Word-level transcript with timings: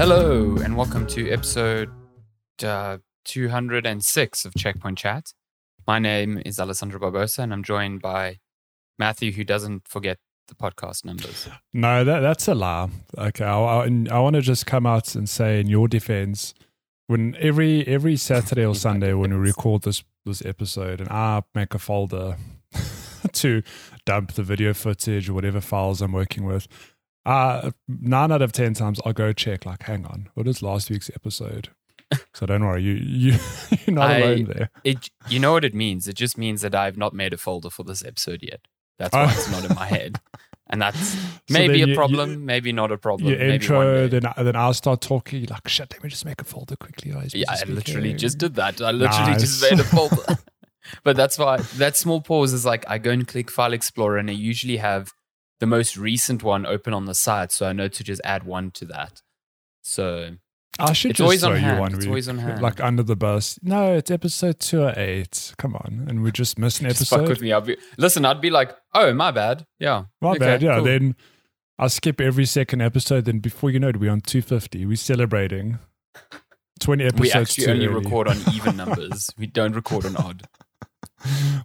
Hello, 0.00 0.56
and 0.64 0.76
welcome 0.76 1.06
to 1.08 1.30
episode 1.30 1.90
uh, 2.62 2.98
206 3.24 4.44
of 4.44 4.54
Checkpoint 4.54 4.96
Chat. 4.96 5.34
My 5.86 5.98
name 5.98 6.40
is 6.46 6.58
Alessandro 6.58 7.00
Barbosa, 7.00 7.40
and 7.40 7.52
I'm 7.52 7.62
joined 7.62 8.00
by 8.00 8.38
Matthew, 8.98 9.32
who 9.32 9.44
doesn't 9.44 9.88
forget 9.88 10.18
the 10.48 10.54
podcast 10.54 11.04
numbers. 11.04 11.48
No, 11.72 12.04
that 12.04 12.20
that's 12.20 12.46
a 12.48 12.54
lie. 12.54 12.88
Okay, 13.18 13.44
I, 13.44 13.58
I, 13.58 14.06
I 14.10 14.20
want 14.20 14.36
to 14.36 14.42
just 14.42 14.64
come 14.64 14.86
out 14.86 15.14
and 15.14 15.28
say 15.28 15.60
in 15.60 15.66
your 15.66 15.88
defense, 15.88 16.54
when 17.10 17.36
every 17.40 17.86
every 17.86 18.16
Saturday 18.30 18.64
or 18.64 18.74
Sunday 18.74 19.12
when 19.12 19.30
we 19.32 19.38
record 19.38 19.82
this 19.82 20.02
this 20.24 20.44
episode, 20.44 21.00
and 21.00 21.08
I 21.10 21.42
make 21.54 21.74
a 21.74 21.78
folder 21.78 22.36
to 23.32 23.62
dump 24.06 24.32
the 24.32 24.42
video 24.42 24.72
footage 24.74 25.28
or 25.28 25.34
whatever 25.34 25.60
files 25.60 26.00
I'm 26.00 26.12
working 26.12 26.44
with. 26.44 26.68
Uh, 27.26 27.72
nine 27.88 28.32
out 28.32 28.42
of 28.42 28.52
ten 28.52 28.74
times 28.74 29.00
I'll 29.04 29.12
go 29.12 29.32
check 29.32 29.66
like, 29.66 29.82
hang 29.82 30.06
on, 30.06 30.28
what 30.34 30.46
is 30.48 30.62
last 30.62 30.88
week's 30.90 31.10
episode? 31.14 31.68
So 32.34 32.44
don't 32.44 32.64
worry, 32.64 32.82
you 32.82 32.94
you 32.94 33.38
you're 33.86 33.94
not 33.94 34.10
I- 34.10 34.16
alone 34.18 34.44
there. 34.46 34.70
It, 34.82 35.10
you 35.28 35.38
know 35.38 35.52
what 35.52 35.64
it 35.64 35.74
means? 35.74 36.08
It 36.08 36.14
just 36.16 36.36
means 36.36 36.60
that 36.62 36.74
I've 36.74 36.96
not 36.96 37.12
made 37.14 37.32
a 37.32 37.36
folder 37.36 37.70
for 37.70 37.84
this 37.84 38.04
episode 38.04 38.40
yet. 38.42 38.62
That's 38.98 39.14
why 39.14 39.26
Oh. 39.26 39.30
it's 39.30 39.48
not 39.50 39.64
in 39.64 39.74
my 39.76 39.86
head. 39.86 40.20
And 40.70 40.80
that's 40.80 40.98
So 41.50 41.54
maybe 41.58 41.80
then 41.80 41.90
a 41.90 41.94
problem, 41.94 42.30
you- 42.30 42.38
maybe 42.38 42.72
not 42.72 42.92
a 42.92 42.96
problem. 42.98 43.32
Maybe 43.36 43.54
intro, 43.54 44.06
then 44.08 44.22
then 44.36 44.56
I'll 44.56 44.72
start 44.74 45.00
talking. 45.00 45.40
You're 45.40 45.48
like, 45.48 45.68
shit, 45.68 45.92
let 45.92 46.02
me 46.02 46.08
just 46.08 46.24
make 46.24 46.40
a 46.40 46.44
folder 46.44 46.76
quickly. 46.76 47.10
guys. 47.10 47.34
Yeah, 47.34 47.46
I 47.50 47.64
literally 47.64 48.14
just 48.14 48.38
did 48.38 48.54
that. 48.54 48.80
I 48.80 48.92
literally 48.92 49.34
just 49.34 49.60
made 49.62 49.80
a 49.80 49.84
folder. 49.84 50.38
but 51.04 51.16
that's 51.16 51.38
why 51.38 51.58
that 51.76 51.96
small 51.96 52.20
pause 52.20 52.52
is 52.52 52.64
like 52.64 52.84
I 52.88 52.98
go 52.98 53.10
and 53.10 53.26
click 53.26 53.50
File 53.50 53.72
Explorer, 53.72 54.16
and 54.18 54.30
I 54.30 54.32
usually 54.32 54.78
have 54.78 55.10
the 55.58 55.66
most 55.66 55.96
recent 55.96 56.42
one 56.42 56.64
open 56.64 56.94
on 56.94 57.04
the 57.04 57.14
side, 57.14 57.52
so 57.52 57.66
I 57.66 57.72
know 57.72 57.88
to 57.88 58.04
just 58.04 58.20
add 58.24 58.44
one 58.44 58.70
to 58.72 58.84
that. 58.86 59.20
So 59.82 60.36
I 60.82 60.92
should 60.92 61.10
It's 61.12 61.18
just 61.18 61.24
always 61.24 61.44
on 61.44 61.50
throw 61.52 61.58
you 61.58 61.64
hand. 61.64 61.80
one. 61.80 61.94
It's 61.94 62.04
we- 62.04 62.08
always 62.08 62.28
on 62.28 62.38
hand. 62.38 62.62
Like 62.62 62.80
under 62.80 63.02
the 63.02 63.16
bus. 63.16 63.58
No, 63.62 63.94
it's 63.94 64.10
episode 64.10 64.58
two 64.60 64.82
or 64.82 64.92
eight. 64.96 65.54
Come 65.58 65.74
on, 65.74 66.06
and 66.08 66.22
we 66.22 66.30
just 66.32 66.58
missed 66.58 66.80
an 66.80 66.86
episode. 66.86 67.00
just 67.00 67.10
fuck 67.10 67.28
with 67.28 67.40
me. 67.40 67.58
Be, 67.60 67.76
listen, 67.98 68.24
I'd 68.24 68.40
be 68.40 68.50
like, 68.50 68.74
oh, 68.94 69.12
my 69.14 69.30
bad. 69.30 69.66
Yeah, 69.78 70.04
My 70.20 70.30
Okay, 70.30 70.38
bad. 70.38 70.62
Yeah. 70.62 70.76
cool. 70.76 70.84
Then 70.84 71.16
I 71.78 71.86
skip 71.88 72.20
every 72.20 72.44
second 72.46 72.80
episode. 72.82 73.24
Then 73.24 73.38
before 73.40 73.70
you 73.70 73.78
know 73.80 73.88
it, 73.88 73.98
we're 73.98 74.10
on 74.12 74.20
two 74.20 74.42
fifty. 74.42 74.84
We're 74.86 74.96
celebrating 74.96 75.78
twenty 76.80 77.04
episodes. 77.04 77.20
we 77.20 77.32
actually 77.32 77.66
only 77.72 77.86
early. 77.86 78.04
record 78.04 78.28
on 78.28 78.36
even 78.54 78.76
numbers. 78.82 79.30
we 79.38 79.46
don't 79.46 79.74
record 79.74 80.06
on 80.06 80.16
odd. 80.16 80.42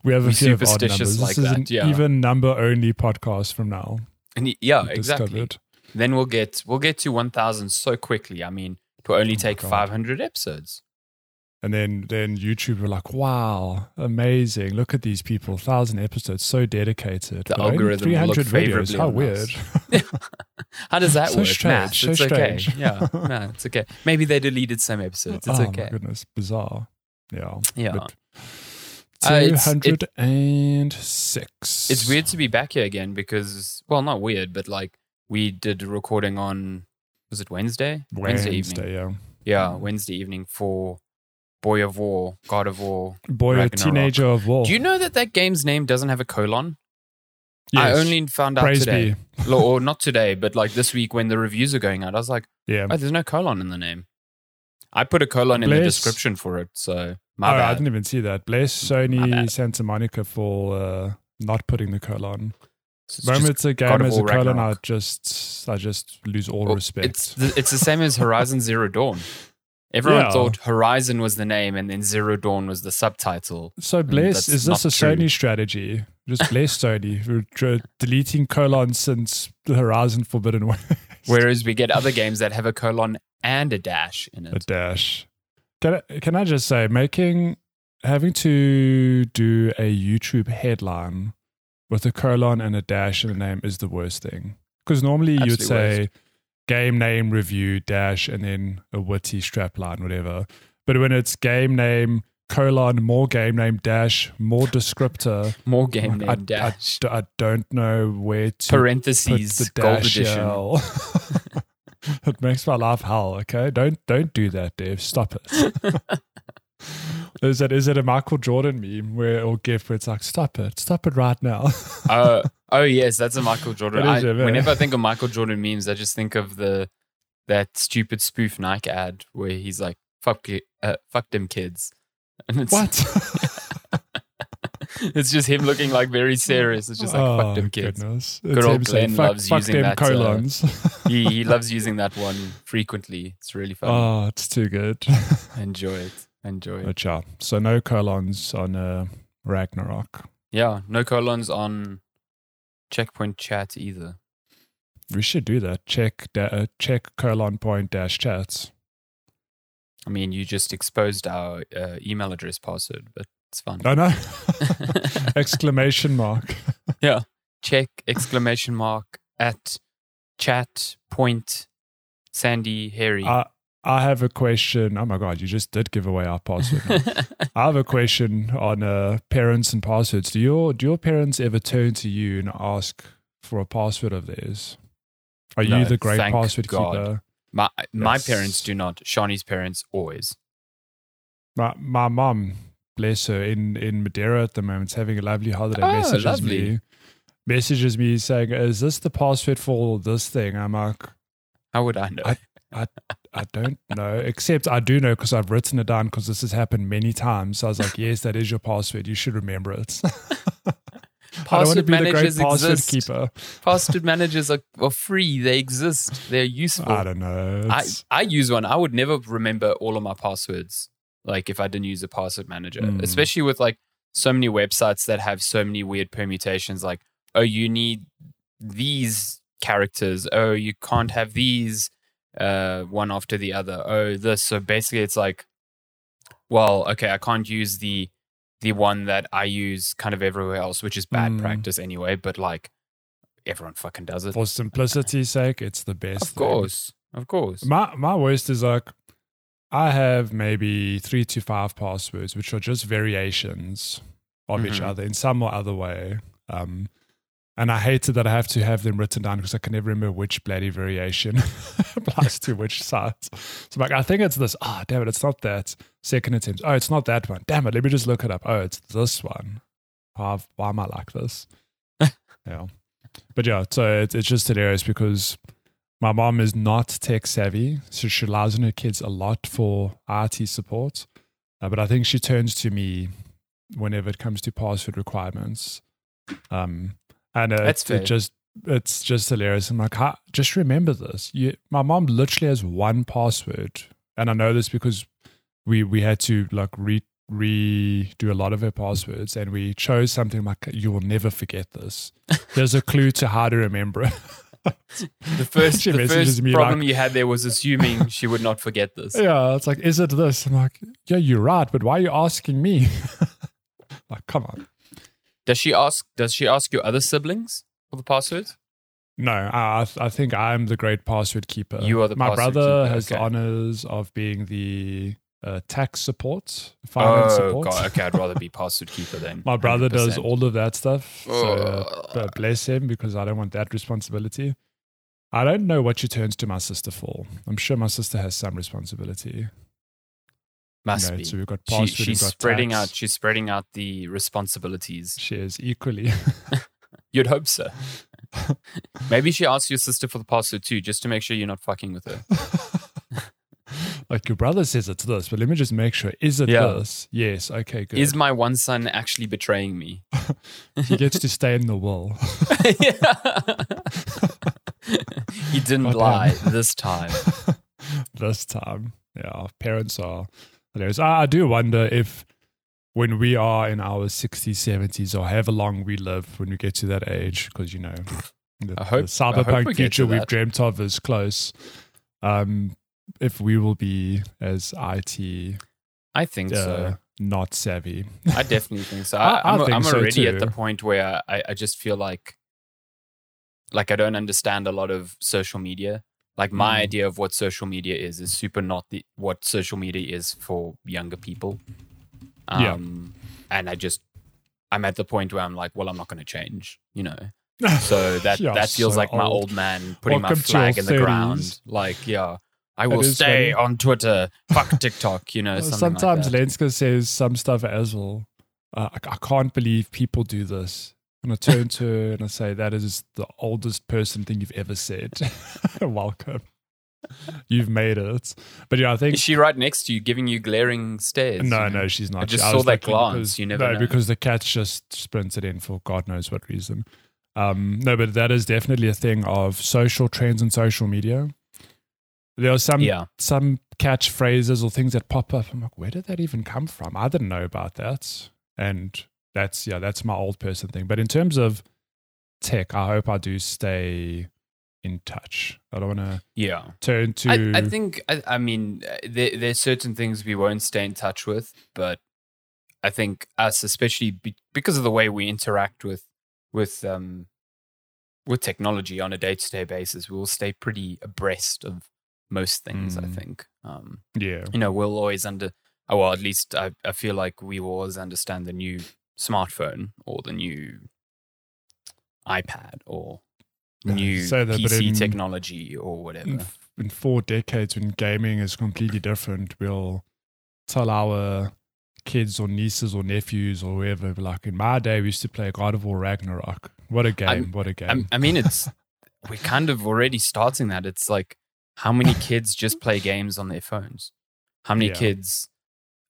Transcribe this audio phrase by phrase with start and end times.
[0.04, 1.22] We have a few of odd superstitious numbers.
[1.22, 1.88] like this is that, an yeah.
[1.88, 4.00] even number only podcast from now.
[4.36, 5.28] And yeah, exactly.
[5.28, 5.58] discovered.
[5.94, 8.44] Then we'll get we'll get to one thousand so quickly.
[8.44, 8.78] I mean,
[9.08, 9.70] will only Oh take God.
[9.70, 10.82] five hundred episodes.
[11.64, 14.76] And then then YouTube were like, wow, amazing!
[14.76, 17.46] Look at these people, thousand episodes, so dedicated.
[17.46, 18.96] The But algorithm will 300 videos.
[18.96, 19.50] How weird.
[20.92, 21.48] How does that So work?
[21.48, 21.96] strange, Math.
[21.96, 22.58] so it's okay.
[22.60, 22.76] strange.
[22.78, 23.86] Yeah, no, it's okay.
[24.06, 25.48] Maybe they deleted some episodes.
[25.48, 25.84] It's oh okay.
[25.86, 26.88] my goodness, bizarre.
[27.34, 27.60] Yeah.
[27.76, 27.96] Yeah.
[29.26, 31.90] Uh, it's- it- 206.
[31.90, 34.98] It's weird to be back here again because, well, not weird, but like
[35.30, 36.86] we did a recording on,
[37.36, 38.06] was it Wednesday?
[38.14, 38.94] Wednesday, evening.
[38.94, 39.12] yeah.
[39.44, 41.00] Yeah, Wednesday evening for
[41.62, 43.18] Boy of War, God of War.
[43.28, 43.74] Boy, Ragnarok.
[43.94, 44.66] teenager of war.
[44.66, 46.78] Do you know that that game's name doesn't have a colon?
[47.76, 49.16] I only found out Praise today.
[49.52, 52.16] Or not today, but like this week when the reviews are going out.
[52.16, 52.88] I was like, Yeah.
[52.90, 54.06] oh, there's no colon in the name.
[54.94, 58.06] I put a colon in the description for it, so Oh, my I didn't even
[58.06, 58.46] see that.
[58.46, 59.52] Bless Sony.
[59.52, 62.54] Santa Monica for uh, not putting the colon.
[63.08, 67.06] So it's a game as a colon, I just I just lose all well, respect.
[67.06, 69.20] It's the, it's the same as Horizon Zero Dawn.
[69.94, 70.32] Everyone Yeah.
[70.32, 73.74] thought Horizon was the name, and then Zero Dawn was the subtitle.
[73.80, 75.16] so bless is this a true.
[75.16, 76.04] Sony strategy?
[76.28, 77.26] Just bless Sony.
[77.26, 80.84] We're dr- deleting colons since Horizon Forbidden West.
[81.28, 84.54] Whereas we get other games that have a colon and a dash in it.
[84.56, 85.28] a dash.
[85.82, 87.58] Can I, can I just say, making
[88.04, 91.34] having to do a YouTube headline
[91.90, 94.56] with a colon and a dash in the name is the worst thing.
[94.86, 96.10] Because normally you'd Absolute say
[96.68, 100.46] game name review dash and then a witty strapline, whatever.
[100.88, 106.16] But when it's game name colon more game name dash more descriptor, More game I,
[106.18, 107.00] name I- dash.
[107.04, 111.62] I, I don't know where to Parentheses, put the gold dash edition.
[112.28, 113.34] It makes my life hell.
[113.42, 115.02] Okay, don't don't do that, Dave.
[115.02, 115.74] Stop it.
[117.46, 120.60] is it is it a Michael Jordan meme where or gif where it's like stop
[120.60, 121.68] it, stop it right now?
[122.10, 124.08] uh, oh yes, that's a Michael Jordan.
[124.08, 126.90] I, it, whenever I think of Michael Jordan memes, I just think of the
[127.48, 130.48] that stupid spoof Nike ad where he's like, "Fuck,
[130.82, 131.92] uh, fuck them kids,"
[132.48, 132.90] and it's what?
[135.02, 136.90] it's just him looking like very serious.
[136.90, 138.42] It's just like, oh, "Fuck them kids." Goodness.
[138.44, 141.04] Good It's old Glenn fuck, loves fuck using them that, uh, colons.
[141.08, 143.36] he he loves using that one frequently.
[143.40, 143.90] It's really fun.
[143.90, 145.06] oh, it's too good.
[145.58, 146.28] Enjoy it.
[146.46, 149.06] Enjoy but yeah, so no colons on uh,
[149.44, 150.30] Ragnarok.
[150.52, 152.02] Yeah, no colons on
[152.92, 154.18] checkpoint chat either.
[155.14, 155.86] We should do that.
[155.88, 158.72] Check da- uh, check colon point dash chats.
[160.06, 163.82] I mean, you just exposed our uh, email address password, but it's fun.
[163.84, 164.14] Oh know.
[165.36, 166.56] Exclamation mark.
[167.02, 167.22] Yeah.
[167.64, 169.78] Check exclamation mark at
[170.38, 171.68] chat point
[172.32, 173.26] Sandy Harry.
[173.26, 173.46] I
[173.88, 174.98] I have a question.
[174.98, 176.82] Oh my god, you just did give away our password.
[177.56, 180.32] I have a question on uh, parents and passwords.
[180.32, 183.04] Do your do your parents ever turn to you and ask
[183.44, 184.78] for a password of theirs?
[185.56, 186.92] Are No, you the great thank password God.
[186.94, 187.22] keeper?
[187.54, 188.28] my my Yes.
[188.28, 189.02] parents do not.
[189.06, 190.36] Shawnee's parents always.
[191.56, 192.54] My my mom,
[192.98, 195.84] bless her, in in Madeira at the moment, is having a lovely holiday.
[195.84, 196.72] Oh, messages lovely.
[196.72, 196.80] me,
[197.48, 201.04] messages me saying, "Is this the password for this thing?" I'm like,
[201.74, 202.24] How would I know?
[202.26, 202.38] I-
[202.76, 202.86] I
[203.34, 204.16] I don't know.
[204.18, 207.60] Except I do know because I've written it down because this has happened many times.
[207.60, 209.08] So I was like, yes, that is your password.
[209.08, 210.02] You should remember it.
[211.52, 212.90] I don't want to Password be the great managers password exist.
[213.08, 213.30] keeper.
[213.62, 215.40] Password managers are, are free.
[215.42, 216.30] They exist.
[216.30, 216.92] They're useful.
[216.92, 217.68] I don't know.
[217.70, 218.64] I, I use one.
[218.64, 220.90] I would never remember all of my passwords,
[221.26, 223.04] like if I didn't use a password manager, Mm.
[223.04, 223.78] especially with like
[224.14, 226.86] so many websites that have so many weird permutations.
[226.86, 227.02] Like,
[227.34, 228.06] oh, you need
[228.62, 230.28] these characters.
[230.32, 231.90] Oh, you can't have these
[232.40, 233.84] uh, one after the other.
[233.86, 234.44] Oh, this.
[234.44, 235.46] So basically, it's like,
[236.50, 238.10] well, okay, I can't use the
[238.62, 241.42] the one that I use kind of everywhere else, which is bad Mm.
[241.42, 242.16] practice anyway.
[242.16, 242.70] But like,
[243.46, 244.34] everyone fucking does it.
[244.34, 246.24] for simplicity's sake, it's the best.
[246.24, 246.48] Of thing.
[246.48, 247.64] course, of course.
[247.66, 248.90] My my worst is like
[249.72, 254.02] I have maybe three to five passwords, which are just variations
[254.48, 254.86] of each Mhm.
[254.86, 256.20] other in some or other way.
[256.50, 256.88] Um,
[257.58, 259.90] and I hated that I have to have them written down because I can never
[259.90, 261.38] remember which bloody variation
[261.96, 263.16] applies to which site.
[263.34, 264.56] So I'm like, I think it's this.
[264.62, 265.76] Ah, damn it, it's not that.
[266.04, 266.62] Second attempt.
[266.64, 267.44] Oh, it's not that one.
[267.48, 268.42] Damn it, let me just look it up.
[268.46, 269.62] Oh, it's this one.
[270.16, 271.48] Why, why am I like this?
[272.46, 272.68] yeah.
[273.34, 275.38] But yeah, so it's, it's just hilarious because
[276.02, 279.98] my mom is not tech savvy, so she relies on her kids a lot for
[280.10, 281.08] IT support.
[281.62, 283.10] Uh, but I think she turns to me
[283.78, 285.82] whenever it comes to password requirements.
[286.52, 286.96] Um,
[287.36, 287.98] and uh, That's it, fair.
[287.98, 288.32] it just
[288.66, 289.70] it's just hilarious.
[289.70, 291.30] I'm like, "Ha- just remember this.
[291.34, 293.84] You, my mom literally has one password,
[294.18, 295.06] and I know this because
[295.66, 300.12] we we had to like re redo a lot of her passwords, and we chose
[300.12, 302.12] something like you will never forget this.
[302.56, 304.14] There's a clue to how to remember it.
[305.38, 308.96] The first, the first problem like- you had there was assuming she would not forget
[308.96, 309.16] this.
[309.20, 310.46] Yeah, it's like, is it this?
[310.46, 312.88] I'm like, yeah, you're right, but why are you asking me?
[314.10, 314.68] like, come on.
[315.46, 316.06] Does she ask?
[316.18, 318.58] Does she ask your other siblings for the passwords?
[319.18, 321.80] No, I, I- I think I'm the great password keeper.
[321.82, 326.74] You are the My brother keeper, has the honors of being the uh, tax support,
[326.88, 327.66] finance oh support.
[327.70, 328.02] god, okay.
[328.02, 329.44] I'd rather be password keeper then.
[329.46, 330.24] My brother does 100%.
[330.26, 331.22] all of that stuff.
[331.26, 334.56] So uh, bless him because I don't want that responsibility.
[335.32, 337.26] I don't know what she turns to my sister for.
[337.46, 339.48] I'm sure my sister has some responsibility.
[340.86, 341.24] Must be.
[341.24, 342.92] So we've got She, she's got spreading tax.
[342.92, 342.96] out.
[342.96, 345.16] She's spreading out the responsibilities.
[345.20, 346.12] She is equally.
[347.12, 347.70] You'd hope so.
[349.10, 351.62] Maybe she asked your sister for the password too, just to make sure you're not
[351.62, 353.22] fucking with her.
[354.10, 356.12] like your brother says it's this, but let me just make sure.
[356.20, 356.68] Is it Yeah.
[356.68, 357.08] this?
[357.12, 357.50] Yes.
[357.50, 357.98] Okay, good.
[357.98, 360.04] Is my one son actually betraying me?
[360.86, 362.18] he gets to stay in the will.
[365.52, 365.86] he didn't Goddamn.
[365.88, 367.12] Um, lie this time.
[368.14, 368.94] this time.
[369.16, 370.28] Yeah, parents are
[370.76, 371.00] hilarious.
[371.00, 372.24] I, I do wonder if
[372.94, 376.76] when we are in our 60s, 70s, or however long we live when we get
[376.76, 377.96] to that age, because, you know,
[378.60, 381.52] the, I hope- the cyberpunk we future we've dreamt of is close.
[382.22, 382.76] Um,
[383.20, 385.58] if we will be as IT
[386.16, 386.98] I think uh, so.
[387.20, 388.06] not savvy.
[388.34, 389.18] I definitely think so.
[389.20, 391.78] I- I, I'm, I think I'm so already at the point where I, I just
[391.78, 392.36] feel like,
[393.74, 396.04] like I don't understand a lot of social media.
[396.38, 396.84] Like my Mm.
[396.84, 400.76] idea of what social media is is super not the what social media is for
[400.86, 401.60] younger people.
[402.52, 402.74] Yeah.
[402.74, 403.14] Um,
[403.50, 404.02] and I just
[404.72, 407.18] I'm at the point where I'm like, well, I'm not going to change, you know.
[407.80, 409.44] So that You're that feels so like my old.
[409.44, 411.00] old man putting Welcome my flag in the 30s.
[411.06, 411.60] ground.
[411.66, 412.38] Like, yeah,
[412.78, 414.30] I will stay on Twitter.
[414.52, 415.62] Fuck TikTok, you know.
[415.62, 416.42] Sometimes like.
[416.42, 418.26] Lenska says some stuff as well.
[418.76, 420.95] Uh, I, I can't believe people do this.
[421.26, 424.52] And I turn to her and I say, That is the oldest person thing you've
[424.52, 425.12] ever said.
[425.82, 426.44] Welcome.
[427.50, 428.36] You've made it.
[428.70, 429.16] But yeah, I think.
[429.16, 431.42] Is she right next to you, giving you glaring stares?
[431.42, 431.82] no, you know?
[431.82, 432.22] no, she's not.
[432.22, 433.16] I just saw that glance.
[433.16, 433.80] because- You never no, know.
[433.80, 436.86] because the cat's just sprinted in for God knows what reason.
[437.36, 441.30] Um, no, but that is definitely a thing of social trends and social media.
[442.38, 443.06] There are some Yeah.
[443.18, 445.48] some catchphrases or things that pop up.
[445.52, 446.96] I'm like, where did that even come from?
[446.96, 448.30] I didn't know about that.
[448.60, 449.04] And
[449.36, 450.88] that's yeah, that's my old person thing.
[450.88, 451.62] But in terms of
[452.42, 454.28] tech, I hope I do stay
[454.84, 455.60] in touch.
[455.72, 456.72] I don't want to Yeah.
[456.82, 457.30] turn to.
[457.54, 461.28] I, I think, I, I mean, there, there's certain things we won't stay in touch
[461.28, 462.00] with, but
[462.84, 466.04] I think us, especially be, because of the way we interact with,
[466.54, 467.28] with, um,
[468.28, 471.90] with technology on a day to day basis, we will stay pretty abreast of
[472.30, 473.14] most things, I Mm.
[473.16, 473.46] think.
[473.64, 475.52] Um, yeah, you know, we'll always under,
[475.90, 478.80] oh, well, at least I, I feel like we will always understand the new
[479.18, 480.80] smartphone or the new
[482.28, 483.22] iPad or
[483.84, 486.28] new that, PC in- technology or whatever.
[486.30, 486.46] in,
[486.78, 490.04] in four decades when gaming is completely different, we'll
[490.68, 491.52] tell our
[492.04, 495.52] kids or nieces or nephews or whoever, like in my day, we used to play
[495.52, 496.72] God of War Ragnarok.
[496.90, 497.28] What a game!
[497.30, 497.90] I'm- what a game!
[497.90, 498.68] I'm- I mean, it's
[499.30, 500.86] we're kind of already starting that.
[500.86, 501.36] It's like
[501.78, 504.12] how many kids just play games on their phones?
[504.66, 504.94] How many Yeah.
[504.96, 505.50] kids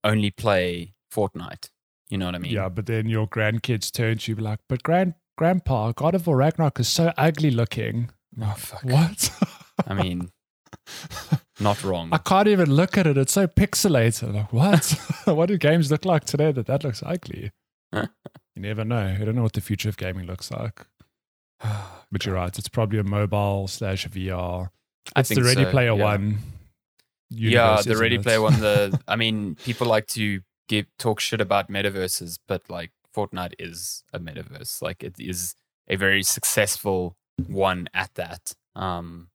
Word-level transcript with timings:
only 0.04 0.32
play 0.32 0.94
Fortnite? 1.14 1.70
You 2.10 2.18
know 2.18 2.26
what 2.26 2.36
I 2.36 2.40
mean? 2.40 2.52
Yeah, 2.52 2.70
but 2.70 2.86
then 2.86 3.10
your 3.10 3.28
grandkids 3.28 3.92
turn 3.92 4.20
to 4.20 4.32
you 4.32 4.36
be 4.36 4.42
like, 4.42 4.60
but 4.70 4.84
grand 4.84 5.16
grandpa, 5.38 5.92
God 5.92 6.16
of 6.16 6.28
War 6.28 6.38
Ragnarok 6.38 6.80
is 6.80 6.88
so 6.88 7.12
ugly 7.18 7.52
looking. 7.52 8.12
Oh 8.42 8.54
fuck. 8.58 8.84
What? 8.84 9.32
I 9.88 9.94
mean, 9.94 10.32
not 11.60 11.84
wrong. 11.84 12.10
I 12.12 12.18
can't 12.18 12.48
even 12.48 12.72
look 12.72 12.98
at 12.98 13.08
it. 13.08 13.18
It's 13.18 13.34
so 13.34 13.48
pixelated. 13.48 14.34
Like, 14.34 14.54
what? 14.54 15.00
what 15.26 15.48
do 15.48 15.58
games 15.58 15.92
look 15.92 16.06
like 16.06 16.26
today 16.26 16.52
that 16.52 16.68
that 16.68 16.84
looks 16.84 17.02
ugly? 17.04 17.52
you 17.94 18.08
never 18.56 18.84
know. 18.84 19.16
You 19.18 19.26
don't 19.26 19.36
know 19.36 19.44
what 19.44 19.54
the 19.54 19.62
future 19.62 19.90
of 19.90 19.98
gaming 19.98 20.26
looks 20.26 20.52
like. 20.52 20.86
But 22.12 22.26
you're 22.26 22.36
right. 22.36 22.58
It's 22.58 22.70
probably 22.70 23.00
a 23.00 23.04
mobile 23.04 23.68
slash 23.68 24.08
VR. 24.08 24.70
I 25.16 25.22
It's 25.22 25.30
the 25.30 25.44
Ready 25.44 25.64
so, 25.64 25.72
Player 25.72 25.96
yeah. 25.98 26.04
One. 26.04 26.38
yeah, 27.30 27.50
universe, 27.50 27.86
the 27.86 27.92
isn't 27.92 28.02
Ready 28.02 28.16
it? 28.16 28.24
Player 28.24 28.42
One. 28.42 28.60
The 28.60 29.00
I 29.08 29.16
mean, 29.18 29.56
people 29.56 29.88
like 29.88 30.08
to 30.10 30.40
give 30.68 30.86
talk 30.98 31.20
shit 31.20 31.42
about 31.42 31.70
metaverses, 31.70 32.40
but 32.48 32.70
like 32.70 32.92
Fortnite 33.16 33.54
is 33.60 34.04
a 34.14 34.20
metaverse. 34.20 34.82
Like 34.82 35.04
it 35.04 35.16
is 35.20 35.56
a 35.88 35.96
very 35.96 36.24
successful 36.24 37.16
one 37.48 37.88
at 37.94 38.14
that. 38.16 38.54
Um, 38.76 39.30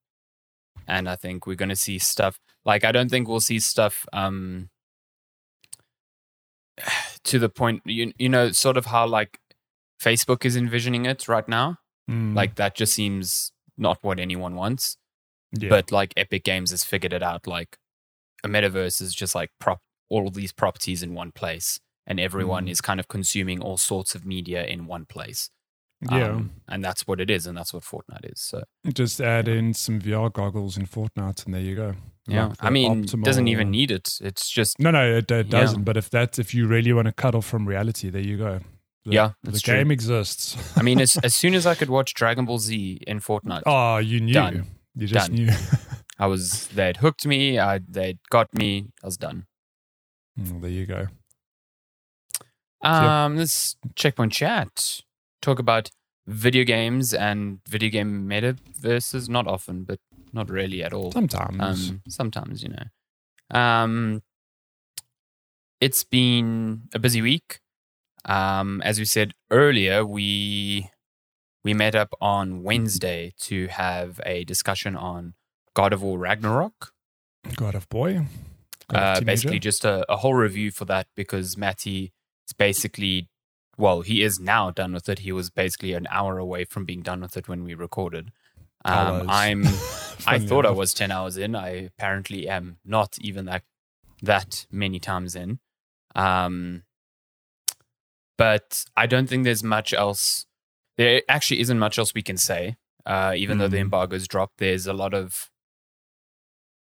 and 0.87 1.09
I 1.09 1.17
think 1.17 1.47
we're 1.47 1.55
going 1.57 1.69
to 1.69 1.77
see 1.77 1.99
stuff 1.99 2.41
like 2.65 2.85
I 2.85 2.93
don't 2.93 3.09
think 3.11 3.29
we'll 3.29 3.41
see 3.41 3.61
stuff 3.61 4.07
um 4.13 4.69
to 7.25 7.39
the 7.39 7.49
point 7.49 7.83
you 7.85 8.13
you 8.19 8.29
know 8.29 8.51
sort 8.53 8.77
of 8.77 8.87
how 8.87 9.07
like 9.07 9.39
Facebook 10.01 10.45
is 10.45 10.57
envisioning 10.57 11.05
it 11.07 11.29
right 11.29 11.47
now. 11.49 11.79
Mm, 12.11 12.35
Like 12.35 12.55
that 12.57 12.75
just 12.75 12.95
seems 12.95 13.53
not 13.77 13.99
what 14.03 14.19
anyone 14.19 14.55
wants. 14.55 14.97
yeah. 15.53 15.69
but 15.69 15.93
like 15.93 16.15
Epic 16.17 16.45
Games 16.45 16.71
has 16.71 16.85
figured 16.85 17.13
it 17.13 17.23
out. 17.23 17.47
Like 17.47 17.77
a 18.43 18.49
metaverse 18.49 19.01
is 19.03 19.15
just 19.15 19.35
like 19.35 19.51
prop 19.61 19.81
all 20.11 20.27
of 20.29 20.35
these 20.35 20.53
properties 20.53 21.03
in 21.03 21.15
one 21.15 21.33
place, 21.33 21.81
and 22.07 22.21
everyone 22.21 22.67
Mm. 22.67 22.71
is 22.71 22.81
kind 22.81 23.01
of 23.01 23.09
consuming 23.09 23.61
all 23.63 23.79
sorts 23.79 24.15
of 24.15 24.27
media 24.27 24.65
in 24.65 24.87
one 24.87 25.07
place. 25.07 25.51
yeah. 26.11 26.29
Um, 26.31 26.51
and 26.67 26.83
that's 26.83 27.07
what 27.07 27.21
it 27.21 27.31
is, 27.31 27.47
and 27.47 27.57
that's 27.59 27.75
what 27.75 27.83
Fortnite 27.83 28.33
is. 28.33 28.41
So 28.41 28.63
Just 28.93 29.21
add 29.21 29.49
in 29.49 29.75
some 29.75 30.01
VR 30.01 30.31
goggles 30.33 30.77
in 30.79 30.87
Fortnite, 30.87 31.45
and 31.45 31.53
there 31.55 31.61
you 31.61 31.77
go. 31.77 31.95
yeah, 32.27 32.47
Like 32.47 32.57
I 32.65 32.71
mean, 32.71 33.03
doesn't 33.23 33.49
even 33.49 33.71
need 33.71 33.91
it. 33.91 34.17
It's 34.23 34.49
just 34.51 34.79
No, 34.81 34.91
no, 34.91 35.05
it, 35.19 35.31
it 35.31 35.47
Yeah. 35.49 35.61
doesn't. 35.61 35.85
But 35.85 35.97
if 35.99 36.09
that's 36.09 36.39
if 36.39 36.55
you 36.55 36.67
really 36.67 36.93
want 36.95 37.07
to 37.07 37.13
cut 37.13 37.35
off 37.35 37.45
from 37.47 37.67
reality, 37.69 38.09
there 38.09 38.23
you 38.23 38.39
go. 38.39 38.61
The, 39.05 39.13
Yeah, 39.13 39.31
the 39.43 39.59
true. 39.61 39.75
game 39.75 39.91
exists. 39.91 40.57
I 40.77 40.83
mean, 40.83 41.01
as 41.01 41.17
as 41.23 41.35
soon 41.35 41.53
as 41.55 41.67
I 41.67 41.75
could 41.79 41.91
watch 41.91 42.15
Dragon 42.15 42.47
Ball 42.47 42.59
Z 42.59 43.01
in 43.07 43.21
Fortnite, 43.21 43.63
oh, 43.67 43.99
you 43.99 44.21
knew. 44.21 44.33
Done. 44.33 44.67
You 44.97 45.07
just 45.07 45.27
Done. 45.29 45.37
knew. 45.37 45.51
I 46.19 46.27
was 46.27 46.67
they'd 46.69 46.97
hooked 46.99 47.27
me. 47.27 47.59
I 47.59 47.81
they'd 47.87 48.19
got 48.31 48.55
me. 48.55 48.87
I 49.03 49.07
was 49.07 49.17
done. 49.19 49.45
Mm, 50.41 50.61
there 50.61 50.71
you 50.71 50.87
go. 50.87 51.07
Um, 52.83 53.37
let's 53.37 53.77
checkpoint 53.95 54.33
chat. 54.33 55.03
Talk 55.43 55.59
about 55.59 55.91
video 56.27 56.65
games 56.65 57.13
and 57.13 57.61
video 57.69 57.91
game 57.91 58.29
metaverses. 58.29 59.29
Not 59.29 59.47
often, 59.47 59.85
but 59.85 59.99
not 60.33 60.49
really 60.51 60.83
at 60.83 60.93
all. 60.93 61.13
Sometimes. 61.13 61.91
Um, 61.91 62.03
sometimes, 62.09 62.63
you 62.63 62.71
know. 62.71 63.59
Um, 63.59 64.23
it's 65.81 66.05
been 66.05 66.83
a 66.95 66.99
busy 66.99 67.23
week. 67.23 67.61
Um, 68.25 68.83
as 68.83 68.99
we 68.99 69.05
said 69.05 69.33
earlier, 69.51 70.05
we 70.05 70.91
we 71.65 71.75
met 71.75 71.95
up 71.95 72.15
on 72.21 72.63
Wednesday 72.63 73.33
to 73.41 73.67
have 73.69 74.21
a 74.25 74.45
discussion 74.45 74.97
on 74.97 75.35
God 75.75 75.93
of 75.93 76.03
War 76.03 76.19
Ragnarok. 76.19 76.93
God 77.57 77.75
of 77.75 77.89
Boy. 77.89 78.27
Uh, 78.95 79.21
basically, 79.21 79.59
just 79.59 79.85
a, 79.85 80.05
a 80.13 80.17
whole 80.17 80.35
review 80.35 80.71
for 80.71 80.85
that 80.87 81.07
because 81.17 81.57
Matty 81.57 82.13
is 82.49 82.53
basically, 82.57 83.29
well, 83.79 84.01
he 84.03 84.23
is 84.23 84.41
now 84.41 84.71
done 84.71 84.93
with 84.93 85.09
it. 85.09 85.21
He 85.21 85.33
was 85.33 85.51
basically 85.51 85.93
an 85.95 86.07
hour 86.11 86.39
away 86.39 86.65
from 86.65 86.85
being 86.85 87.03
done 87.03 87.21
with 87.21 87.37
it 87.37 87.49
when 87.49 87.63
we 87.65 87.75
recorded. 87.75 88.33
I 88.85 89.21
Um. 89.21 89.27
I'm. 89.31 89.65
I 90.27 90.39
thought 90.39 90.67
I 90.67 90.71
was 90.71 90.93
ten 90.93 91.11
hours 91.11 91.37
in. 91.37 91.55
I 91.55 91.69
apparently 91.69 92.49
am 92.49 92.79
not 92.85 93.17
even 93.21 93.47
that 93.47 93.63
that 94.23 94.67
many 94.71 94.99
times 95.01 95.35
in. 95.35 95.61
Um, 96.15 96.83
but 98.37 98.85
I 98.97 99.07
don't 99.07 99.29
think 99.29 99.45
there's 99.45 99.63
much 99.65 99.93
else. 99.93 100.47
There 100.97 101.23
actually 101.29 101.61
isn't 101.61 101.79
much 101.79 101.99
else 101.99 102.15
we 102.15 102.23
can 102.23 102.37
say. 102.37 102.77
Uh, 103.07 103.33
even 103.37 103.59
though 103.59 103.69
the 103.69 103.79
Mm. 103.79 103.83
embargo's 103.89 104.29
dropped, 104.29 104.59
there's 104.59 104.87
a 104.87 104.93
lot 104.93 105.15
of 105.15 105.51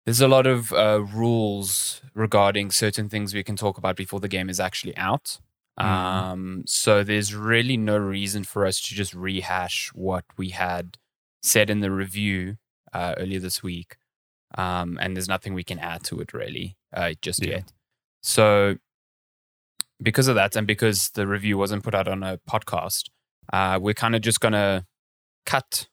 there's 0.06 0.22
a 0.22 0.28
lot 0.28 0.48
of 0.48 0.72
uh, 0.74 1.04
rules 1.14 2.02
regarding 2.14 2.72
certain 2.72 3.08
things 3.10 3.34
we 3.34 3.44
can 3.44 3.56
talk 3.56 3.78
about 3.78 3.96
before 3.96 4.20
the 4.20 4.28
game 4.28 4.50
is 4.50 4.60
actually 4.60 4.96
out. 4.98 5.40
Mm. 5.80 5.86
Um, 5.86 6.64
so 6.66 7.04
there's 7.04 7.34
really 7.36 7.78
no 7.78 7.98
reason 7.98 8.44
for 8.44 8.66
us 8.66 8.80
to 8.82 8.96
just 8.96 9.14
rehash 9.14 9.92
what 9.94 10.26
we 10.38 10.50
had 10.50 10.98
said 11.44 11.70
in 11.70 11.80
the 11.80 11.92
review 11.92 12.58
uh, 12.94 13.16
earlier 13.18 13.40
this 13.40 13.64
week. 13.64 13.98
Um, 14.58 14.98
and 15.02 15.16
there's 15.16 15.30
nothing 15.30 15.54
we 15.54 15.64
can 15.64 15.80
add 15.80 16.04
to 16.06 16.20
it 16.20 16.34
really 16.34 16.78
uh, 16.94 17.14
just 17.22 17.44
Yeah. 17.44 17.50
yet. 17.58 17.74
So 18.22 18.78
because 20.02 20.28
of 20.28 20.36
that, 20.36 20.56
and 20.56 20.68
because 20.68 21.12
the 21.12 21.28
review 21.28 21.58
wasn't 21.58 21.84
put 21.84 21.96
out 21.96 22.08
on 22.08 22.24
a 22.24 22.40
podcast, 22.50 23.10
uh, 23.54 23.80
we're 23.82 23.94
kind 23.94 24.16
of 24.16 24.22
just 24.22 24.40
gonna 24.40 24.86
cut 25.46 25.88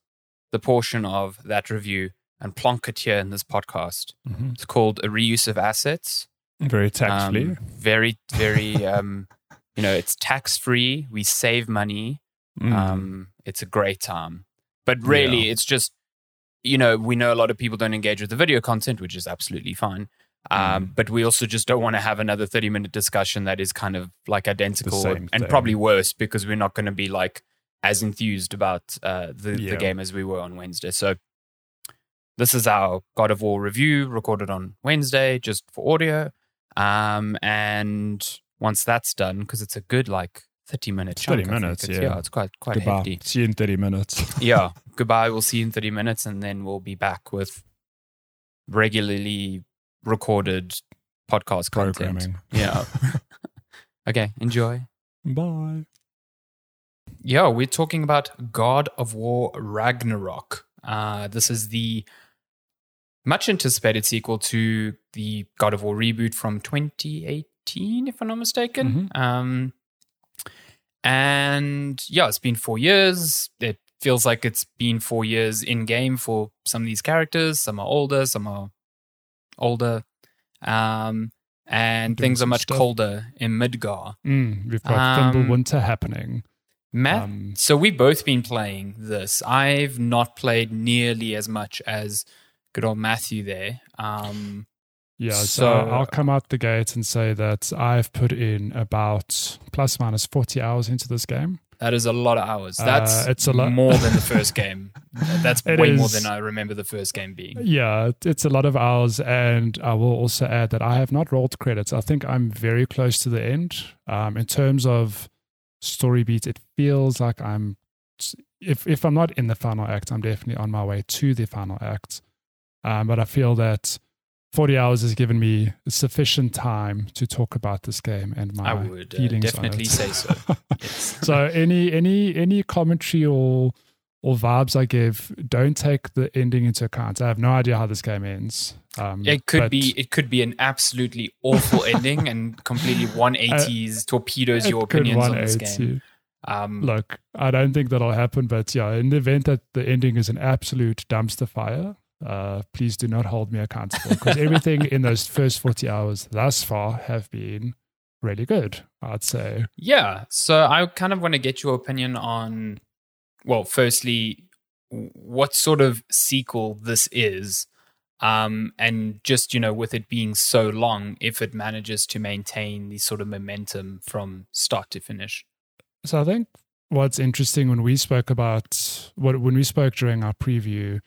the 0.51 0.59
portion 0.59 1.05
of 1.05 1.39
that 1.45 1.71
review 1.71 2.11
and 2.41 2.55
plonk 2.57 2.89
it 2.89 3.01
here 3.01 3.19
in 3.19 3.31
this 3.31 3.43
podcast. 3.43 4.13
Mhm. 4.29 4.53
It's 4.55 4.65
called 4.65 4.99
a 5.01 5.09
reuse 5.09 5.49
of 5.49 5.59
assets. 5.59 6.29
Very 6.61 6.91
tactfully. 6.91 7.43
Um, 7.51 7.59
very, 7.77 8.19
very, 8.33 8.85
um, 8.87 9.29
you 9.77 9.83
know, 9.83 9.93
it's 9.93 10.17
tax 10.21 10.57
free. 10.57 11.07
We 11.11 11.23
save 11.25 11.69
money. 11.69 12.21
Mm. 12.61 12.73
Um, 12.73 13.29
it's 13.45 13.63
a 13.63 13.67
great 13.67 14.01
time. 14.01 14.45
But 14.85 14.99
really, 15.03 15.47
Yeah. 15.47 15.53
it's 15.53 15.65
just, 15.65 15.93
you 16.65 16.77
know, 16.79 16.97
we 16.97 17.15
know 17.15 17.33
a 17.33 17.37
lot 17.37 17.51
of 17.51 17.57
people 17.59 17.77
don't 17.77 17.95
engage 17.95 18.21
with 18.21 18.31
the 18.31 18.37
video 18.37 18.61
content, 18.61 19.01
which 19.01 19.15
is 19.15 19.27
absolutely 19.27 19.75
fine. 19.75 20.09
Um, 20.51 20.87
Mm. 20.89 20.95
But 20.95 21.11
we 21.11 21.23
also 21.25 21.47
just 21.47 21.67
don't 21.69 21.83
want 21.83 21.95
to 21.95 22.01
have 22.01 22.19
another 22.21 22.47
30 22.47 22.71
minute 22.71 22.91
discussion 22.93 23.45
that 23.45 23.61
is 23.61 23.73
kind 23.73 23.95
of 23.97 24.11
like 24.27 24.49
identical 24.49 25.07
and 25.07 25.31
thing. 25.31 25.45
probably 25.49 25.75
worse 25.75 26.13
because 26.13 26.47
we're 26.47 26.57
not 26.57 26.75
going 26.75 26.87
to 26.87 26.93
be 26.93 27.09
like 27.09 27.43
as 27.83 28.03
enthused 28.03 28.53
about 28.55 28.97
uh, 29.05 29.29
the, 29.35 29.61
Yeah. 29.61 29.71
the 29.71 29.77
game 29.77 30.01
as 30.01 30.13
we 30.13 30.25
were 30.25 30.41
on 30.41 30.57
Wednesday. 30.57 30.91
So 30.91 31.17
this 32.39 32.55
is 32.55 32.67
our 32.67 33.01
God 33.17 33.31
of 33.31 33.43
War 33.43 33.61
review 33.61 34.07
recorded 34.09 34.49
on 34.49 34.75
Wednesday 34.83 35.39
just 35.39 35.65
for 35.71 35.93
audio. 35.93 36.31
Um, 36.77 37.37
and 37.43 38.27
once 38.61 38.85
that's 38.85 39.13
done, 39.13 39.41
because 39.41 39.61
it's 39.61 39.77
a 39.77 39.81
good 39.83 40.09
like 40.09 40.45
30 40.69 40.93
minute 40.93 41.13
It's 41.13 41.23
chunk. 41.23 41.45
30 41.47 41.51
minutes, 41.61 41.85
It's- 41.85 42.01
yeah. 42.03 42.19
It's 42.19 42.29
quite, 42.29 42.51
quite 42.61 42.75
Goodbye. 42.77 42.97
hefty. 42.99 43.19
See 43.23 43.41
you 43.41 43.45
in 43.47 43.53
30 43.55 43.77
minutes. 43.77 44.25
yeah. 44.41 44.71
Goodbye. 44.97 45.31
We'll 45.31 45.43
see 45.43 45.59
you 45.59 45.65
in 45.67 45.73
30 45.73 45.91
minutes 45.91 46.25
and 46.27 46.43
then 46.43 46.65
we'll 46.65 46.81
be 46.81 46.95
back 46.95 47.33
with 47.33 47.63
regularly 48.69 49.65
recorded 50.05 50.75
podcast 51.31 51.71
content. 51.71 52.29
Yeah. 52.53 52.85
okay. 54.09 54.33
Enjoy. 54.41 54.87
Bye. 55.25 55.87
Yeah, 57.23 57.49
we're 57.49 57.67
talking 57.67 58.03
about 58.05 58.53
God 58.53 58.89
of 58.97 59.15
War 59.15 59.51
Ragnarok. 59.55 60.67
Uh, 60.85 61.27
this 61.29 61.51
is 61.51 61.69
the 61.71 62.05
much 63.29 63.49
anticipated 63.49 64.05
sequel 64.07 64.39
to 64.39 64.95
the 65.13 65.47
God 65.59 65.75
of 65.75 65.83
War 65.83 65.95
reboot 65.95 66.35
from 66.35 66.61
2018, 66.61 68.09
if 68.09 68.21
I'm 68.23 68.29
not 68.29 68.39
mistaken. 68.39 69.11
Um, 69.15 69.73
and 71.05 72.03
yeah, 72.09 72.27
it's 72.29 72.39
been 72.39 72.55
four 72.55 72.79
years. 72.79 73.51
It 73.61 73.79
feels 74.01 74.25
like 74.27 74.45
it's 74.45 74.65
been 74.79 75.01
four 75.01 75.25
years 75.25 75.63
in 75.63 75.85
game 75.85 76.17
for 76.17 76.51
some 76.67 76.83
of 76.83 76.87
these 76.87 77.03
characters. 77.03 77.61
Some 77.61 77.79
are 77.79 77.87
older, 77.87 78.27
some 78.27 78.47
are 78.47 78.71
older. 79.59 80.05
Um, 80.63 81.31
and 81.67 82.17
Doing 82.17 82.31
things 82.31 82.43
are 82.43 82.47
much 82.47 82.63
stuff. 82.63 82.79
colder 82.79 83.27
in 83.37 83.59
Midgard. 83.59 84.15
Mm, 84.27 84.71
we've 84.71 84.83
got 84.83 85.19
Um, 85.19 85.35
Fimbulwinter 85.35 85.83
happening. 85.83 86.43
Matt 86.93 87.25
Um, 87.25 87.53
so 87.55 87.77
we've 87.77 87.99
both 87.99 88.25
been 88.25 88.43
playing 88.43 88.95
this. 88.97 89.43
I've 89.43 89.99
not 89.99 90.37
played 90.37 90.73
nearly 90.73 91.37
as 91.37 91.47
much 91.47 91.83
as 91.87 92.25
good 92.81 92.87
old 92.87 92.99
Matthew 92.99 93.43
there. 93.45 93.81
Um, 93.99 94.67
Yeah, 95.21 95.33
so, 95.33 95.63
So- 95.63 95.73
I'll 95.91 96.07
come 96.07 96.29
out 96.29 96.49
the 96.49 96.59
gate 96.59 96.95
and 96.95 97.05
say 97.05 97.33
that 97.35 97.73
I've 97.77 98.13
put 98.13 98.31
in 98.33 98.71
about 98.73 99.59
plus 99.73 99.99
minus 99.99 100.27
40 100.27 100.61
hours 100.61 100.89
into 100.89 101.09
this 101.09 101.27
game. 101.27 101.59
that 101.81 101.95
is 101.95 102.07
a 102.07 102.13
lot 102.13 102.39
of 102.39 102.49
hours. 102.49 102.79
Uh, 102.81 102.85
That's 102.85 103.27
it's 103.27 103.47
a 103.49 103.53
lot- 103.53 103.71
more 103.73 103.93
than 103.95 104.13
the 104.13 104.21
first 104.21 104.55
game. 104.55 104.91
That's 105.43 105.63
It 105.67 105.79
way 105.79 105.93
more 105.93 106.09
than 106.09 106.27
I 106.27 106.39
remember 106.39 106.75
the 106.75 106.83
first 106.85 107.15
game 107.15 107.35
being. 107.35 107.57
Yeah, 107.63 108.11
it's 108.25 108.45
a 108.45 108.49
lot 108.49 108.65
of 108.65 108.77
hours. 108.77 109.21
And 109.21 109.79
I 109.83 109.95
will 109.95 110.13
also 110.13 110.47
add 110.47 110.71
that 110.71 110.83
I 110.83 110.95
have 110.97 111.11
not 111.13 111.31
rolled 111.33 111.59
credits. 111.61 111.93
I 111.93 112.01
think 112.01 112.25
I'm 112.25 112.51
very 112.51 112.85
close 112.87 113.19
to 113.21 113.29
the 113.29 113.41
end. 113.43 113.85
Um, 114.09 114.37
in 114.37 114.47
terms 114.47 114.87
of 114.87 115.29
story 115.81 116.25
beats, 116.25 116.47
it 116.49 116.59
feels 116.77 117.21
like 117.21 117.41
I'm, 117.41 117.77
if, 118.61 118.87
if 118.89 119.05
I'm 119.05 119.15
not 119.15 119.31
in 119.39 119.47
the 119.47 119.55
final 119.55 119.87
act, 119.87 120.11
I'm 120.13 120.21
definitely 120.21 120.57
on 120.63 120.71
my 120.73 120.85
way 120.85 121.03
to 121.07 121.35
the 121.35 121.47
final 121.47 121.79
act. 121.81 122.23
Um, 122.85 123.07
but 123.07 123.19
I 123.19 123.25
feel 123.25 123.55
that 123.57 123.99
40 124.53 124.79
hours 124.79 125.03
has 125.03 125.15
given 125.15 125.39
me 125.39 125.73
sufficient 125.89 126.55
time 126.55 127.09
to 127.15 127.27
talk 127.27 127.55
about 127.55 127.83
this 127.83 128.01
game 128.01 128.33
and 128.37 128.55
my 128.55 128.71
I 128.71 128.75
would 128.75 129.15
uh, 129.15 129.19
feelings 129.19 129.45
definitely 129.45 129.79
on 129.79 129.81
it. 129.83 129.89
say 129.89 130.09
so. 130.09 130.35
Yes. 130.81 131.19
so 131.23 131.35
any 131.47 131.93
any 131.93 132.35
any 132.35 132.63
commentary 132.63 133.27
or 133.27 133.73
or 134.23 134.35
vibes 134.35 134.75
I 134.75 134.85
give, 134.85 135.33
don't 135.49 135.77
take 135.77 136.15
the 136.15 136.29
ending 136.37 136.65
into 136.65 136.85
account. 136.85 137.21
I 137.23 137.29
have 137.29 137.39
no 137.39 137.51
idea 137.51 137.77
how 137.79 137.87
this 137.87 138.03
game 138.03 138.25
ends. 138.25 138.75
Um, 138.99 139.25
It 139.25 139.47
could 139.47 139.61
but 139.61 139.71
be 139.71 139.95
it 139.97 140.11
could 140.11 140.29
be 140.29 140.43
an 140.43 140.55
absolutely 140.59 141.33
awful 141.43 141.85
ending 141.95 142.29
and 142.29 142.63
completely 142.65 143.07
180s 143.07 144.07
torpedoes 144.07 144.69
your 144.69 144.85
opinions 144.85 145.25
on 145.25 145.37
this 145.37 145.57
game. 145.57 146.03
Um, 146.47 146.83
Look, 146.83 147.19
I 147.35 147.51
don't 147.51 147.73
think 147.73 147.91
that'll 147.91 148.13
happen, 148.13 148.47
but 148.47 148.75
yeah, 148.75 148.93
in 148.93 149.11
the 149.11 149.17
event 149.19 149.45
that 149.47 149.61
the 149.75 149.87
ending 149.87 150.17
is 150.17 150.29
an 150.29 150.39
absolute 150.39 151.05
dumpster 151.09 151.49
fire, 151.49 151.97
uh, 152.25 152.63
please 152.73 152.97
do 152.97 153.09
not 153.09 153.27
hold 153.27 153.53
me 153.53 153.59
accountable 153.61 154.11
because 154.11 154.37
everything 154.37 154.85
in 154.87 155.03
those 155.03 155.27
first 155.27 155.61
40 155.61 155.89
hours 155.89 156.29
thus 156.31 156.63
far 156.63 156.93
have 156.93 157.31
been 157.31 157.75
really 158.23 158.45
good, 158.47 158.81
I'd 159.01 159.23
say. 159.23 159.67
yeah, 159.77 160.25
so 160.29 160.65
I 160.65 160.87
kind 160.87 161.13
of 161.13 161.21
want 161.21 161.35
to 161.35 161.39
get 161.39 161.63
your 161.63 161.75
opinion 161.75 162.17
on 162.17 162.81
well, 163.45 163.65
firstly, 163.65 164.45
what 164.91 165.55
sort 165.55 165.81
of 165.81 166.03
sequel 166.11 166.75
this 166.75 167.09
is. 167.13 167.67
Um, 168.21 168.73
and 168.79 169.21
just, 169.23 169.55
you 169.55 169.61
know, 169.61 169.73
with 169.73 169.95
it 169.95 170.09
being 170.09 170.35
so 170.35 170.69
long, 170.69 171.17
if 171.21 171.41
it 171.41 171.55
manages 171.55 172.05
to 172.07 172.19
maintain 172.19 172.89
the 172.89 172.99
sort 172.99 173.21
of 173.21 173.29
momentum 173.29 174.01
from 174.03 174.47
start 174.51 174.91
to 174.91 175.01
finish. 175.01 175.47
So 176.05 176.21
I 176.21 176.25
think 176.25 176.49
what's 176.89 177.19
interesting 177.19 177.69
when 177.69 177.83
we 177.83 177.97
spoke 177.97 178.29
about 178.29 179.13
what 179.15 179.41
when 179.41 179.55
we 179.55 179.63
spoke 179.63 179.95
during 179.95 180.25
our 180.25 180.33
preview, 180.33 181.01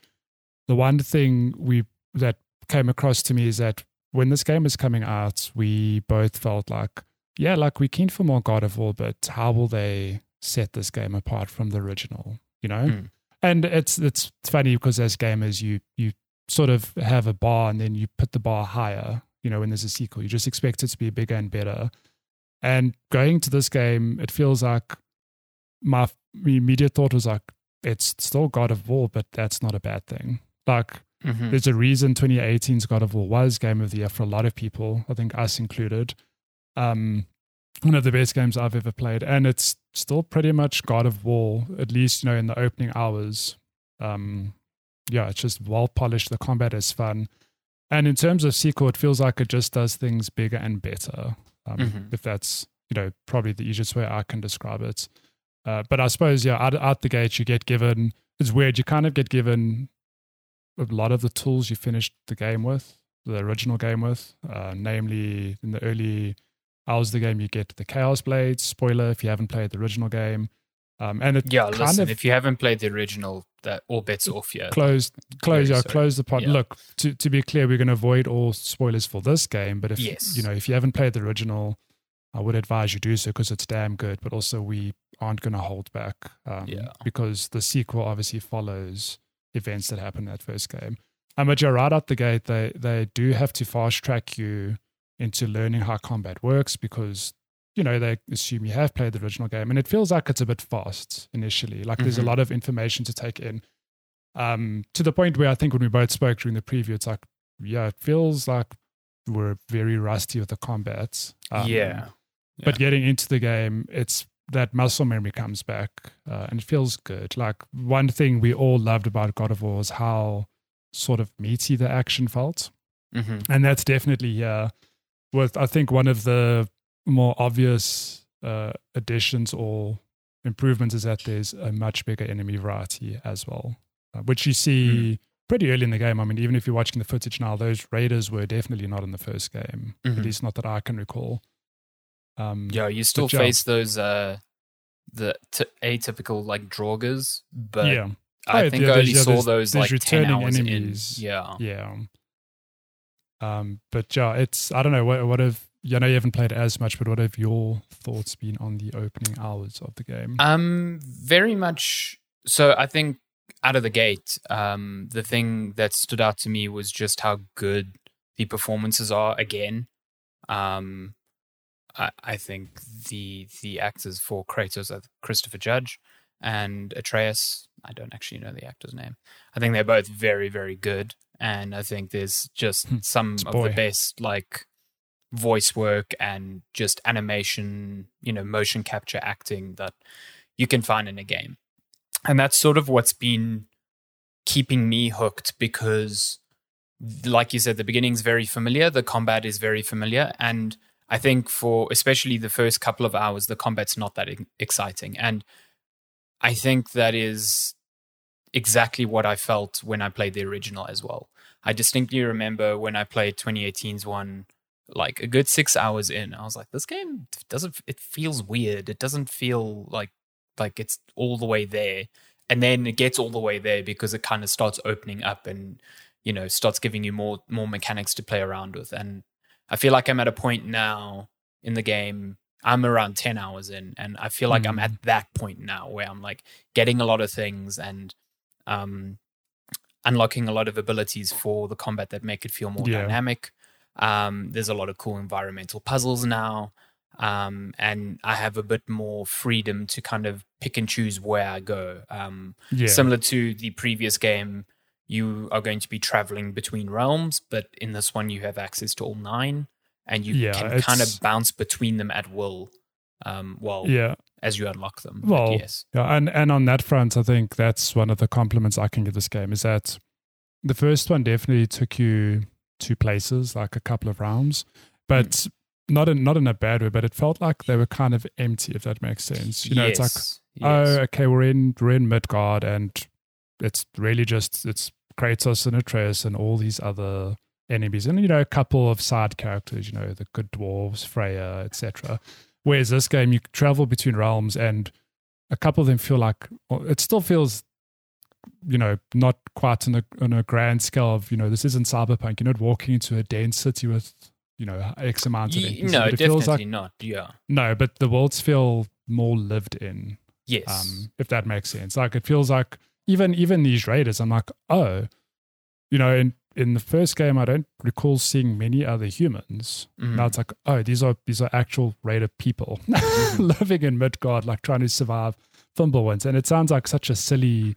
the 0.72 0.76
one 0.76 1.00
thing 1.00 1.54
we 1.58 1.84
that 2.14 2.38
came 2.70 2.88
across 2.88 3.22
to 3.24 3.34
me 3.34 3.46
is 3.46 3.58
that 3.58 3.84
when 4.14 4.30
this 4.30 4.42
game 4.42 4.64
was 4.64 4.78
coming 4.78 5.04
out, 5.04 5.52
we 5.54 6.00
both 6.08 6.38
felt 6.38 6.70
like, 6.70 7.04
yeah, 7.38 7.56
like 7.56 7.82
we're 7.82 7.90
keen 7.90 8.08
for 8.08 8.24
more 8.24 8.40
God 8.40 8.64
of 8.64 8.78
War, 8.78 8.94
but 8.94 9.18
how 9.32 9.52
will 9.52 9.68
they 9.68 10.22
set 10.42 10.72
this 10.72 10.90
game 10.90 11.14
apart 11.14 11.50
from 11.50 11.72
the 11.72 11.80
original? 11.80 12.40
You 12.62 12.70
know? 12.70 12.88
Hmm. 12.88 13.06
And 13.42 13.66
it's 13.66 13.98
it's 13.98 14.32
funny 14.46 14.78
because 14.78 14.98
as 14.98 15.18
gamers 15.18 15.62
you 15.62 15.82
you 15.98 16.14
sort 16.48 16.70
of 16.70 16.94
have 16.96 17.28
a 17.28 17.34
bar 17.34 17.70
and 17.70 17.82
then 17.82 17.94
you 17.94 18.08
put 18.18 18.32
the 18.32 18.40
bar 18.40 18.64
higher, 18.64 19.24
you 19.44 19.50
know, 19.50 19.60
when 19.60 19.72
there's 19.72 19.84
a 19.84 19.90
sequel. 19.90 20.24
You 20.24 20.30
just 20.30 20.48
expect 20.48 20.84
it 20.84 20.88
to 20.88 20.98
be 20.98 21.10
bigger 21.10 21.36
and 21.36 21.52
better. 21.52 21.92
And 22.62 22.96
going 23.12 23.42
to 23.42 23.50
this 23.50 23.68
game, 23.68 24.22
it 24.22 24.32
feels 24.32 24.64
like 24.64 24.96
my 25.82 26.08
immediate 26.46 26.94
thought 26.94 27.14
was 27.14 27.26
like, 27.26 27.52
it's 27.84 28.16
still 28.20 28.48
God 28.48 28.72
of 28.72 28.88
War, 28.88 29.10
but 29.10 29.26
that's 29.34 29.62
not 29.62 29.76
a 29.76 29.82
bad 29.82 30.06
thing. 30.06 30.40
Like, 30.68 31.02
Mhm. 31.24 31.52
there's 31.52 31.68
a 31.68 31.74
reason 31.74 32.14
2018's 32.14 32.86
God 32.86 33.02
of 33.04 33.14
War 33.14 33.28
was 33.28 33.58
Game 33.58 33.82
of 33.82 33.92
the 33.92 33.98
Year 33.98 34.10
for 34.10 34.24
a 34.24 34.28
lot 34.28 34.46
of 34.46 34.56
people, 34.56 35.06
I 35.08 35.14
think 35.14 35.36
us 35.38 35.60
included. 35.60 36.14
Um, 36.76 37.26
one 37.84 37.96
of 37.96 38.04
the 38.04 38.12
best 38.12 38.36
games 38.36 38.58
I've 38.58 38.76
ever 38.76 38.92
played. 38.92 39.24
And 39.24 39.48
it's 39.48 39.76
still 39.94 40.24
pretty 40.24 40.52
much 40.52 40.84
God 40.84 41.06
of 41.06 41.24
War, 41.26 41.66
at 41.80 41.92
least, 41.92 42.24
you 42.24 42.30
know, 42.30 42.36
in 42.36 42.48
the 42.48 42.58
opening 42.60 42.92
hours. 42.96 43.58
Um, 44.00 44.54
yeah, 45.10 45.30
it's 45.30 45.42
just 45.42 45.62
well 45.62 45.88
polished. 45.88 46.30
The 46.30 46.38
combat 46.38 46.74
is 46.74 46.92
fun. 46.92 47.28
And 47.90 48.08
in 48.08 48.16
terms 48.16 48.44
of 48.44 48.56
sequel, 48.56 48.88
it 48.88 48.98
feels 48.98 49.20
like 49.20 49.42
it 49.42 49.50
just 49.50 49.74
does 49.74 49.96
things 49.96 50.30
bigger 50.30 50.58
and 50.58 50.82
better. 50.82 51.36
Um, 51.66 51.78
Mhm. 51.78 52.14
If 52.14 52.22
that's, 52.22 52.66
you 52.90 52.96
know, 53.02 53.12
probably 53.26 53.52
the 53.52 53.64
easiest 53.68 53.96
way 53.96 54.06
I 54.08 54.24
can 54.24 54.42
describe 54.42 54.82
it. 54.82 55.08
Uh, 55.66 55.84
but 55.90 56.00
I 56.00 56.08
suppose, 56.08 56.46
yeah, 56.46 56.56
out, 56.58 56.74
out 56.76 57.02
the 57.02 57.10
gate, 57.10 57.38
you 57.38 57.46
get 57.46 57.66
given, 57.66 58.14
it's 58.40 58.52
weird, 58.52 58.78
you 58.78 58.84
kind 58.84 59.06
of 59.06 59.14
get 59.14 59.30
given 59.30 59.90
a 60.78 60.84
lot 60.94 61.12
of 61.12 61.22
the 61.22 61.30
tools 61.30 61.70
you 61.70 61.76
finished 61.76 62.14
the 62.28 62.36
game 62.36 62.64
with, 62.64 62.98
the 63.26 63.38
original 63.38 63.78
game 63.78 64.02
with, 64.02 64.34
uh, 64.48 64.74
namely 64.76 65.58
in 65.64 65.72
the 65.72 65.84
early 65.84 66.36
hours 66.88 67.10
of 67.10 67.14
the 67.14 67.20
game, 67.20 67.40
you 67.40 67.48
get 67.48 67.74
the 67.78 67.86
Chaos 67.86 68.22
Blades. 68.22 68.64
Spoiler 68.64 69.10
if 69.12 69.24
you 69.24 69.30
haven't 69.30 69.48
played 69.48 69.72
the 69.72 69.78
original 69.78 70.10
game. 70.10 70.50
Um, 71.00 71.20
and 71.22 71.38
it 71.38 71.52
Yeah, 71.52 71.64
kind 71.64 71.80
listen, 71.80 72.04
of 72.04 72.10
if 72.12 72.24
you 72.24 72.32
haven't 72.32 72.58
played 72.58 72.80
the 72.80 72.88
original, 72.88 73.46
that 73.64 73.84
all 73.88 74.02
bets 74.02 74.28
off 74.28 74.52
here. 74.52 74.70
closed, 74.72 75.14
close, 75.42 75.70
yeah, 75.70 75.82
close 75.82 76.16
the 76.18 76.24
pod. 76.24 76.44
Yeah. 76.44 76.52
Look, 76.52 76.78
to, 76.98 77.14
to 77.16 77.30
be 77.30 77.42
clear, 77.42 77.68
we're 77.68 77.78
going 77.78 77.88
to 77.88 77.94
avoid 77.94 78.28
all 78.28 78.54
spoilers 78.54 79.06
for 79.08 79.20
this 79.22 79.48
game. 79.48 79.80
But 79.80 79.92
if 79.92 80.00
Yes. 80.00 80.36
you 80.38 80.44
know, 80.44 80.52
if 80.52 80.68
you 80.68 80.74
haven't 80.76 80.92
played 80.94 81.14
the 81.14 81.22
original, 81.22 81.78
I 82.34 82.40
would 82.42 82.56
advise 82.56 82.94
you 82.94 83.00
do 83.00 83.18
so 83.18 83.30
because 83.32 83.50
it's 83.52 83.66
damn 83.66 83.96
good. 83.96 84.20
But 84.22 84.32
also, 84.32 84.62
we 84.62 84.94
aren't 85.20 85.42
going 85.42 85.54
to 85.54 85.60
hold 85.60 85.92
back, 85.92 86.16
um, 86.46 86.68
Yeah. 86.68 86.90
because 87.04 87.50
the 87.50 87.62
sequel 87.62 88.04
obviously 88.04 88.40
follows 88.40 89.18
events 89.54 89.88
that 89.90 90.00
happened 90.00 90.28
in 90.28 90.32
that 90.34 90.44
first 90.44 90.70
game. 90.70 90.98
Um, 91.38 91.48
but 91.48 91.62
you're 91.62 91.74
right 91.74 91.94
out 91.94 92.08
the 92.08 92.16
gate. 92.16 92.46
They 92.46 92.72
they 92.76 93.08
do 93.14 93.32
have 93.32 93.54
to 93.54 93.66
fast 93.66 94.04
track 94.04 94.38
you 94.38 94.78
into 95.20 95.48
learning 95.48 95.82
how 95.82 95.98
combat 95.98 96.42
works 96.44 96.76
because 96.76 97.34
you 97.76 97.84
know 97.84 98.00
they 98.00 98.18
assume 98.32 98.66
you 98.66 98.74
have 98.74 98.94
played 98.94 99.14
the 99.14 99.24
original 99.24 99.48
game, 99.48 99.70
and 99.70 99.80
it 99.80 99.88
feels 99.88 100.12
like 100.12 100.30
it's 100.30 100.42
a 100.42 100.46
bit 100.46 100.62
fast 100.62 101.30
initially. 101.34 101.84
Like 101.84 102.00
there's 102.00 102.18
a 102.18 102.22
Mhm. 102.22 102.26
lot 102.28 102.40
of 102.40 102.52
information 102.52 103.06
to 103.06 103.14
take 103.14 103.40
in 103.40 103.62
um, 104.36 104.84
to 104.94 105.04
the 105.04 105.12
point 105.12 105.38
where 105.38 105.50
I 105.50 105.56
think 105.56 105.74
when 105.74 105.82
we 105.82 105.88
both 105.90 106.12
spoke 106.12 106.40
during 106.40 106.56
the 106.56 106.62
preview, 106.62 106.90
it's 106.92 107.08
like, 107.08 107.26
yeah, 107.60 107.88
it 107.88 107.96
feels 108.00 108.48
like 108.48 108.76
we're 109.28 109.58
very 109.70 109.98
rusty 109.98 110.40
with 110.40 110.50
the 110.50 110.58
combat. 110.58 111.34
Um, 111.52 111.68
yeah. 111.68 112.08
But 112.64 112.78
getting 112.78 113.04
into 113.04 113.28
the 113.28 113.40
game, 113.40 113.86
it's 113.90 114.26
that 114.52 114.74
muscle 114.74 115.06
memory 115.06 115.32
comes 115.32 115.64
back 115.64 115.92
uh, 116.30 116.48
and 116.50 116.60
it 116.62 116.66
feels 116.66 116.98
good. 116.98 117.36
Like 117.38 117.58
one 117.74 118.08
thing 118.10 118.40
we 118.40 118.54
all 118.54 118.78
loved 118.80 119.08
about 119.08 119.36
God 119.36 119.52
of 119.52 119.62
War 119.62 119.80
is 119.82 119.92
how 119.92 120.48
sort 120.94 121.20
of 121.20 121.32
meaty 121.40 121.76
the 121.76 121.90
action 121.90 122.28
felt. 122.28 122.70
hmm 123.14 123.40
And 123.50 123.64
that's 123.66 123.84
definitely 123.84 124.34
here 124.36 124.70
with, 125.34 125.56
I 125.58 125.66
think, 125.66 125.92
one 125.92 126.08
of 126.08 126.24
the 126.24 126.68
more 127.06 127.34
obvious 127.38 128.26
uh, 128.44 128.72
additions 128.96 129.54
or 129.54 130.00
improvements 130.44 130.96
is 130.96 131.04
that 131.04 131.22
there's 131.26 131.54
a 131.54 131.72
much 131.72 132.06
bigger 132.06 132.26
enemy 132.26 132.58
variety 132.58 133.20
as 133.24 133.48
well, 133.48 133.78
uh, 134.16 134.20
which 134.22 134.46
you 134.46 134.54
see 134.54 135.20
pretty 135.48 135.72
early 135.72 135.84
in 135.84 135.90
the 135.92 135.98
game. 135.98 136.20
I 136.20 136.24
mean, 136.26 136.38
even 136.40 136.56
if 136.56 136.66
you're 136.66 136.76
watching 136.76 137.00
the 137.00 137.06
footage 137.08 137.40
now, 137.40 137.56
those 137.56 137.86
raiders 137.92 138.32
were 138.32 138.46
definitely 138.46 138.88
not 138.88 139.04
in 139.04 139.12
the 139.12 139.18
first 139.18 139.52
game, 139.52 139.96
Mhm. 140.06 140.18
at 140.18 140.24
least 140.26 140.42
not 140.44 140.56
that 140.56 140.66
I 140.66 140.80
can 140.80 140.98
recall. 140.98 141.42
Um, 142.42 142.70
Yeah, 142.72 142.88
you 142.88 143.04
still 143.04 143.28
face 143.28 143.64
those 143.64 143.98
uh 143.98 144.38
the 145.14 145.36
t- 145.52 145.66
atypical 145.84 146.44
like 146.46 146.70
draugrs, 146.70 147.42
but 147.52 147.86
yeah, 147.88 148.08
I 148.48 148.64
Oh, 148.64 148.70
think 148.70 148.84
yeah, 148.84 148.90
I 148.94 149.00
only 149.00 149.12
yeah, 149.12 149.24
saw 149.24 149.42
those 149.42 149.76
like 149.76 149.90
ten 149.90 149.98
returning 150.24 150.44
hours 150.44 150.56
enemies. 150.60 151.18
in. 151.18 151.24
Yeah. 151.26 151.56
yeah. 151.60 151.96
Um, 153.42 153.80
but 153.92 154.16
yeah, 154.16 154.34
it's 154.34 154.72
I 154.72 154.84
don't 154.84 154.92
know 154.92 155.06
what 155.06 155.26
what 155.28 155.40
have 155.40 155.66
you 155.82 156.00
know 156.00 156.08
you 156.08 156.14
haven't 156.14 156.32
played 156.32 156.54
as 156.54 156.80
much, 156.80 156.98
but 156.98 157.08
what 157.08 157.20
have 157.20 157.38
your 157.38 157.82
thoughts 157.92 158.36
been 158.36 158.58
on 158.58 158.78
the 158.78 158.92
opening 158.94 159.38
hours 159.40 159.82
of 159.82 159.96
the 159.96 160.04
game? 160.04 160.36
Um, 160.40 161.00
very 161.04 161.56
much. 161.56 162.20
So 162.46 162.76
I 162.78 162.86
think 162.86 163.18
out 163.64 163.76
of 163.76 163.84
the 163.84 163.90
gate, 163.90 164.38
um, 164.50 165.10
the 165.12 165.24
thing 165.24 165.74
that 165.74 165.94
stood 165.94 166.22
out 166.22 166.38
to 166.40 166.50
me 166.50 166.68
was 166.68 166.92
just 166.92 167.22
how 167.22 167.40
good 167.56 167.96
the 168.38 168.46
performances 168.46 169.12
are 169.12 169.36
again. 169.40 169.88
Um, 170.50 171.16
I, 171.98 172.12
I 172.24 172.38
think 172.38 172.82
the 173.10 173.48
the 173.62 173.80
actors 173.80 174.20
for 174.20 174.46
Kratos 174.46 174.92
are 174.92 175.02
Christopher 175.22 175.58
Judge 175.58 176.00
and 176.42 176.94
Atreus. 176.96 177.68
I 177.84 177.94
don't 177.94 178.14
actually 178.14 178.40
know 178.40 178.52
the 178.52 178.66
actor's 178.66 178.94
name. 178.94 179.16
I 179.56 179.60
think 179.60 179.74
they're 179.74 179.84
both 179.84 180.08
very 180.08 180.50
very 180.50 180.76
good, 180.76 181.16
and 181.40 181.76
I 181.76 181.82
think 181.84 182.12
there's 182.12 182.50
just 182.54 182.88
Hmm, 182.88 182.98
some 183.02 183.36
of 183.46 183.64
the 183.64 183.70
best 183.70 184.22
like 184.22 184.66
voice 185.34 185.76
work 185.76 186.14
and 186.20 186.62
just 186.74 187.00
animation, 187.06 188.08
you 188.22 188.34
know, 188.34 188.44
motion 188.44 188.84
capture 188.84 189.20
acting 189.22 189.76
that 189.76 189.94
you 190.58 190.68
can 190.68 190.82
find 190.82 191.08
in 191.08 191.18
a 191.18 191.24
game. 191.24 191.58
And 192.28 192.40
that's 192.40 192.58
sort 192.58 192.78
of 192.78 192.90
what's 192.90 193.14
been 193.14 193.66
keeping 194.46 194.90
me 194.90 195.10
hooked 195.10 195.58
because 195.58 196.40
like 197.26 197.54
you 197.54 197.60
said 197.60 197.78
the 197.78 197.84
beginning's 197.84 198.22
very 198.22 198.46
familiar, 198.46 198.90
the 198.90 199.04
combat 199.04 199.46
is 199.46 199.58
very 199.58 199.82
familiar 199.82 200.34
and 200.40 200.78
I 201.12 201.18
think 201.18 201.50
for 201.50 201.90
especially 201.92 202.38
the 202.38 202.50
first 202.50 202.82
couple 202.82 203.06
of 203.06 203.14
hours 203.14 203.46
the 203.46 203.56
combat's 203.56 203.98
not 203.98 204.16
that 204.16 204.30
exciting 204.60 205.18
and 205.18 205.44
I 206.40 206.54
think 206.56 206.94
that 206.94 207.14
is 207.14 207.76
exactly 208.54 209.06
what 209.06 209.26
I 209.26 209.36
felt 209.36 209.84
when 209.84 210.02
I 210.02 210.10
played 210.10 210.34
the 210.34 210.46
original 210.46 210.88
as 210.88 211.04
well. 211.04 211.30
I 211.64 211.74
distinctly 211.74 212.24
remember 212.24 212.78
when 212.78 212.96
I 212.96 213.04
played 213.04 213.38
2018's 213.38 214.06
one 214.06 214.46
like 214.90 215.22
a 215.22 215.28
good 215.28 215.48
6 215.48 215.78
hours 215.78 216.10
in 216.10 216.34
I 216.34 216.44
was 216.44 216.56
like 216.56 216.72
this 216.72 216.86
game 216.86 217.28
doesn't 217.50 217.82
it 217.86 218.00
feels 218.00 218.42
weird. 218.42 218.90
It 218.90 219.00
doesn't 219.00 219.30
feel 219.30 219.86
like 219.90 220.12
like 220.58 220.80
it's 220.80 221.00
all 221.16 221.38
the 221.38 221.46
way 221.46 221.66
there 221.66 222.06
and 222.50 222.64
then 222.64 222.88
it 222.88 222.98
gets 222.98 223.20
all 223.20 223.30
the 223.30 223.40
way 223.40 223.60
there 223.60 223.84
because 223.84 224.14
it 224.14 224.24
kind 224.24 224.44
of 224.44 224.50
starts 224.50 224.80
opening 224.86 225.24
up 225.24 225.46
and 225.48 225.82
you 226.24 226.34
know 226.34 226.48
starts 226.48 226.80
giving 226.80 227.04
you 227.04 227.12
more 227.14 227.40
more 227.50 227.68
mechanics 227.68 228.14
to 228.16 228.24
play 228.24 228.42
around 228.42 228.76
with 228.76 228.94
and 228.94 229.24
i 229.72 229.76
feel 229.76 229.92
like 229.92 230.08
i'm 230.10 230.20
at 230.20 230.28
a 230.28 230.32
point 230.46 230.64
now 230.66 231.30
in 231.64 231.74
the 231.74 231.82
game 231.82 232.38
i'm 232.64 232.86
around 232.86 233.16
10 233.18 233.38
hours 233.40 233.70
in 233.72 233.94
and 233.98 234.16
i 234.20 234.30
feel 234.30 234.50
like 234.50 234.68
i'm 234.68 234.78
Mm. 234.78 234.84
at 234.88 235.02
that 235.04 235.26
point 235.34 235.60
now 235.60 235.90
where 235.90 236.08
i'm 236.08 236.22
like 236.22 236.44
getting 236.76 237.02
a 237.02 237.06
lot 237.06 237.20
of 237.22 237.32
things 237.32 237.80
and 237.80 238.14
um 238.68 239.18
unlocking 240.06 240.48
a 240.48 240.52
lot 240.52 240.68
of 240.68 240.78
abilities 240.78 241.32
for 241.32 241.68
the 241.68 241.76
combat 241.76 242.10
that 242.10 242.24
make 242.24 242.44
it 242.46 242.52
feel 242.52 242.70
more 242.72 242.88
Yeah. 242.90 243.02
dynamic. 243.02 243.52
Um, 243.98 244.50
there's 244.52 244.70
a 244.70 244.74
lot 244.74 244.90
of 244.90 244.98
cool 244.98 245.18
environmental 245.18 245.80
puzzles 245.80 246.26
now. 246.26 246.72
Um, 247.20 247.74
and 247.78 248.20
I 248.24 248.36
have 248.36 248.58
a 248.58 248.64
bit 248.64 248.82
more 248.90 249.28
freedom 249.28 249.86
to 249.88 250.02
kind 250.02 250.26
of 250.26 250.44
pick 250.60 250.76
and 250.78 250.90
choose 250.90 251.20
where 251.20 251.48
I 251.48 251.60
go. 251.60 252.02
Um, 252.10 252.56
Yeah. 252.72 252.88
Similar 252.88 253.18
to 253.18 253.54
the 253.54 253.70
previous 253.72 254.18
game, 254.18 254.66
you 255.12 255.50
are 255.52 255.60
going 255.60 255.82
to 255.82 255.90
be 255.90 256.00
traveling 256.00 256.54
between 256.54 256.90
realms, 256.90 257.42
but 257.50 257.68
in 257.82 257.92
this 257.92 258.14
one, 258.14 258.30
you 258.30 258.40
have 258.42 258.58
access 258.58 258.96
to 258.96 259.04
all 259.04 259.16
nine, 259.16 259.68
and 260.08 260.26
you 260.26 260.34
Yeah, 260.34 260.54
can 260.54 260.82
kind 260.82 261.02
of 261.02 261.20
bounce 261.20 261.52
between 261.52 261.98
them 261.98 262.10
at 262.12 262.32
will. 262.32 262.70
Um, 263.26 263.58
well, 263.60 263.86
yeah. 263.88 264.16
as 264.42 264.58
you 264.58 264.68
unlock 264.68 265.02
them. 265.02 265.22
Well, 265.26 265.52
yes, 265.52 265.86
Yeah, 265.94 266.16
and 266.16 266.30
and 266.30 266.50
on 266.52 266.64
that 266.66 266.82
front, 266.82 267.18
I 267.18 267.24
think 267.24 267.56
that's 267.58 267.94
one 267.94 268.10
of 268.10 268.20
the 268.20 268.28
compliments 268.28 268.78
I 268.78 268.88
can 268.88 269.04
give 269.04 269.14
this 269.14 269.28
game 269.28 269.52
is 269.52 269.64
that 269.64 270.00
the 270.64 270.74
first 270.74 271.10
one 271.10 271.24
definitely 271.24 271.68
took 271.68 272.00
you 272.00 272.44
to 272.80 272.96
places, 272.96 273.56
like 273.56 273.76
a 273.76 273.82
couple 273.82 274.10
of 274.10 274.22
rounds, 274.22 274.66
but 275.10 275.48
not 275.90 276.08
in 276.08 276.24
not 276.24 276.38
in 276.38 276.48
a 276.48 276.54
bad 276.54 276.82
way. 276.82 276.90
But 276.90 277.04
it 277.04 277.14
felt 277.14 277.42
like 277.42 277.66
they 277.66 277.76
were 277.76 277.86
kind 277.86 278.14
of 278.14 278.26
empty, 278.38 278.72
if 278.74 278.84
that 278.84 279.02
makes 279.02 279.26
sense. 279.26 279.66
You 279.66 279.76
know, 279.76 279.88
it's 279.88 280.00
like 280.00 280.12
Yes, 280.56 280.88
oh, 280.98 281.02
okay, 281.02 281.28
we're 281.28 281.44
in 281.44 281.76
we're 281.80 281.92
in 281.92 282.08
Midgard, 282.08 282.64
and 282.64 282.92
it's 283.60 283.86
really 283.98 284.26
just 284.26 284.66
it's 284.66 284.92
Kratos 285.18 285.66
and 285.66 285.76
Atreus 285.76 286.26
and 286.26 286.36
all 286.36 286.58
these 286.58 286.80
other 286.80 287.38
enemies, 287.70 288.06
and 288.08 288.20
you 288.20 288.28
know, 288.28 288.42
a 288.42 288.46
couple 288.46 288.90
of 288.90 289.02
side 289.02 289.38
characters, 289.38 289.88
you 289.88 289.98
know, 289.98 290.14
the 290.14 290.28
good 290.34 290.52
dwarves, 290.52 291.06
Freya, 291.06 291.60
etc. 291.66 292.20
Whereas 292.64 292.90
this 292.90 293.08
game, 293.08 293.34
you 293.34 293.40
travel 293.54 293.86
between 293.86 294.16
realms, 294.16 294.56
and 294.56 294.92
a 295.50 295.58
couple 295.58 295.82
of 295.82 295.88
them 295.88 295.98
feel 295.98 296.18
like 296.18 296.48
it 296.70 297.00
still 297.00 297.22
feels, 297.22 297.64
you 298.68 298.78
know, 298.78 298.98
not 299.14 299.38
quite 299.56 299.88
on 299.88 299.96
a 299.96 300.04
on 300.22 300.34
a 300.34 300.44
grand 300.44 300.82
scale 300.82 301.16
of 301.16 301.32
you 301.32 301.38
know, 301.38 301.50
this 301.50 301.66
isn't 301.66 301.86
cyberpunk. 301.88 302.40
You're 302.40 302.46
not 302.54 302.62
walking 302.62 302.94
into 302.96 303.18
a 303.18 303.24
dense 303.24 303.58
city 303.58 303.88
with 303.88 304.14
you 304.58 304.66
know 304.66 304.94
X 304.98 305.26
amount 305.26 305.56
of 305.56 305.64
NPCs, 305.64 305.92
no, 305.92 306.04
it 306.04 306.12
definitely 306.12 306.26
feels 306.28 306.48
like 306.48 306.68
not. 306.68 306.92
Yeah. 307.00 307.32
no, 307.50 307.74
but 307.74 307.98
the 308.00 308.08
worlds 308.08 308.40
feel 308.40 308.86
more 309.08 309.36
lived 309.36 309.76
in 309.76 310.18
Yes. 310.46 310.68
um, 310.68 311.12
if 311.18 311.30
that 311.30 311.46
makes 311.48 311.70
sense. 311.70 311.98
Like 311.98 312.16
it 312.16 312.26
feels 312.28 312.50
like 312.52 312.78
even 313.08 313.34
even 313.34 313.64
these 313.64 313.88
raiders, 313.88 314.20
I'm 314.20 314.30
like, 314.30 314.52
oh, 314.70 315.08
you 315.90 315.98
know, 315.98 316.16
in 316.16 316.34
in 316.56 316.74
the 316.74 316.80
first 316.82 317.16
game, 317.16 317.38
I 317.38 317.46
don't 317.46 317.66
recall 317.84 318.18
seeing 318.18 318.58
many 318.58 318.86
other 318.86 319.06
humans. 319.06 319.88
Mhm. 320.00 320.16
Now 320.16 320.26
it's 320.26 320.38
like, 320.38 320.52
oh, 320.66 320.84
these 320.84 321.02
are 321.02 321.16
these 321.26 321.42
are 321.42 321.50
actual 321.54 321.96
raider 322.04 322.28
people 322.28 322.80
living 323.40 323.84
in 323.84 323.98
Midgard, 323.98 324.46
like 324.46 324.62
trying 324.62 324.82
to 324.82 324.90
survive 324.90 325.36
Fimbulwinter. 325.78 326.26
And 326.26 326.38
it 326.38 326.46
sounds 326.48 326.72
like 326.72 326.88
such 326.88 327.10
a 327.10 327.16
silly 327.16 327.76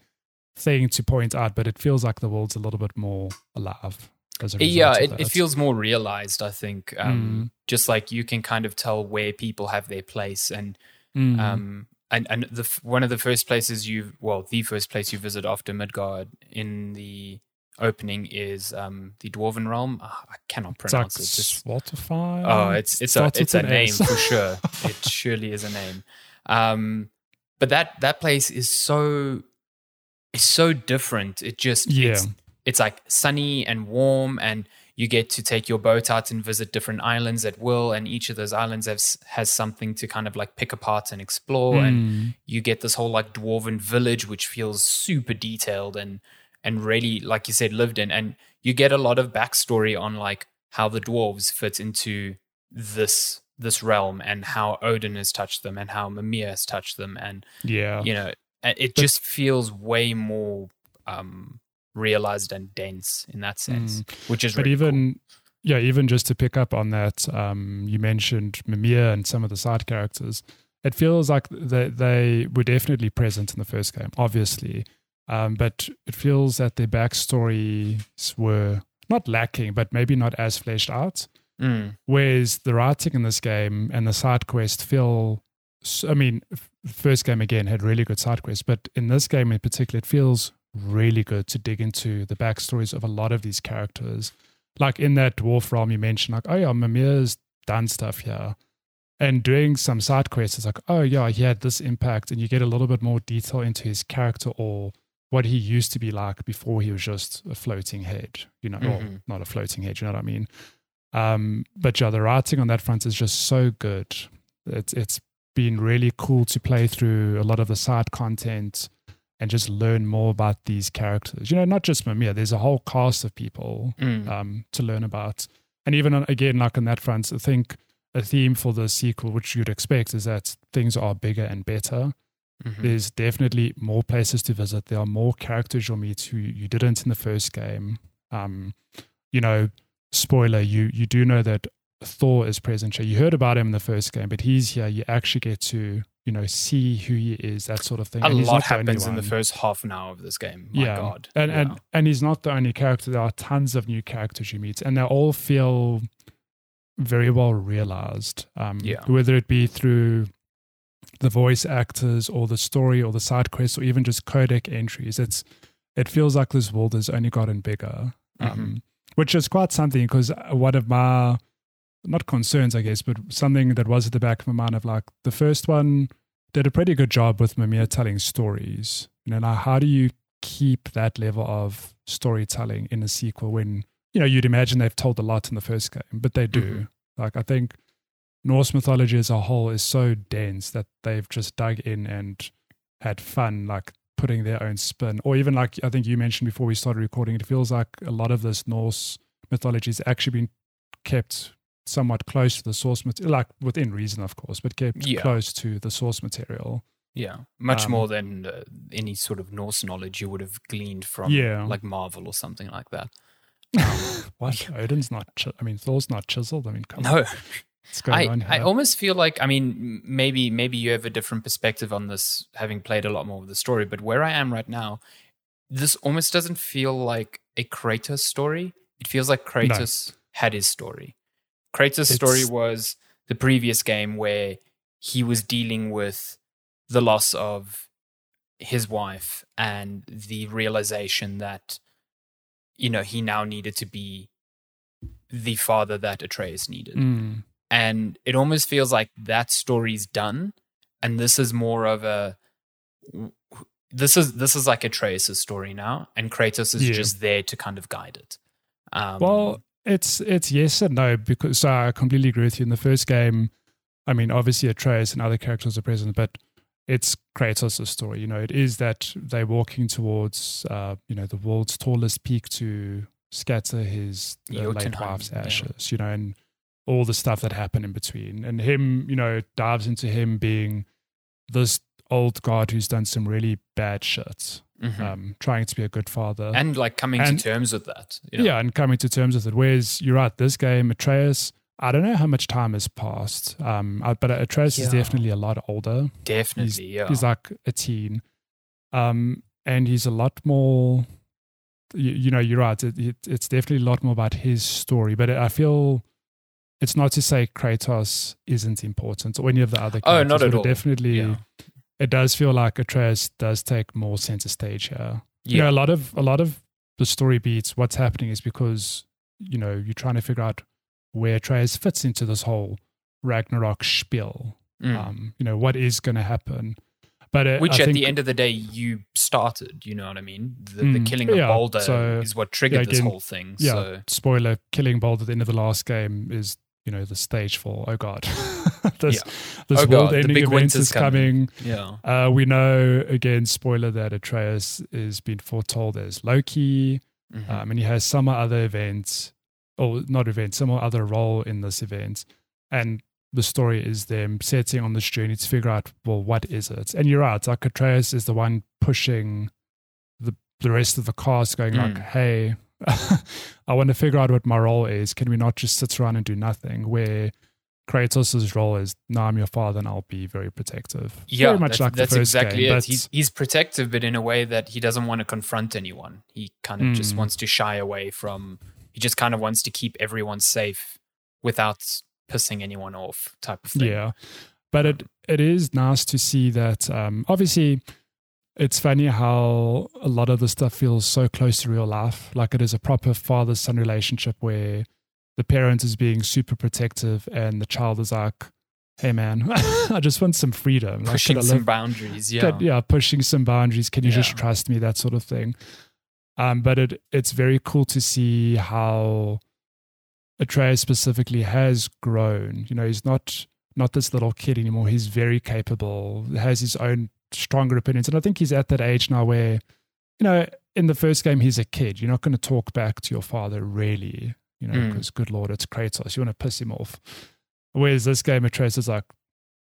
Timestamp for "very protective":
370.27-371.25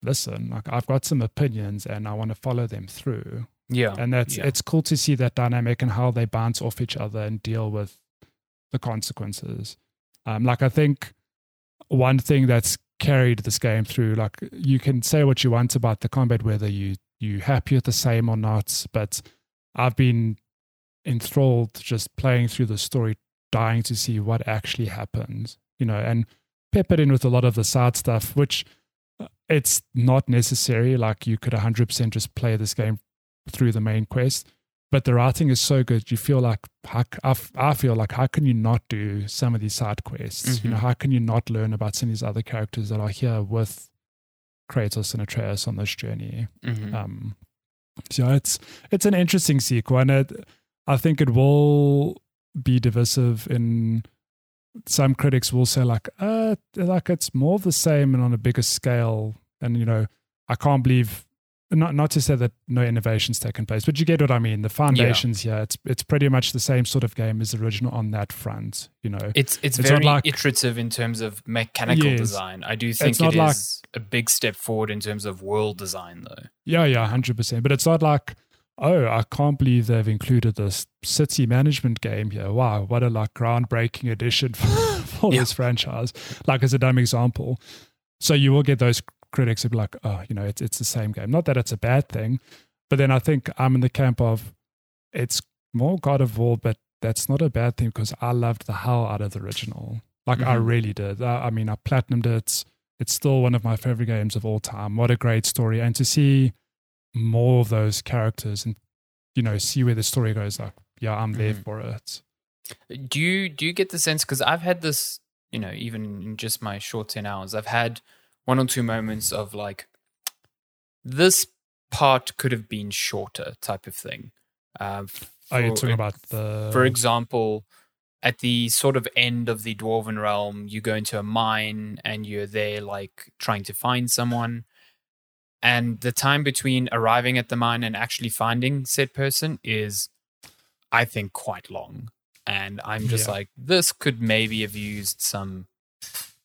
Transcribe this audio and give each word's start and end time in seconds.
listen, 0.03 0.51
like 0.51 0.69
I've 0.73 0.87
got 0.87 1.05
some 1.05 1.21
opinions 1.23 1.87
and 1.87 2.07
I 2.07 2.13
want 2.13 2.31
to 2.31 2.35
follow 2.35 2.67
them 2.67 2.87
through 2.87 3.47
yeah, 3.69 3.95
and 3.99 4.13
that's 4.13 4.37
yeah. 4.37 4.47
it's 4.47 4.61
cool 4.61 4.83
to 4.83 4.97
see 4.97 5.15
that 5.15 5.35
dynamic 5.35 5.81
and 5.81 5.93
how 5.93 6.11
they 6.11 6.27
bounce 6.27 6.61
off 6.61 6.81
each 6.81 6.97
other 6.97 7.21
and 7.21 7.43
deal 7.43 7.71
with 7.71 7.99
the 8.73 8.79
consequences. 8.79 9.77
Um, 10.27 10.45
like 10.45 10.63
I 10.63 10.69
think 10.69 11.13
one 11.89 12.19
thing 12.19 12.47
that's 12.47 12.77
carried 12.99 13.41
this 13.41 13.59
game 13.59 13.85
through, 13.85 14.15
like 14.15 14.37
you 14.53 14.79
can 14.79 15.03
say 15.03 15.25
what 15.25 15.45
you 15.45 15.51
want 15.51 15.75
about 15.75 16.01
the 16.01 16.09
combat, 16.09 16.43
whether 16.43 16.69
you 16.69 16.97
you 17.21 17.41
happy 17.41 17.75
with 17.77 17.85
the 17.85 17.93
same 17.93 18.29
or 18.29 18.37
not, 18.37 18.87
but 18.93 19.23
I've 19.75 19.97
been 19.97 20.37
enthralled 21.07 21.75
just 21.75 22.15
playing 22.17 22.49
through 22.49 22.67
the 22.67 22.79
story, 22.79 23.17
dying 23.61 23.83
to 23.85 23.95
see 23.95 24.19
what 24.21 24.47
actually 24.57 24.87
happens, 25.01 25.59
you 25.79 25.87
know, 25.87 25.99
and 26.11 26.27
peppered 26.73 27.01
in 27.01 27.11
with 27.13 27.25
a 27.25 27.29
lot 27.37 27.45
of 27.45 27.55
the 27.55 27.65
side 27.65 27.97
stuff, 27.97 28.35
which 28.37 28.65
uh, 29.21 29.29
it's 29.49 29.83
not 29.95 30.29
necessary. 30.29 30.97
Like 30.97 31.27
you 31.27 31.37
could 31.39 31.53
100% 31.53 32.11
just 32.11 32.35
play 32.35 32.57
this 32.57 32.75
game 32.75 32.99
through 33.55 33.73
the 33.73 33.81
main 33.81 34.07
quest. 34.07 34.49
But 34.93 35.05
the 35.05 35.15
writing 35.15 35.49
is 35.51 35.61
so 35.61 35.83
good. 35.83 36.11
You 36.11 36.17
feel 36.17 36.41
like, 36.41 36.61
how, 36.85 37.03
I 37.57 37.75
feel 37.75 37.95
like, 37.97 38.13
how 38.13 38.27
can 38.29 38.47
you 38.47 38.55
not 38.55 38.83
do 38.89 39.27
some 39.29 39.55
of 39.55 39.61
these 39.61 39.75
side 39.75 40.05
quests? 40.05 40.63
You 40.63 40.71
know, 40.71 40.77
Mhm. 40.77 40.81
how 40.87 40.95
can 40.95 41.11
you 41.11 41.21
not 41.21 41.51
learn 41.51 41.73
about 41.73 41.95
some 41.97 42.09
of 42.09 42.13
these 42.13 42.23
other 42.23 42.43
characters 42.43 42.89
that 42.91 43.01
are 43.01 43.09
here 43.09 43.43
with 43.43 43.91
Kratos 44.71 45.13
and 45.15 45.23
Atreus 45.23 45.67
on 45.69 45.77
this 45.77 45.95
journey? 45.97 46.47
Mhm. 46.65 46.95
Um, 46.95 47.35
so 48.11 48.29
it's 48.39 48.59
it's 48.91 49.07
an 49.07 49.15
interesting 49.15 49.61
sequel, 49.61 49.99
and 49.99 50.11
it, 50.11 50.33
I 50.87 50.97
think 50.97 51.21
it 51.21 51.31
will 51.31 52.23
be 52.61 52.79
divisive. 52.81 53.47
In 53.51 54.05
some 54.87 55.15
critics 55.15 55.53
will 55.53 55.67
say 55.67 55.83
like, 55.85 56.09
uh, 56.19 56.57
like 56.77 57.09
it's 57.11 57.35
more 57.35 57.59
the 57.59 57.73
same 57.73 58.15
and 58.15 58.23
on 58.23 58.33
a 58.33 58.39
bigger 58.39 58.63
scale. 58.63 59.37
And 59.61 59.77
you 59.77 59.85
know, 59.85 60.07
I 60.49 60.55
can't 60.57 60.83
believe 60.83 61.25
not 61.71 61.95
not 61.95 62.11
to 62.13 62.21
say 62.21 62.35
that 62.37 62.53
no 62.69 62.83
innovations 62.85 63.39
taken 63.41 63.67
place, 63.67 63.85
but 63.85 63.99
you 63.99 64.05
get 64.05 64.21
what 64.21 64.31
I 64.31 64.39
mean. 64.39 64.63
The 64.63 64.69
foundations 64.69 65.45
yeah, 65.45 65.63
it's 65.63 65.79
it's 65.85 66.03
pretty 66.03 66.29
much 66.29 66.53
the 66.53 66.61
same 66.61 66.85
sort 66.85 67.03
of 67.05 67.15
game 67.15 67.41
as 67.41 67.55
original 67.55 67.93
on 67.93 68.11
that 68.11 68.33
front. 68.33 68.91
You 69.03 69.11
know, 69.11 69.33
It's 69.35 69.59
it's, 69.63 69.79
It's 69.79 69.89
very 69.89 70.05
like- 70.05 70.27
iterative 70.27 70.77
in 70.79 70.91
terms 70.91 71.21
of 71.21 71.43
mechanical 71.47 72.11
Yes. 72.11 72.19
design. 72.21 72.63
I 72.65 72.75
do 72.75 72.93
think 72.93 73.19
not 73.19 73.35
it 73.35 73.39
like- 73.39 73.51
is 73.53 73.83
a 73.95 74.01
big 74.01 74.29
step 74.29 74.55
forward 74.57 74.91
in 74.91 75.01
terms 75.01 75.25
of 75.25 75.41
world 75.43 75.79
design, 75.79 76.25
though. 76.29 76.45
yeah, 76.65 76.85
yeah, 76.85 77.07
hundred 77.09 77.37
percent. 77.37 77.63
But 77.63 77.73
it's 77.73 77.87
not 77.87 78.03
like, 78.03 78.35
oh, 78.79 79.07
I 79.07 79.23
can't 79.31 79.59
believe 79.59 79.87
they've 79.87 80.09
included 80.09 80.57
this 80.57 80.87
city 81.05 81.47
management 81.47 82.01
game 82.01 82.31
here. 82.31 82.51
Wow, 82.53 82.83
what 82.85 83.03
a 83.03 83.11
like 83.11 83.35
groundbreaking 83.35 84.11
addition 84.11 84.55
for, 84.55 84.67
for 85.07 85.33
Yeah. 85.33 85.41
this 85.41 85.53
franchise. 85.53 86.13
Like 86.47 86.63
as 86.63 86.75
a 86.75 86.79
dumb 86.79 86.99
example, 86.99 87.61
so 88.21 88.35
you 88.35 88.53
will 88.53 88.63
get 88.63 88.79
those 88.79 89.03
critics 89.33 89.63
who 89.63 89.69
be 89.71 89.77
like, 89.77 89.97
oh, 90.05 90.23
you 90.29 90.35
know, 90.35 90.45
it's 90.45 90.61
it's 90.63 90.79
the 90.79 90.85
same 90.85 91.13
game. 91.13 91.31
Not 91.31 91.45
that 91.47 91.57
it's 91.57 91.73
a 91.73 91.77
bad 91.77 92.09
thing, 92.09 92.41
but 92.91 92.97
then 92.97 93.11
I 93.11 93.19
think 93.19 93.51
I'm 93.59 93.75
in 93.75 93.81
the 93.81 93.89
camp 93.91 94.21
of 94.21 94.55
it's 95.13 95.41
more 95.73 95.99
God 95.99 96.21
of 96.21 96.39
War, 96.39 96.57
but 96.57 96.77
that's 97.03 97.29
not 97.29 97.43
a 97.43 97.51
bad 97.51 97.77
thing 97.77 97.89
because 97.89 98.15
I 98.21 98.33
loved 98.33 98.67
the 98.67 98.73
hell 98.73 99.07
out 99.07 99.21
of 99.21 99.33
the 99.33 99.41
original. 99.41 100.01
Like 100.27 100.41
I 100.41 100.57
Mhm. 100.57 100.67
really 100.67 100.93
did. 100.95 101.21
I, 101.21 101.47
I 101.47 101.51
mean, 101.51 101.69
I 101.69 101.77
platinumed 101.85 102.27
it. 102.27 102.65
It's 103.01 103.13
still 103.13 103.43
one 103.43 103.55
of 103.55 103.63
my 103.65 103.77
favorite 103.77 104.07
games 104.07 104.37
of 104.37 104.45
all 104.47 104.59
time. 104.61 104.97
What 104.97 105.11
a 105.11 105.17
great 105.17 105.45
story! 105.47 105.81
And 105.81 105.95
to 105.97 106.05
see 106.05 106.53
more 107.15 107.61
of 107.61 107.69
those 107.69 108.03
characters 108.03 108.67
and 108.67 108.77
you 109.35 109.43
know 109.43 109.59
see 109.59 109.83
where 109.85 109.95
the 109.95 110.03
story 110.03 110.35
goes, 110.35 110.59
like 110.59 110.73
yeah, 111.01 111.15
I'm 111.17 111.33
there 111.33 111.55
Mhm. 111.55 111.65
for 111.65 111.81
it. 111.81 112.23
Do 113.09 113.21
you 113.21 113.49
do 113.49 113.65
you 113.67 113.73
get 113.73 113.91
the 113.91 113.99
sense? 113.99 114.25
Because 114.25 114.41
I've 114.43 114.63
had 114.63 114.81
this, 114.81 115.21
you 115.53 115.59
know, 115.59 115.73
even 115.73 116.05
in 116.23 116.37
just 116.37 116.63
my 116.63 116.79
short 116.79 117.09
ten 117.09 117.27
hours, 117.27 117.55
I've 117.55 117.67
had 117.67 118.01
one 118.45 118.59
or 118.59 118.67
two 118.67 118.83
moments 118.83 119.33
of 119.33 119.55
like 119.55 119.87
this 121.05 121.47
part 121.91 122.37
could 122.37 122.53
have 122.53 122.69
been 122.69 122.91
shorter, 122.91 123.55
type 123.61 123.87
of 123.87 123.95
thing. 123.95 124.33
Um, 124.81 125.09
Are 125.51 125.61
you 125.61 125.69
talking 125.75 125.93
about 125.93 126.21
the? 126.31 126.71
For 126.73 126.85
example, 126.85 127.65
at 128.23 128.39
the 128.39 128.69
sort 128.71 128.97
of 128.97 129.07
end 129.17 129.49
of 129.49 129.63
the 129.63 129.75
Dwarven 129.75 130.21
realm, 130.21 130.67
you 130.67 130.81
go 130.81 130.95
into 130.95 131.19
a 131.19 131.23
mine 131.23 131.99
and 132.05 132.27
you're 132.27 132.47
there 132.47 132.81
like 132.81 133.31
trying 133.39 133.63
to 133.65 133.75
find 133.75 134.11
someone. 134.11 134.65
And 135.65 136.01
the 136.03 136.13
time 136.13 136.45
between 136.45 136.91
arriving 136.93 137.39
at 137.39 137.49
the 137.49 137.57
mine 137.57 137.83
and 137.83 137.97
actually 137.97 138.29
finding 138.29 138.85
said 138.85 139.15
person 139.15 139.59
is, 139.65 140.11
I 140.93 141.07
think, 141.07 141.33
quite 141.33 141.71
long. 141.71 142.11
And 142.47 142.83
I'm 142.85 143.09
just 143.09 143.27
Yeah. 143.27 143.33
like, 143.33 143.49
this 143.57 143.91
could 143.91 144.21
maybe 144.21 144.61
have 144.61 144.77
used 144.77 145.23
some, 145.23 145.67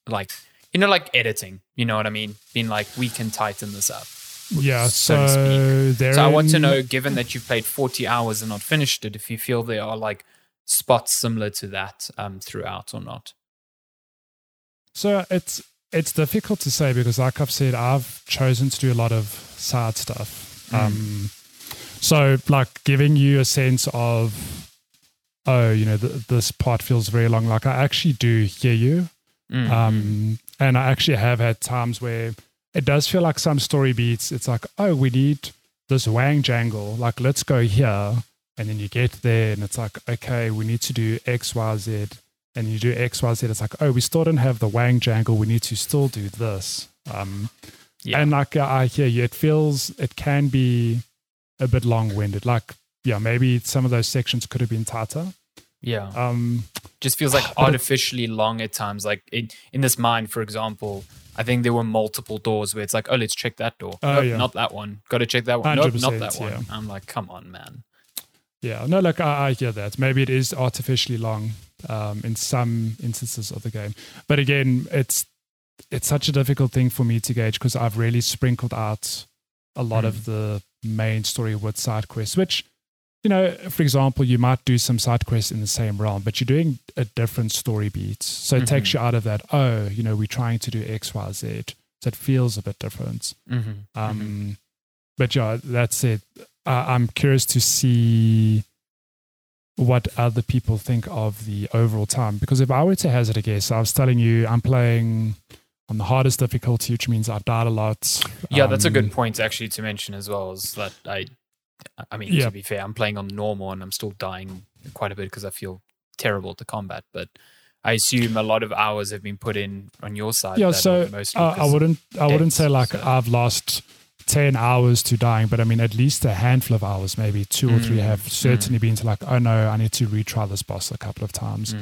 like, 0.08 0.32
you 0.72 0.80
know, 0.80 0.88
like 0.88 1.14
editing. 1.14 1.60
You 1.76 1.84
know 1.84 1.98
what 1.98 2.08
I 2.08 2.12
mean? 2.12 2.36
Being 2.54 2.70
like, 2.70 2.88
we 2.98 3.10
can 3.10 3.30
tighten 3.30 3.74
this 3.74 3.90
up. 3.90 4.08
yeah, 4.52 4.88
so 4.88 5.28
so, 5.28 5.92
there. 5.92 6.14
So 6.14 6.24
I 6.24 6.28
want 6.28 6.50
to 6.52 6.60
know, 6.60 6.82
given 6.82 7.16
that 7.16 7.36
you've 7.36 7.46
played 7.46 7.66
40 7.66 8.08
hours 8.08 8.42
and 8.42 8.50
not 8.50 8.62
finished 8.62 9.04
it, 9.04 9.16
if 9.18 9.30
you 9.30 9.38
feel 9.38 9.62
there 9.64 9.84
are 9.84 9.98
like 9.98 10.24
spots 10.66 11.20
similar 11.20 11.50
to 11.50 11.68
that 11.68 12.10
um, 12.18 12.40
throughout 12.40 12.94
or 12.94 13.02
not. 13.02 13.34
So 14.94 15.26
it's 15.30 15.62
it's 15.91 16.12
difficult 16.12 16.60
to 16.62 16.71
say 16.71 16.93
because, 16.93 17.19
like 17.19 17.41
I've 17.41 17.52
said, 17.52 17.73
I've 17.73 18.23
chosen 18.25 18.69
to 18.69 18.80
do 18.80 18.91
a 18.91 18.95
lot 18.95 19.12
of 19.12 19.25
side 19.58 19.97
stuff. 19.97 20.67
Mm. 20.71 20.86
Um, 20.86 21.30
so 22.02 22.38
like 22.47 22.84
giving 22.84 23.15
you 23.15 23.39
a 23.39 23.45
sense 23.45 23.88
of, 23.93 24.69
oh, 25.45 25.71
you 25.71 25.86
know, 25.86 25.97
th- 25.97 26.28
this 26.28 26.52
part 26.52 26.82
feels 26.82 27.10
very 27.10 27.28
long. 27.28 27.47
Like 27.47 27.65
I 27.65 27.84
actually 27.84 28.13
do 28.13 28.43
hear 28.43 28.73
you, 28.73 29.10
Mm, 29.52 29.69
um, 29.69 30.39
and 30.60 30.78
I 30.78 30.91
actually 30.91 31.17
have 31.17 31.39
had 31.39 31.60
times 31.60 32.02
where 32.02 32.34
it 32.73 32.86
does 32.86 33.08
feel 33.08 33.21
like 33.21 33.39
some 33.39 33.60
story 33.60 33.93
beats. 33.93 34.32
It's 34.32 34.47
like, 34.47 34.65
oh, 34.78 34.95
we 34.95 35.10
need 35.10 35.49
this 35.88 36.08
wang 36.08 36.43
jangle. 36.43 36.95
Like 36.95 37.19
let's 37.19 37.43
go 37.43 37.62
here, 37.62 38.17
and 38.58 38.69
then 38.69 38.80
you 38.80 38.88
get 38.88 39.12
there, 39.23 39.54
and 39.54 39.63
it's 39.63 39.78
like, 39.78 39.97
okay, 40.08 40.52
we 40.52 40.65
need 40.65 40.82
to 40.82 40.93
do 40.93 41.17
X, 41.25 41.56
Y, 41.56 41.78
Z 41.78 42.08
and 42.56 42.68
you 42.68 42.80
do 42.80 42.94
X, 42.94 43.22
Y, 43.24 43.34
Z, 43.34 43.48
it's 43.48 43.62
like, 43.62 43.82
oh, 43.82 43.92
we 43.92 44.02
still 44.02 44.24
don't 44.24 44.38
have 44.38 44.60
the 44.60 44.68
Wang 44.68 45.00
jangle. 45.00 45.38
We 45.38 45.48
need 45.48 45.62
to 45.64 45.76
still 45.76 46.08
do 46.08 46.30
this. 46.30 46.88
Um, 47.14 47.50
Yeah. 48.04 48.22
And 48.22 48.32
like 48.32 48.56
I 48.56 48.86
hear 48.86 49.08
you, 49.08 49.24
it 49.24 49.36
feels 49.36 49.90
it 50.00 50.16
can 50.16 50.48
be 50.48 51.00
a 51.60 51.68
bit 51.68 51.84
long 51.86 52.16
winded. 52.16 52.46
Like, 52.46 52.74
yeah, 53.04 53.20
maybe 53.20 53.60
some 53.60 53.84
of 53.86 53.92
those 53.92 54.08
sections 54.08 54.46
could 54.46 54.62
have 54.62 54.70
been 54.70 54.86
tighter. 54.86 55.34
yeah. 55.82 56.10
Um, 56.16 56.64
Just 57.02 57.18
feels 57.18 57.34
like 57.34 57.46
artificially 57.58 58.28
long 58.28 58.62
at 58.62 58.72
times. 58.74 59.06
Like 59.06 59.24
in, 59.32 59.50
in 59.74 59.82
this 59.82 59.98
mine, 59.98 60.28
for 60.28 60.42
example, 60.42 61.04
I 61.36 61.44
think 61.44 61.64
there 61.64 61.74
were 61.74 61.84
multiple 61.84 62.38
doors 62.38 62.74
where 62.74 62.84
it's 62.84 62.94
like, 62.94 63.08
oh, 63.12 63.16
let's 63.16 63.36
check 63.36 63.58
that 63.58 63.78
door. 63.78 64.00
Oh, 64.02 64.14
Nope, 64.16 64.26
yeah. 64.26 64.38
Not 64.38 64.54
that 64.54 64.74
one. 64.74 65.02
Got 65.10 65.20
to 65.20 65.26
check 65.26 65.46
that 65.46 65.60
one. 65.62 65.76
Nope, 65.76 65.94
not 65.96 66.20
that 66.20 66.36
one. 66.40 66.52
yeah. 66.52 66.62
I'm 66.70 66.88
like, 66.88 67.06
come 67.06 67.30
on, 67.30 67.52
man. 67.52 67.84
yeah, 68.62 68.86
no, 68.88 69.00
like 69.00 69.20
I, 69.20 69.50
I 69.50 69.54
hear 69.54 69.72
that. 69.74 70.00
Maybe 70.00 70.22
it 70.22 70.30
is 70.30 70.54
artificially 70.54 71.18
long 71.18 71.52
um, 71.88 72.22
in 72.24 72.36
some 72.36 72.96
instances 73.02 73.52
of 73.52 73.63
the 73.63 73.72
game, 73.72 73.94
but 74.28 74.39
again, 74.39 74.88
it's 74.92 75.26
it's 75.92 76.08
such 76.08 76.28
a 76.28 76.32
difficult 76.34 76.72
thing 76.74 76.89
for 76.89 77.06
me 77.06 77.20
to 77.22 77.34
gauge 77.34 77.58
because 77.58 77.76
I've 77.76 77.98
really 77.98 78.22
sprinkled 78.22 78.74
out 78.74 79.26
a 79.76 79.84
lot 79.84 80.04
of 80.04 80.26
the 80.26 80.62
main 80.84 81.24
story 81.24 81.56
with 81.56 81.78
side 81.78 82.08
quests, 82.10 82.36
which 82.36 82.65
you 83.24 83.30
know, 83.30 83.52
for 83.70 83.84
example, 83.84 84.24
you 84.26 84.38
might 84.38 84.63
do 84.65 84.78
some 84.78 84.98
side 84.98 85.26
quests 85.26 85.52
in 85.52 85.60
the 85.60 85.68
same 85.68 85.98
realm, 85.98 86.22
but 86.22 86.39
you're 86.39 86.46
doing 86.46 86.80
a 86.96 87.04
different 87.06 87.52
story 87.52 87.89
beat, 87.89 88.24
so 88.24 88.56
it 88.58 88.65
takes 88.68 88.89
Mhm. 88.89 88.94
you 88.94 89.00
out 89.02 89.13
of 89.13 89.24
that. 89.26 89.42
Oh, 89.54 89.88
you 89.88 90.04
know, 90.04 90.15
we're 90.15 90.26
trying 90.28 90.60
to 90.60 90.72
do 90.72 90.84
X, 90.88 91.13
Y, 91.13 91.32
Z, 91.34 91.63
so 92.02 92.08
it 92.08 92.15
feels 92.15 92.58
a 92.58 92.62
bit 92.62 92.80
different. 92.80 93.34
Mm-hmm. 93.50 93.72
Um, 94.00 94.58
But 95.18 95.36
yeah, 95.36 95.58
that's 95.62 96.02
it. 96.06 96.22
Uh, 96.65 96.86
I'm 96.88 97.10
curious 97.10 97.46
to 97.48 97.60
see 97.60 98.63
what 99.80 100.08
other 100.18 100.42
people 100.42 100.78
think 100.78 101.08
of 101.10 101.46
the 101.46 101.68
overall 101.74 102.06
time. 102.06 102.38
Because 102.38 102.60
if 102.60 102.70
I 102.70 102.84
were 102.84 102.96
to 102.96 103.10
hazard 103.10 103.38
a 103.38 103.42
guess, 103.42 103.72
I 103.72 103.80
was 103.80 103.94
telling 103.94 104.20
you 104.20 104.46
I'm 104.48 104.62
playing 104.62 105.36
on 105.88 105.98
the 105.98 106.04
hardest 106.04 106.39
difficulty, 106.39 106.94
which 106.94 107.08
means 107.10 107.30
I've 107.30 107.46
died 107.46 107.65
a 107.65 107.70
lot. 107.72 108.22
Yeah, 108.50 108.68
that's 108.68 108.86
a 108.86 108.89
Um, 108.89 108.94
good 108.94 109.12
point 109.12 109.39
actually 109.39 109.70
to 109.70 109.82
mention 109.82 110.13
as 110.13 110.30
well. 110.30 110.52
Is 110.52 110.74
that 110.74 110.94
I, 111.06 111.26
I 112.12 112.18
mean, 112.18 112.34
Yeah. 112.34 112.46
to 112.46 112.52
be 112.52 112.62
fair, 112.62 112.82
I'm 112.82 112.94
playing 112.94 113.18
on 113.18 113.28
normal 113.28 113.72
and 113.72 113.82
I'm 113.82 113.92
still 113.92 114.12
dying 114.12 114.65
quite 114.94 115.12
a 115.12 115.15
bit 115.15 115.26
because 115.28 115.46
I 115.46 115.50
feel 115.50 115.82
terrible 116.18 116.52
at 116.52 116.58
the 116.58 116.65
combat. 116.65 117.04
But 117.13 117.30
I 117.84 117.94
assume 117.94 118.36
a 118.36 118.44
lot 118.44 118.62
of 118.63 118.74
hours 118.74 119.12
have 119.12 119.24
been 119.24 119.38
put 119.38 119.56
in 119.56 119.89
on 120.04 120.15
your 120.18 120.34
side. 120.34 120.58
Yeah, 120.60 120.72
so 120.72 121.10
uh, 121.36 121.56
I 121.58 121.65
wouldn't. 121.65 122.00
I 122.20 122.28
wouldn't 122.28 122.52
say 122.54 122.68
like 122.68 122.89
so- 122.89 123.02
I've 123.04 123.30
lost 123.30 123.82
ten 124.30 124.56
hours 124.56 125.02
to 125.04 125.18
dying, 125.18 125.48
but 125.48 125.60
I 125.60 125.63
mean 125.63 125.80
at 125.82 125.96
least 125.96 126.24
a 126.26 126.34
handful 126.34 126.76
of 126.76 126.84
hours, 126.84 127.18
maybe 127.18 127.44
two 127.46 127.70
or 127.76 127.80
three, 127.80 127.98
Mm, 127.98 128.04
have 128.04 128.22
certainly 128.32 128.80
been 128.80 128.96
to 128.96 129.06
like, 129.06 129.24
oh 129.28 129.39
no, 129.39 129.68
I 129.70 129.78
need 129.78 129.92
to 129.94 130.08
retry 130.08 130.48
this 130.48 130.62
boss 130.63 130.92
a 130.92 130.98
couple 130.98 131.24
of 131.24 131.32
times. 131.32 131.74
Mm. 131.74 131.82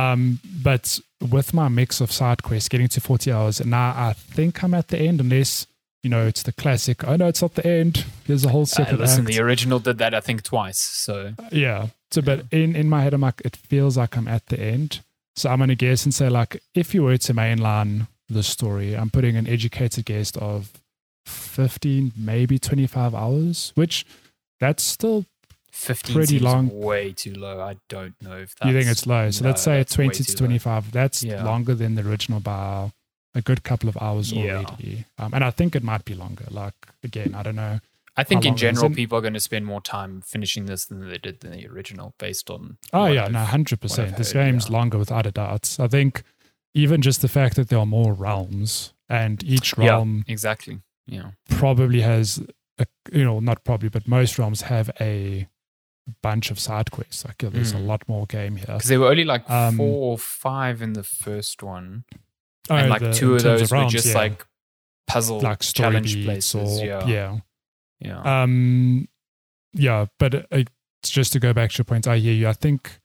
Um, 0.00 0.38
but 0.62 0.98
with 1.30 1.54
my 1.54 1.68
mix 1.68 2.00
of 2.02 2.12
side 2.12 2.42
quests, 2.42 2.68
getting 2.68 2.88
to 2.88 3.00
40 3.00 3.32
hours, 3.32 3.60
and 3.60 3.70
now 3.70 3.94
I 3.96 4.12
think 4.12 4.62
I'm 4.62 4.74
at 4.74 4.88
the 4.88 4.98
end, 4.98 5.20
unless, 5.22 5.66
you 6.02 6.10
know, 6.10 6.26
it's 6.26 6.42
the 6.42 6.52
classic, 6.52 7.02
oh 7.08 7.16
no, 7.16 7.28
it's 7.28 7.40
not 7.40 7.54
the 7.54 7.66
end. 7.66 8.04
Here's 8.26 8.44
a 8.44 8.50
whole 8.50 8.62
Uh, 8.62 8.66
separate 8.66 9.00
listen, 9.00 9.20
act. 9.26 9.34
the 9.34 9.40
original 9.42 9.78
did 9.78 9.96
that 9.98 10.12
I 10.14 10.20
think 10.20 10.42
twice. 10.42 10.78
So 10.78 11.32
yeah. 11.50 11.86
So, 12.10 12.20
but 12.22 12.44
in, 12.52 12.76
in 12.76 12.88
my 12.90 13.02
head, 13.02 13.14
I'm 13.14 13.22
like, 13.22 13.40
it 13.44 13.56
feels 13.56 13.96
like 13.96 14.16
I'm 14.18 14.28
at 14.28 14.46
the 14.46 14.60
end. 14.60 15.00
So 15.34 15.48
I'm 15.50 15.58
going 15.58 15.68
to 15.70 15.74
guess 15.74 16.04
and 16.04 16.14
say, 16.14 16.28
like, 16.28 16.62
if 16.74 16.94
you 16.94 17.02
were 17.02 17.16
to 17.18 17.34
mainline 17.34 18.06
the 18.28 18.42
story, 18.42 18.94
I'm 18.96 19.10
putting 19.10 19.36
an 19.36 19.46
educated 19.46 20.04
guess 20.04 20.30
of 20.36 20.70
15, 21.26 22.12
maybe 22.16 22.58
25 22.58 23.14
hours, 23.14 23.72
which 23.74 24.04
that's 24.60 24.82
still, 24.82 25.24
15 25.72 26.14
Pretty 26.16 26.38
long. 26.38 26.70
way 26.80 27.12
too 27.12 27.34
low. 27.34 27.60
I 27.60 27.76
don't 27.90 28.14
know 28.22 28.38
if 28.38 28.54
that's 28.56 28.70
you 28.70 28.78
think 28.78 28.90
it's 28.90 29.06
low. 29.06 29.30
So 29.30 29.42
no, 29.44 29.50
let's 29.50 29.60
say 29.62 29.84
20 29.84 30.10
to 30.10 30.24
too 30.24 30.32
low. 30.32 30.38
25. 30.38 30.90
That's 30.92 31.22
Yeah. 31.22 31.44
longer 31.44 31.74
than 31.74 31.96
the 31.96 32.08
original 32.08 32.40
bar, 32.40 32.92
a 33.34 33.42
good 33.42 33.62
couple 33.62 33.88
of 33.88 33.96
hours 34.00 34.32
Yeah. 34.32 34.58
already. 34.64 35.04
Um, 35.18 35.34
and 35.34 35.44
I 35.44 35.50
think 35.50 35.76
it 35.76 35.82
might 35.82 36.06
be 36.06 36.14
longer. 36.14 36.46
Like, 36.50 36.74
again, 37.04 37.34
I 37.34 37.42
don't 37.42 37.56
know. 37.56 37.80
I 38.16 38.24
think 38.24 38.46
in 38.46 38.56
general, 38.56 38.88
people 38.88 39.18
are 39.18 39.20
going 39.20 39.34
to 39.34 39.40
spend 39.40 39.66
more 39.66 39.82
time 39.82 40.22
finishing 40.22 40.64
this 40.64 40.86
than 40.86 41.06
they 41.06 41.18
did 41.18 41.40
than 41.40 41.50
the 41.52 41.66
original, 41.66 42.14
based 42.18 42.48
on. 42.48 42.78
Oh, 42.94 43.04
yeah, 43.08 43.28
no, 43.28 43.40
100%. 43.44 44.12
I've 44.12 44.16
This 44.16 44.32
heard, 44.32 44.46
game's 44.46 44.70
yeah. 44.70 44.72
longer 44.78 44.96
without 44.96 45.26
a 45.26 45.30
doubt. 45.30 45.76
I 45.78 45.86
think 45.88 46.22
even 46.72 47.02
just 47.02 47.20
the 47.20 47.28
fact 47.28 47.56
that 47.56 47.68
there 47.68 47.78
are 47.78 47.84
more 47.84 48.14
realms 48.14 48.94
and 49.10 49.44
each 49.44 49.74
Yeah. 49.76 49.88
realm 49.90 50.24
Exactly. 50.26 50.80
Yeah. 51.06 51.30
probably 51.50 52.00
has, 52.00 52.42
a, 52.78 52.86
you 53.12 53.24
know, 53.24 53.40
not 53.40 53.62
probably, 53.64 53.88
but 53.88 54.08
most 54.08 54.38
realms 54.38 54.62
have 54.62 54.90
a 55.00 55.46
bunch 56.22 56.50
of 56.50 56.58
side 56.58 56.90
quests. 56.90 57.24
Like, 57.24 57.42
yeah, 57.42 57.48
there's 57.50 57.72
a 57.72 57.76
Mm. 57.76 57.86
lot 57.86 58.08
more 58.08 58.26
game 58.26 58.56
here. 58.56 58.66
Because 58.66 58.88
there 58.88 59.00
were 59.00 59.08
only 59.08 59.24
like 59.24 59.48
Um, 59.50 59.76
four 59.76 60.12
or 60.12 60.18
five 60.18 60.82
in 60.82 60.92
the 60.94 61.02
first 61.02 61.62
one, 61.62 62.04
Oh, 62.68 62.74
and 62.76 62.90
like 62.90 63.00
the- 63.02 63.12
two 63.12 63.34
of 63.34 63.42
those 63.42 63.70
were 63.70 63.78
realms, 63.78 63.92
just 63.92 64.06
yeah. 64.08 64.14
like 64.14 64.46
puzzle 65.06 65.40
like 65.40 65.60
challenge 65.60 66.24
places. 66.24 66.80
or 66.80 66.84
yeah. 66.84 67.06
yeah. 67.06 67.38
Yeah. 68.00 68.42
Um, 68.42 69.08
yeah, 69.72 70.06
but 70.18 70.34
uh, 70.34 70.42
it's 70.52 71.10
just 71.10 71.32
to 71.34 71.40
go 71.40 71.52
back 71.52 71.70
to 71.70 71.78
your 71.78 71.84
point, 71.84 72.06
I 72.08 72.18
hear 72.18 72.34
you. 72.34 72.48
I 72.48 72.52
think 72.52 73.00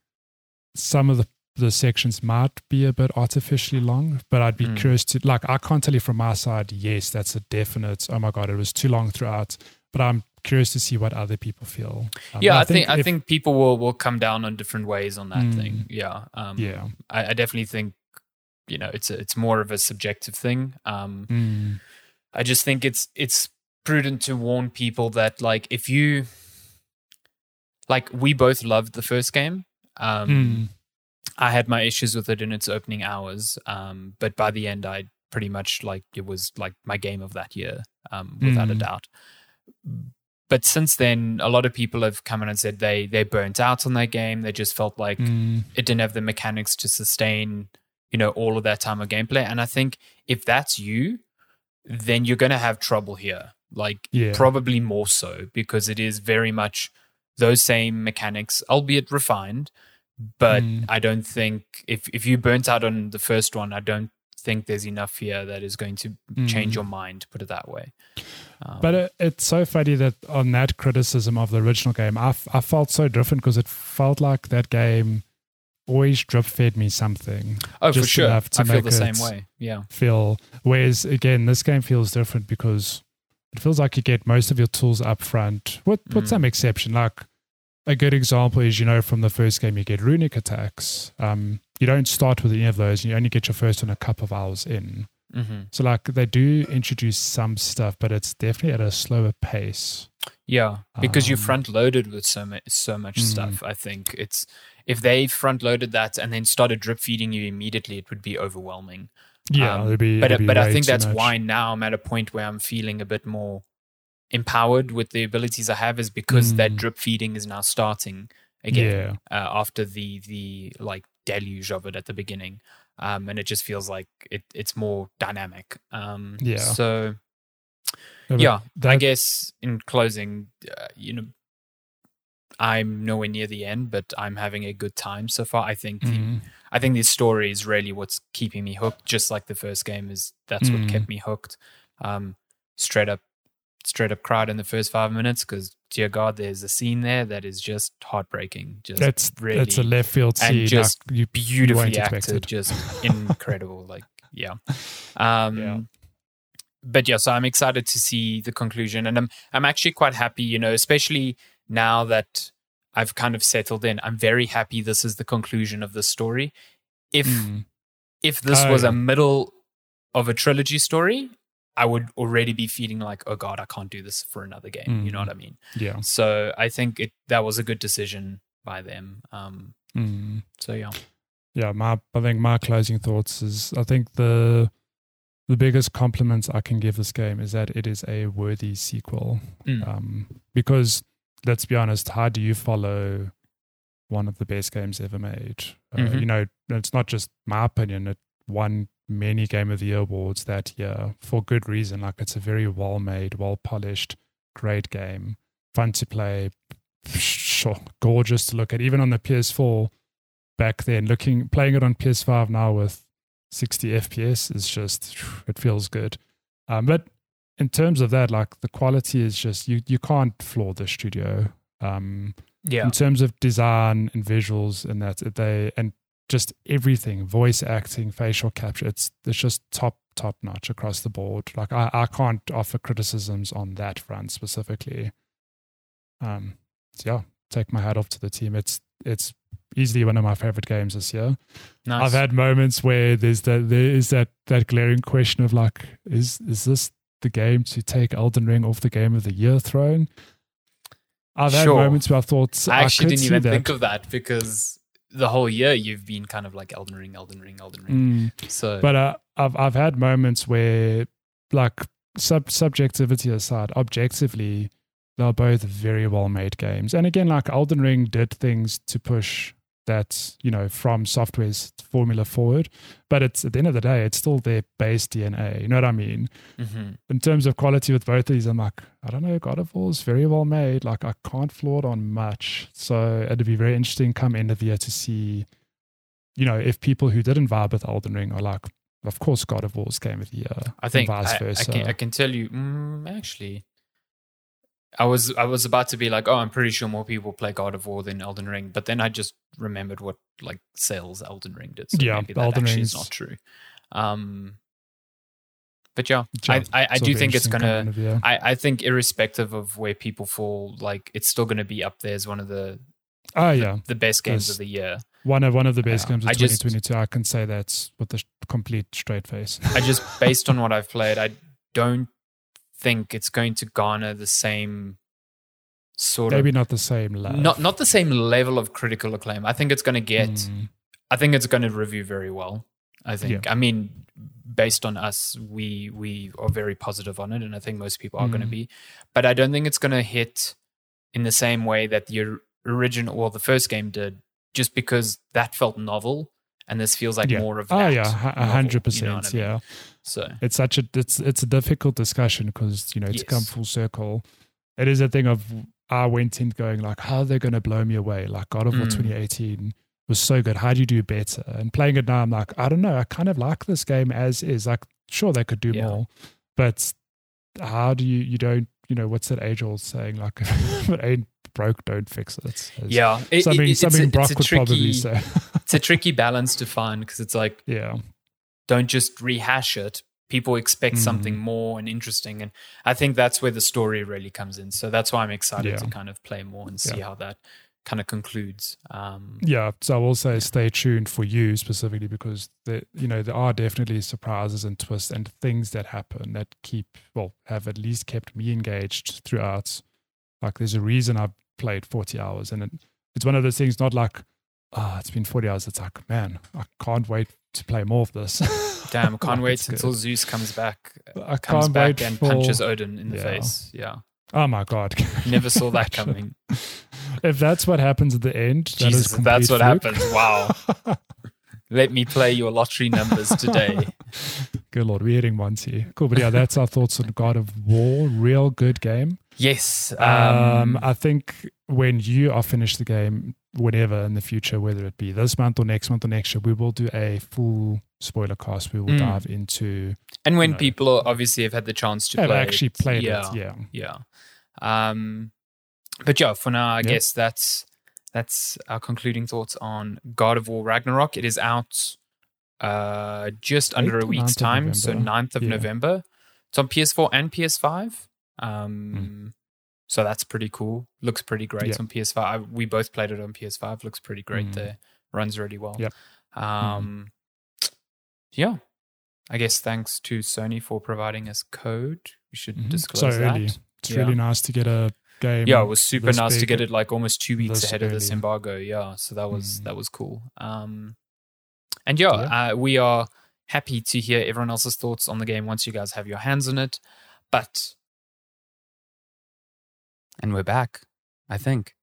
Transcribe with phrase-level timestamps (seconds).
[0.76, 4.78] some of the the sections might be a bit artificially long, but I'd be Mm.
[4.78, 5.48] curious to like.
[5.50, 6.72] I can't tell you from my side.
[6.72, 8.08] Yes, that's a definite.
[8.10, 9.58] Oh my god, it was too long throughout.
[9.94, 12.08] but I'm curious to see what other people feel.
[12.34, 15.28] Um, yeah, I, think, I think people will will come down on different ways on
[15.30, 15.54] that Mm.
[15.56, 15.86] thing.
[15.90, 16.88] Yeah, um, yeah.
[17.10, 17.94] I, I definitely think
[18.70, 20.76] you know it's a, it's more of a subjective thing.
[20.86, 21.82] Um, Mm,
[22.34, 23.50] I just think it's it's
[23.84, 26.26] prudent to warn people that like if you
[27.90, 29.66] like we both loved the first game.
[29.98, 30.70] Um, mm,
[31.42, 34.86] I had my issues with it in its opening hours, um, but by the end,
[34.86, 38.76] I pretty much like it was like my game of that year, um, without a
[38.76, 38.80] Mm.
[38.80, 39.08] doubt.
[40.50, 43.60] But since then, a lot of people have come in and said they they burnt
[43.60, 44.42] out on that game.
[44.42, 47.70] They just felt like mm, it didn't have the mechanics to sustain,
[48.12, 49.46] you know, all of that time of gameplay.
[49.50, 51.20] And I think if that's you,
[51.86, 53.54] then you're going to have trouble here.
[53.74, 54.34] Like Yeah.
[54.34, 56.92] probably more so because it is very much
[57.38, 59.72] those same mechanics, albeit refined.
[60.40, 60.86] But Mm.
[60.90, 64.66] I don't think if if you burnt out on the first one, I don't think
[64.66, 66.10] there's enough here that is going to
[66.48, 66.76] change Mm.
[66.76, 67.26] your mind.
[67.32, 67.92] Put it that way.
[68.64, 72.30] Um, But it, it's so funny that on that criticism of the original game, I,
[72.30, 75.24] f- I felt so different because it felt like that game
[75.88, 77.58] always drip fed me something.
[77.82, 79.46] oh, for just sure, enough to I feel the same way.
[79.60, 79.84] Yeah.
[79.90, 83.04] Feel whereas again, this game feels different because
[83.54, 86.30] it feels like you get most of your tools up front, with with Mm.
[86.30, 86.94] some exception.
[86.94, 87.26] Like
[87.88, 91.12] a good example is you know from the first game you get runic attacks.
[91.20, 93.04] Um, you don't start with any of those.
[93.04, 95.08] You only get your first one a couple of hours in.
[95.34, 100.10] hmm So like they do introduce some stuff, but it's definitely at a slower pace.
[100.46, 103.24] Yeah, because you Um, front loaded with so much so much Mm.
[103.32, 103.64] stuff.
[103.64, 104.46] I think it's
[104.86, 108.38] if they front loaded that and then started drip feeding you immediately, it would be
[108.38, 109.10] overwhelming.
[109.52, 110.20] Yeah, Um, it'd be.
[110.20, 111.16] But it'd be but I think that's much.
[111.16, 113.64] why now I'm at a point where I'm feeling a bit more
[114.32, 116.78] empowered with the abilities I have, is because that Mm.
[116.78, 118.30] drip feeding is now starting
[118.64, 122.62] again Yeah, uh, after the the like deluge of it at the beginning,
[123.00, 125.78] um, and it just feels like it it's more dynamic.
[125.92, 126.58] Um, Yeah.
[126.58, 127.16] So
[128.30, 131.26] No, yeah, I guess in closing, uh, you know,
[132.60, 135.64] I'm nowhere near the end, but I'm having a good time so far.
[135.66, 139.06] I think the, Mm, I think this story is really what's keeping me hooked.
[139.06, 140.88] Just like the first game is, that's what Mm.
[140.88, 141.58] kept me hooked.
[142.02, 142.36] Um,
[142.78, 143.22] straight up,
[143.86, 147.26] straight up cried in the first five minutes because dear God, there's a scene there
[147.26, 148.80] that is just heartbreaking.
[148.84, 150.68] Just that's really that's a left field and scene.
[150.68, 152.74] just like, you beautifully acted, just
[153.04, 153.86] incredible.
[153.86, 154.04] Like,
[154.34, 154.56] yeah.
[155.18, 155.80] Um, Yeah.
[156.84, 160.44] But yeah, so I'm excited to see the conclusion, and I'm I'm actually quite happy,
[160.44, 161.38] you know, especially
[161.70, 162.52] now that
[162.96, 164.00] I've kind of settled in.
[164.04, 166.54] I'm very happy this is the conclusion of the story.
[167.14, 167.66] If Mm,
[168.24, 169.54] if this Oh, was a middle
[170.14, 171.30] of a trilogy story,
[171.78, 175.06] I would already be feeling like, oh god, I can't do this for another game.
[175.06, 175.28] You know Mm.
[175.28, 175.58] what I mean?
[175.76, 176.00] yeah.
[176.02, 179.22] So I think it that was a good decision by them.
[179.32, 180.44] Um, Mm.
[180.60, 180.92] so yeah.
[181.54, 184.72] yeah, my I think my closing thoughts is I think the
[185.48, 189.40] the biggest compliments I can give this game is that it is a worthy sequel.
[189.68, 189.86] Mm.
[189.88, 191.04] Um, because
[191.46, 193.32] let's be honest, how do you follow
[194.08, 195.64] one of the best games ever made?
[195.92, 196.20] Uh, Mhm.
[196.20, 198.08] you know, it's not just my opinion.
[198.08, 198.18] It
[198.48, 202.02] won many Game of the Year awards that year for good reason.
[202.02, 204.16] Like it's a very well made, well polished,
[204.56, 205.38] great game,
[205.76, 206.50] fun to play,
[207.06, 208.82] sure, gorgeous to look at.
[208.82, 209.90] Even on the PS4
[210.58, 213.04] back then, looking playing it on PS5 now with
[213.52, 215.16] 60 FPS is just
[215.48, 216.18] it feels good.
[216.68, 217.08] Um, but
[217.58, 221.52] in terms of that, like the quality is just you you can't flaw the studio.
[221.82, 222.86] Um, Yeah.
[222.86, 225.94] in terms of design and visuals and that they and
[226.32, 231.52] just everything, voice acting, facial capture, it's it's just top top notch across the board.
[231.56, 235.12] Like I, I can't offer criticisms on that front specifically.
[236.22, 236.54] Um
[236.94, 238.56] so yeah, take my hat off to the team.
[238.56, 239.34] It's it's
[239.76, 241.38] easily one of my favorite games this year.
[241.86, 242.02] Nice.
[242.04, 246.40] I've had moments where there's that there is that that glaring question of like, is
[246.48, 250.08] is this the game to take Elden Ring off the game of the year throne?
[251.36, 253.50] I've had moments where I thought I actually could didn't even that.
[253.52, 254.80] think of that because
[255.14, 258.32] the whole year you've been kind of like Elden Ring, Elden Ring, Elden Ring.
[258.40, 258.52] Mm.
[258.52, 261.06] So But uh, I've I've had moments where,
[261.52, 261.82] like
[262.18, 264.70] sub subjectivity aside, objectively,
[265.18, 266.94] they're both very well made games.
[266.94, 269.54] And again, like Elden Ring did things to push
[269.88, 272.70] that you know FromSoftware's formula forward,
[273.10, 275.62] but it's at the end of the day, it's still their base DNA.
[275.62, 276.30] You know what I mean?
[276.58, 276.98] Mhm.
[277.10, 279.74] In terms of quality with both of these, I'm like, I don't know, God of
[279.74, 280.84] War is very well made.
[280.86, 282.70] Like I can't flaw it on much.
[282.74, 285.46] So it'd be very interesting come end of the year to see,
[286.36, 288.68] you know, if people who didn't vibe with Elden Ring are like,
[289.04, 290.58] of course, God of War's game of the year.
[290.80, 291.72] I think vice I, I versa.
[291.72, 293.66] can I can tell you mm, actually.
[295.00, 297.54] I was I was about to be like, oh, I'm pretty sure more people play
[297.54, 301.54] God of War than Elden Ring, but then I just remembered what like sales Elden
[301.54, 301.90] Ring did.
[301.92, 303.36] So Yeah, maybe that Elden actually Ring's- is not true.
[303.94, 304.58] Um,
[305.96, 307.66] but yeah, Yeah, I, I, I do think it's gonna.
[307.68, 308.20] kind of, yeah.
[308.24, 312.14] I, I think irrespective of where people fall, like it's still gonna be up there
[312.16, 312.80] as one of the
[313.36, 314.98] Oh yeah, the best games There's- of the year.
[315.24, 316.14] one of one of the best Yeah.
[316.16, 316.96] games of I just- 2022.
[317.00, 319.60] I can say that with a complete straight face.
[319.76, 321.32] I just based on what I've played, I
[321.74, 322.08] don't
[322.82, 324.98] think it's going to garner the same
[325.98, 327.36] sort Maybe of maybe not the same love.
[327.48, 329.46] not not the same level of critical acclaim.
[329.46, 330.30] I think it's going to get.
[330.32, 330.70] Mm,
[331.12, 332.66] I think it's going to review very well.
[333.06, 333.50] I think.
[333.50, 334.06] I mean,
[334.64, 338.20] based on us, we we are very positive on it, and I think most people
[338.20, 338.58] are going to Mm.
[338.60, 338.70] be.
[339.16, 340.56] But I don't think it's going to hit
[341.14, 344.22] in the same way that the original, well, the first game did,
[344.54, 346.32] just because that felt novel,
[346.68, 347.40] and this feels like Yeah.
[347.40, 347.76] more of that.
[347.86, 349.36] oh yeah, hundred you know what percent.
[349.36, 349.44] I mean?
[349.46, 349.60] Yeah,
[350.04, 353.66] So it's such a it's it's a difficult discussion because you know to come full
[353.66, 354.24] circle,
[354.78, 355.44] it is a thing of
[355.90, 358.26] I went in going like, how are they going to blow me away?
[358.26, 358.92] Like God of War Mm.
[358.96, 359.74] 2018
[360.08, 360.58] was so good.
[360.58, 361.44] How do you do better?
[361.48, 362.96] And playing it now, I'm like, I don't know.
[362.98, 364.66] I kind of like this game as is.
[364.68, 365.88] Like, sure they could do Yeah.
[365.88, 366.08] more,
[366.56, 366.94] but
[367.60, 371.00] how do you you don't you know what's that age old saying like, if it
[371.04, 372.46] ain't broke, don't fix it.
[372.46, 375.22] It's yeah, it- it- something it's a- something it's Brok a would probably say.
[375.72, 377.98] it's a tricky balance to find because it's like yeah,
[378.68, 380.04] don't just rehash it.
[380.30, 381.00] People expect Mm.
[381.00, 382.52] something more and interesting, and
[382.86, 384.72] I think that's where the story really comes in.
[384.72, 385.78] So that's why I'm excited Yeah.
[385.78, 387.06] to kind of play more and see Yeah.
[387.08, 387.38] how that
[387.84, 388.78] kind of concludes.
[388.92, 393.24] Um, Yeah, so I will say stay tuned for you specifically because there, you know,
[393.24, 397.78] there are definitely surprises and twists and things that happen that keep, well, have at
[397.80, 399.82] least kept me engaged throughout.
[400.44, 402.72] Like, there's a reason I've played 40 hours, and it,
[403.16, 403.80] it's one of those things.
[403.80, 404.24] Not like,
[404.74, 405.68] ah, it's been 40 hours.
[405.68, 408.40] It's like, man, I can't wait to play more of this.
[408.92, 409.98] damn, can't Like, wait until good.
[409.98, 413.24] Zeus comes back, I comes can't back and for, punches Odin in the Yeah.
[413.24, 413.70] face.
[413.74, 413.96] Yeah,
[414.34, 414.96] Oh my god!
[415.26, 416.36] never saw that coming.
[417.22, 419.84] If that's what happens at the end, that is Jesus, that's what fluke.
[419.84, 420.14] happens.
[420.14, 420.56] Wow.
[421.70, 423.88] Let me play your lottery numbers today.
[424.72, 425.92] Good lord, we're hitting once here.
[425.96, 428.08] Cool, but yeah, that's our thoughts on God of War.
[428.10, 429.18] Real good game.
[429.38, 429.94] Yes.
[429.98, 434.86] Um, Um, I think when you are finished the game, whenever in the future, whether
[434.86, 437.82] it be this month or next month or next year, we will do a full
[438.00, 438.74] spoiler cast.
[438.74, 439.00] We will Mm.
[439.00, 439.96] dive into
[440.26, 440.58] and when know.
[440.58, 443.36] people are, obviously have had the chance to play actually it, played yeah, it.
[443.36, 443.98] Yeah, yeah.
[444.62, 445.32] Um,
[446.06, 446.86] but yeah, for now, I Yep.
[446.86, 447.66] guess that's
[448.14, 451.16] that's our concluding thoughts on God of War Ragnarok.
[451.18, 451.96] It is out
[452.60, 455.12] uh, just under a week's 9th of time, so November.
[455.12, 455.50] 9th of Yeah.
[455.50, 456.04] November.
[456.50, 458.08] It's on PS4 and PS5.
[458.40, 458.46] Hmm.
[458.48, 459.34] Um,
[459.92, 460.88] So that's pretty cool.
[461.02, 461.76] Looks pretty great Yeah.
[461.78, 462.24] on PS5.
[462.24, 463.84] I, we both played it on PS5.
[463.84, 464.54] Looks pretty great Mm.
[464.54, 464.78] there.
[465.12, 465.76] Runs really well.
[465.78, 465.94] Yep.
[466.34, 467.12] Um,
[468.32, 468.60] Yeah.
[469.30, 472.00] I guess thanks to Sony for providing us code.
[472.32, 472.70] We should Mhm.
[472.70, 473.36] disclose So that.
[473.36, 473.46] early.
[473.80, 473.98] It's Yeah.
[473.98, 475.46] really nice to get a game.
[475.46, 478.10] Yeah, it was super nice to get it like almost two weeks ahead of this
[478.10, 478.56] embargo.
[478.56, 479.64] Yeah, so that was Mm.
[479.66, 480.24] that was cool.
[480.38, 480.96] Um,
[481.86, 483.08] and yeah, Uh, we are
[483.48, 486.48] happy to hear everyone else's thoughts on the game once you guys have your hands
[486.48, 486.80] on it.
[487.30, 487.76] But
[490.22, 490.82] and we're back.
[491.30, 491.74] I think.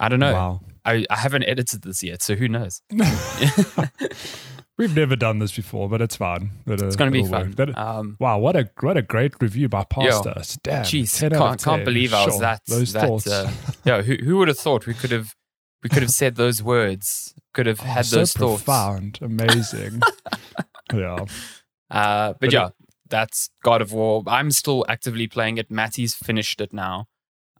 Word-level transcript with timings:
I 0.00 0.08
don't 0.08 0.20
know. 0.20 0.32
Wow. 0.32 0.60
I, 0.84 1.04
I 1.08 1.16
haven't 1.16 1.44
edited 1.44 1.82
this 1.82 2.02
yet, 2.02 2.22
so 2.22 2.34
who 2.34 2.48
knows? 2.48 2.82
We've 4.76 4.94
never 4.94 5.14
done 5.14 5.38
this 5.38 5.54
before, 5.54 5.88
but 5.88 6.02
it's 6.02 6.16
fun. 6.16 6.50
But, 6.66 6.82
uh, 6.82 6.86
It's 6.86 6.96
going 6.96 7.12
to 7.12 7.22
be 7.22 7.26
fun. 7.28 7.52
That- 7.52 7.78
Um, 7.78 8.16
wow, 8.18 8.38
what 8.38 8.56
a 8.56 8.68
what 8.80 8.96
a 8.96 9.02
great 9.02 9.34
review 9.40 9.68
by 9.68 9.84
Pasta. 9.84 10.42
Damn, 10.64 10.82
Jeez, 10.84 11.16
10 11.16 11.32
out 11.32 11.36
of 11.36 11.38
can't, 11.48 11.62
can't 11.62 11.78
10. 11.80 11.84
believe 11.84 12.12
I 12.12 12.24
was 12.24 12.34
Sure, 12.34 12.40
that. 12.40 12.62
Those 12.66 12.92
that 12.92 13.06
thoughts. 13.06 13.26
uh, 13.28 13.50
yeah, 13.84 14.02
who 14.02 14.16
who 14.16 14.36
would 14.38 14.48
have 14.48 14.58
thought 14.58 14.86
we 14.86 14.94
could 14.94 15.12
have 15.12 15.34
we 15.84 15.88
could 15.90 16.02
have 16.02 16.10
said 16.10 16.34
those 16.34 16.60
words? 16.62 17.34
Could 17.52 17.66
have 17.66 17.80
Oh, 17.82 17.84
had 17.84 18.06
so 18.06 18.16
those 18.16 18.32
thoughts. 18.32 18.64
profound, 18.64 19.18
amazing. 19.22 20.00
yeah, 20.92 21.24
Uh, 21.88 22.30
but, 22.32 22.40
But 22.40 22.52
yeah, 22.52 22.70
that's 23.08 23.50
God 23.62 23.80
of 23.80 23.92
War. 23.92 24.24
I'm 24.26 24.50
still 24.50 24.84
actively 24.88 25.28
playing 25.28 25.58
it. 25.58 25.70
Matty's 25.70 26.14
finished 26.16 26.60
it 26.60 26.72
now. 26.72 27.06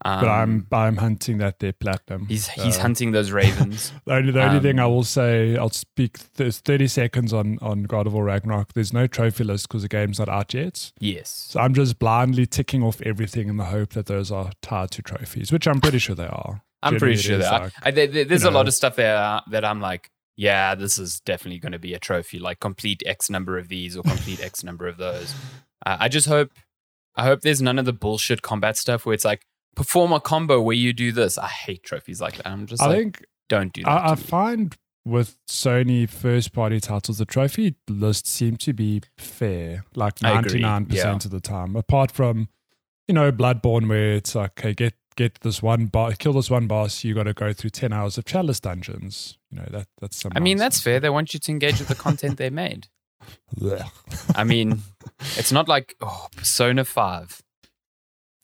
Um, 0.07 0.21
but 0.21 0.29
I'm 0.29 0.67
I'm 0.73 0.97
hunting 0.99 1.39
that 1.39 1.61
there 1.61 1.73
platinum. 1.73 2.27
he's 2.27 2.49
he's 2.49 2.79
Uh, 2.79 2.83
hunting 2.83 3.13
those 3.13 3.31
ravens. 3.31 3.91
The 4.05 4.13
only, 4.15 4.33
the 4.33 4.43
only 4.43 4.61
thing 4.61 4.79
I 4.79 4.85
Um, 4.85 4.93
will 4.93 5.03
say, 5.05 5.57
I'll 5.57 5.71
speak 5.71 6.19
th- 6.37 6.55
30 6.57 6.87
seconds 6.89 7.33
on, 7.33 7.59
on 7.63 7.85
God 7.85 8.07
of 8.07 8.13
War 8.13 8.25
Ragnarok. 8.25 8.75
There's 8.75 8.93
no 8.93 9.07
trophy 9.07 9.45
list 9.45 9.69
because 9.69 9.81
the 9.83 9.89
game's 9.89 10.19
not 10.19 10.29
out 10.29 10.53
yet. 10.53 10.93
yes. 11.01 11.31
So 11.51 11.61
I'm 11.61 11.73
just 11.73 11.99
blindly 11.99 12.45
ticking 12.47 12.83
off 12.83 13.01
everything 13.03 13.49
in 13.49 13.57
the 13.57 13.65
hope 13.67 13.95
that 13.95 14.07
those 14.07 14.31
are 14.31 14.51
tied 14.61 14.91
to 14.93 15.03
trophies, 15.03 15.51
which 15.51 15.67
I'm 15.67 15.81
pretty 15.81 15.99
sure 15.99 16.15
they 16.15 16.27
are. 16.27 16.63
I'm 16.83 16.99
pretty 16.99 17.17
sure 17.17 17.39
is 17.39 17.45
that 17.45 17.63
like- 17.63 17.73
I, 17.83 17.91
there, 17.91 18.07
there- 18.07 18.25
there's 18.27 18.43
you 18.45 18.51
a 18.51 18.53
lot 18.53 18.69
of 18.69 18.75
stuff 18.75 18.97
there 18.97 19.17
uh, 19.17 19.41
that 19.51 19.65
I'm 19.65 19.81
like, 19.81 20.11
yeah, 20.37 20.75
this 20.75 20.99
is 20.99 21.21
definitely 21.21 21.61
going 21.61 21.73
to 21.73 21.79
be 21.79 21.95
a 21.95 21.99
trophy. 21.99 22.39
Like 22.39 22.61
complete 22.61 23.03
X 23.07 23.31
number 23.31 23.57
of 23.57 23.69
these 23.69 23.97
or 23.97 24.03
complete 24.03 24.43
X 24.45 24.63
number 24.63 24.87
of 24.87 24.99
those. 24.99 25.35
Uh, 25.87 25.99
I 26.01 26.09
just 26.09 26.27
hope, 26.27 26.51
I 27.15 27.25
hope 27.25 27.43
there's 27.43 27.61
none 27.61 27.79
of 27.79 27.85
the 27.85 27.93
bullshit 27.93 28.41
combat 28.41 28.79
stuff 28.79 29.05
where 29.05 29.13
it's 29.13 29.25
like 29.25 29.45
perform 29.75 30.13
a 30.13 30.21
combo 30.21 30.61
where 30.61 30.77
you 30.77 30.93
do 30.93 31.13
this. 31.13 31.39
I 31.39 31.49
hate 31.49 31.83
trophies 31.83 32.21
like 32.21 32.37
that. 32.37 32.49
I'm 32.49 32.67
just 32.67 32.83
I 32.83 32.87
like, 32.87 32.97
think 32.97 33.27
don't 33.49 33.73
do 33.73 33.83
that. 33.83 33.91
I, 33.91 34.13
I 34.13 34.15
find 34.15 34.77
with 35.05 35.37
Sony 35.47 36.09
first 36.09 36.53
party 36.53 36.81
titles, 36.81 37.19
the 37.19 37.25
trophy 37.25 37.77
list 37.89 38.27
seem 38.27 38.57
to 38.59 38.73
be 38.73 39.03
fair, 39.19 39.85
like 39.95 40.17
99% 40.17 40.93
yeah. 40.93 41.13
of 41.13 41.31
the 41.31 41.41
time. 41.41 41.77
Apart 41.77 42.11
from, 42.11 42.49
you 43.07 43.15
know, 43.15 43.31
Bloodborne, 43.31 43.89
where 43.89 44.15
it's 44.15 44.35
like, 44.35 44.59
okay, 44.59 44.73
get 44.73 44.95
get 45.17 45.41
this 45.41 45.63
one 45.63 45.87
boss, 45.87 46.17
kill 46.17 46.33
this 46.33 46.51
one 46.51 46.67
boss, 46.67 47.05
you 47.05 47.15
got 47.15 47.25
to 47.25 47.33
go 47.33 47.53
through 47.53 47.71
10 47.71 47.93
hours 47.93 48.19
of 48.19 48.25
chalice 48.25 48.59
dungeons. 48.59 49.39
You 49.51 49.59
know, 49.59 49.67
that 49.71 49.87
that's 50.01 50.17
some 50.17 50.33
I 50.35 50.41
mean, 50.41 50.57
that's 50.57 50.81
fair. 50.81 51.01
They 51.01 51.11
want 51.11 51.35
you 51.35 51.41
to 51.41 51.53
engage 51.53 51.79
with 51.79 51.89
the 51.89 51.95
content 51.95 52.39
they 52.39 52.51
made. 52.51 52.89
I 54.35 54.45
mean, 54.45 54.83
it's 55.37 55.53
not 55.53 55.69
like 55.69 55.97
oh, 56.01 56.27
Persona 56.37 56.85
Five. 56.85 57.43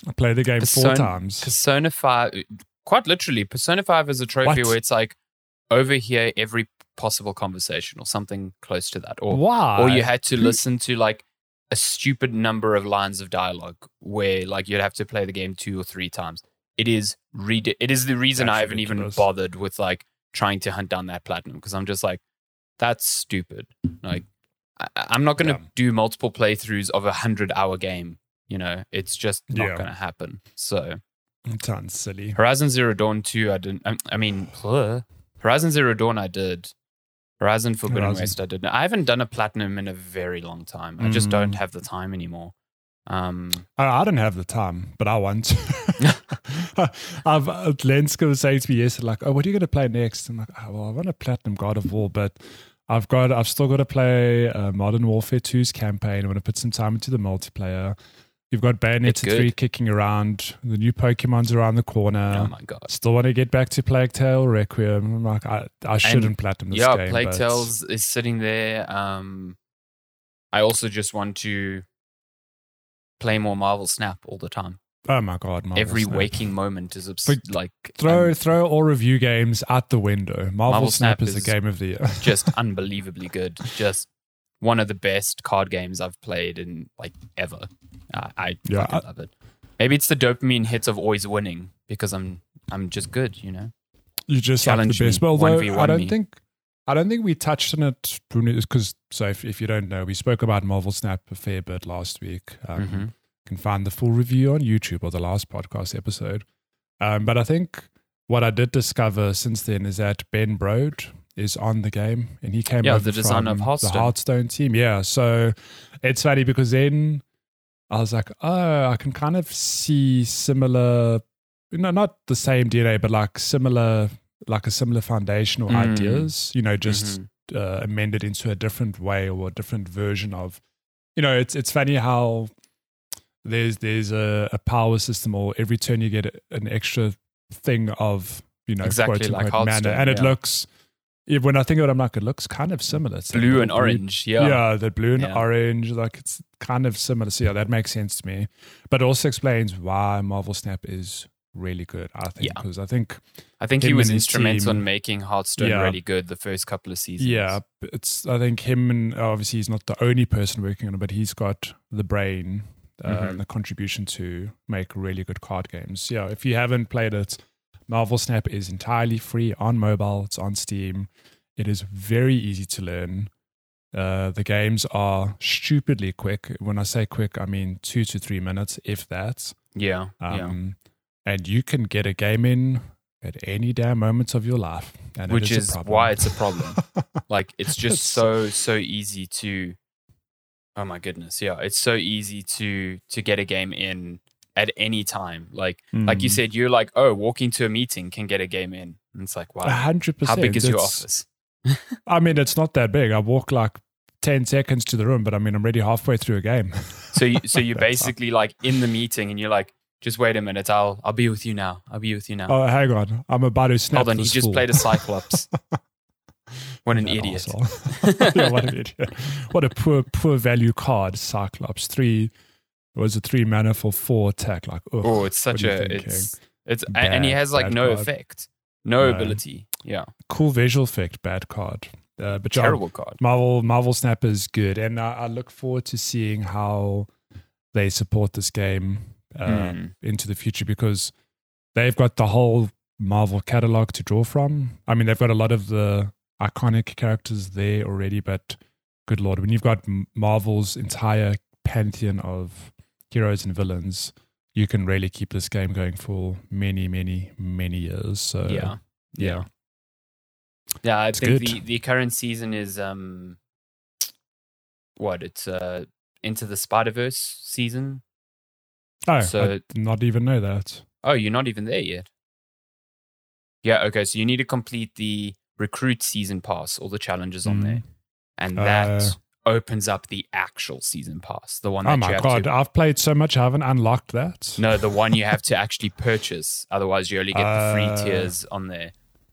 I 0.09 0.13
played 0.13 0.37
the 0.37 0.45
game 0.45 0.61
four 0.63 0.95
times. 0.95 1.43
Persona 1.43 1.91
5, 1.91 2.33
quite 2.87 3.07
literally, 3.07 3.45
Persona 3.45 3.83
5 3.83 4.09
is 4.09 4.21
a 4.21 4.27
trophy 4.27 4.63
What? 4.63 4.67
where 4.67 4.77
it's 4.77 4.91
like 4.91 5.15
overhear 5.71 6.33
every 6.37 6.69
possible 6.97 7.35
conversation 7.35 8.01
or 8.01 8.07
something 8.07 8.53
close 8.63 8.91
to 8.91 9.01
that. 9.01 9.19
Or, 9.23 9.37
Why? 9.37 9.81
or 9.81 9.89
you 9.89 10.03
had 10.03 10.23
to 10.25 10.37
listen 10.37 10.79
to 10.81 10.97
like 10.97 11.25
a 11.71 11.77
stupid 11.77 12.35
number 12.35 12.75
of 12.75 12.85
lines 12.85 13.21
of 13.21 13.31
dialogue 13.31 13.77
where 14.01 14.45
like 14.47 14.69
you'd 14.69 14.81
have 14.81 14.95
to 14.95 15.05
play 15.07 15.25
the 15.25 15.33
game 15.33 15.55
two 15.55 15.79
or 15.79 15.85
three 15.85 16.11
times. 16.11 16.43
It 16.77 16.89
is 16.89 17.17
read 17.33 17.69
it 17.79 17.91
is 17.91 18.07
the 18.07 18.17
reason 18.17 18.49
I 18.49 18.61
haven't 18.61 18.79
even 18.81 19.11
bothered 19.11 19.55
with 19.55 19.79
like 19.79 20.05
trying 20.33 20.61
to 20.61 20.73
hunt 20.73 20.89
down 20.89 21.07
that 21.07 21.25
platinum 21.25 21.57
because 21.59 21.75
I'm 21.75 21.85
just 21.87 22.03
like, 22.03 22.21
that's 22.79 23.07
stupid. 23.07 23.67
Like, 24.03 24.25
I, 24.81 24.89
I'm 24.97 25.25
not 25.25 25.37
going 25.37 25.49
to 25.55 25.61
Yeah. 25.61 25.69
do 25.77 25.93
multiple 25.93 26.33
playthroughs 26.33 26.89
of 26.91 27.05
a 27.05 27.13
hundred 27.13 27.53
hour 27.55 27.77
game. 27.77 28.19
You 28.51 28.59
know, 28.59 28.83
it's 28.93 29.17
just 29.17 29.45
not 29.49 29.69
Yeah. 29.69 29.77
going 29.77 29.89
to 29.89 29.95
happen. 29.95 30.41
So 30.55 31.01
It 31.47 31.65
sounds 31.65 31.99
silly. 31.99 32.31
Horizon 32.31 32.69
Zero 32.69 32.93
Dawn 32.93 33.23
2, 33.23 33.51
I 33.53 33.57
didn't. 33.59 33.83
I, 33.87 33.97
I 34.13 34.17
mean, 34.19 34.49
ugh. 34.63 35.05
Horizon 35.39 35.71
Zero 35.71 35.95
Dawn, 35.95 36.19
I 36.19 36.27
did. 36.29 36.73
Horizon 37.39 37.75
Forbidden 37.75 38.03
Horizon. 38.03 38.23
West, 38.23 38.41
I 38.41 38.45
did. 38.47 38.67
I 38.67 38.83
haven't 38.83 39.05
done 39.05 39.23
a 39.23 39.27
platinum 39.27 39.79
in 39.79 39.89
a 39.89 39.95
very 39.95 40.43
long 40.43 40.67
time. 40.67 40.99
I 41.01 41.09
just 41.09 41.29
Mm. 41.29 41.31
don't 41.31 41.53
have 41.55 41.71
the 41.73 41.81
time 41.81 42.13
anymore. 42.13 42.53
Um, 43.07 43.51
I, 43.79 43.87
I 43.87 44.05
don't 44.05 44.19
have 44.19 44.35
the 44.35 44.45
time, 44.45 44.93
but 44.99 45.09
I 45.09 45.17
want. 45.17 45.47
to. 45.47 45.57
I've 47.25 47.49
uh, 47.49 47.73
Lenska 47.73 48.27
was 48.27 48.41
saying 48.41 48.61
to 48.61 48.71
me 48.73 48.79
yesterday, 48.79 49.07
like, 49.07 49.23
"Oh, 49.27 49.33
what 49.33 49.45
are 49.47 49.49
you 49.49 49.53
going 49.55 49.61
to 49.61 49.69
play 49.69 49.89
next?" 49.89 50.29
I'm 50.29 50.37
like, 50.39 50.49
oh, 50.61 50.73
"Well, 50.73 50.85
I 50.85 50.91
want 50.91 51.09
a 51.09 51.13
platinum 51.13 51.55
God 51.55 51.77
of 51.77 51.91
War, 51.93 52.11
but 52.11 52.37
I've 52.89 53.09
got, 53.09 53.33
I've 53.33 53.49
still 53.49 53.69
got 53.69 53.79
to 53.79 53.85
play 53.87 54.49
uh, 54.49 54.73
Modern 54.73 55.07
Warfare 55.07 55.41
2's 55.41 55.73
campaign. 55.73 56.25
I 56.25 56.27
want 56.27 56.37
to 56.37 56.43
put 56.43 56.59
some 56.59 56.71
time 56.71 56.95
into 56.95 57.11
the 57.11 57.19
multiplayer. 57.19 57.97
You've 58.51 58.63
got 58.63 58.81
Bayonetta 58.81 59.25
good. 59.25 59.37
3 59.37 59.53
kicking 59.53 59.89
around. 59.89 60.57
The 60.65 60.77
new 60.77 60.93
Pokemon's 60.93 61.53
around 61.53 61.77
the 61.77 61.85
corner. 61.85 62.35
oh 62.37 62.47
my 62.49 62.61
god! 62.67 62.85
Still 62.89 63.15
want 63.15 63.25
to 63.25 63.33
get 63.33 63.51
back 63.51 63.69
to 63.71 63.83
Plague 63.83 64.13
Tale 64.13 64.49
Requiem. 64.49 65.17
I'm 65.17 65.25
like, 65.25 65.47
I, 65.47 65.69
I 65.87 65.99
shouldn't 65.99 66.39
platinum 66.39 66.71
this 66.71 66.81
yeah, 66.81 66.97
game. 66.97 67.11
Plague 67.11 67.29
but- 67.31 67.37
Tales 67.37 67.85
is 67.85 68.05
sitting 68.05 68.39
there. 68.39 68.91
Um, 68.91 69.57
I 70.53 70.61
also 70.63 70.89
just 70.89 71.15
want 71.15 71.37
to 71.39 71.83
play 73.21 73.39
more 73.39 73.57
Marvel 73.57 73.87
Snap 73.87 74.19
all 74.27 74.39
the 74.39 74.49
time. 74.49 74.81
Oh 75.09 75.21
my 75.21 75.39
god! 75.39 75.65
Marvel 75.65 75.81
Every 75.81 76.03
Snap. 76.03 76.17
waking 76.17 76.53
moment 76.53 76.97
is 76.97 77.09
obs- 77.09 77.25
But 77.25 77.39
like 77.55 77.71
Throw 77.97 78.29
um, 78.29 78.35
throw 78.35 78.67
all 78.67 78.83
review 78.83 79.21
games 79.21 79.63
out 79.69 79.91
the 79.91 79.99
window. 80.01 80.51
Marvel, 80.53 80.73
Marvel 80.73 80.91
Snap, 80.91 81.19
Snap 81.19 81.29
is 81.29 81.35
the 81.35 81.41
game 81.41 81.67
of 81.67 81.79
the 81.79 81.87
year. 81.87 82.11
just 82.21 82.49
unbelievably 82.59 83.29
good. 83.29 83.59
Just 83.77 84.09
one 84.59 84.81
of 84.81 84.89
the 84.89 84.95
best 84.95 85.43
card 85.43 85.71
games 85.71 86.01
I've 86.01 86.21
played 86.21 86.59
in 86.59 86.91
like 86.99 87.15
ever. 87.37 87.61
I, 88.15 88.31
I 88.37 88.59
Yeah, 88.69 88.81
fucking 88.87 88.95
I- 89.05 89.07
love 89.09 89.19
it. 89.19 89.35
Maybe 89.79 89.95
it's 89.95 90.09
the 90.09 90.17
dopamine 90.17 90.67
hits 90.67 90.89
of 90.89 90.99
always 90.99 91.27
winning 91.27 91.71
because 91.89 92.13
I'm 92.13 92.43
I'm 92.71 92.91
just 92.91 93.11
good, 93.11 93.43
you 93.43 93.51
know. 93.51 93.73
You 94.27 94.41
just 94.41 94.65
the 94.65 94.71
Challenge 94.73 95.01
me, 95.01 95.07
best. 95.09 95.23
Well, 95.23 95.37
though, 95.37 95.59
1v1 95.59 95.79
I 95.79 95.87
don't 95.87 96.01
me. 96.01 96.09
think 96.09 96.39
I 96.87 96.95
don't 96.95 97.09
think 97.09 97.25
we 97.25 97.35
touched 97.35 97.75
on 97.77 97.83
it 97.85 98.21
because 98.31 98.95
so 99.11 99.27
if, 99.29 99.45
if 99.45 99.61
you 99.61 99.67
don't 99.67 99.89
know, 99.89 100.05
we 100.05 100.15
spoke 100.15 100.43
about 100.43 100.65
Marvel 100.65 100.93
Snap 100.93 101.23
a 101.31 101.35
fair 101.35 101.63
bit 101.63 101.87
last 101.87 102.21
week. 102.21 102.57
Um, 102.69 102.89
Mhm. 102.89 103.01
You 103.07 103.13
can 103.47 103.57
find 103.57 103.87
the 103.87 103.91
full 103.91 104.11
review 104.13 104.53
on 104.55 104.61
YouTube 104.61 105.03
or 105.03 105.11
the 105.11 105.19
last 105.19 105.49
podcast 105.49 105.97
episode. 105.97 106.45
Um, 107.01 107.25
but 107.25 107.39
I 107.39 107.43
think 107.45 107.89
what 108.27 108.45
I 108.45 108.51
did 108.51 108.71
discover 108.71 109.33
since 109.35 109.63
then 109.63 109.87
is 109.87 109.97
that 109.97 110.23
Ben 110.31 110.59
Brode 110.59 111.07
is 111.37 111.57
on 111.57 111.83
the 111.83 111.91
game, 111.91 112.39
and 112.43 112.55
he 112.55 112.63
came 112.63 112.85
Yeah, 112.85 112.95
over 112.97 113.05
the 113.05 113.13
designer 113.13 113.51
of 113.53 113.61
Hearthstone. 113.61 113.93
the 113.93 113.99
Hearthstone 113.99 114.49
team. 114.49 114.75
Yeah, 114.75 115.01
so 115.03 115.53
it's 116.03 116.23
funny 116.23 116.45
because 116.45 116.71
then 116.73 117.23
I 117.91 117.99
was 118.01 118.13
like, 118.13 118.31
oh, 118.41 118.89
I 118.91 118.97
can 118.97 119.13
kind 119.13 119.37
of 119.37 119.53
see 119.53 120.25
similar, 120.25 121.21
you 121.73 121.79
know, 121.79 121.91
not 121.91 122.17
the 122.27 122.37
same 122.37 122.69
DNA, 122.71 123.01
but 123.01 123.11
like 123.11 123.39
similar, 123.39 124.11
like 124.47 124.67
a 124.67 124.71
similar 124.71 125.01
foundational 125.01 125.71
Mm. 125.71 125.77
ideas. 125.77 126.53
You 126.55 126.63
know, 126.63 126.77
just 126.77 127.21
Mhm. 127.21 127.27
uh, 127.57 127.81
amended 127.83 128.23
into 128.23 128.49
a 128.51 128.55
different 128.55 129.01
way 129.01 129.29
or 129.29 129.49
a 129.49 129.51
different 129.51 129.89
version 129.89 130.33
of 130.33 130.61
you 131.17 131.23
know 131.23 131.37
it's 131.37 131.57
it's 131.57 131.73
funny 131.73 131.97
how 131.97 132.47
there's 133.45 133.79
there's 133.79 134.13
a, 134.13 134.49
a 134.53 134.59
power 134.59 134.99
system 135.01 135.35
or 135.35 135.53
every 135.59 135.77
turn 135.77 136.01
you 136.01 136.11
get 136.11 136.27
an 136.53 136.69
extra 136.69 137.13
thing 137.53 137.91
of 137.99 138.43
you 138.69 138.77
know 138.77 138.85
Exactly 138.85 139.19
quote 139.19 139.31
like 139.31 139.45
unquote 139.47 139.67
mana 139.67 139.71
Hearthstone, 139.73 139.95
and 139.95 140.11
it 140.11 140.21
looks 140.23 140.67
yeah, 140.71 140.77
when 141.41 141.57
I 141.57 141.63
think 141.63 141.79
about 141.79 141.89
it 141.89 141.93
I'm 141.93 141.99
like 141.99 142.17
it 142.17 142.23
looks 142.23 142.47
kind 142.47 142.73
of 142.73 142.83
similar 142.83 143.17
like 143.17 143.29
blue 143.33 143.55
the 143.55 143.61
and 143.63 143.69
blue- 143.71 143.77
orange. 143.79 144.27
Yeah. 144.27 144.49
yeah. 144.49 144.77
the 144.77 144.91
blue 144.91 145.15
and 145.15 145.23
Yeah. 145.23 145.35
orange 145.39 145.91
like 145.93 146.19
it's 146.19 146.43
kind 146.59 146.87
of 146.87 146.97
similar 146.97 147.31
so 147.31 147.45
yeah 147.45 147.53
that 147.53 147.69
makes 147.69 147.93
sense 147.93 148.17
to 148.21 148.27
me 148.27 148.49
but 148.91 149.01
it 149.03 149.05
also 149.05 149.29
explains 149.29 149.77
why 149.77 150.21
Marvel 150.21 150.55
Snap 150.55 150.81
is 150.85 151.27
really 151.55 151.85
good 151.85 152.11
I 152.15 152.29
think 152.31 152.47
Yeah. 152.47 152.53
because 152.57 152.79
I 152.79 152.87
think 152.87 153.19
I 153.61 153.67
think 153.67 153.83
he 153.83 153.93
was 153.93 154.09
instrumental 154.11 154.71
in 154.71 154.85
making 154.85 155.21
Hearthstone 155.23 155.71
Yeah. 155.71 155.83
really 155.83 156.01
good 156.01 156.29
the 156.29 156.37
first 156.37 156.67
couple 156.67 156.93
of 156.93 156.99
seasons. 156.99 157.29
Yeah, 157.29 157.61
it's. 157.93 158.25
I 158.27 158.39
think 158.39 158.61
him 158.61 158.89
and 158.91 159.15
obviously 159.15 159.59
he's 159.59 159.69
not 159.69 159.85
the 159.87 160.03
only 160.03 160.25
person 160.25 160.63
working 160.63 160.89
on 160.89 160.95
it, 160.95 160.99
but 160.99 161.11
he's 161.11 161.35
got 161.35 161.75
the 161.91 162.05
brain 162.05 162.63
uh, 163.05 163.09
Mhm. 163.09 163.29
and 163.31 163.41
the 163.41 163.47
contribution 163.47 164.05
to 164.07 164.51
make 164.69 164.95
really 164.95 165.25
good 165.25 165.41
card 165.41 165.69
games. 165.71 166.11
Yeah, 166.11 166.27
if 166.29 166.45
you 166.47 166.55
haven't 166.55 166.87
played 166.91 167.15
it, 167.15 167.37
Marvel 167.91 168.19
Snap 168.19 168.49
is 168.49 168.69
entirely 168.69 169.19
free 169.19 169.53
on 169.59 169.77
mobile. 169.77 170.23
It's 170.25 170.39
on 170.39 170.55
Steam. 170.55 171.09
It 171.57 171.67
is 171.67 171.83
very 171.83 172.37
easy 172.37 172.65
to 172.65 172.83
learn. 172.83 173.29
Uh, 173.93 174.31
the 174.31 174.45
games 174.45 174.87
are 174.93 175.35
stupidly 175.41 176.13
quick. 176.13 176.57
When 176.61 176.79
I 176.79 176.85
say 176.85 177.05
quick, 177.05 177.37
I 177.37 177.47
mean 177.47 177.81
two 177.83 178.05
to 178.05 178.19
three 178.21 178.39
minutes, 178.39 178.79
if 178.85 179.09
that. 179.09 179.53
Yeah. 179.75 180.11
yeah. 180.21 180.45
Um, 180.45 180.77
And 181.27 181.49
you 181.49 181.63
can 181.65 181.83
get 181.83 182.07
a 182.07 182.15
game 182.15 182.45
in 182.45 182.81
at 183.23 183.37
any 183.43 183.73
damn 183.73 183.99
moment 183.99 184.35
of 184.35 184.47
your 184.47 184.57
life, 184.57 184.93
and 185.19 185.31
Which 185.33 185.51
is 185.51 185.73
problem. 185.73 185.93
why 185.93 186.11
it's 186.13 186.27
a 186.27 186.31
problem. 186.31 186.75
Like 187.29 187.53
it's 187.59 187.77
just 187.77 188.03
so 188.07 188.49
so 188.49 188.75
easy 188.75 189.27
to 189.27 189.75
Oh 190.77 190.85
my 190.85 190.99
goodness. 190.99 191.43
Yeah, 191.43 191.59
it's 191.61 191.79
so 191.79 191.95
easy 191.95 192.43
to 192.43 192.99
to 193.11 193.23
get 193.23 193.39
a 193.39 193.45
game 193.45 193.73
in 193.73 194.21
at 194.61 194.71
any 194.77 195.03
time. 195.05 195.49
Like 195.53 195.79
like 195.93 196.23
you 196.23 196.29
Mm. 196.31 196.33
said 196.33 196.55
you're 196.55 196.71
like, 196.71 196.91
"Oh, 196.95 197.13
walking 197.15 197.51
to 197.53 197.65
a 197.67 197.69
meeting 197.69 198.11
can 198.11 198.27
get 198.27 198.41
a 198.41 198.47
game 198.47 198.73
in." 198.75 198.97
And 199.15 199.23
it's 199.25 199.37
like, 199.37 199.55
"Wow. 199.55 199.69
hundred 199.69 200.17
How 200.21 200.35
percent. 200.35 200.41
big 200.43 200.57
is 200.57 200.69
your 200.69 200.81
office?" 200.81 201.27
I 202.07 202.21
mean, 202.21 202.39
it's 202.39 202.57
not 202.57 202.75
that 202.75 202.91
big. 202.93 203.11
I 203.13 203.19
walk 203.19 203.51
like 203.53 203.79
ten 204.23 204.45
seconds 204.47 204.85
to 204.87 204.97
the 204.97 205.07
room, 205.07 205.25
but 205.25 205.35
I 205.35 205.39
mean, 205.39 205.55
I'm 205.55 205.63
already 205.63 205.81
halfway 205.81 206.17
through 206.17 206.37
a 206.37 206.43
game. 206.43 206.73
So 207.13 207.25
you 207.25 207.41
so 207.45 207.59
you're 207.67 207.77
basically 207.77 208.31
like 208.31 208.55
in 208.63 208.81
the 208.81 208.87
meeting 208.87 209.31
and 209.31 209.39
you're 209.41 209.51
like, 209.51 209.75
"Just 210.01 210.19
wait 210.19 210.37
a 210.37 210.41
minute. 210.41 210.71
I'll 210.71 211.01
I'll 211.05 211.13
be 211.13 211.29
with 211.29 211.45
you 211.45 211.55
now. 211.55 211.83
I'll 211.91 211.99
be 212.01 212.15
with 212.15 212.31
you 212.31 212.37
now." 212.37 212.47
oh, 212.49 212.67
hang 212.67 212.91
on, 212.93 213.25
I'm 213.29 213.43
about 213.45 213.69
to 213.69 213.79
snap. 213.79 213.99
Hold 214.07 214.11
on, 214.11 214.19
he 214.19 214.25
just 214.25 214.47
fool. 214.47 214.53
played 214.53 214.71
a 214.71 214.75
Cyclops. 214.75 215.49
what 216.85 216.97
an 216.97 217.05
That 217.07 217.17
idiot. 217.17 217.47
yeah, 218.37 218.51
what 218.51 218.65
an 218.65 218.77
idiot! 218.79 219.13
What 219.53 219.65
a 219.65 219.71
poor, 219.71 220.03
poor 220.13 220.37
value 220.37 220.73
card. 220.73 221.19
Cyclops 221.19 221.87
three 221.87 222.31
was 222.97 223.17
a 223.17 223.21
three 223.21 223.45
mana 223.45 223.75
for 223.75 223.93
four 223.93 224.31
attack. 224.31 224.67
Like, 224.67 224.83
ugh. 224.93 225.03
Oh, 225.05 225.25
it's 225.25 225.39
such 225.39 225.63
What 225.63 225.73
are 225.73 225.77
you 225.77 225.83
a 225.83 225.95
it's 225.97 226.41
it's 226.67 226.85
a- 226.95 226.99
and 226.99 227.25
he 227.25 227.31
has 227.31 227.53
like 227.53 227.73
no 227.73 227.89
card. 227.89 228.01
effect, 228.01 228.49
no 228.85 229.11
No. 229.11 229.17
ability. 229.17 229.67
Yeah, 229.85 230.05
cool 230.29 230.51
visual 230.51 230.85
effect, 230.85 231.23
bad 231.23 231.49
card. 231.49 231.89
Uh, 232.21 232.39
but 232.39 232.53
terrible 232.53 232.91
card. 232.91 233.17
Marvel 233.21 233.63
Marvel 233.63 233.95
Snap 233.95 234.25
is 234.25 234.47
good, 234.47 234.77
and 234.77 235.01
I, 235.01 235.13
I 235.13 235.27
look 235.27 235.51
forward 235.51 235.87
to 235.87 235.97
seeing 235.97 236.43
how 236.43 237.07
they 237.73 237.89
support 237.89 238.35
this 238.35 238.51
game 238.51 238.99
uh, 239.39 239.47
Mm. 239.47 239.95
into 240.03 240.27
the 240.29 240.35
future 240.35 240.65
because 240.67 241.13
they've 241.75 241.95
got 241.97 242.17
the 242.17 242.27
whole 242.27 242.69
Marvel 242.99 243.41
catalog 243.41 243.93
to 243.93 244.03
draw 244.03 244.25
from. 244.25 244.79
I 244.87 244.95
mean, 244.95 245.07
they've 245.07 245.19
got 245.19 245.31
a 245.31 245.35
lot 245.35 245.53
of 245.53 245.69
the 245.69 246.13
iconic 246.43 246.97
characters 246.97 247.51
there 247.51 247.85
already, 247.85 248.21
but 248.21 248.57
good 249.07 249.21
lord, 249.21 249.39
when 249.39 249.49
you've 249.51 249.63
got 249.63 249.85
Marvel's 250.15 250.77
entire 250.77 251.37
pantheon 251.65 252.19
of 252.21 252.73
heroes 253.11 253.45
and 253.45 253.55
villains, 253.55 254.13
you 254.55 254.67
can 254.67 254.87
really 254.87 255.09
keep 255.09 255.33
this 255.33 255.49
game 255.49 255.73
going 255.73 255.95
for 255.97 256.37
many, 256.51 256.89
many, 256.89 257.33
many 257.39 257.79
years. 257.79 258.21
So 258.21 258.47
yeah, 258.51 258.77
yeah. 259.17 259.45
yeah. 260.83 261.01
I 261.01 261.13
think 261.13 261.41
good. 261.41 261.47
the 261.49 261.61
the 261.61 261.79
current 261.79 262.13
season 262.13 262.55
is 262.55 262.79
um, 262.79 263.37
what 264.97 265.23
it's 265.23 265.49
uh 265.49 265.85
into 266.23 266.47
the 266.47 266.57
Spider 266.57 266.91
Verse 266.91 267.41
season. 267.43 268.03
Oh, 269.09 269.21
So- 269.21 269.43
I 269.45 269.47
did 269.49 269.79
not 269.79 270.03
even 270.03 270.25
know 270.25 270.41
that. 270.41 270.83
Oh, 271.03 271.13
you're 271.15 271.33
not 271.33 271.49
even 271.49 271.65
there 271.65 271.81
yet. 271.81 272.11
Yeah. 273.63 273.83
Okay. 273.85 274.05
So 274.05 274.19
you 274.19 274.27
need 274.27 274.37
to 274.37 274.45
complete 274.45 274.95
the 274.97 275.35
recruit 275.59 276.03
season 276.03 276.41
pass, 276.43 276.79
all 276.79 276.89
the 276.91 276.99
challenges 276.99 277.47
on 277.47 277.61
Mm. 277.61 277.63
there, 277.65 277.83
and 278.37 278.59
Uh, 278.59 278.65
that 278.65 279.17
opens 279.47 279.89
up 279.89 280.09
the 280.09 280.27
actual 280.33 280.81
season 280.81 281.21
pass, 281.21 281.59
the 281.61 281.71
one 281.71 281.85
that 281.87 281.93
Oh 281.93 281.97
my 281.97 282.19
god, 282.19 282.45
to 282.45 282.53
I've 282.53 282.73
played 282.73 282.99
so 282.99 283.15
much, 283.15 283.37
I 283.37 283.43
haven't 283.45 283.63
unlocked 283.63 284.13
that. 284.13 284.55
No, 284.59 284.77
the 284.77 284.89
one 284.91 285.15
you 285.15 285.25
have 285.25 285.43
to 285.43 285.57
actually 285.57 285.91
purchase. 285.91 286.67
Otherwise, 286.71 287.11
you 287.11 287.19
only 287.21 287.33
get 287.33 287.43
the 287.45 287.73
free 287.75 287.85
Uh. 287.85 288.05
tiers 288.05 288.45
on 288.51 288.69
there. 288.69 288.93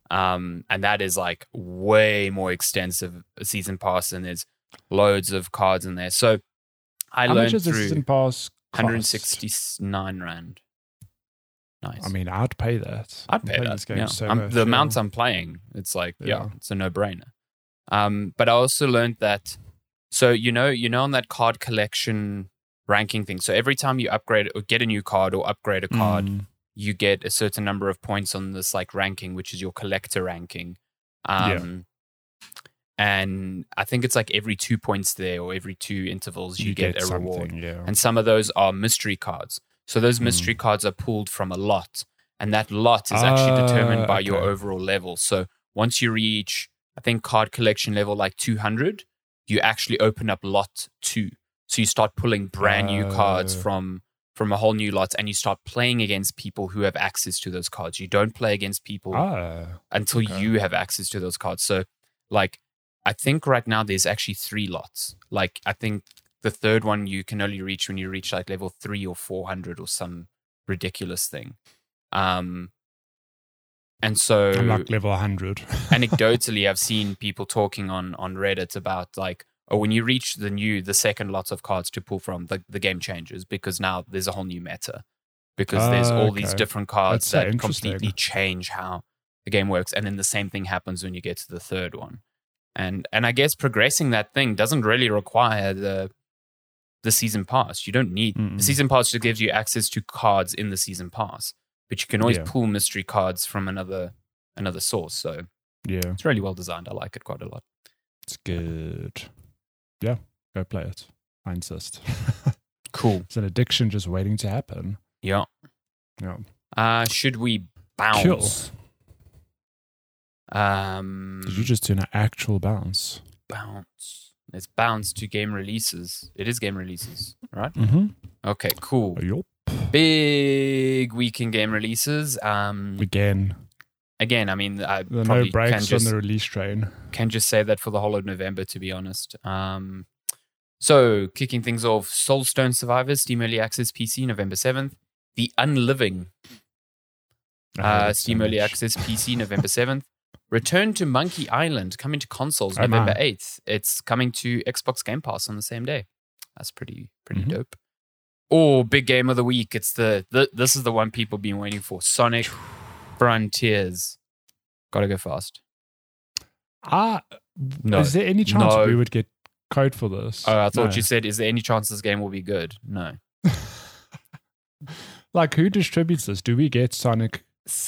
Um, 0.10 0.64
and 0.70 0.84
that 0.86 1.02
is 1.02 1.18
like 1.18 1.46
way 1.54 2.30
more 2.30 2.52
extensive 2.54 3.24
season 3.44 3.78
pass, 3.78 4.14
and 4.14 4.24
there's 4.24 4.46
loads 4.90 5.32
of 5.34 5.52
cards 5.52 5.86
in 5.86 5.96
there. 5.96 6.10
So 6.12 6.40
I 7.12 7.28
How 7.28 7.34
learned 7.34 7.52
much 7.54 7.64
through 7.64 7.74
season 7.74 8.04
pass? 8.04 8.50
cost? 8.74 8.84
169 8.84 10.22
rand. 10.22 10.62
Nice. 11.84 12.06
I 12.06 12.10
mean, 12.10 12.28
I'd 12.28 12.58
pay 12.58 12.78
that. 12.78 13.26
I'd 13.30 13.46
pay 13.46 13.60
that. 13.60 13.72
This 13.72 13.86
game 13.86 13.98
yeah. 13.98 14.06
so 14.08 14.28
I'm- 14.28 14.38
much, 14.38 14.52
the 14.52 14.60
yeah. 14.60 14.64
amount 14.64 14.96
I'm 14.98 15.12
playing, 15.12 15.60
it's 15.76 15.94
like 15.94 16.16
yeah, 16.20 16.28
Yeah. 16.28 16.50
it's 16.56 16.72
a 16.72 16.76
no 16.76 16.90
brainer. 16.90 17.32
Um, 17.92 18.34
but 18.38 18.50
I 18.50 18.54
also 18.54 18.88
learned 18.88 19.18
that. 19.20 19.58
So 20.12 20.32
you 20.32 20.52
know, 20.52 20.70
you 20.70 20.90
know, 20.90 21.04
on 21.04 21.12
that 21.12 21.28
card 21.30 21.60
collection 21.60 22.50
ranking 22.88 23.26
thing. 23.26 23.40
So 23.42 23.54
every 23.54 23.76
time 23.76 24.00
you 24.00 24.10
upgrade 24.10 24.50
or 24.56 24.62
get 24.62 24.82
a 24.82 24.86
new 24.86 25.04
card 25.04 25.34
or 25.34 25.48
upgrade 25.48 25.84
a 25.84 25.88
card, 25.90 26.26
Mm, 26.26 26.46
you 26.76 26.94
get 26.94 27.26
a 27.26 27.30
certain 27.30 27.64
number 27.66 27.90
of 27.90 28.02
points 28.02 28.36
on 28.36 28.54
this 28.54 28.74
like 28.74 28.94
ranking, 28.94 29.34
which 29.34 29.54
is 29.54 29.62
your 29.62 29.72
collector 29.74 30.24
ranking. 30.24 30.78
Um, 31.26 31.86
and 32.98 33.66
I 33.76 33.84
think 33.84 34.04
it's 34.04 34.16
like 34.16 34.32
every 34.34 34.56
two 34.56 34.78
points 34.78 35.14
there 35.14 35.42
or 35.42 35.54
every 35.54 35.76
two 35.76 36.08
intervals 36.10 36.60
you, 36.60 36.74
get, 36.74 37.02
a 37.02 37.06
reward. 37.06 37.52
Yeah. 37.54 37.84
And 37.86 37.98
some 37.98 38.18
of 38.18 38.26
those 38.26 38.50
are 38.52 38.72
mystery 38.74 39.16
cards. 39.16 39.60
So 39.88 40.00
those 40.00 40.20
mystery 40.20 40.56
cards 40.56 40.84
are 40.86 40.92
pulled 40.92 41.30
from 41.30 41.52
a 41.52 41.58
lot, 41.58 42.04
and 42.40 42.54
that 42.54 42.72
lot 42.72 43.12
is 43.12 43.24
actually 43.24 43.62
determined 43.68 44.02
Ah, 44.02 44.08
by 44.08 44.20
your 44.20 44.38
overall 44.38 44.80
level. 44.80 45.16
So 45.16 45.46
once 45.76 46.02
you 46.02 46.12
reach, 46.12 46.70
I 46.98 47.02
think 47.02 47.24
card 47.24 47.52
collection 47.52 47.94
level 47.94 48.16
like 48.16 48.36
200, 48.36 49.06
you 49.48 49.60
actually 49.60 50.00
open 50.00 50.30
up 50.30 50.40
lot 50.44 50.88
two. 51.02 51.30
So 51.68 51.82
you 51.82 51.86
start 51.86 52.16
pulling 52.16 52.48
brand 52.48 52.88
new 52.88 53.06
cards 53.12 53.56
Oh. 53.56 53.60
from 53.62 54.02
from 54.36 54.52
a 54.52 54.58
whole 54.58 54.76
new 54.76 54.92
lot, 54.92 55.16
and 55.18 55.28
you 55.28 55.34
start 55.34 55.58
playing 55.66 56.00
against 56.00 56.36
people 56.38 56.68
who 56.68 56.82
have 56.82 56.96
access 56.96 57.40
to 57.40 57.50
those 57.50 57.70
cards. 57.70 58.00
You 58.00 58.08
don't 58.08 58.36
play 58.36 58.54
against 58.54 58.84
people 58.84 59.16
ah, 59.16 59.80
until 59.92 60.22
okay. 60.22 60.40
you 60.40 60.60
have 60.60 60.74
access 60.74 61.10
to 61.10 61.20
those 61.20 61.38
cards. 61.38 61.64
So, 61.64 61.86
like, 62.30 62.60
I 63.04 63.14
think 63.14 63.48
right 63.48 63.66
now 63.66 63.82
there's 63.84 64.06
actually 64.06 64.36
three 64.36 64.68
lots. 64.68 65.16
Like, 65.32 65.60
I 65.66 65.74
think 65.74 66.04
the 66.44 66.52
third 66.52 66.84
one 66.84 67.08
you 67.08 67.24
can 67.24 67.42
only 67.42 67.64
reach 67.64 67.88
when 67.88 67.98
you 67.98 68.10
reach 68.10 68.32
like 68.32 68.48
level 68.48 68.70
three 68.70 69.04
or 69.08 69.16
400 69.16 69.80
or 69.80 69.88
some 69.88 70.28
ridiculous 70.68 71.26
thing. 71.28 71.56
Um, 72.12 72.70
and 74.02 74.18
so, 74.18 74.52
I'm 74.52 74.68
like 74.68 74.90
level 74.90 75.10
100. 75.10 75.58
anecdotally, 75.90 76.70
I've 76.70 76.80
seen 76.80 77.16
people 77.16 77.46
talking 77.46 77.90
on 77.90 78.16
on 78.16 78.36
Reddit 78.36 78.76
about 78.76 79.18
like, 79.18 79.46
oh, 79.70 79.78
when 79.78 79.92
you 79.92 80.04
reach 80.04 80.36
the 80.36 80.50
new, 80.50 80.82
the 80.82 80.94
second 80.94 81.32
lots 81.32 81.52
of 81.52 81.64
cards 81.64 81.90
to 81.92 82.02
pull 82.02 82.20
from, 82.20 82.46
the, 82.48 82.64
the 82.70 82.80
game 82.80 83.00
changes 83.00 83.46
because 83.46 83.80
now 83.80 84.06
there's 84.08 84.28
a 84.28 84.34
whole 84.34 84.46
new 84.46 84.62
meta. 84.62 85.04
Because 85.56 85.90
there's 85.90 86.12
all 86.12 86.32
these 86.32 86.54
different 86.54 86.88
cards 86.88 87.32
That's 87.32 87.52
that 87.52 87.60
completely 87.60 88.12
change 88.12 88.70
how 88.70 89.02
the 89.44 89.50
game 89.50 89.70
works, 89.70 89.92
and 89.92 90.06
then 90.06 90.16
the 90.16 90.24
same 90.24 90.52
thing 90.52 90.66
happens 90.66 91.04
when 91.04 91.16
you 91.16 91.22
get 91.22 91.38
to 91.38 91.48
the 91.50 91.60
third 91.60 91.96
one. 91.96 92.20
And 92.76 93.08
and 93.12 93.26
I 93.26 93.32
guess 93.32 93.56
progressing 93.56 94.12
that 94.12 94.36
thing 94.36 94.54
doesn't 94.54 94.84
really 94.84 95.10
require 95.10 95.74
the 95.74 96.12
the 97.02 97.12
season 97.12 97.46
pass. 97.46 97.88
You 97.88 97.94
don't 97.94 98.12
need 98.12 98.36
Mm-mm. 98.36 98.58
the 98.58 98.64
season 98.64 98.88
pass 98.88 99.10
just 99.10 99.24
gives 99.24 99.42
you 99.42 99.50
access 99.50 99.90
to 99.90 100.02
cards 100.02 100.54
in 100.54 100.70
the 100.70 100.78
season 100.78 101.10
pass, 101.10 101.54
but 101.90 102.02
you 102.02 102.08
can 102.08 102.22
always 102.22 102.38
Yeah. 102.38 102.44
pull 102.46 102.68
mystery 102.68 103.04
cards 103.04 103.46
from 103.46 103.68
another 103.68 104.14
another 104.56 104.80
source. 104.80 105.14
So 105.14 105.48
yeah, 105.88 106.02
it's 106.06 106.26
really 106.26 106.42
well 106.42 106.54
designed. 106.54 106.88
I 106.90 106.94
like 106.94 107.16
it 107.16 107.24
quite 107.24 107.42
a 107.42 107.48
lot. 107.48 107.64
it's 108.24 108.38
good. 108.38 109.24
Yeah, 110.02 110.18
go 110.56 110.64
play 110.64 110.84
it. 110.84 111.08
I 111.46 111.52
insist. 111.54 112.02
Cool. 112.94 113.18
it's 113.18 113.38
an 113.38 113.44
addiction 113.44 113.90
just 113.92 114.08
waiting 114.08 114.38
to 114.38 114.50
happen. 114.50 114.98
Yeah. 115.22 115.44
Yeah. 116.22 116.38
Uh, 116.76 117.06
should 117.06 117.36
we 117.36 117.66
bounce? 117.98 118.72
Um, 120.52 121.42
Did 121.46 121.58
you 121.58 121.64
just 121.64 121.84
do 121.84 121.94
an 121.94 122.00
actual 122.14 122.60
bounce? 122.60 123.22
bounce? 123.50 124.32
Let's 124.52 124.68
bounce 124.68 125.12
to 125.14 125.28
game 125.28 125.54
releases. 125.54 126.32
It 126.36 126.48
is 126.48 126.58
game 126.60 126.78
releases, 126.78 127.36
right? 127.54 127.74
Mm-hmm. 127.74 128.08
Okay, 128.46 128.72
cool. 128.80 129.18
Yup. 129.22 129.46
Big 129.92 131.14
weekend 131.14 131.54
game 131.54 131.72
releases. 131.72 132.38
Um, 132.42 132.98
Again, 133.00 133.56
again, 134.20 134.50
I 134.50 134.56
mean, 134.56 134.84
I 134.84 135.04
there 135.04 135.20
no 135.20 135.24
probably 135.24 135.46
can 135.46 135.52
brakes 135.52 135.74
on 135.74 135.82
just 135.82 136.10
the 136.10 136.16
release 136.16 136.44
train. 136.44 136.88
can 137.12 137.30
just 137.30 137.48
say 137.48 137.64
that 137.64 137.80
for 137.80 137.90
the 137.92 138.00
whole 138.02 138.16
of 138.16 138.26
November, 138.26 138.64
to 138.66 138.80
be 138.80 138.92
honest. 138.92 139.36
Um, 139.46 140.06
so, 140.80 141.28
kicking 141.34 141.62
things 141.64 141.84
off, 141.84 142.08
Soulstone 142.10 142.76
Survivors, 142.76 143.22
Steam 143.22 143.42
Early 143.42 143.60
Access 143.60 143.92
PC, 143.92 144.28
November 144.28 144.56
7th. 144.56 144.94
The 145.36 145.52
Unliving, 145.58 146.28
uh, 147.80 148.08
it 148.10 148.16
so 148.16 148.22
Steam 148.22 148.42
Early. 148.42 148.60
Access 148.60 148.96
PC, 148.98 149.36
November 149.38 149.68
7th. 149.68 150.04
Return 150.50 150.94
to 150.94 151.06
Monkey 151.06 151.50
Island, 151.50 151.98
coming 151.98 152.20
to 152.20 152.28
consoles, 152.28 152.78
Oh, 152.78 152.82
November 152.84 153.14
man. 153.14 153.18
8th. 153.20 153.60
It's 153.68 154.02
coming 154.02 154.32
to 154.34 154.62
Xbox 154.64 155.04
Game 155.04 155.22
Pass 155.22 155.50
on 155.50 155.56
the 155.56 155.62
same 155.62 155.84
day. 155.86 156.06
That's 156.56 156.72
pretty, 156.72 157.10
pretty 157.26 157.42
Mhm. 157.44 157.50
dope. 157.50 157.76
Oh, 158.50 158.84
big 158.84 159.06
game 159.08 159.30
of 159.30 159.36
the 159.36 159.44
week. 159.44 159.76
It's 159.76 159.92
the, 159.94 160.26
the 160.32 160.50
this 160.54 160.76
is 160.76 160.84
the 160.84 160.92
one 160.92 161.12
people 161.12 161.38
been 161.38 161.58
waiting 161.58 161.82
for. 161.82 162.02
Sonic 162.02 162.50
Frontiers. 163.18 164.18
Gotta 164.92 165.08
go 165.08 165.18
fast. 165.18 165.62
Ah, 166.84 167.22
No. 167.84 168.00
is 168.00 168.14
there 168.14 168.26
any 168.26 168.44
chance 168.46 168.74
No. 168.74 168.86
we 168.86 168.96
would 168.96 169.12
get 169.12 169.28
code 169.70 169.94
for 169.94 170.08
this? 170.08 170.48
Oh, 170.48 170.58
I 170.60 170.70
thought 170.70 170.92
No. 170.92 170.96
you 170.96 171.02
said, 171.02 171.26
is 171.26 171.38
there 171.38 171.48
any 171.50 171.60
chance 171.62 171.90
this 171.90 172.02
game 172.02 172.22
will 172.22 172.30
be 172.30 172.42
good? 172.42 172.76
No. 172.88 173.18
like, 175.34 175.56
who 175.56 175.70
distributes 175.70 176.26
this? 176.28 176.42
Do 176.42 176.56
we 176.56 176.70
get 176.70 176.94
Sonic 176.94 177.44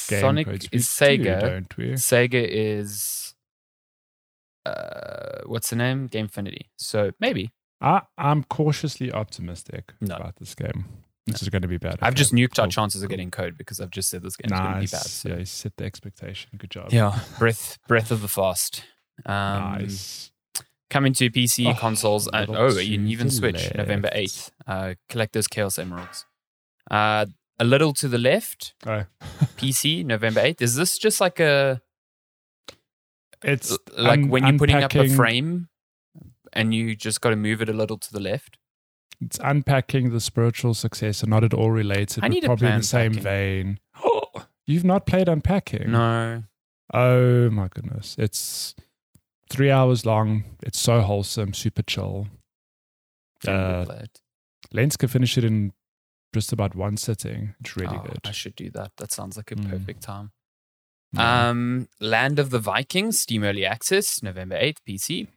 game 0.09 0.19
Sonic 0.21 0.47
codes? 0.47 0.67
is 0.73 0.97
We 0.99 1.17
do, 1.17 1.23
Sega. 1.23 1.39
don't 1.39 1.77
we? 1.77 1.85
Sega 1.93 2.45
is 2.49 3.33
uh 4.65 5.41
what's 5.45 5.69
the 5.69 5.75
name? 5.77 6.09
Gamefinity. 6.09 6.67
So 6.77 7.11
maybe. 7.19 7.51
I, 7.81 8.01
I'm 8.17 8.43
cautiously 8.43 9.11
optimistic 9.11 9.93
No. 10.01 10.15
about 10.15 10.35
this 10.37 10.53
game. 10.55 10.85
This 11.27 11.41
is 11.43 11.49
going 11.49 11.61
to 11.61 11.67
be 11.67 11.77
bad. 11.77 11.99
I've 12.01 12.15
just 12.15 12.33
nuked 12.33 12.57
our 12.59 12.65
cool. 12.65 12.71
chances 12.71 13.03
of 13.03 13.09
getting 13.09 13.29
code 13.29 13.55
because 13.57 13.79
I've 13.79 13.91
just 13.91 14.09
said 14.09 14.23
this 14.23 14.35
game's 14.35 14.51
gonna 14.51 14.79
be 14.79 14.87
bad. 14.87 14.93
Nice. 14.93 15.11
So. 15.11 15.29
Yeah, 15.29 15.35
you 15.37 15.45
set 15.45 15.73
the 15.77 15.85
expectation. 15.85 16.49
Good 16.57 16.71
job. 16.71 16.91
Yeah. 16.91 17.19
Breath 17.37 17.77
Breath 17.87 18.09
of 18.11 18.21
the 18.21 18.27
Fast. 18.27 18.83
Um 19.25 19.33
nice. 19.79 20.31
coming 20.89 21.13
to 21.13 21.29
PC, 21.29 21.67
Oh, 21.69 21.73
consoles, 21.75 22.27
and 22.33 22.49
oh, 22.49 22.71
to 22.71 22.79
and 22.79 23.07
even 23.07 23.29
Switch, 23.29 23.73
November 23.75 24.09
eighth. 24.13 24.49
Uh 24.65 24.95
collect 25.07 25.33
those 25.33 25.47
Chaos 25.47 25.77
Emeralds. 25.77 26.25
Uh 26.89 27.27
a 27.59 27.63
little 27.65 27.93
to 27.93 28.07
the 28.07 28.17
left, 28.17 28.73
Oh. 28.87 29.03
PC, 29.57 30.03
November 30.05 30.39
eighth. 30.39 30.61
Is 30.63 30.75
this 30.75 30.97
just 30.97 31.21
like 31.21 31.39
a 31.39 31.81
It's 33.43 33.77
like 33.97 34.19
un- 34.19 34.29
when 34.29 34.45
you're 34.47 34.57
putting 34.57 34.83
up 34.83 34.95
a 34.95 35.07
frame 35.09 35.69
and 36.53 36.73
you 36.73 36.95
just 36.95 37.21
got 37.21 37.29
to 37.31 37.35
move 37.35 37.61
it 37.61 37.69
a 37.69 37.73
little 37.73 37.97
to 37.97 38.11
the 38.13 38.19
left. 38.19 38.57
It's 39.21 39.39
unpacking 39.43 40.11
the 40.11 40.19
spiritual 40.21 40.73
successor, 40.73 41.27
not 41.27 41.43
at 41.43 41.53
all 41.53 41.71
related. 41.71 42.23
I 42.23 42.29
need 42.29 42.43
probably 42.43 42.69
in 42.69 42.77
the 42.77 42.83
same 42.83 43.11
Unpacking. 43.13 43.23
vein. 43.23 43.79
Oh, 44.03 44.21
you've 44.65 44.85
not 44.85 45.05
played 45.05 45.27
unpacking? 45.27 45.91
No, 45.91 46.43
Oh 46.93 47.49
my 47.51 47.67
goodness! 47.67 48.15
It's 48.17 48.73
three 49.49 49.69
hours 49.69 50.05
long. 50.05 50.43
It's 50.63 50.79
so 50.79 51.01
wholesome, 51.01 51.53
super 51.53 51.83
chill. 51.83 52.27
I 53.45 53.51
need 53.51 53.57
to 53.57 53.63
Uh, 53.63 53.85
play 53.85 53.99
it. 54.03 54.21
Lens 54.71 54.97
can 54.97 55.09
finish 55.09 55.37
it 55.37 55.43
in 55.43 55.73
just 56.33 56.51
about 56.53 56.75
one 56.75 56.97
sitting. 56.97 57.55
It's 57.59 57.75
really 57.75 57.97
Oh, 57.97 58.03
good. 58.07 58.19
I 58.25 58.31
should 58.31 58.55
do 58.55 58.69
that. 58.71 58.91
That 58.97 59.11
sounds 59.11 59.35
like 59.37 59.51
a 59.51 59.55
Mm. 59.55 59.69
perfect 59.69 60.01
time. 60.03 60.31
Um, 61.17 61.89
Land 61.99 62.37
of 62.37 62.51
the 62.51 62.59
Vikings, 62.59 63.19
Steam 63.19 63.43
Early 63.43 63.65
Access, 63.65 64.21
November 64.21 64.55
eighth, 64.57 64.83
PC. 64.85 65.27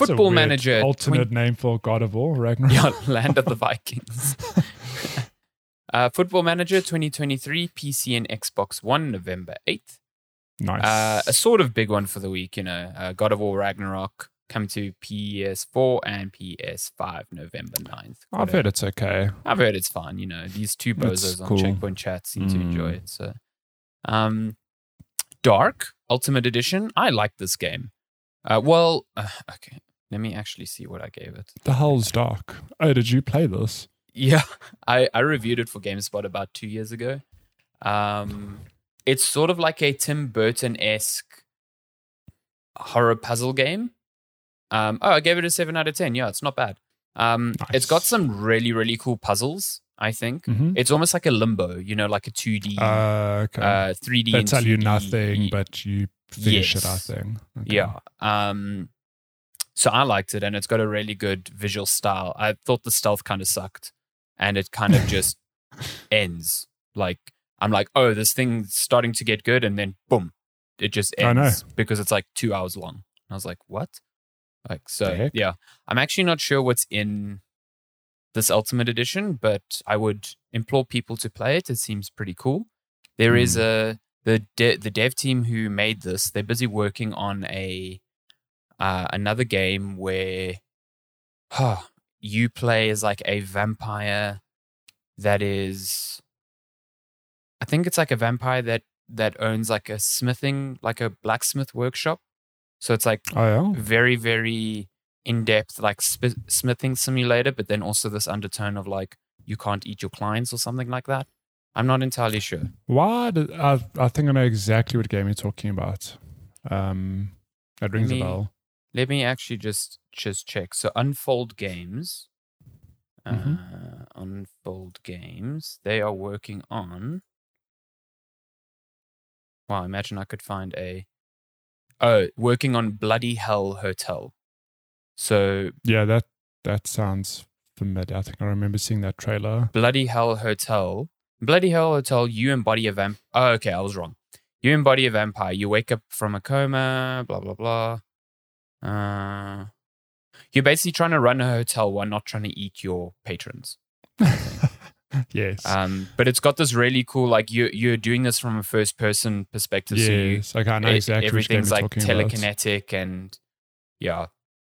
It's 0.00 0.06
Football 0.06 0.30
Manager, 0.30 0.80
alternate 0.82 1.30
name 1.30 1.54
for 1.54 1.78
God 1.78 2.02
of 2.02 2.14
War, 2.14 2.34
Ragnarok. 2.34 2.72
Yeah, 3.06 3.12
Land 3.12 3.38
of 3.38 3.44
the 3.46 3.54
Vikings. 3.54 4.36
uh, 5.92 6.10
Football 6.10 6.42
Manager 6.42 6.80
2023, 6.80 7.68
PC 7.68 8.16
and 8.16 8.28
Xbox 8.28 8.82
One, 8.82 9.10
November 9.10 9.54
8th. 9.68 9.98
nice. 10.60 10.84
Uh, 10.84 11.22
a 11.26 11.32
sort 11.32 11.60
of 11.60 11.72
big 11.74 11.90
one 11.90 12.06
for 12.06 12.20
the 12.20 12.30
week, 12.30 12.56
you 12.56 12.62
know. 12.62 12.92
Uh, 12.96 13.12
God 13.12 13.32
of 13.32 13.40
War 13.40 13.58
Ragnarok 13.58 14.30
come 14.48 14.66
to 14.68 14.92
PS4 15.02 16.00
and 16.06 16.32
PS5 16.32 17.24
November 17.32 17.78
9th. 17.78 18.18
I've 18.32 18.50
heard 18.52 18.66
it's 18.66 18.82
okay. 18.84 19.30
I've 19.44 19.58
heard 19.58 19.74
it's 19.74 19.88
fun. 19.88 20.18
You 20.18 20.26
know, 20.26 20.46
these 20.48 20.76
two 20.76 20.94
bozos 20.94 21.40
on. 21.50 21.56
Checkpoint 21.56 21.98
Chat 21.98 22.26
seem 22.26 22.48
to 22.48 22.56
Mm. 22.56 22.60
enjoy 22.62 22.90
it. 22.90 23.08
So, 23.08 23.32
um, 24.04 24.56
DARQ 25.42 25.86
Ultimate 26.08 26.46
Edition. 26.46 26.90
I 26.96 27.10
like 27.10 27.32
this 27.38 27.56
game. 27.56 27.90
Uh, 28.44 28.60
well, 28.62 29.06
uh, 29.16 29.26
okay. 29.54 29.78
Let 30.10 30.20
me 30.20 30.34
actually 30.34 30.66
see 30.66 30.86
what 30.86 31.02
I 31.02 31.08
gave 31.08 31.34
it. 31.34 31.52
The 31.64 31.74
hell's 31.74 32.12
DARQ? 32.12 32.54
Oh, 32.80 32.92
did 32.92 33.10
you 33.10 33.22
play 33.22 33.46
this? 33.46 33.88
Yeah, 34.14 34.42
I, 34.86 35.08
I 35.12 35.20
reviewed 35.20 35.58
it 35.58 35.68
for 35.68 35.80
GameSpot 35.80 36.24
about 36.24 36.54
two 36.54 36.66
years 36.68 36.92
ago. 36.92 37.20
Um, 37.82 38.60
it's 39.04 39.24
sort 39.24 39.50
of 39.50 39.58
like 39.58 39.82
a 39.82 39.92
Tim 39.92 40.28
Burton 40.28 40.80
esque 40.80 41.42
horror 42.78 43.16
puzzle 43.16 43.52
game. 43.52 43.90
Um, 44.70 44.98
oh, 45.02 45.10
I 45.10 45.20
gave 45.20 45.38
it 45.38 45.44
a 45.44 45.50
seven 45.50 45.76
out 45.76 45.88
of 45.88 45.94
ten. 45.96 46.14
Yeah, 46.14 46.28
it's 46.28 46.42
not 46.42 46.56
bad. 46.56 46.78
Um, 47.14 47.54
It's 47.72 47.86
got 47.86 48.02
some 48.02 48.40
really 48.42 48.72
really 48.72 48.96
cool 48.96 49.16
puzzles. 49.16 49.80
I 49.98 50.12
think 50.12 50.44
Mm-hmm. 50.44 50.72
it's 50.76 50.90
almost 50.90 51.14
like 51.14 51.24
a 51.26 51.30
limbo. 51.30 51.76
You 51.78 51.96
know, 51.96 52.06
like 52.06 52.26
a 52.26 52.30
two 52.30 52.58
D, 52.60 52.76
Uh, 52.80 53.46
okay. 53.48 53.62
uh, 53.62 53.94
three 53.94 54.22
D. 54.22 54.32
they 54.32 54.42
tell 54.44 54.64
you 54.64 54.76
nothing, 54.76 55.48
but 55.50 55.84
you 55.86 56.08
finish 56.30 56.74
Yes. 56.74 56.84
it 56.84 56.88
out 56.88 57.00
thing. 57.00 57.40
Okay. 57.60 57.76
Yeah. 57.76 57.98
Um, 58.20 58.88
so 59.76 59.90
I 59.90 60.02
liked 60.02 60.34
it, 60.34 60.42
and 60.42 60.56
it's 60.56 60.66
got 60.66 60.80
a 60.80 60.88
really 60.88 61.14
good 61.14 61.48
visual 61.54 61.86
style. 61.86 62.32
I 62.36 62.56
thought 62.64 62.82
the 62.82 62.90
stealth 62.90 63.22
kind 63.24 63.40
of 63.40 63.46
sucked, 63.46 63.92
and 64.38 64.56
it 64.56 64.70
kind 64.72 64.94
of 64.94 65.06
just 65.06 65.36
ends. 66.10 66.66
Like 66.94 67.18
I'm 67.60 67.70
like, 67.70 67.88
oh, 67.94 68.14
this 68.14 68.32
thing's 68.32 68.74
starting 68.74 69.12
to 69.12 69.24
get 69.24 69.44
good, 69.44 69.62
and 69.64 69.78
then 69.78 69.94
boom, 70.08 70.32
it 70.78 70.92
just 70.92 71.14
ends 71.18 71.62
because 71.76 72.00
it's 72.00 72.10
like 72.10 72.24
two 72.34 72.52
hours 72.54 72.76
long. 72.76 72.94
And 73.28 73.32
I 73.32 73.34
was 73.34 73.44
like, 73.46 73.58
what? 73.66 73.90
Like 74.68 74.88
so, 74.88 75.30
yeah. 75.32 75.52
I'm 75.86 75.98
actually 75.98 76.24
not 76.24 76.40
sure 76.40 76.60
what's 76.60 76.86
in 76.90 77.40
this 78.34 78.50
Ultimate 78.50 78.88
Edition, 78.88 79.34
but 79.34 79.62
I 79.86 79.96
would 79.96 80.28
implore 80.52 80.84
people 80.84 81.16
to 81.18 81.30
play 81.30 81.56
it. 81.56 81.70
It 81.70 81.78
seems 81.78 82.10
pretty 82.10 82.34
cool. 82.34 82.66
There 83.18 83.36
is 83.36 83.54
Hmm. 83.54 83.60
a 83.60 83.98
the 84.24 84.44
de- 84.56 84.76
the 84.76 84.90
dev 84.90 85.14
team 85.14 85.44
who 85.44 85.70
made 85.70 86.02
this. 86.02 86.30
They're 86.30 86.42
busy 86.42 86.66
working 86.66 87.12
on 87.14 87.44
a 87.44 88.00
uh, 88.78 89.06
another 89.12 89.44
game 89.44 89.96
where 89.96 90.54
huh, 91.52 91.76
you 92.20 92.48
play 92.48 92.90
as 92.90 93.02
like 93.02 93.22
a 93.24 93.40
vampire 93.40 94.40
that 95.18 95.42
is 95.42 96.20
I 97.60 97.64
think 97.64 97.86
it's 97.86 97.98
like 97.98 98.10
a 98.10 98.16
vampire 98.16 98.62
that 98.62 98.82
that 99.08 99.36
owns 99.40 99.70
like 99.70 99.88
a 99.88 99.98
smithing 99.98 100.78
like 100.82 101.00
a 101.00 101.10
blacksmith 101.10 101.74
workshop. 101.74 102.20
So 102.80 102.92
it's 102.92 103.06
like 103.06 103.22
Oh 103.34 103.44
yeah. 103.44 103.80
very 103.80 104.16
very 104.16 104.88
in 105.24 105.44
depth 105.44 105.80
like 105.80 106.00
sp- 106.04 106.38
smithing 106.46 106.94
simulator 106.96 107.50
but 107.50 107.66
then 107.68 107.82
also 107.82 108.08
this 108.08 108.28
undertone 108.28 108.76
of 108.76 108.86
like 108.86 109.16
you 109.44 109.56
can't 109.56 109.86
eat 109.86 110.02
your 110.02 110.10
clients 110.10 110.52
or 110.52 110.58
something 110.58 110.88
like 110.88 111.06
that. 111.06 111.26
I'm 111.74 111.86
not 111.86 112.02
entirely 112.02 112.40
sure. 112.40 112.70
Why? 112.86 113.32
I 113.36 113.80
I 113.98 114.08
think 114.08 114.28
I 114.28 114.32
know 114.32 114.44
exactly 114.44 114.96
what 114.98 115.08
game 115.08 115.26
you're 115.26 115.34
talking 115.34 115.70
about. 115.70 116.16
Um, 116.70 117.32
that 117.80 117.92
rings 117.92 118.10
me- 118.10 118.20
a 118.20 118.24
bell. 118.24 118.52
Let 118.96 119.10
me 119.10 119.22
actually 119.22 119.58
just 119.58 119.98
just 120.10 120.48
check. 120.48 120.72
So 120.72 120.90
Unfold 120.96 121.56
Games, 121.58 122.30
Mhm. 123.26 123.58
uh, 123.58 124.04
Unfold 124.14 125.02
Games, 125.02 125.78
they 125.84 126.00
are 126.00 126.14
working 126.14 126.62
on. 126.70 127.20
Wow! 129.68 129.84
Imagine 129.84 130.16
I 130.16 130.24
could 130.24 130.40
find 130.42 130.74
a. 130.78 131.06
Oh, 132.00 132.28
working 132.36 132.74
on 132.74 132.92
Bloody 132.92 133.34
Hell 133.34 133.74
Hotel. 133.74 134.32
So 135.16 135.70
Yeah, 135.84 136.06
that 136.06 136.24
that 136.64 136.86
sounds 136.86 137.44
familiar. 137.76 138.16
I 138.16 138.22
think 138.22 138.40
I 138.40 138.46
remember 138.46 138.78
seeing 138.78 139.02
that 139.02 139.18
trailer. 139.18 139.68
Bloody 139.74 140.06
Hell 140.06 140.36
Hotel. 140.36 141.10
Bloody 141.40 141.68
Hell 141.70 141.92
Hotel, 141.92 142.26
you 142.26 142.50
embody 142.52 142.86
a 142.86 142.92
vamp. 142.92 143.18
Oh, 143.34 143.48
okay, 143.52 143.72
I 143.72 143.80
was 143.82 143.94
wrong. 143.94 144.16
You 144.62 144.72
embody 144.72 145.04
a 145.06 145.10
vampire. 145.10 145.52
You 145.52 145.68
wake 145.68 145.92
up 145.92 146.02
from 146.08 146.34
a 146.34 146.40
coma, 146.40 147.24
blah, 147.28 147.40
blah, 147.40 147.54
blah. 147.54 148.00
Uh, 148.82 149.66
you're 150.52 150.62
basically 150.62 150.92
trying 150.92 151.10
to 151.12 151.20
run 151.20 151.40
a 151.40 151.48
hotel 151.50 151.92
while 151.92 152.06
not 152.06 152.24
trying 152.26 152.42
to 152.44 152.58
eat 152.58 152.82
your 152.84 153.14
patrons. 153.24 153.78
yes. 155.32 155.64
Um, 155.66 156.08
but 156.16 156.28
it's 156.28 156.40
got 156.40 156.56
this 156.56 156.74
really 156.74 157.04
cool, 157.04 157.28
like, 157.28 157.50
you, 157.50 157.70
you're 157.72 157.96
doing 157.96 158.22
this 158.22 158.38
from 158.38 158.56
a 158.58 158.62
first 158.62 158.98
person 158.98 159.46
perspective. 159.52 159.98
So 159.98 160.10
you, 160.12 160.18
yes. 160.36 160.54
Okay, 160.54 160.70
I 160.70 160.78
know 160.78 160.88
exactly 160.88 161.26
everything's 161.26 161.70
like 161.70 161.82
talking 161.82 162.02
about. 162.04 162.30
telekinetic 162.30 162.92
and 162.92 163.38
yeah, 164.00 164.26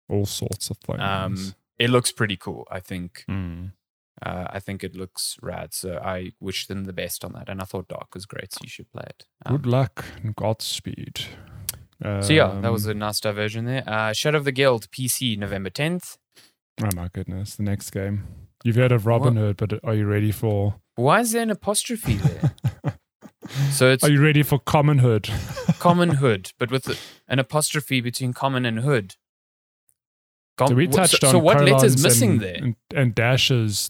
All 0.09 0.25
sorts 0.25 0.69
of 0.69 0.77
things. 0.77 1.01
um, 1.01 1.55
it 1.77 1.89
looks 1.89 2.11
pretty 2.11 2.37
cool. 2.37 2.65
I 2.71 2.79
think 2.79 3.25
Mm. 3.29 3.73
Uh, 4.19 4.47
I 4.49 4.59
think 4.59 4.83
it 4.83 4.95
looks 4.95 5.37
rad. 5.43 5.75
So 5.75 5.99
I 6.03 6.31
wish 6.39 6.65
them 6.65 6.85
the 6.85 6.93
best 6.93 7.23
on 7.23 7.33
that. 7.33 7.49
And 7.49 7.61
I 7.61 7.65
thought 7.65 7.87
DARQ 7.87 8.15
was 8.15 8.25
great, 8.25 8.51
so 8.51 8.57
you 8.63 8.67
should 8.69 8.91
play 8.91 9.03
it. 9.07 9.27
Um, 9.45 9.57
Good 9.57 9.67
luck 9.67 10.05
and 10.23 10.35
Godspeed. 10.35 11.23
So 12.03 12.31
yeah, 12.33 12.59
that 12.61 12.71
was 12.71 12.85
Um, 12.85 12.91
a 12.91 12.93
nice 12.95 13.19
diversion 13.19 13.65
there. 13.65 13.83
Uh, 13.87 14.13
Shadow 14.13 14.37
of 14.37 14.43
the 14.45 14.51
Guild 14.51 14.89
PC 14.91 15.37
November 15.37 15.69
10th. 15.71 16.17
Oh 16.83 16.89
my 16.95 17.09
goodness, 17.11 17.55
the 17.55 17.63
next 17.63 17.89
game. 17.89 18.23
You've 18.63 18.75
heard 18.75 18.91
of 18.91 19.05
Robin 19.07 19.35
Hood, 19.35 19.57
but 19.57 19.79
are 19.83 19.95
you 19.95 20.05
ready 20.05 20.31
for? 20.31 20.75
Why 20.95 21.21
is 21.21 21.31
there 21.31 21.41
an 21.41 21.49
apostrophe 21.49 22.15
there? 22.15 22.55
so 23.71 23.89
it's 23.91 24.03
Are 24.03 24.11
you 24.11 24.21
ready 24.21 24.43
for 24.43 24.59
Common'hood? 24.59 25.29
common 25.79 26.09
hood, 26.15 26.51
but 26.59 26.69
with 26.71 26.87
a- 26.87 26.97
an 27.27 27.39
apostrophe 27.39 28.01
between 28.01 28.33
common 28.33 28.65
and 28.65 28.79
hood. 28.79 29.15
Com- 30.57 30.69
So 30.69 30.75
we 30.75 30.87
touched 30.87 31.21
so, 31.21 31.27
on 31.27 31.31
so 31.33 31.39
what 31.39 31.63
letter's 31.63 32.01
missing 32.03 32.31
and, 32.31 32.41
there? 32.41 32.55
and, 32.55 32.75
and 32.95 33.15
dashes 33.15 33.89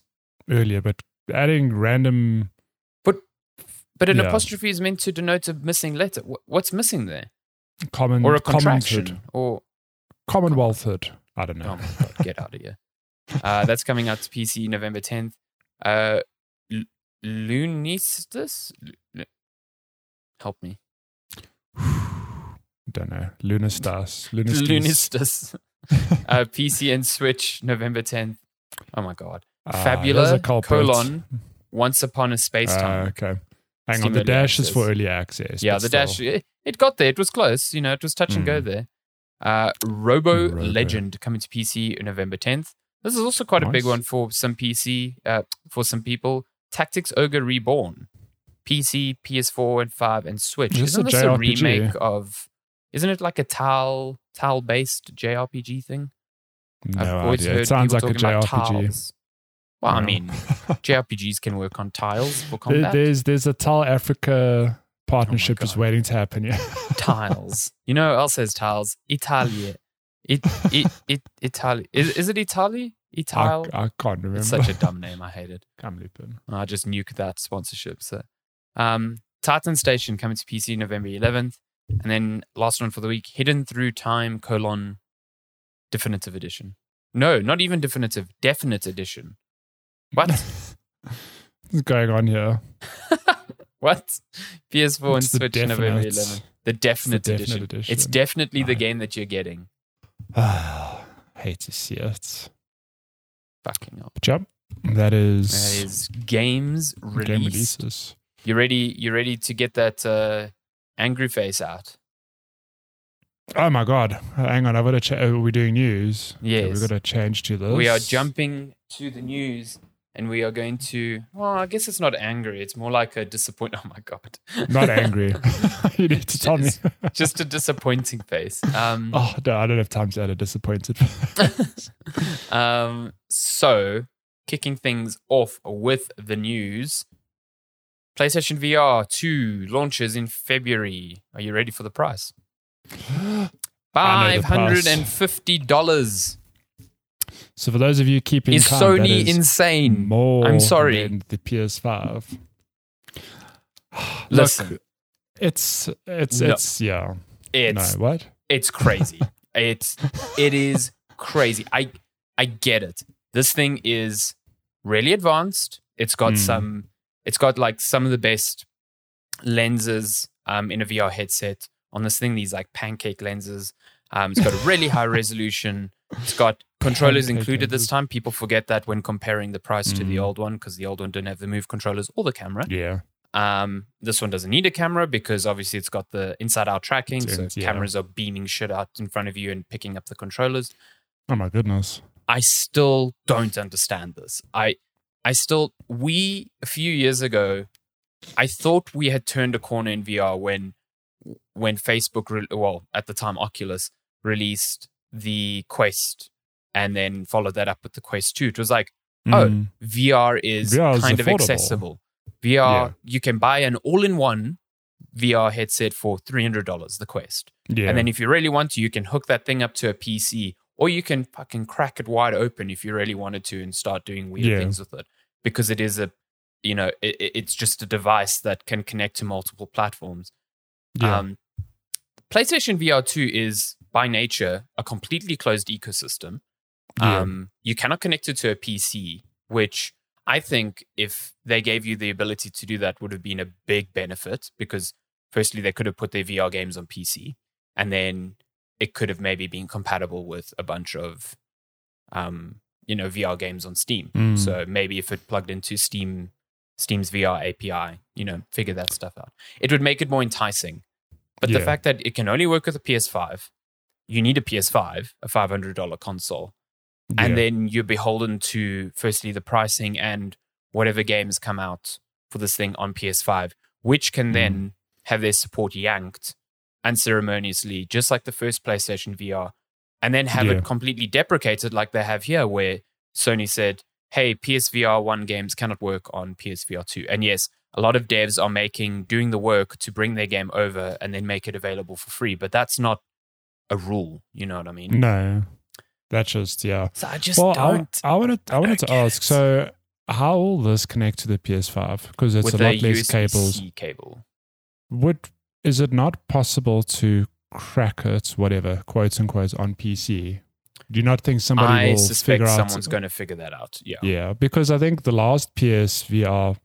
earlier, 0.49 0.82
but 0.82 1.01
adding 1.34 1.74
random 1.74 2.51
But 3.03 3.18
but 3.97 4.10
an 4.10 4.18
yeah. 4.18 4.24
apostrophe 4.28 4.70
is 4.70 4.80
meant 4.82 4.99
to 5.01 5.12
denote 5.12 5.47
a 5.47 5.53
missing 5.53 5.93
letter. 5.95 6.22
What's 6.45 6.72
missing 6.74 7.05
there? 7.05 7.32
Common 7.91 8.25
Or 8.25 8.36
a 8.36 8.39
contraction? 8.41 9.21
Or 9.34 9.61
Commonwealth 10.28 10.84
hood. 10.84 11.11
I 11.36 11.45
don't 11.45 11.57
know. 11.57 11.71
Oh 11.71 11.75
my 11.78 12.05
god, 12.05 12.13
get 12.23 12.41
out 12.41 12.53
of 12.53 12.59
here. 12.61 12.78
Uh, 13.43 13.65
that's 13.65 13.84
coming 13.84 14.09
out 14.09 14.21
to 14.21 14.30
PC 14.30 14.67
November 14.67 14.99
10th. 14.99 15.34
Uh, 15.86 16.19
L- 16.71 16.84
Lunistus? 17.25 18.71
L- 19.17 19.23
Help 20.41 20.57
me. 20.61 20.80
don't 22.91 23.09
know. 23.11 23.30
Lunastas. 23.43 24.30
Lunastas. 24.32 24.67
Lunistus. 24.67 25.55
uh, 26.30 26.45
PC 26.45 26.93
and 26.93 27.05
Switch 27.05 27.63
November 27.63 28.01
10th. 28.01 28.38
Oh 28.95 29.01
my 29.01 29.13
god. 29.13 29.45
Ah, 29.65 29.71
Fabula, 29.84 30.39
colon, 30.39 31.23
Once 31.71 32.01
Upon 32.03 32.32
a 32.32 32.38
Space 32.38 32.73
Ah, 32.73 32.80
Time. 32.82 33.07
okay. 33.07 33.39
Hang 33.88 34.03
on, 34.03 34.11
the 34.13 34.23
dash 34.23 34.59
is 34.59 34.69
for 34.69 34.89
early 34.89 35.07
access. 35.07 35.63
yeah, 35.63 35.75
the 35.75 35.88
still. 35.88 35.89
dash. 36.05 36.19
It, 36.19 36.43
it 36.65 36.77
got 36.77 36.97
there. 36.97 37.09
It 37.09 37.17
was 37.17 37.29
close. 37.29 37.73
You 37.73 37.81
know, 37.81 37.93
it 37.93 38.03
was 38.03 38.13
touch 38.13 38.35
and 38.35 38.45
go 38.45 38.61
Mm. 38.61 38.65
there. 38.65 38.88
Uh, 39.39 39.71
Robo, 39.85 40.49
Robo. 40.49 40.61
Legend 40.63 41.19
coming 41.21 41.39
to 41.39 41.47
PC 41.47 42.01
November 42.03 42.38
10th. 42.38 42.73
This 43.03 43.13
is 43.13 43.19
also 43.21 43.45
quite 43.45 43.63
a 43.63 43.69
big 43.69 43.85
one 43.85 44.01
for 44.01 44.31
some 44.31 44.55
PC, 44.55 45.15
uh, 45.25 45.43
for 45.69 45.83
some 45.83 46.01
people. 46.03 46.45
Tactics 46.71 47.13
Ogre 47.15 47.43
Reborn. 47.43 48.07
PC, 48.67 49.15
PS4, 49.23 49.83
and 49.83 49.93
5, 49.93 50.25
and 50.25 50.41
Switch. 50.41 50.73
Is 50.73 50.79
this 50.79 50.89
Isn't 50.89 51.07
a 51.07 51.11
this 51.11 51.21
a 51.21 51.38
remake 51.38 51.91
of. 52.01 52.49
Isn't 52.91 53.09
it 53.09 53.21
like 53.21 53.39
a 53.39 53.43
tile 53.45 54.19
tile 54.35 54.61
based 54.61 55.13
JRPG 55.15 55.85
thing? 55.85 56.11
No 56.85 57.29
idea. 57.29 57.59
It 57.59 57.67
sounds 57.67 57.93
like 57.93 58.03
a 58.03 58.07
JRPG. 58.07 59.11
Well, 59.82 59.93
I 59.95 59.99
No. 59.99 60.05
mean, 60.05 60.28
JRPGs 60.84 61.39
can 61.41 61.57
work 61.57 61.80
on 61.80 61.91
tiles 61.91 62.41
for 62.43 62.51
There- 62.51 62.57
combat. 62.59 62.93
there's 62.93 63.23
there's 63.23 63.45
a 63.47 63.53
Tile 63.53 63.84
Africa 63.84 64.84
partnership 65.07 65.59
just 65.59 65.75
God. 65.75 65.82
waiting 65.82 66.03
to 66.03 66.13
happen. 66.13 66.43
Yeah. 66.43 66.57
tiles. 66.97 67.71
You 67.86 67.93
know 67.93 68.13
who 68.13 68.19
else 68.19 68.34
says 68.34 68.53
tiles? 68.53 68.97
Italia. 69.07 69.75
It, 70.28 70.41
it, 70.73 70.88
it, 71.07 71.21
Italy. 71.41 71.86
Is, 71.93 72.17
is 72.17 72.28
it 72.28 72.38
Italy? 72.38 72.95
I, 73.34 73.63
I 73.73 73.89
can't 73.97 74.17
remember. 74.21 74.39
It's 74.39 74.49
such 74.49 74.67
a 74.67 74.73
dumb 74.73 74.99
name. 74.99 75.21
I 75.21 75.30
hate 75.30 75.49
it. 75.49 75.65
Can't 75.80 75.95
believe 75.95 76.11
it. 76.19 76.30
I 76.49 76.65
just 76.65 76.86
nuke 76.86 77.13
that 77.15 77.39
sponsorship. 77.39 78.03
So, 78.03 78.21
um, 78.75 79.19
Titan 79.41 79.78
Station 79.78 80.17
coming 80.17 80.36
to 80.36 80.45
PC 80.45 80.78
November 80.78 81.07
11th. 81.07 81.55
And 81.89 82.11
then 82.11 82.43
last 82.55 82.82
one 82.82 82.89
for 82.91 82.99
the 82.99 83.07
week 83.07 83.28
Hidden 83.34 83.63
Through 83.65 83.93
Time 83.93 84.39
colon 84.39 84.97
definitive 85.89 86.36
edition. 86.36 86.75
No, 87.13 87.39
not 87.39 87.61
even 87.61 87.80
definitive, 87.80 88.28
definite 88.41 88.86
edition. 88.86 89.38
What? 90.14 90.30
What's 91.70 91.82
going 91.84 92.10
on 92.10 92.28
here? 92.28 92.62
what? 93.80 94.20
PS4 94.72 95.01
and 95.03 95.12
What's 95.12 95.32
the 95.32 95.38
Switch 95.39 95.55
November 95.55 96.01
definite? 96.03 96.14
11th. 96.14 96.41
The 96.66 96.74
definite, 96.74 97.24
definite 97.24 97.41
edition. 97.45 97.64
edition. 97.64 97.93
It's 97.93 98.05
definitely 98.05 98.64
the 98.64 98.76
game 98.76 98.97
that 98.99 99.16
you're 99.16 99.26
getting. 99.26 99.68
Hate 100.36 101.60
to 101.60 101.72
see 101.72 101.95
it. 101.95 102.49
Fucking 103.64 104.01
up. 104.03 104.12
Yep, 104.26 104.41
that 104.95 105.14
is, 105.14 105.51
That 105.51 105.86
is 105.86 106.08
games 106.26 106.93
game 106.93 107.01
released. 107.16 107.82
releases. 107.82 108.16
You 108.43 108.55
ready? 108.55 108.95
You 108.97 109.12
ready 109.14 109.36
to 109.38 109.53
get 109.53 109.74
that 109.76 110.05
uh, 110.05 110.47
angry 110.97 111.28
face 111.28 111.60
out? 111.62 111.97
Oh 113.55 113.70
my 113.70 113.84
god! 113.86 114.20
Hang 114.36 114.66
on, 114.66 114.76
I've 114.76 114.84
got 114.86 114.91
to. 114.91 114.99
Cha- 114.99 115.16
are 115.18 115.39
we 115.39 115.51
doing 115.51 115.74
news? 115.74 116.36
Okay, 116.39 116.68
Yes. 116.68 116.80
we've 116.80 116.89
got 116.89 116.93
to 116.95 116.99
change 116.99 117.43
to 117.43 117.58
this. 117.58 117.74
We 117.76 117.88
are 117.88 117.99
jumping 117.99 118.74
to 118.91 119.10
the 119.10 119.22
news, 119.22 119.80
and 120.18 120.28
we 120.28 120.43
are 120.43 120.51
going 120.51 120.78
to. 120.78 121.22
Well, 121.34 121.51
I 121.51 121.65
guess 121.68 121.88
it's 121.88 121.99
not 121.99 122.15
angry. 122.15 122.61
It's 122.61 122.76
more 122.76 122.91
like 122.91 123.15
a 123.15 123.24
disappoint. 123.24 123.76
Oh 123.86 123.88
my 123.88 123.99
god! 124.03 124.39
Not 124.70 124.89
angry. 124.89 125.36
you 125.97 126.07
need 126.07 126.28
to 126.28 126.39
tell 126.39 126.57
me. 126.57 126.70
Just 127.13 127.39
a 127.39 127.45
disappointing 127.45 128.22
face. 128.22 128.61
Um, 128.76 129.11
oh 129.13 129.36
no, 129.45 129.57
I 129.57 129.68
don't 129.68 129.78
have 129.78 129.89
time 129.89 130.09
to 130.11 130.24
add 130.24 130.30
a 130.30 130.36
disappointed. 130.36 130.97
um, 132.51 133.13
so, 133.30 134.05
kicking 134.47 134.76
things 134.76 135.18
off 135.30 135.59
with 135.63 136.11
the 136.18 136.36
news 136.36 137.05
PlayStation 138.18 138.57
VR 138.57 139.07
2 139.07 139.68
launches 139.70 140.15
in 140.15 140.26
February. 140.26 141.22
Are 141.36 141.41
you 141.41 141.53
ready 141.53 141.70
for 141.70 141.84
the 141.84 141.91
price? 141.91 142.34
I 143.93 144.36
know 144.36 144.41
the 144.41 144.47
price. 144.47 144.88
$550 144.88 146.38
so 147.58 147.72
for 147.72 147.78
those 147.80 147.99
of 147.99 148.08
you 148.08 148.22
keeping 148.22 148.53
is 148.53 148.70
that 148.70 148.82
Sony 148.82 149.28
is 149.28 149.36
insane. 149.36 150.08
more 150.08 150.45
I'm 150.47 150.60
sorry. 150.60 151.03
than 151.08 151.24
the 151.28 151.38
PS5. 151.39 152.38
Listen. 154.30 154.70
Look, 154.70 154.82
it's 155.39 155.89
it's 156.05 156.39
No. 156.41 156.49
it's 156.51 156.82
yeah. 156.82 157.14
It's 157.53 157.95
no, 157.95 158.01
what? 158.01 158.28
it's 158.49 158.70
crazy. 158.72 159.20
it's 159.55 159.95
it 160.38 160.53
is 160.53 160.91
crazy. 161.18 161.66
I 161.72 161.89
I 162.38 162.45
get 162.45 162.84
it. 162.84 163.01
This 163.34 163.51
thing 163.53 163.82
is 163.84 164.36
really 164.84 165.14
advanced. 165.14 165.82
It's 165.97 166.16
got 166.16 166.34
Mm. 166.34 166.38
some 166.38 166.84
it's 167.26 167.38
got 167.38 167.58
like 167.58 167.80
some 167.82 168.05
of 168.05 168.12
the 168.12 168.18
best 168.18 168.66
lenses 169.43 170.28
um 170.45 170.72
in 170.72 170.82
a 170.82 170.86
VR 170.86 171.12
headset 171.12 171.68
on 171.93 172.03
this 172.03 172.20
thing, 172.20 172.36
these 172.36 172.53
like 172.53 172.72
pancake 172.74 173.22
lenses. 173.22 173.74
Um, 174.12 174.32
it's 174.32 174.41
got 174.41 174.53
a 174.53 174.58
really 174.68 174.88
high 174.89 175.05
resolution. 175.20 175.91
It's 176.22 176.34
got 176.36 176.64
controllers 176.80 177.30
included 177.30 177.69
this 177.69 177.88
time. 177.88 178.07
People 178.07 178.32
forget 178.32 178.67
that 178.67 178.88
when 178.88 179.01
comparing 179.01 179.51
the 179.51 179.59
price 179.59 179.91
to 179.93 180.03
the 180.03 180.17
Mm. 180.17 180.21
old 180.23 180.38
one 180.38 180.53
because 180.53 180.78
the 180.78 180.86
old 180.86 180.99
one 180.99 181.11
didn't 181.11 181.28
have 181.28 181.39
the 181.39 181.47
move 181.47 181.67
controllers 181.67 182.09
or 182.15 182.23
the 182.23 182.32
camera. 182.34 182.65
Yeah. 182.69 182.99
Um, 183.34 183.88
this 184.01 184.21
one 184.21 184.30
doesn't 184.30 184.49
need 184.49 184.65
a 184.65 184.71
camera 184.71 185.05
because 185.05 185.45
obviously 185.45 185.78
it's 185.80 185.89
got 185.89 186.09
the 186.11 186.36
inside 186.39 186.67
out 186.67 186.82
tracking. 186.84 187.23
It's 187.23 187.36
so 187.36 187.43
in- 187.43 187.49
yeah. 187.55 187.63
cameras 187.71 187.95
are 187.95 188.03
beaming 188.03 188.45
shit 188.45 188.71
out 188.71 188.89
in 188.99 189.07
front 189.09 189.28
of 189.28 189.36
you 189.38 189.51
and 189.51 189.67
picking 189.69 189.97
up 189.97 190.05
the 190.05 190.15
controllers. 190.15 190.73
Oh 191.30 191.36
my 191.36 191.49
goodness. 191.49 192.01
I 192.28 192.39
still 192.39 193.13
don't 193.25 193.57
understand 193.57 194.15
this. 194.15 194.41
I 194.53 194.75
I 195.25 195.34
still 195.34 195.73
we 195.88 196.47
a 196.61 196.65
few 196.65 196.91
years 196.91 197.21
ago 197.21 197.65
I 198.38 198.47
thought 198.47 198.93
we 198.95 199.09
had 199.09 199.25
turned 199.25 199.55
a 199.55 199.59
corner 199.59 199.91
in 199.91 200.03
VR 200.03 200.39
when 200.39 200.73
when 201.53 201.78
Facebook 201.78 202.30
re- 202.30 202.47
well 202.49 202.88
at 202.93 203.07
the 203.07 203.13
time 203.13 203.38
Oculus 203.38 203.91
released 204.23 204.88
the 205.11 205.63
Quest 205.67 206.30
and 206.78 206.95
then 206.99 207.25
followed 207.25 207.55
that 207.55 207.67
up 207.67 207.80
with 207.84 207.93
the 207.93 208.01
Quest 208.09 208.30
2. 208.38 208.47
It 208.53 208.59
was 208.59 208.71
like 208.78 208.89
Oh, 209.30 209.47
Mm. 209.49 209.71
VR 209.95 210.39
is 210.55 210.73
VR 210.73 210.95
is 210.95 211.01
kind 211.01 211.19
of 211.19 211.25
affordable. 211.25 211.34
accessible. 211.49 211.93
VR 212.41 212.53
Yeah. 212.88 212.91
you 213.13 213.19
can 213.28 213.38
buy 213.39 213.57
an 213.69 213.75
all-in-one 213.88 214.57
VR 215.23 215.51
headset 215.51 215.93
for 215.93 216.17
$300 216.19 216.97
the 216.99 217.05
Quest. 217.05 217.51
yeah. 217.67 217.89
And 217.89 217.97
then 217.97 218.07
if 218.07 218.19
you 218.21 218.28
really 218.30 218.47
want 218.57 218.71
to, 218.71 218.82
you 218.82 218.89
can 218.89 219.05
hook 219.05 219.25
that 219.28 219.45
thing 219.45 219.61
up 219.65 219.73
to 219.82 219.89
a 219.89 219.93
PC 219.93 220.55
or 220.78 220.88
you 220.88 221.01
can 221.03 221.25
fucking 221.25 221.65
crack 221.65 221.99
it 221.99 222.07
wide 222.07 222.34
open 222.45 222.69
if 222.69 222.86
you 222.86 222.93
really 222.93 223.15
wanted 223.15 223.43
to 223.45 223.61
and 223.63 223.73
start 223.75 224.05
doing 224.05 224.30
weird 224.30 224.45
Yeah. 224.45 224.59
things 224.59 224.80
with 224.80 224.93
it 224.93 225.07
because 225.43 225.69
it 225.69 225.82
is 225.82 225.99
a, 225.99 226.11
you 226.63 226.75
know, 226.75 226.91
it, 227.01 227.15
it- 227.19 227.32
it's 227.39 227.55
just 227.55 227.82
a 227.82 227.86
device 227.86 228.39
that 228.47 228.65
can 228.65 228.82
connect 228.84 229.17
to 229.17 229.25
multiple 229.25 229.67
platforms. 229.67 230.32
yeah. 231.01 231.17
Um, 231.17 231.38
PlayStation 232.32 232.78
VR 232.78 233.01
2 233.05 233.30
is 233.34 233.75
by 233.91 234.07
nature 234.07 234.65
a 234.78 234.84
completely 234.84 235.36
closed 235.38 235.67
ecosystem. 235.67 236.39
Yeah. 236.99 237.19
Um, 237.19 237.49
you 237.63 237.75
cannot 237.75 237.99
connect 237.99 238.27
it 238.29 238.37
to 238.37 238.51
a 238.51 238.55
PC, 238.55 239.23
which 239.47 239.93
I 240.25 240.39
think 240.39 240.85
if 240.95 241.33
they 241.45 241.61
gave 241.61 241.85
you 241.85 241.95
the 241.95 242.09
ability 242.09 242.49
to 242.49 242.65
do 242.65 242.77
that 242.79 243.01
would 243.01 243.11
have 243.11 243.23
been 243.23 243.39
a 243.39 243.47
big 243.65 243.93
benefit 243.93 244.51
because 244.57 244.93
firstly 245.31 245.61
they 245.61 245.71
could 245.71 245.85
have 245.85 245.97
put 245.97 246.11
their 246.11 246.23
VR 246.23 246.51
games 246.51 246.77
on 246.77 246.87
PC 246.87 247.35
and 247.75 247.91
then 247.91 248.35
it 248.79 248.93
could 248.93 249.09
have 249.09 249.21
maybe 249.21 249.47
been 249.47 249.67
compatible 249.67 250.25
with 250.25 250.53
a 250.57 250.63
bunch 250.63 250.95
of 250.95 251.35
um, 252.11 252.61
you 252.85 252.95
know 252.95 253.09
VR 253.09 253.37
games 253.37 253.65
on 253.65 253.75
Steam. 253.75 254.11
Mm. 254.13 254.37
So 254.37 254.65
maybe 254.67 254.97
if 254.97 255.11
it 255.11 255.27
plugged 255.27 255.49
into 255.49 255.77
Steam 255.77 256.31
Steam's 256.77 257.09
VR 257.09 257.49
API, 257.49 257.99
you 258.15 258.23
know, 258.23 258.41
figure 258.51 258.73
that 258.75 258.93
stuff 258.93 259.13
out. 259.17 259.31
It 259.59 259.71
would 259.71 259.81
make 259.81 260.01
it 260.01 260.09
more 260.09 260.21
enticing. 260.21 260.83
But 261.41 261.51
the 261.51 261.59
fact 261.59 261.83
that 261.83 262.05
it 262.05 262.15
can 262.15 262.27
only 262.27 262.47
work 262.47 262.65
with 262.65 262.75
a 262.75 262.79
PS5, 262.79 263.49
you 264.07 264.21
need 264.21 264.37
a 264.37 264.41
PS5, 264.41 265.09
a 265.21 265.27
$500 265.27 265.99
console 265.99 266.53
Yeah. 267.10 267.26
and 267.26 267.38
then 267.38 267.68
you're 267.68 267.84
beholden 267.84 268.39
to 268.39 268.91
firstly 268.95 269.32
the 269.32 269.41
pricing 269.41 269.97
and 269.97 270.36
whatever 270.72 271.03
games 271.03 271.39
come 271.39 271.60
out 271.60 271.99
for 272.30 272.38
this 272.38 272.55
thing 272.55 272.76
on 272.78 272.93
PS5, 272.93 273.53
which 273.82 274.12
can 274.12 274.34
then 274.34 274.53
mm. 274.55 274.72
have 275.03 275.22
their 275.22 275.32
support 275.32 275.74
yanked 275.74 276.36
unceremoniously, 276.84 277.86
just 277.86 278.12
like 278.12 278.24
the 278.24 278.32
first 278.32 278.64
PlayStation 278.64 279.16
VR, 279.16 279.51
and 280.01 280.14
then 280.14 280.28
have 280.28 280.45
Yeah. 280.47 280.53
it 280.53 280.66
completely 280.66 281.08
deprecated 281.08 281.74
like 281.74 281.91
they 281.91 282.03
have 282.03 282.24
here, 282.24 282.47
where 282.47 282.80
Sony 283.16 283.49
said, 283.49 283.84
"Hey, 284.12 284.36
PSVR 284.36 285.01
one 285.01 285.26
games 285.26 285.55
cannot 285.55 285.82
work 285.82 286.05
on 286.14 286.36
PSVR 286.36 286.84
two." 286.84 287.05
And 287.10 287.24
yes, 287.24 287.49
a 287.74 287.82
lot 287.82 287.95
of 287.95 288.08
devs 288.08 288.41
are 288.41 288.49
making 288.49 289.03
doing 289.03 289.32
the 289.32 289.38
work 289.38 289.78
to 289.78 289.91
bring 289.91 290.16
their 290.16 290.28
game 290.28 290.49
over 290.53 290.97
and 291.01 291.14
then 291.14 291.26
make 291.26 291.47
it 291.47 291.55
available 291.55 291.95
for 291.95 292.10
free, 292.10 292.36
but 292.36 292.51
that's 292.51 292.80
not 292.80 293.01
a 293.70 293.78
rule. 293.78 294.24
You 294.34 294.45
know 294.45 294.58
what 294.58 294.68
I 294.68 294.72
mean? 294.72 294.99
no. 294.99 295.43
That's 296.10 296.32
just 296.32 296.64
yeah. 296.64 296.89
So 296.93 297.08
I 297.08 297.18
just 297.18 297.39
well, 297.39 297.53
don't. 297.53 297.99
I, 298.03 298.10
I 298.10 298.16
wanted 298.16 298.39
I 298.49 298.60
wanted 298.60 298.80
to 298.80 298.91
ask. 298.91 299.22
it. 299.22 299.26
So, 299.26 299.72
how 300.08 300.38
will 300.38 300.62
this 300.62 300.86
connect 300.86 301.20
to 301.20 301.28
the 301.28 301.38
PS5? 301.38 302.08
Because 302.12 302.36
it's 302.36 302.45
with 302.45 302.53
a 302.55 302.58
the 302.58 302.64
lot 302.64 302.82
less 302.82 303.08
cables. 303.08 303.58
USB-C 303.58 303.72
cable. 303.76 304.26
Would 304.89 305.30
is 305.64 305.80
it 305.82 305.91
not 305.91 306.26
possible 306.28 306.82
to 306.84 307.26
crack 307.51 308.05
it, 308.05 308.30
whatever 308.38 308.84
quotes 308.86 309.20
and 309.20 309.28
quotes, 309.28 309.53
on 309.53 309.76
PC? 309.76 310.39
Do 310.89 310.99
you 310.99 311.03
not 311.03 311.20
think 311.22 311.41
somebody 311.41 311.74
I 311.74 311.89
will 311.89 311.97
suspect 311.97 312.26
figure 312.39 312.47
out? 312.47 312.55
someone's 312.55 312.88
going 312.88 313.03
to 313.03 313.10
figure 313.10 313.36
that 313.36 313.53
out. 313.53 313.82
Yeah. 313.84 313.97
Yeah, 314.01 314.34
because 314.34 314.72
I 314.72 314.78
think 314.78 315.03
the 315.03 315.12
last 315.12 315.53
PSVR 315.55 316.55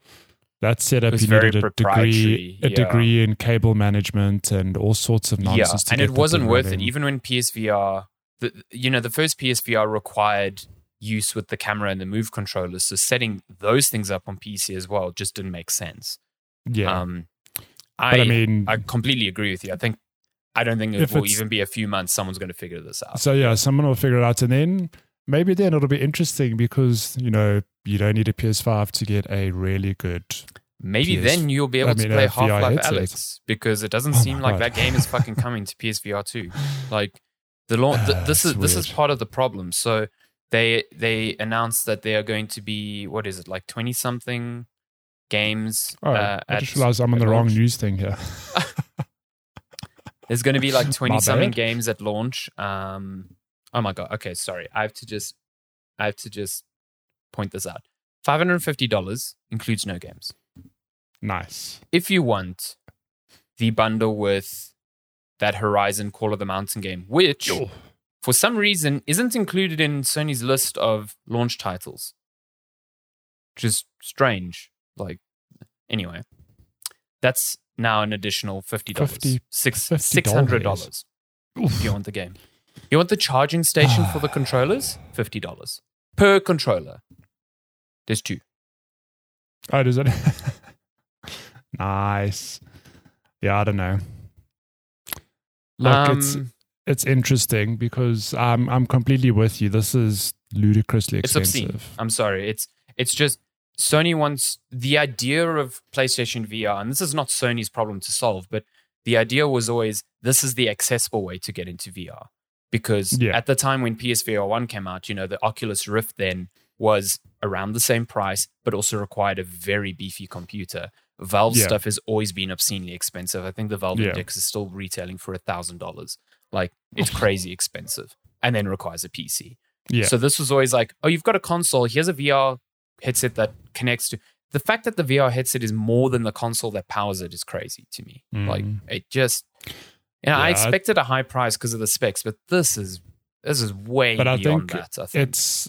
that 0.61 0.81
setup 0.81 1.21
you 1.21 1.27
needed 1.27 1.57
a 1.57 1.61
degree 1.61 1.71
proprietary, 1.73 2.59
a 2.63 2.69
yeah. 2.69 2.77
degree 2.77 3.23
in 3.25 3.35
cable 3.35 3.75
management 3.75 4.53
and 4.53 4.77
all 4.77 4.95
sorts 4.95 5.33
of 5.33 5.41
Yeah, 5.41 5.57
nonsense. 5.57 5.83
to 5.85 5.93
and 5.95 5.99
get 5.99 6.11
it 6.11 6.13
wasn't 6.13 6.45
worth 6.47 6.67
running. 6.67 6.81
it. 6.83 6.85
Even 6.85 7.03
when 7.03 7.19
PSVR, 7.19 8.07
the, 8.43 8.63
you 8.71 8.91
know, 8.91 9.01
the 9.01 9.11
first 9.11 9.39
PSVR 9.39 9.91
required 9.91 10.67
use 11.01 11.35
with 11.35 11.49
the 11.49 11.57
camera 11.57 11.91
and 11.91 12.01
the 12.01 12.07
Move 12.07 12.31
controllers, 12.31 12.85
so 12.85 12.97
setting 12.97 13.43
those 13.59 13.89
things 13.89 14.11
up 14.11 14.25
on 14.29 14.37
PC 14.37 14.77
as 14.77 14.89
well 14.89 15.11
just 15.11 15.35
didn't 15.35 15.51
make 15.51 15.71
sense. 15.71 16.19
yeah, 16.71 17.01
Um, 17.01 17.27
but 17.99 18.21
I, 18.21 18.25
mean, 18.25 18.65
I 18.69 18.77
completely 18.79 19.29
agree 19.29 19.51
with 19.51 19.65
you. 19.65 19.73
I 19.73 19.77
think 19.77 19.97
I 20.55 20.65
don't 20.65 20.79
think 20.79 20.95
it 20.95 21.11
will 21.13 21.27
even 21.27 21.49
be 21.49 21.61
a 21.61 21.67
few 21.67 21.89
months. 21.89 22.13
Someone's 22.13 22.39
going 22.39 22.49
to 22.49 22.55
figure 22.55 22.81
this 22.81 23.03
out. 23.09 23.21
so 23.21 23.33
yeah, 23.33 23.55
someone 23.55 23.87
will 23.87 23.95
figure 23.95 24.19
it 24.19 24.25
out, 24.25 24.43
and 24.43 24.53
then 24.53 24.91
maybe 25.27 25.55
then 25.55 25.73
it'll 25.75 25.89
be 25.89 26.01
interesting 26.01 26.57
because 26.57 27.17
you 27.21 27.31
know 27.31 27.63
you 27.85 27.99
don't 27.99 28.15
need 28.15 28.29
a 28.29 28.33
PS5 28.33 28.91
to 28.93 29.05
get 29.05 29.27
a 29.31 29.51
really 29.53 29.95
good. 29.95 30.25
Maybe 30.81 31.17
PS 31.17 31.25
then 31.25 31.49
you'll 31.49 31.69
be 31.69 31.81
able 31.81 31.91
I 31.91 31.95
to 31.95 32.03
mean, 32.03 32.13
play 32.13 32.27
Half 32.27 32.63
Life. 32.63 32.81
Alyx 32.81 33.41
because 33.47 33.83
it 33.83 33.91
doesn't 33.91 34.15
Oh 34.15 34.19
seem 34.19 34.41
like 34.41 34.55
God. 34.55 34.63
that 34.63 34.75
game 34.75 34.95
is 34.95 35.07
fucking 35.07 35.35
coming 35.45 35.65
to 35.65 35.75
PSVR 35.77 36.25
2. 36.25 36.51
Like 36.91 37.21
the 37.69 37.77
launch, 37.77 38.07
th- 38.07 38.19
Ah, 38.19 38.25
this 38.25 38.45
is 38.45 38.53
it's 38.53 38.61
this 38.61 38.77
is 38.77 38.89
part 38.89 39.11
of 39.11 39.19
the 39.19 39.27
problem. 39.27 39.73
So 39.73 40.09
they 40.51 40.85
they 40.95 41.37
announced 41.41 41.87
that 41.87 42.03
they 42.03 42.15
are 42.15 42.23
going 42.23 42.47
to 42.49 42.61
be 42.61 43.07
what 43.07 43.27
is 43.27 43.39
it 43.39 43.49
like 43.49 43.67
twenty 43.67 43.93
something 43.93 44.67
games. 45.31 45.97
Oh, 46.03 46.13
uh, 46.13 46.41
I 46.49 46.59
just 46.61 46.77
realized 46.77 47.01
I'm 47.01 47.13
on 47.15 47.21
the 47.21 47.29
wrong 47.29 47.47
news 47.47 47.77
thing 47.77 47.99
here. 47.99 48.17
There's 50.29 50.43
going 50.43 50.55
to 50.55 50.61
be 50.61 50.73
like 50.73 50.91
twenty 50.93 51.21
something 51.21 51.51
games 51.51 51.89
at 51.89 52.01
launch. 52.01 52.49
Um, 52.59 53.37
oh 53.75 53.81
my 53.81 53.93
god. 53.93 54.11
Okay, 54.13 54.35
sorry. 54.35 54.69
I 54.75 54.83
have 54.83 54.93
to 54.95 55.07
just 55.07 55.35
I 55.99 56.07
have 56.07 56.17
to 56.17 56.31
just 56.31 56.65
point 57.33 57.53
this 57.53 57.67
out. 57.67 57.83
Five 58.25 58.41
hundred 58.41 58.55
and 58.55 58.63
fifty 58.63 58.87
dollars 58.87 59.35
includes 59.51 59.87
no 59.87 59.99
games. 59.99 60.33
nice. 61.21 61.81
if 61.93 62.11
you 62.11 62.23
want 62.23 62.77
the 63.59 63.71
bundle 63.71 64.17
with 64.17 64.72
that 65.43 65.57
Horizon 65.57 66.13
Call 66.13 66.33
of 66.33 66.39
the 66.39 66.47
Mountain 66.47 66.83
game, 66.83 67.05
which 67.09 67.51
for 68.23 68.33
some 68.33 68.57
reason 68.57 69.03
isn't 69.09 69.35
included 69.35 69.81
in 69.81 70.03
Sony's 70.03 70.45
list 70.45 70.79
of 70.79 71.17
launch 71.27 71.59
titles, 71.59 72.15
which 73.57 73.65
is 73.65 73.85
strange. 74.01 74.71
Like, 74.97 75.19
anyway, 75.91 76.23
that's 77.21 77.59
now 77.77 78.03
an 78.03 78.13
additional 78.13 78.63
fifty 78.63 78.93
dollars, 78.93 79.11
Fifty- 79.11 79.41
six 79.51 79.89
$50. 79.89 80.01
six 80.01 80.33
hundred 80.33 80.63
dollars. 80.63 81.05
If 81.57 81.83
you 81.83 81.91
want 81.91 82.05
the 82.05 82.13
game, 82.13 82.35
you 82.89 82.97
want 82.99 83.09
the 83.09 83.17
charging 83.17 83.65
station 83.65 84.05
for 84.13 84.21
the 84.21 84.29
controllers, 84.39 84.97
fifty 85.13 85.41
dollars 85.41 85.81
per 86.17 86.39
controller. 86.39 87.01
There's 88.07 88.23
two. 88.23 88.39
Oh, 89.73 89.83
does 89.83 89.99
it? 89.99 90.07
nice. 91.79 92.61
Yeah, 93.41 93.59
I 93.59 93.65
don't 93.65 93.77
know. 93.77 93.99
Look, 95.83 96.17
it's 96.17 96.37
Um, 96.37 96.53
it's 96.87 97.05
interesting 97.05 97.77
because 97.77 98.35
I'm 98.35 98.69
I'm 98.69 98.87
completely 98.87 99.31
with 99.31 99.61
you. 99.61 99.69
This 99.69 99.95
is 99.95 100.33
ludicrously 100.55 101.21
it's 101.21 101.35
expensive. 101.37 101.75
obscene. 101.75 101.97
I'm 101.99 102.11
sorry. 102.11 102.49
It's 102.49 102.69
it's 102.97 103.15
just 103.15 103.39
Sony 103.79 104.15
wants 104.15 104.59
the 104.71 104.99
idea 104.99 105.49
of 105.51 105.81
PlayStation 105.95 106.47
VR, 106.47 106.81
and 106.81 106.91
this 106.91 107.01
is 107.01 107.15
not 107.15 107.29
Sony's 107.29 107.69
problem 107.71 108.01
to 108.01 108.13
solve, 108.13 108.47
but 108.51 108.65
the 109.05 109.17
idea 109.17 109.49
was 109.49 109.69
always 109.69 110.03
this 110.21 110.45
is 110.45 110.55
the 110.55 110.69
accessible 110.69 111.25
way 111.25 111.39
to 111.39 111.53
get 111.53 111.69
into 111.69 111.91
VR. 111.91 112.27
Because 112.71 113.19
Yeah. 113.21 113.37
at 113.37 113.47
the 113.47 113.55
time 113.55 113.83
when 113.83 113.97
PSVR 113.97 114.47
1 114.49 114.67
came 114.67 114.87
out, 114.87 115.09
you 115.09 115.15
know, 115.15 115.27
the 115.27 115.39
Oculus 115.43 115.87
Rift 115.87 116.17
then 116.17 116.49
was 116.79 117.19
around 117.43 117.73
the 117.73 117.81
same 117.81 118.07
price, 118.07 118.49
but 118.65 118.73
also 118.73 118.97
required 118.99 119.39
a 119.39 119.45
very 119.45 119.93
beefy 119.93 120.27
computer. 120.27 120.91
Valve 121.23 121.57
Yeah. 121.57 121.65
stuff 121.67 121.85
has 121.85 121.99
always 122.07 122.33
been 122.33 122.51
obscenely 122.51 122.93
expensive. 122.95 123.45
I 123.45 123.51
think 123.51 123.71
the 123.71 123.77
Valve 123.77 124.01
Yeah. 124.01 124.09
Index 124.09 124.37
is 124.37 124.45
still 124.45 124.67
retailing 124.67 125.19
for 125.19 125.33
a 125.35 125.39
thousand 125.39 125.79
dollars. 125.79 126.19
Like 126.53 126.73
it's 126.97 127.11
crazy 127.23 127.53
expensive, 127.53 128.17
and 128.43 128.55
then 128.55 128.69
requires 128.69 129.05
a 129.05 129.09
PC. 129.09 129.57
Yeah. 129.91 130.05
So 130.05 130.17
this 130.17 130.39
was 130.39 130.51
always 130.53 130.73
like, 130.73 130.95
oh, 131.03 131.09
you've 131.09 131.23
got 131.25 131.37
a 131.37 131.41
console. 131.41 131.85
Here's 131.87 132.09
a 132.09 132.15
VR 132.15 132.59
headset 133.03 133.35
that 133.37 133.53
connects 133.75 134.09
to. 134.11 134.19
The 134.53 134.61
fact 134.61 134.85
that 134.85 134.97
the 134.97 135.03
VR 135.05 135.31
headset 135.33 135.63
is 135.65 135.73
more 135.73 136.11
than 136.11 136.23
the 136.25 136.33
console 136.33 136.71
that 136.73 136.87
powers 136.89 137.23
it 137.23 137.33
is 137.33 137.43
crazy 137.43 137.87
to 137.93 138.05
me. 138.05 138.23
Like 138.33 138.65
Mm. 138.65 138.81
it 138.89 139.09
just, 139.11 139.45
you 139.67 139.73
know, 140.27 140.33
Yeah, 140.33 140.39
I 140.39 140.49
I- 140.49 140.51
expected 140.51 140.99
a 140.99 141.05
high 141.05 141.23
price 141.23 141.57
because 141.57 141.73
of 141.75 141.81
the 141.81 141.87
specs, 141.87 142.23
but 142.23 142.37
this 142.49 142.77
is 142.77 143.01
this 143.43 143.61
is 143.61 143.73
way 143.75 144.15
But 144.17 144.29
I 144.29 144.37
beyond 144.37 144.71
think 144.71 144.81
that. 144.81 145.03
I 145.03 145.07
think 145.07 145.29
it's 145.29 145.69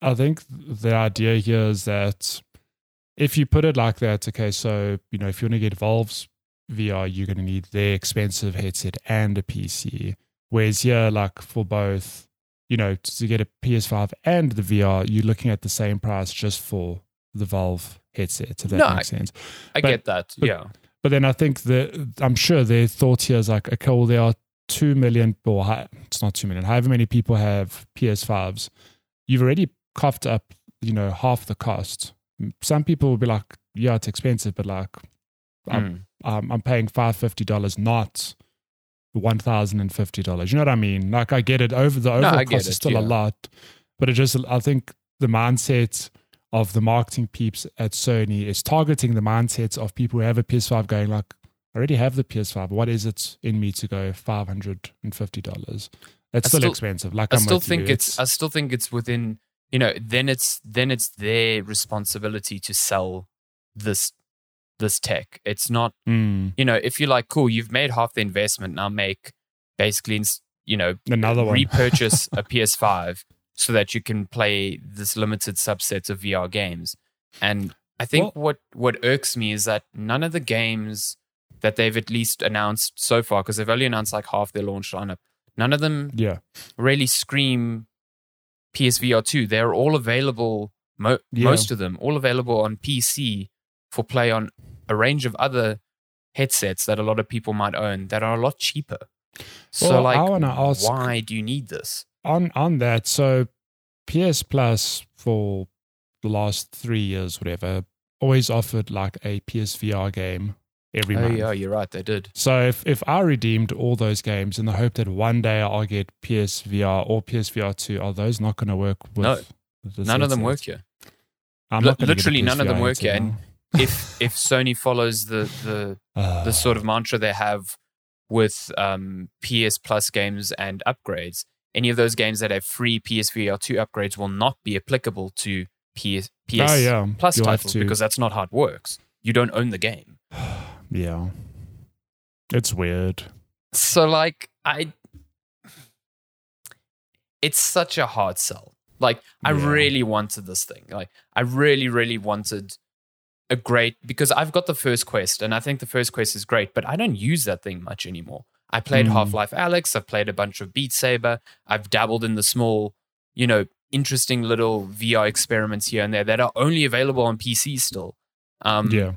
I 0.00 0.14
think 0.14 0.42
the 0.48 0.94
idea 0.94 1.36
here 1.36 1.68
is 1.68 1.84
that 1.84 2.42
if 3.22 3.36
you 3.38 3.46
put 3.46 3.64
it 3.64 3.76
like 3.76 3.98
that, 4.00 4.26
okay, 4.28 4.50
so 4.50 4.98
you 5.10 5.18
know, 5.18 5.28
if 5.28 5.40
you 5.40 5.46
want 5.46 5.54
to 5.54 5.58
get 5.60 5.74
Valve's 5.78 6.28
VR, 6.70 7.06
you're 7.12 7.26
going 7.26 7.36
to 7.36 7.42
need 7.42 7.64
their 7.72 7.94
expensive 7.94 8.54
headset 8.54 8.96
and 9.06 9.36
a 9.38 9.42
PC. 9.42 10.14
Whereas 10.50 10.82
here, 10.82 11.10
like 11.10 11.40
for 11.40 11.64
both, 11.64 12.28
you 12.68 12.76
know, 12.76 12.94
to 12.96 13.26
get 13.26 13.40
a 13.40 13.46
PS5 13.62 14.12
and 14.24 14.52
the 14.52 14.62
VR, 14.62 15.06
you're 15.08 15.24
looking 15.24 15.50
at 15.50 15.62
the 15.62 15.68
same 15.68 15.98
price 15.98 16.32
just 16.32 16.60
for 16.60 17.00
the 17.34 17.44
Valve 17.44 18.00
headset. 18.14 18.62
If 18.64 18.70
that 18.70 18.76
No, 18.76 18.94
makes 18.94 19.08
sense. 19.08 19.32
I 19.74 19.80
But- 19.80 19.88
get 19.88 20.04
that. 20.06 20.34
but- 20.38 20.46
yeah. 20.48 20.64
But 21.02 21.08
then 21.10 21.24
I 21.24 21.32
think 21.32 21.62
that 21.62 22.12
I'm 22.20 22.36
sure 22.36 22.62
their 22.62 22.86
thought 22.86 23.22
here 23.22 23.38
is 23.38 23.48
like, 23.48 23.72
okay, 23.72 23.90
well, 23.90 24.06
there 24.06 24.20
are 24.20 24.34
two 24.68 24.94
million, 24.94 25.34
or 25.44 25.64
hi- 25.64 25.88
it's 26.06 26.22
not 26.22 26.34
two 26.34 26.46
million, 26.46 26.64
however 26.64 26.88
many 26.88 27.06
people 27.06 27.34
have 27.36 27.86
PS5s. 27.96 28.70
You've 29.26 29.42
already 29.42 29.68
coughed 29.96 30.26
up, 30.26 30.54
you 30.80 30.92
know, 30.92 31.10
half 31.10 31.44
the 31.46 31.56
cost. 31.56 32.12
Some 32.62 32.84
people 32.84 33.10
will 33.10 33.16
be 33.18 33.26
like, 33.26 33.56
yeah, 33.74 33.94
it's 33.94 34.08
expensive, 34.08 34.54
but 34.54 34.66
like, 34.66 34.90
I'm, 35.68 36.06
Mm. 36.24 36.28
um, 36.28 36.52
I'm 36.52 36.62
paying 36.62 36.88
five 36.88 37.16
fifty 37.16 37.44
dollars, 37.44 37.78
not 37.78 38.34
one 39.12 39.38
thousand 39.38 39.80
and 39.80 39.92
fifty 39.92 40.22
dollars. 40.22 40.52
You 40.52 40.56
know 40.56 40.62
what 40.62 40.68
I 40.70 40.74
mean? 40.76 41.10
Like, 41.10 41.32
I 41.32 41.40
get 41.40 41.60
it. 41.60 41.72
Over 41.72 42.00
the 42.00 42.12
overall 42.12 42.38
get 42.38 42.50
cost 42.50 42.66
it, 42.66 42.70
is 42.70 42.76
still 42.76 42.92
yeah. 42.92 43.00
a 43.00 43.02
lot, 43.02 43.48
but 43.98 44.08
it 44.08 44.14
just, 44.14 44.36
I 44.48 44.58
think 44.58 44.92
the 45.20 45.26
mindset 45.26 46.10
of 46.52 46.72
the 46.72 46.80
marketing 46.80 47.28
peeps 47.28 47.66
at 47.78 47.92
Sony 47.92 48.44
is 48.46 48.62
targeting 48.62 49.14
the 49.14 49.20
mindsets 49.20 49.78
of 49.78 49.94
people 49.94 50.18
who 50.20 50.26
have 50.26 50.36
a 50.38 50.42
PS5, 50.42 50.86
going 50.86 51.08
like, 51.08 51.32
I 51.74 51.78
already 51.78 51.94
have 51.96 52.16
the 52.16 52.24
PS5. 52.24 52.68
What 52.70 52.88
is 52.88 53.06
it 53.06 53.38
in 53.42 53.58
me 53.60 53.72
to 53.72 53.88
go 53.88 54.12
five 54.12 54.48
hundred 54.48 54.90
and 55.02 55.14
fifty 55.14 55.40
dollars? 55.40 55.88
It's 56.34 56.48
still, 56.48 56.60
still- 56.60 56.70
expensive. 56.70 57.14
Like 57.14 57.32
I 57.32 57.36
I'm 57.36 57.42
still 57.42 57.60
think 57.60 57.88
you. 57.88 57.94
it's, 57.94 58.18
I 58.18 58.24
still 58.24 58.48
think 58.48 58.72
it's 58.72 58.90
within 58.90 59.38
you 59.72 59.78
know 59.78 59.92
then 60.00 60.28
it's 60.28 60.60
then 60.64 60.90
it's 60.90 61.08
their 61.08 61.62
responsibility 61.62 62.60
to 62.60 62.74
sell 62.74 63.28
this 63.74 64.12
this 64.78 65.00
tech. 65.00 65.40
It's 65.44 65.70
not 65.70 65.92
Mm, 66.08 66.52
you 66.56 66.64
know 66.64 66.78
if 66.82 67.00
you're 67.00 67.08
like 67.08 67.28
cool 67.28 67.48
you've 67.48 67.72
made 67.72 67.90
half 67.90 68.14
the 68.14 68.20
investment 68.20 68.74
now 68.74 68.88
make 68.88 69.32
basically 69.78 70.22
you 70.66 70.76
know 70.76 70.96
another 71.10 71.44
one. 71.44 71.54
repurchase 71.54 72.28
a 72.36 72.42
PS5 72.42 73.24
so 73.54 73.72
that 73.72 73.94
you 73.94 74.02
can 74.02 74.26
play 74.26 74.78
this 74.84 75.16
limited 75.16 75.56
subset 75.56 76.08
of 76.10 76.20
VR 76.20 76.50
games. 76.50 76.96
And 77.40 77.74
I 77.98 78.04
think 78.04 78.34
what 78.34 78.58
what 78.74 78.96
irks 79.02 79.36
me 79.36 79.52
is 79.52 79.64
that 79.64 79.84
none 79.94 80.22
of 80.22 80.32
the 80.32 80.40
games 80.40 81.16
that 81.60 81.76
they've 81.76 81.96
at 81.96 82.10
least 82.10 82.42
announced 82.42 82.94
so 82.96 83.22
far, 83.22 83.42
because 83.42 83.56
they've 83.56 83.68
only 83.68 83.86
announced 83.86 84.12
like 84.12 84.26
half 84.26 84.52
their 84.52 84.64
launch 84.64 84.92
lineup, 84.92 85.18
none 85.56 85.72
of 85.72 85.80
them 85.80 86.10
yeah, 86.14 86.38
really 86.76 87.06
scream 87.06 87.86
PSVR 88.74 89.22
2. 89.24 89.46
They're 89.46 89.74
all 89.74 89.94
available, 89.94 90.72
mo- 90.98 91.18
Yeah. 91.32 91.44
most 91.50 91.70
of 91.70 91.78
them, 91.78 91.98
all 92.00 92.16
available 92.16 92.60
on 92.60 92.76
PC 92.76 93.50
for 93.90 94.02
play 94.04 94.30
on 94.30 94.50
a 94.88 94.96
range 94.96 95.26
of 95.26 95.34
other 95.36 95.80
headsets 96.34 96.86
that 96.86 96.98
a 96.98 97.02
lot 97.02 97.18
of 97.20 97.28
people 97.28 97.52
might 97.52 97.74
own 97.74 98.08
that 98.08 98.22
are 98.22 98.36
a 98.36 98.40
lot 98.40 98.58
cheaper. 98.58 98.98
So, 99.70 99.90
Well, 99.90 100.02
like, 100.02 100.16
I 100.18 100.22
wanna 100.22 100.48
ask- 100.48 100.88
why 100.88 101.20
do 101.20 101.34
you 101.34 101.42
need 101.42 101.68
this? 101.68 102.06
on 102.24 102.52
on 102.54 102.78
that, 102.78 103.06
so 103.06 103.48
PS 104.06 104.42
Plus 104.42 105.04
for 105.16 105.66
the 106.22 106.28
last 106.28 106.70
three 106.72 107.00
years, 107.02 107.40
whatever, 107.40 107.84
always 108.20 108.48
offered 108.48 108.90
like 108.90 109.18
a 109.24 109.40
PSVR 109.40 110.10
game 110.12 110.54
every 110.94 111.16
Oh 111.16 111.28
yeah, 111.28 111.52
you're 111.52 111.70
right. 111.70 111.90
They 111.90 112.02
did. 112.02 112.30
So 112.34 112.60
if, 112.68 112.86
if 112.86 113.02
I 113.06 113.20
redeemed 113.20 113.72
all 113.72 113.96
those 113.96 114.22
games 114.22 114.58
in 114.58 114.66
the 114.66 114.72
hope 114.72 114.94
that 114.94 115.08
one 115.08 115.42
day 115.42 115.60
I'll 115.60 115.86
get 115.86 116.10
PSVR 116.22 117.08
or 117.08 117.22
PSVR 117.22 117.74
two, 117.74 118.00
are 118.00 118.12
those 118.12 118.40
not 118.40 118.56
going 118.56 118.68
to 118.68 118.76
work 118.76 118.98
with? 119.16 119.24
No. 119.24 119.40
None 119.98 120.22
of 120.22 120.30
them 120.30 120.42
work 120.42 120.60
here. 120.60 120.84
I'm 121.70 121.82
Li- 121.82 121.88
not 121.88 121.98
gonna 121.98 122.06
get 122.06 122.12
a 122.12 122.16
literally 122.16 122.42
none 122.42 122.60
of 122.60 122.68
them 122.68 122.80
work 122.80 122.98
here, 122.98 123.18
now. 123.18 123.36
If 123.74 124.20
if 124.20 124.34
Sony 124.34 124.76
follows 124.76 125.24
the 125.26 125.50
the 125.64 125.98
Ah, 126.14 126.44
the 126.44 126.52
sort 126.52 126.76
of 126.76 126.84
mantra 126.84 127.18
they 127.18 127.32
have 127.32 127.76
with 128.28 128.70
um, 128.76 129.30
PS 129.42 129.78
Plus 129.78 130.10
games 130.10 130.52
and 130.52 130.82
upgrades, 130.86 131.46
any 131.74 131.88
of 131.88 131.96
those 131.96 132.14
games 132.14 132.40
that 132.40 132.50
have 132.50 132.64
free 132.64 133.00
PSVR 133.00 133.58
two 133.58 133.74
upgrades 133.74 134.18
will 134.18 134.28
not 134.28 134.58
be 134.62 134.76
applicable 134.76 135.32
to 135.36 135.64
PS 135.96 136.28
PS 136.46 136.60
oh 136.60 136.74
yeah, 136.76 137.06
Plus 137.18 137.38
You'll 137.38 137.46
titles 137.46 137.72
because 137.72 137.98
that's 137.98 138.18
not 138.18 138.32
how 138.32 138.42
it 138.42 138.52
works. 138.52 138.98
You 139.22 139.32
don't 139.32 139.50
own 139.52 139.70
the 139.70 139.78
game. 139.78 140.18
yeah, 140.92 141.30
it's 142.52 142.72
weird. 142.74 143.24
So 143.72 144.04
like 144.06 144.50
I 144.64 144.92
it's 147.40 147.58
such 147.58 147.98
a 147.98 148.06
hard 148.06 148.38
sell. 148.38 148.74
Like 149.00 149.20
I 149.44 149.50
Yeah. 149.52 149.66
really 149.68 150.02
wanted 150.02 150.46
this 150.46 150.64
thing. 150.64 150.84
Like 150.90 151.08
I 151.34 151.40
really 151.40 151.88
really 151.88 152.18
wanted 152.18 152.76
a 153.50 153.56
great 153.56 153.96
because 154.06 154.30
I've 154.30 154.52
got 154.52 154.66
the 154.66 154.74
first 154.74 155.06
quest 155.06 155.42
and 155.42 155.54
I 155.54 155.60
think 155.60 155.80
the 155.80 155.86
first 155.86 156.12
quest 156.12 156.36
is 156.36 156.44
great, 156.44 156.72
but 156.74 156.88
I 156.88 156.96
don't 156.96 157.16
use 157.16 157.44
that 157.44 157.62
thing 157.62 157.82
much 157.82 158.06
anymore. 158.06 158.44
I 158.70 158.80
played 158.80 159.06
Mm. 159.06 159.12
Half-Life 159.12 159.50
Alyx, 159.50 159.94
I've 159.96 160.06
played 160.06 160.28
a 160.28 160.32
bunch 160.32 160.60
of 160.62 160.72
Beat 160.72 160.92
Saber, 160.92 161.40
I've 161.66 161.90
dabbled 161.90 162.24
in 162.24 162.36
the 162.36 162.42
small, 162.42 162.94
you 163.34 163.46
know, 163.46 163.66
interesting 163.90 164.42
little 164.42 164.86
VR 164.86 165.26
experiments 165.28 165.88
here 165.88 166.02
and 166.02 166.14
there 166.14 166.24
that 166.24 166.40
are 166.40 166.52
only 166.56 166.84
available 166.84 167.24
on 167.24 167.36
PC 167.36 167.78
still. 167.80 168.16
Um 168.62 168.90
yeah, 168.90 169.12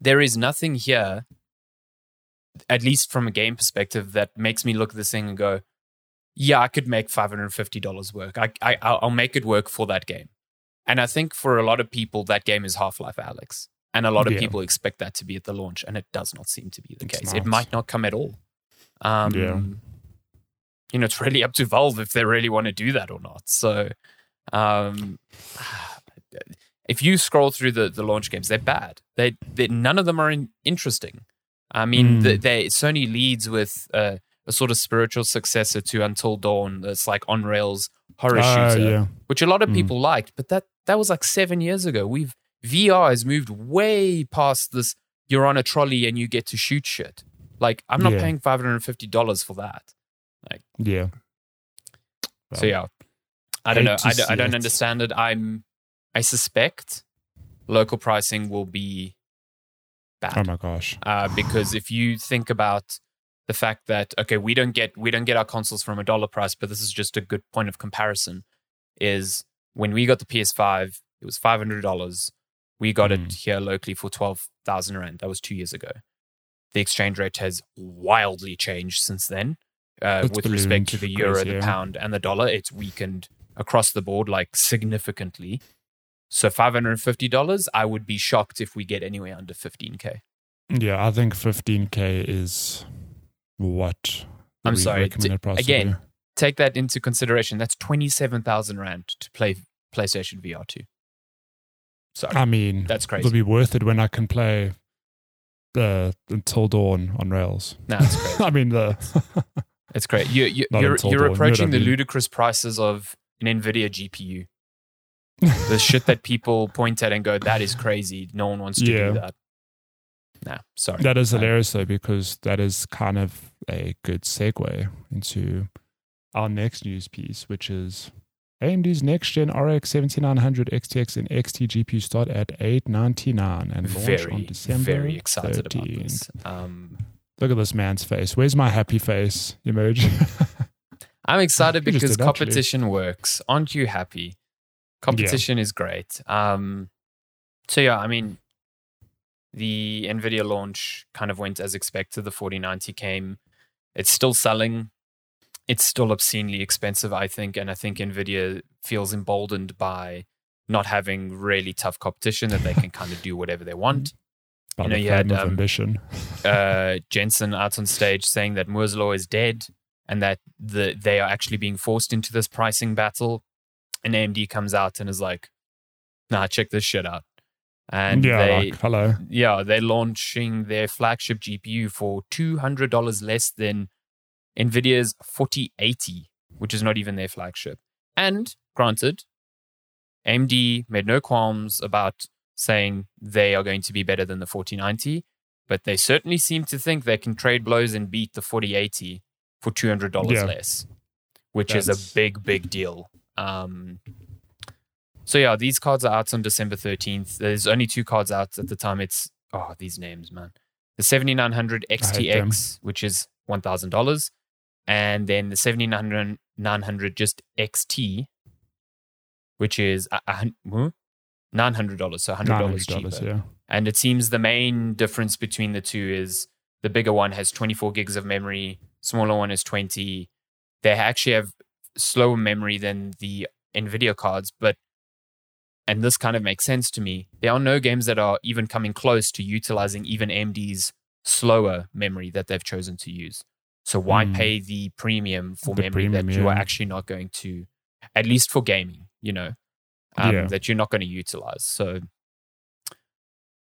there 0.00 0.20
is 0.20 0.36
nothing 0.36 0.74
here, 0.76 1.26
at 2.68 2.82
least 2.82 3.10
from 3.12 3.26
a 3.26 3.30
game 3.30 3.56
perspective, 3.56 4.12
that 4.12 4.30
makes 4.36 4.64
me 4.64 4.72
look 4.74 4.90
at 4.90 4.96
this 4.96 5.10
thing 5.10 5.28
and 5.28 5.36
go, 5.38 5.60
"Yeah, 6.34 6.60
I 6.60 6.68
could 6.68 6.88
make 6.88 7.10
five 7.10 7.30
hundred 7.30 7.44
and 7.44 7.54
fifty 7.54 7.80
dollars 7.80 8.12
work. 8.14 8.38
I, 8.38 8.52
I, 8.62 8.76
I'll 8.82 9.10
make 9.10 9.36
it 9.36 9.44
work 9.44 9.68
for 9.68 9.86
that 9.86 10.06
game." 10.06 10.28
And 10.86 11.00
I 11.00 11.06
think 11.06 11.34
for 11.34 11.58
a 11.58 11.62
lot 11.62 11.78
of 11.80 11.90
people, 11.90 12.24
that 12.24 12.44
game 12.44 12.64
is 12.64 12.76
Half 12.76 12.98
Life 13.00 13.16
Alyx, 13.16 13.68
and 13.94 14.06
a 14.06 14.10
lot 14.10 14.26
of 14.26 14.32
Yeah. 14.32 14.40
people 14.40 14.60
expect 14.60 14.98
that 14.98 15.14
to 15.14 15.24
be 15.24 15.36
at 15.36 15.44
the 15.44 15.52
launch, 15.52 15.84
and 15.86 15.96
it 15.96 16.06
does 16.12 16.34
not 16.34 16.48
seem 16.48 16.70
to 16.70 16.82
be 16.82 16.96
the 16.98 17.04
It's 17.06 17.18
case. 17.18 17.32
It 17.34 17.44
might 17.44 17.70
not 17.72 17.86
come 17.86 18.04
at 18.04 18.14
all. 18.14 18.38
Um, 19.02 19.32
Yeah. 19.34 19.60
You 20.92 20.98
know, 20.98 21.04
it's 21.04 21.20
really 21.20 21.44
up 21.44 21.52
to 21.52 21.64
Valve 21.64 22.00
if 22.00 22.10
they 22.12 22.24
really 22.24 22.48
want 22.48 22.66
to 22.66 22.72
do 22.72 22.90
that 22.92 23.12
or 23.12 23.20
not. 23.20 23.42
So, 23.48 23.90
um, 24.52 25.20
if 26.92 26.98
you 27.06 27.16
scroll 27.16 27.50
through 27.50 27.72
the, 27.78 27.88
the 27.88 28.02
launch 28.02 28.30
games, 28.30 28.48
they're 28.48 28.58
bad. 28.76 28.94
They, 29.16 29.36
they 29.56 29.66
none 29.68 29.98
of 29.98 30.04
them 30.06 30.18
are 30.20 30.30
in, 30.30 30.48
interesting. 30.64 31.16
I 31.72 31.84
mean, 31.86 32.06
Mm. 32.08 32.22
the, 32.24 32.36
they 32.36 32.64
Sony 32.66 33.04
leads 33.18 33.48
with 33.48 33.72
uh, 33.94 34.16
a 34.46 34.52
sort 34.52 34.70
of 34.72 34.76
spiritual 34.76 35.24
successor 35.24 35.80
to 35.90 36.02
Until 36.08 36.36
Dawn. 36.36 36.80
That's 36.80 37.06
like 37.06 37.24
on 37.28 37.44
rails 37.44 37.88
horror 38.18 38.40
Ah, 38.42 38.70
shooter, 38.70 38.90
yeah, 38.90 39.06
which 39.28 39.40
a 39.42 39.46
lot 39.46 39.62
of 39.62 39.68
Mm. 39.70 39.74
people 39.78 39.98
liked. 40.12 40.32
But 40.36 40.48
that 40.48 40.64
that 40.86 40.98
was 40.98 41.08
like 41.10 41.24
seven 41.24 41.60
years 41.60 41.86
ago. 41.86 42.02
We've 42.06 42.34
VR 42.64 43.10
has 43.10 43.24
moved 43.24 43.48
way 43.50 44.24
past 44.24 44.72
this. 44.72 44.96
You're 45.28 45.46
on 45.46 45.56
a 45.56 45.62
trolley 45.62 46.06
and 46.08 46.18
you 46.18 46.26
get 46.28 46.44
to 46.46 46.56
shoot 46.56 46.84
shit. 46.86 47.22
Like 47.60 47.84
I'm 47.88 48.02
not 48.02 48.12
Yeah. 48.14 48.20
paying 48.24 48.38
five 48.40 48.58
hundred 48.60 48.74
and 48.74 48.84
fifty 48.84 49.06
dollars 49.06 49.42
for 49.44 49.54
that. 49.64 49.84
Like 50.50 50.62
yeah. 50.78 51.08
so 52.54 52.66
yeah, 52.66 52.86
I 53.64 53.74
don't 53.74 53.84
know. 53.84 53.96
to 53.96 54.08
I 54.08 54.12
don't, 54.12 54.30
I 54.32 54.34
don't 54.34 54.54
understand 54.54 55.02
it. 55.02 55.12
I'm. 55.14 55.64
I 56.14 56.20
suspect 56.22 57.04
local 57.68 57.98
pricing 57.98 58.48
will 58.48 58.66
be 58.66 59.14
bad. 60.20 60.36
Oh 60.38 60.44
my 60.44 60.56
gosh. 60.56 60.98
uh, 61.04 61.28
because 61.34 61.74
if 61.74 61.90
you 61.90 62.18
think 62.18 62.50
about 62.50 62.98
the 63.48 63.54
fact 63.54 63.86
that 63.88 64.14
okay 64.18 64.36
we 64.36 64.54
don't 64.54 64.72
get 64.72 64.96
we 64.96 65.10
don't 65.10 65.24
get 65.24 65.36
our 65.36 65.44
consoles 65.44 65.82
from 65.82 65.98
a 65.98 66.04
dollar 66.04 66.28
price 66.28 66.54
but 66.54 66.68
this 66.68 66.80
is 66.80 66.92
just 66.92 67.16
a 67.16 67.20
good 67.20 67.42
point 67.52 67.68
of 67.68 67.78
comparison 67.78 68.44
is 69.00 69.44
when 69.74 69.92
we 69.92 70.06
got 70.06 70.20
the 70.20 70.24
ps5 70.24 71.00
it 71.20 71.24
was 71.24 71.36
$500 71.38 72.30
we 72.78 72.92
got 72.92 73.10
it 73.10 73.20
Mm. 73.20 73.32
here 73.34 73.58
locally 73.60 73.94
for 73.94 74.08
12000 74.08 74.96
rand 74.98 75.18
that 75.18 75.28
was 75.28 75.40
two 75.40 75.56
years 75.56 75.72
ago 75.72 75.90
the 76.74 76.80
exchange 76.80 77.18
rate 77.18 77.38
has 77.38 77.60
wildly 77.76 78.54
changed 78.54 79.02
since 79.02 79.26
then 79.26 79.56
uh, 80.00 80.28
with 80.32 80.46
respect 80.46 80.86
to 80.88 80.96
the 80.96 81.08
euro 81.10 81.32
crazy, 81.34 81.48
the 81.50 81.56
yeah. 81.56 81.60
pound 81.64 81.96
and 81.96 82.14
the 82.14 82.20
dollar 82.20 82.46
it's 82.46 82.70
weakened 82.70 83.28
across 83.56 83.90
the 83.90 84.00
board 84.02 84.28
like 84.28 84.54
significantly 84.54 85.60
so 86.30 86.48
$550 86.48 87.66
i 87.74 87.84
would 87.84 88.06
be 88.06 88.16
shocked 88.16 88.60
if 88.60 88.74
we 88.74 88.84
get 88.84 89.02
anywhere 89.02 89.36
under 89.36 89.52
15k 89.54 90.20
Yeah, 90.70 91.04
I 91.04 91.10
think 91.10 91.34
15k 91.34 92.24
is 92.28 92.84
what. 93.58 94.24
I'm 94.64 94.76
sorry, 94.76 95.10
would 95.18 95.58
again, 95.58 95.96
take 96.36 96.56
that 96.56 96.76
into 96.76 97.00
consideration. 97.00 97.58
That's 97.58 97.74
twenty 97.74 98.08
seven 98.08 98.42
thousand 98.42 98.78
rand 98.78 99.08
to 99.20 99.30
play 99.32 99.56
PlayStation 99.94 100.40
VR 100.40 100.66
two. 100.66 100.82
Sorry, 102.14 102.36
I 102.36 102.44
mean, 102.44 102.86
that's 102.86 103.06
crazy. 103.06 103.20
it'll 103.26 103.32
be 103.32 103.42
worth 103.42 103.74
it 103.74 103.82
when 103.82 103.98
I 103.98 104.06
can 104.06 104.26
play 104.28 104.74
the 105.74 106.14
Until 106.28 106.68
Dawn 106.68 107.16
on 107.18 107.30
Rails. 107.30 107.76
no, 107.88 107.98
it's 108.00 108.16
crazy. 108.36 108.44
I 108.44 108.50
mean, 108.50 108.68
the 108.70 108.96
it's 109.94 110.06
great. 110.06 110.28
You, 110.30 110.44
you, 110.44 110.66
you're 110.72 110.80
you're 110.82 110.96
dawn, 110.96 111.10
you 111.12 111.18
know 111.18 111.32
approaching 111.32 111.70
the 111.70 111.78
ludicrous 111.78 112.28
prices 112.28 112.78
of 112.78 113.16
an 113.40 113.46
Nvidia 113.46 113.88
GPU. 113.88 114.46
The 115.40 115.78
shit 115.78 116.06
that 116.06 116.22
people 116.22 116.68
point 116.68 117.02
at 117.02 117.12
and 117.12 117.24
go, 117.24 117.38
"That 117.38 117.60
is 117.60 117.74
crazy." 117.74 118.28
No 118.32 118.46
one 118.48 118.58
wants 118.60 118.78
to 118.80 118.90
Yeah. 118.90 119.08
do 119.08 119.12
that. 119.14 119.34
No, 120.46 120.56
sorry. 120.76 121.02
that 121.02 121.18
is 121.18 121.30
hilarious 121.30 121.72
though, 121.72 121.84
because 121.84 122.38
that 122.42 122.58
is 122.60 122.86
kind 122.86 123.18
of 123.18 123.52
a 123.70 123.94
good 124.04 124.22
segue 124.22 124.88
into 125.12 125.68
our 126.34 126.48
next 126.48 126.84
news 126.86 127.08
piece, 127.08 127.48
which 127.48 127.68
is 127.70 128.10
AMD's 128.62 129.02
next 129.02 129.30
gen 129.32 129.50
RX 129.50 129.88
7900 129.90 130.68
XTX 130.70 131.16
and 131.16 131.28
XT 131.30 131.66
GPU 131.66 132.00
start 132.02 132.28
at 132.28 132.52
899 132.60 133.70
and 133.74 133.94
launch 133.94 134.26
on 134.28 134.44
December 134.44 134.82
very 134.84 135.16
excited 135.16 135.64
13th. 135.66 135.74
about 135.74 136.02
this. 136.02 136.30
Um, 136.44 136.98
Look 137.40 137.50
at 137.50 137.56
this 137.56 137.72
man's 137.74 138.04
face. 138.04 138.36
Where's 138.36 138.54
my 138.54 138.68
happy 138.68 138.98
face 138.98 139.56
emoji? 139.66 140.10
I'm 141.26 141.40
excited 141.40 141.84
because 141.84 142.00
did, 142.02 142.10
actually. 142.12 142.24
competition 142.24 142.88
works. 142.88 143.40
Aren't 143.48 143.74
you 143.74 143.86
happy? 143.86 144.36
Competition 145.00 145.58
is 145.58 145.72
great. 145.72 146.20
Um, 146.26 146.90
So 147.68 147.80
yeah, 147.80 147.98
I 147.98 148.06
mean, 148.06 148.38
the 149.52 150.06
Nvidia 150.08 150.44
launch 150.44 151.06
kind 151.14 151.30
of 151.30 151.38
went 151.38 151.60
as 151.60 151.74
expected. 151.74 152.24
The 152.24 152.30
4090 152.30 152.92
came. 152.92 153.38
It's 153.94 154.10
still 154.10 154.34
selling. 154.34 154.90
It's 155.66 155.84
still 155.84 156.10
obscenely 156.12 156.62
expensive, 156.62 157.12
I 157.12 157.28
think, 157.28 157.56
and 157.56 157.70
I 157.70 157.74
think 157.74 157.98
Nvidia 157.98 158.62
feels 158.82 159.12
emboldened 159.14 159.78
by 159.78 160.24
not 160.68 160.86
having 160.86 161.36
really 161.36 161.72
tough 161.72 161.98
competition 161.98 162.50
that 162.50 162.62
they 162.62 162.74
can 162.74 162.90
kind 162.90 163.12
of 163.12 163.22
do 163.22 163.36
whatever 163.36 163.64
they 163.64 163.74
want. 163.74 164.12
You 164.78 164.88
know, 164.88 164.96
you 164.96 165.10
had, 165.10 165.30
um, 165.32 165.50
ambition. 165.50 165.98
uh, 166.44 167.00
Jensen 167.10 167.52
out 167.52 167.78
on 167.78 167.84
stage 167.84 168.24
saying 168.24 168.54
that 168.54 168.66
Moore's 168.66 168.96
law 168.96 169.12
is 169.12 169.26
dead 169.26 169.66
and 170.08 170.22
that 170.22 170.38
the 170.58 170.94
they 170.98 171.20
are 171.20 171.28
actually 171.28 171.58
being 171.58 171.76
forced 171.76 172.14
into 172.14 172.32
this 172.32 172.48
pricing 172.48 172.94
battle. 172.94 173.42
And 174.02 174.14
AMD 174.14 174.48
comes 174.48 174.72
out 174.74 174.98
and 175.00 175.08
is 175.10 175.20
like, 175.20 175.48
"Nah, 176.30 176.46
check 176.46 176.70
this 176.70 176.84
shit 176.84 177.04
out." 177.06 177.24
And 177.92 178.24
yeah, 178.24 178.46
they, 178.46 178.70
like, 178.70 178.80
hello. 178.80 179.14
yeah, 179.28 179.62
they're 179.64 179.80
launching 179.80 180.64
their 180.64 180.86
flagship 180.88 181.40
GPU 181.40 181.90
for 181.90 182.22
two 182.30 182.58
hundred 182.58 182.90
dollars 182.90 183.20
less 183.22 183.50
than 183.50 183.88
Nvidia's 184.58 185.14
forty 185.22 185.72
eighty, 185.78 186.30
which 186.56 186.72
is 186.72 186.82
not 186.82 186.96
even 186.96 187.16
their 187.16 187.28
flagship. 187.28 187.78
And 188.16 188.54
granted, 188.74 189.24
AMD 190.26 190.84
made 190.88 191.06
no 191.06 191.20
qualms 191.20 191.80
about 191.82 192.24
saying 192.54 193.06
they 193.20 193.54
are 193.54 193.62
going 193.62 193.82
to 193.82 193.92
be 193.92 194.02
better 194.02 194.24
than 194.24 194.38
the 194.38 194.46
4090, 194.46 195.24
but 195.66 195.84
they 195.84 195.96
certainly 195.96 196.36
seem 196.36 196.64
to 196.64 196.78
think 196.78 197.04
they 197.04 197.16
can 197.16 197.34
trade 197.34 197.64
blows 197.64 197.94
and 197.94 198.10
beat 198.10 198.34
the 198.34 198.42
4080 198.42 199.22
for 199.62 199.70
$200 199.70 200.30
Yeah. 200.34 200.44
less, 200.44 200.86
which 201.52 201.74
is 201.74 201.88
a 201.88 202.14
big, 202.14 202.42
big 202.42 202.68
deal. 202.68 203.10
Um, 203.40 204.00
so, 205.24 205.38
yeah, 205.38 205.56
these 205.56 205.78
cards 205.78 206.04
are 206.04 206.14
out 206.14 206.34
on 206.34 206.42
December 206.42 206.76
13th. 206.76 207.38
There's 207.38 207.66
only 207.66 207.86
two 207.86 208.04
cards 208.04 208.30
out 208.30 208.58
at 208.58 208.68
the 208.68 208.76
time. 208.76 209.00
It's, 209.00 209.30
oh, 209.52 209.74
these 209.78 209.98
names, 209.98 210.30
man. 210.30 210.50
The 210.98 211.04
7900. 211.04 211.86
XTX, 211.90 212.78
which 212.82 213.02
is 213.02 213.28
$1,000, 213.48 214.30
and 214.86 215.26
then 215.26 215.48
the 215.48 215.56
7900 215.56 217.16
just 217.16 217.42
XT, 217.58 218.26
which 219.58 219.78
is 219.78 220.08
a, 220.12 220.20
a, 220.26 220.46
$900, 221.54 222.20
so 222.20 222.34
$100 222.34 222.86
cheaper. 222.86 223.08
$900, 223.08 223.22
yeah. 223.22 223.40
And 223.68 223.86
it 223.86 223.96
seems 223.96 224.30
the 224.30 224.38
main 224.38 224.94
difference 224.94 225.36
between 225.36 225.72
the 225.72 225.80
two 225.80 226.12
is 226.12 226.48
the 226.82 226.90
bigger 226.90 227.12
one 227.12 227.32
has 227.32 227.50
24 227.50 227.92
gigs 227.92 228.16
of 228.16 228.24
memory, 228.24 228.80
smaller 229.00 229.36
one 229.36 229.50
is 229.50 229.62
20. 229.62 230.28
They 230.82 230.90
actually 230.90 231.34
have 231.34 231.52
slower 231.96 232.36
memory 232.36 232.78
than 232.78 233.12
the 233.18 233.48
Nvidia 233.74 234.14
cards, 234.16 234.52
but 234.58 234.76
and 235.86 236.02
this 236.02 236.16
kind 236.16 236.36
of 236.36 236.42
makes 236.42 236.64
sense 236.64 236.90
to 236.92 237.00
me. 237.00 237.28
There 237.40 237.52
are 237.52 237.58
no 237.58 237.80
games 237.80 238.06
that 238.06 238.18
are 238.18 238.38
even 238.44 238.66
coming 238.66 238.92
close 238.92 239.32
to 239.32 239.42
utilizing 239.42 240.04
even 240.04 240.28
AMD's 240.30 240.92
slower 241.24 241.86
memory 241.92 242.30
that 242.30 242.46
they've 242.46 242.62
chosen 242.62 242.96
to 242.98 243.10
use. 243.10 243.42
So 243.84 243.98
why 243.98 244.24
Hmm. 244.24 244.32
pay 244.32 244.60
the 244.60 244.90
premium 244.96 245.54
for 245.56 245.74
The 245.74 245.82
memory 245.82 246.04
premium, 246.04 246.26
that 246.26 246.36
you 246.36 246.46
are 246.48 246.54
actually 246.56 246.86
not 246.86 247.06
going 247.06 247.30
to, 247.30 247.66
at 248.14 248.26
least 248.26 248.50
for 248.50 248.62
gaming, 248.62 249.08
you 249.20 249.32
know, 249.32 249.52
um, 250.16 250.32
Yeah. 250.32 250.46
that 250.48 250.68
you're 250.68 250.76
not 250.76 250.90
going 250.90 251.00
to 251.00 251.06
utilize. 251.06 251.64
So, 251.64 252.00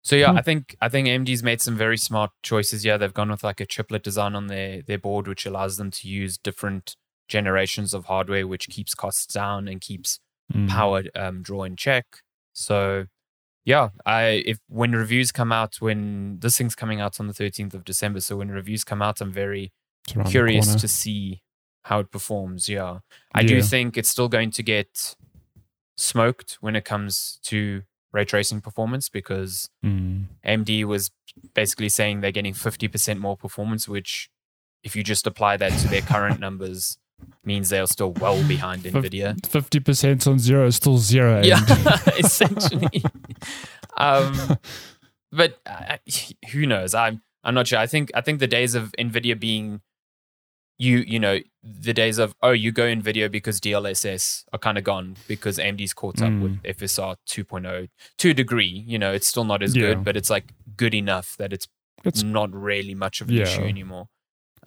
so 0.04 0.16
yeah, 0.16 0.32
Hmm. 0.32 0.38
I 0.38 0.42
think 0.42 0.76
I 0.82 0.90
think 0.90 1.08
AMD's 1.08 1.44
made 1.44 1.62
some 1.62 1.76
very 1.76 1.98
smart 1.98 2.32
choices. 2.42 2.84
Yeah, 2.86 2.98
they've 2.98 3.14
gone 3.14 3.30
with 3.30 3.44
like 3.44 3.60
a 3.60 3.66
chiplet 3.66 4.04
design 4.04 4.36
on 4.36 4.48
their 4.48 4.82
their 4.82 4.98
board, 4.98 5.28
which 5.28 5.46
allows 5.46 5.78
them 5.78 5.92
to 5.92 6.08
use 6.08 6.38
different 6.38 6.96
generations 7.28 7.94
of 7.94 8.06
hardware, 8.06 8.48
which 8.48 8.70
keeps 8.70 8.94
costs 8.96 9.26
down 9.34 9.68
and 9.68 9.82
keeps 9.82 10.20
Mm. 10.54 10.70
power 10.70 11.04
um, 11.14 11.42
draw 11.42 11.64
in 11.64 11.76
check. 11.76 12.22
So 12.54 13.08
yeah, 13.66 13.90
I 14.06 14.44
if 14.46 14.60
when 14.70 14.94
reviews 14.94 15.34
come 15.34 15.52
out, 15.52 15.82
when 15.82 16.40
this 16.40 16.58
thing's 16.58 16.74
coming 16.74 17.02
out 17.02 17.20
on 17.20 17.28
the 17.28 17.34
13th 17.34 17.74
of 17.74 17.84
December, 17.84 18.22
so 18.22 18.38
when 18.38 18.50
reviews 18.50 18.86
come 18.86 19.02
out, 19.02 19.20
I'm 19.20 19.34
very 19.34 19.74
It's 20.08 20.16
around 20.16 20.26
the 20.28 20.32
curious 20.32 20.74
to 20.76 20.88
see 20.88 21.42
how 21.84 22.00
it 22.00 22.12
performs. 22.12 22.70
Yeah, 22.70 23.00
I 23.36 23.44
do 23.44 23.62
think 23.62 23.98
it's 23.98 24.08
still 24.08 24.30
going 24.30 24.52
to 24.52 24.64
get 24.64 25.16
smoked 25.98 26.58
when 26.62 26.76
it 26.76 26.86
comes 26.86 27.40
to 27.44 27.84
ray 28.14 28.24
tracing 28.26 28.62
performance 28.62 29.10
because 29.10 29.70
Mm. 29.84 30.28
AMD 30.46 30.86
was 30.86 31.12
basically 31.54 31.90
saying 31.90 32.22
they're 32.22 32.32
getting 32.32 32.54
50% 32.54 33.20
more 33.20 33.36
performance, 33.36 33.88
which 33.88 34.30
if 34.84 34.96
you 34.96 35.04
just 35.04 35.28
apply 35.28 35.58
that 35.58 35.78
to 35.80 35.88
their 35.90 36.02
current 36.02 36.40
numbers 36.48 36.98
means 37.44 37.70
they're 37.70 37.88
still 37.88 38.12
well 38.14 38.42
behind 38.48 38.84
Nvidia. 38.84 39.40
50% 39.42 40.28
on 40.28 40.40
zero 40.40 40.68
is 40.68 40.76
still 40.76 40.98
zero. 40.98 41.42
Yeah, 41.44 41.62
essentially. 42.18 43.04
um, 43.98 44.58
but 45.32 45.60
uh, 45.66 45.98
who 46.52 46.66
knows? 46.66 46.94
I'm 46.94 47.22
I'm 47.44 47.54
not 47.54 47.68
sure. 47.68 47.80
I 47.80 47.88
think 47.88 48.12
I 48.14 48.22
think 48.22 48.40
the 48.40 48.48
days 48.48 48.76
of 48.76 48.92
Nvidia 49.00 49.40
being 49.40 49.82
you 50.80 51.00
you 51.00 51.20
know 51.20 51.40
the 51.64 51.94
days 51.94 52.18
of 52.18 52.36
oh 52.42 52.52
you 52.52 52.72
go 52.72 52.84
Nvidia 52.84 53.32
because 53.32 53.60
DLSS 53.60 54.44
are 54.54 54.60
kind 54.60 54.78
of 54.78 54.84
gone 54.84 55.16
because 55.28 55.58
AMD's 55.58 55.94
caught 55.94 56.22
up 56.22 56.32
with 56.34 56.62
FSR 56.64 57.16
2.0 57.30 57.90
to 58.20 58.30
a 58.30 58.34
degree. 58.34 58.84
You 58.88 59.00
know, 59.00 59.12
it's 59.14 59.28
still 59.28 59.44
not 59.44 59.64
as 59.64 59.76
Yeah. 59.76 59.82
good, 59.88 60.04
but 60.04 60.16
it's 60.16 60.30
like 60.30 60.54
good 60.76 60.94
enough 60.94 61.36
that 61.38 61.52
it's 61.54 61.68
It's- 62.06 62.24
not 62.24 62.54
really 62.54 62.94
much 62.94 63.22
of 63.22 63.30
an 63.30 63.36
Yeah. 63.36 63.44
issue 63.44 63.64
anymore. 63.64 64.08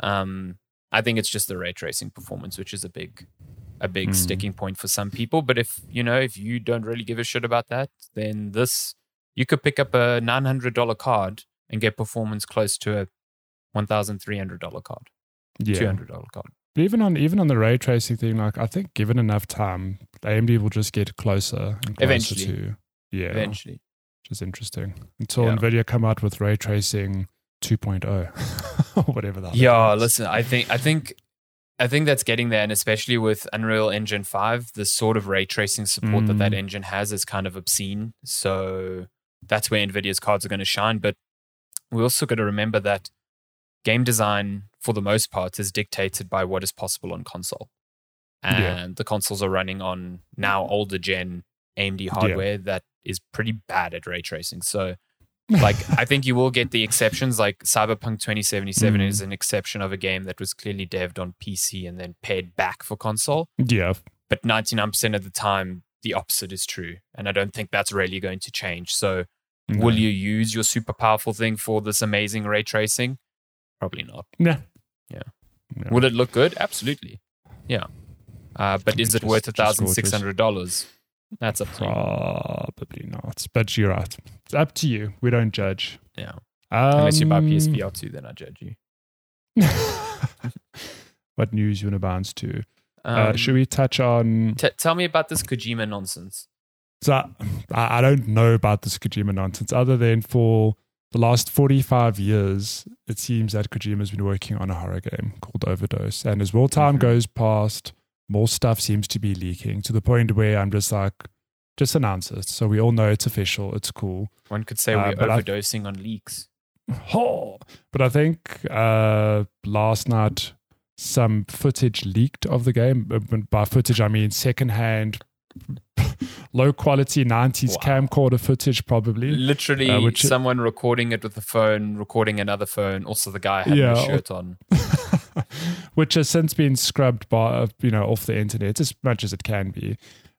Um, 0.03 0.59
I 0.93 1.01
think 1.03 1.19
it's 1.19 1.29
just 1.29 1.49
the 1.49 1.57
ray 1.57 1.73
tracing 1.73 2.11
performance, 2.11 2.59
which 2.59 2.73
is 2.73 2.85
a 2.85 2.89
big, 2.89 3.27
a 3.81 3.89
big 3.89 4.11
Mm. 4.11 4.15
sticking 4.15 4.53
point 4.53 4.77
for 4.77 4.89
some 4.89 5.11
people. 5.11 5.43
But 5.43 5.57
if 5.59 5.81
you 5.91 6.03
know, 6.03 6.19
if 6.19 6.37
you 6.37 6.59
don't 6.61 6.85
really 6.85 7.05
give 7.05 7.19
a 7.19 7.25
shit 7.25 7.45
about 7.45 7.69
that, 7.69 7.91
then 8.15 8.53
this 8.53 8.95
you 9.37 9.47
could 9.47 9.63
pick 9.63 9.79
up 9.79 9.95
a 9.95 10.21
nine 10.21 10.45
hundred 10.45 10.75
dollar 10.75 10.95
card 10.95 11.45
and 11.69 11.81
get 11.81 11.97
performance 11.97 12.45
close 12.45 12.77
to 12.79 13.01
a 13.01 13.07
one 13.73 13.87
thousand 13.87 14.19
three 14.21 14.39
hundred 14.39 14.61
dollar 14.61 14.81
card, 14.81 15.09
two 15.65 15.73
yeah. 15.73 15.87
hundred 15.87 16.09
dollar 16.09 16.27
card. 16.33 16.49
But 16.75 16.83
even 16.83 17.03
on 17.03 17.17
even 17.17 17.39
on 17.41 17.47
the 17.47 17.57
ray 17.59 17.79
tracing 17.79 18.17
thing, 18.17 18.37
like 18.37 18.59
I 18.59 18.67
think 18.67 18.95
given 18.95 19.19
enough 19.19 19.47
time, 19.47 19.99
AMD 20.23 20.59
will 20.59 20.69
just 20.71 20.93
get 20.93 21.17
closer 21.17 21.79
and 21.87 21.97
closer 21.97 22.05
Eventually. 22.05 22.45
to 22.47 22.77
yeah, 23.13 23.27
Eventually, 23.29 23.81
which 24.23 24.31
is 24.33 24.43
interesting. 24.43 24.95
Until 25.19 25.45
Yeah. 25.45 25.57
Nvidia 25.57 25.87
come 25.87 26.05
out 26.05 26.23
with 26.23 26.41
ray 26.41 26.57
tracing 26.57 27.29
2.0 27.61 28.05
or 28.97 29.03
whatever 29.13 29.41
that. 29.41 29.55
yeah. 29.55 29.95
is. 29.95 30.01
Listen, 30.01 30.27
I 30.27 30.43
think 30.43 30.71
I 30.71 30.77
think. 30.79 31.15
I 31.79 31.87
think 31.89 32.05
that's 32.05 32.23
getting 32.25 32.51
there, 32.51 32.63
and 32.63 32.71
especially 32.71 33.17
with 33.17 33.49
Unreal 33.55 33.89
Engine 33.89 34.23
5, 34.23 34.73
the 34.75 34.85
sort 34.85 35.17
of 35.17 35.29
ray 35.29 35.47
tracing 35.47 35.87
support 35.87 36.27
that 36.27 36.37
that 36.37 36.53
Mm. 36.53 36.57
engine 36.57 36.83
has 36.83 37.11
is 37.11 37.25
kind 37.25 37.47
of 37.47 37.57
obscene. 37.57 38.13
So 38.23 39.07
that's 39.43 39.71
where 39.71 39.81
NVIDIA's 39.87 40.21
cards 40.21 40.45
are 40.45 40.51
going 40.51 40.59
to 40.59 40.67
shine. 40.67 40.99
But 40.99 41.15
we 41.91 42.03
also 42.03 42.27
got 42.27 42.35
to 42.35 42.45
remember 42.45 42.81
that 42.81 43.09
game 43.83 44.05
design, 44.05 44.65
for 44.79 44.93
the 44.93 45.01
most 45.01 45.31
part, 45.31 45.59
is 45.59 45.73
dictated 45.73 46.29
by 46.29 46.45
what 46.45 46.63
is 46.63 46.71
possible 46.71 47.15
on 47.15 47.25
console. 47.25 47.71
And 48.43 48.63
Yeah. 48.63 48.87
the 48.95 49.05
consoles 49.05 49.43
are 49.43 49.49
running 49.49 49.81
on 49.81 50.21
now 50.37 50.67
older 50.67 50.99
gen 50.99 51.45
AMD 51.79 52.09
hardware 52.09 52.59
that 52.59 52.83
is 53.07 53.21
pretty 53.33 53.53
bad 53.53 53.95
at 53.95 54.07
ray 54.07 54.21
tracing. 54.21 54.61
So, 54.61 54.97
like, 55.51 55.77
I 55.99 56.05
think 56.05 56.25
you 56.27 56.35
will 56.35 56.51
get 56.51 56.71
the 56.71 56.83
exceptions. 56.83 57.39
Like 57.39 57.59
Cyberpunk 57.65 58.21
2077 58.21 59.01
Mm. 59.01 59.07
is 59.09 59.21
an 59.21 59.33
exception 59.33 59.83
of 59.83 59.93
a 59.93 59.97
game 59.97 60.25
that 60.25 60.39
was 60.41 60.55
clearly 60.55 60.87
devved 60.87 61.19
on 61.19 61.35
PC 61.43 61.89
and 61.89 61.99
then 61.99 62.15
paid 62.23 62.55
back 62.57 62.83
for 62.83 62.97
console 62.97 63.49
yeah, 63.59 63.93
but 64.29 64.43
99% 64.43 65.15
of 65.17 65.25
the 65.25 65.31
time 65.31 65.83
the 66.03 66.15
opposite 66.15 66.51
is 66.51 66.65
true 66.65 66.97
and 67.15 67.29
i 67.29 67.33
don't 67.33 67.53
think 67.53 67.69
that's 67.71 67.93
really 67.93 68.21
going 68.21 68.39
to 68.41 68.51
change 68.51 68.89
so 68.95 69.25
no. 69.69 69.85
will 69.85 69.95
you 69.95 70.09
use 70.09 70.55
your 70.55 70.65
super 70.65 70.95
powerful 70.95 71.35
thing 71.35 71.59
for 71.59 71.83
this 71.83 72.01
amazing 72.01 72.45
ray 72.45 72.63
tracing 72.63 73.19
probably 73.79 74.03
not 74.05 74.25
Yeah, 74.39 74.61
Yeah. 75.11 75.25
Yeah. 75.77 75.91
will 75.91 76.05
it 76.07 76.15
look 76.15 76.33
good 76.33 76.55
absolutely 76.59 77.21
yeah 77.69 77.85
uh, 78.57 78.79
but 78.83 78.99
is 78.99 79.15
it 79.15 79.23
worth 79.23 79.45
just- 79.55 79.79
just 79.79 79.79
gorgeous. 79.81 80.11
$1600 80.11 80.87
that's 81.39 81.61
up 81.61 81.69
Probably 81.77 83.07
not. 83.07 83.47
But 83.53 83.77
you're 83.77 83.91
right. 83.91 84.17
It's 84.45 84.55
up 84.55 84.73
to 84.75 84.89
you. 84.89 85.13
We 85.21 85.31
don't 85.31 85.53
judge. 85.53 85.99
yeah 86.17 86.33
Um, 86.73 86.99
unless 86.99 87.21
you 87.21 87.27
buy 87.27 87.41
psvr 87.41 87.93
2 87.93 88.09
then 88.11 88.27
i 88.27 88.33
judge 88.33 88.59
you 88.61 88.75
what 91.37 91.53
news 91.53 91.83
you 91.83 91.87
want 91.89 91.95
to 91.95 91.99
bounce 91.99 92.33
to? 92.35 92.63
um, 93.05 93.29
uh, 93.29 93.37
should 93.37 93.55
we 93.55 93.65
touch 93.67 93.99
on? 94.01 94.55
t- 94.59 94.71
tell 94.77 94.95
me 94.95 95.05
about 95.05 95.29
this 95.29 95.43
kojima 95.43 95.89
nonsense 95.89 96.49
So 97.03 97.13
I, 97.73 97.99
I 97.99 98.01
don't 98.01 98.29
know 98.29 98.53
about 98.53 98.83
this 98.83 98.99
Kojima 98.99 99.33
nonsense, 99.35 99.73
other 99.73 99.97
than 99.97 100.21
for 100.23 100.75
the 101.13 101.19
last 101.19 101.49
forty-five 101.51 102.19
years, 102.21 102.85
it 103.09 103.19
seems 103.19 103.53
that 103.55 103.71
Kojima's 103.71 104.11
been 104.11 104.25
working 104.25 104.57
on 104.59 104.71
a 104.71 104.75
horror 104.75 105.01
game 105.01 105.33
called 105.41 105.65
Overdose, 105.67 106.27
and 106.27 106.43
as 106.43 106.53
more 106.55 106.69
time 106.69 106.97
Mhm. 106.97 107.01
goes 107.01 107.27
past, 107.27 107.93
more 108.31 108.49
stuff 108.49 108.81
seems 108.81 109.07
to 109.09 109.19
be 109.19 109.35
leaking 109.35 109.83
to 109.83 109.93
the 109.93 110.01
point 110.01 110.33
where 110.37 110.59
I'm 110.59 110.71
just 110.71 110.91
like, 110.93 111.13
just 111.77 111.95
announce 111.95 112.31
it, 112.31 112.49
so 112.49 112.67
we 112.69 112.81
all 112.81 112.93
know 112.93 113.09
it's 113.11 113.27
official, 113.27 113.75
it's 113.75 113.91
cool. 113.91 114.29
one 114.49 114.65
could 114.65 114.79
say 114.81 114.95
Uh, 114.95 115.09
we're 115.19 115.27
overdosing 115.27 115.87
on 115.87 115.95
leaks 116.03 116.49
Oh, 117.15 117.59
but 117.93 118.01
I 118.03 118.09
think 118.09 118.61
uh, 118.71 119.45
last 119.67 120.09
night 120.09 120.53
some 120.97 121.45
footage 121.49 122.05
leaked 122.05 122.45
of 122.47 122.65
the 122.65 122.73
game. 122.73 123.09
Uh, 123.11 123.39
By 123.51 123.65
footage, 123.65 124.01
I 124.01 124.09
mean 124.09 124.31
secondhand. 124.31 125.19
low 126.53 126.73
quality 126.73 127.25
90s 127.25 127.71
Wow. 127.71 127.77
camcorder 127.83 128.39
footage, 128.39 128.85
probably. 128.87 129.31
Literally, 129.31 129.89
Uh, 129.91 130.11
someone 130.15 130.59
recording 130.61 131.13
it 131.13 131.23
with 131.23 131.37
a 131.37 131.41
phone, 131.41 131.97
recording 131.97 132.39
another 132.41 132.67
phone. 132.67 133.05
Also, 133.05 133.31
the 133.31 133.39
guy 133.41 133.63
had 133.63 133.77
Yeah. 133.79 133.95
shirt 133.95 134.31
on. 134.31 134.59
which 135.95 136.15
has 136.15 136.29
since 136.29 136.55
been 136.55 136.77
scrubbed 136.77 137.29
by 137.29 137.67
you 137.81 137.91
know 137.91 138.05
off 138.05 138.27
the 138.27 138.37
internet 138.37 138.81
as 138.81 138.95
much 139.03 139.25
as 139.25 139.33
it 139.33 139.43
can 139.43 139.71
be. 139.71 139.97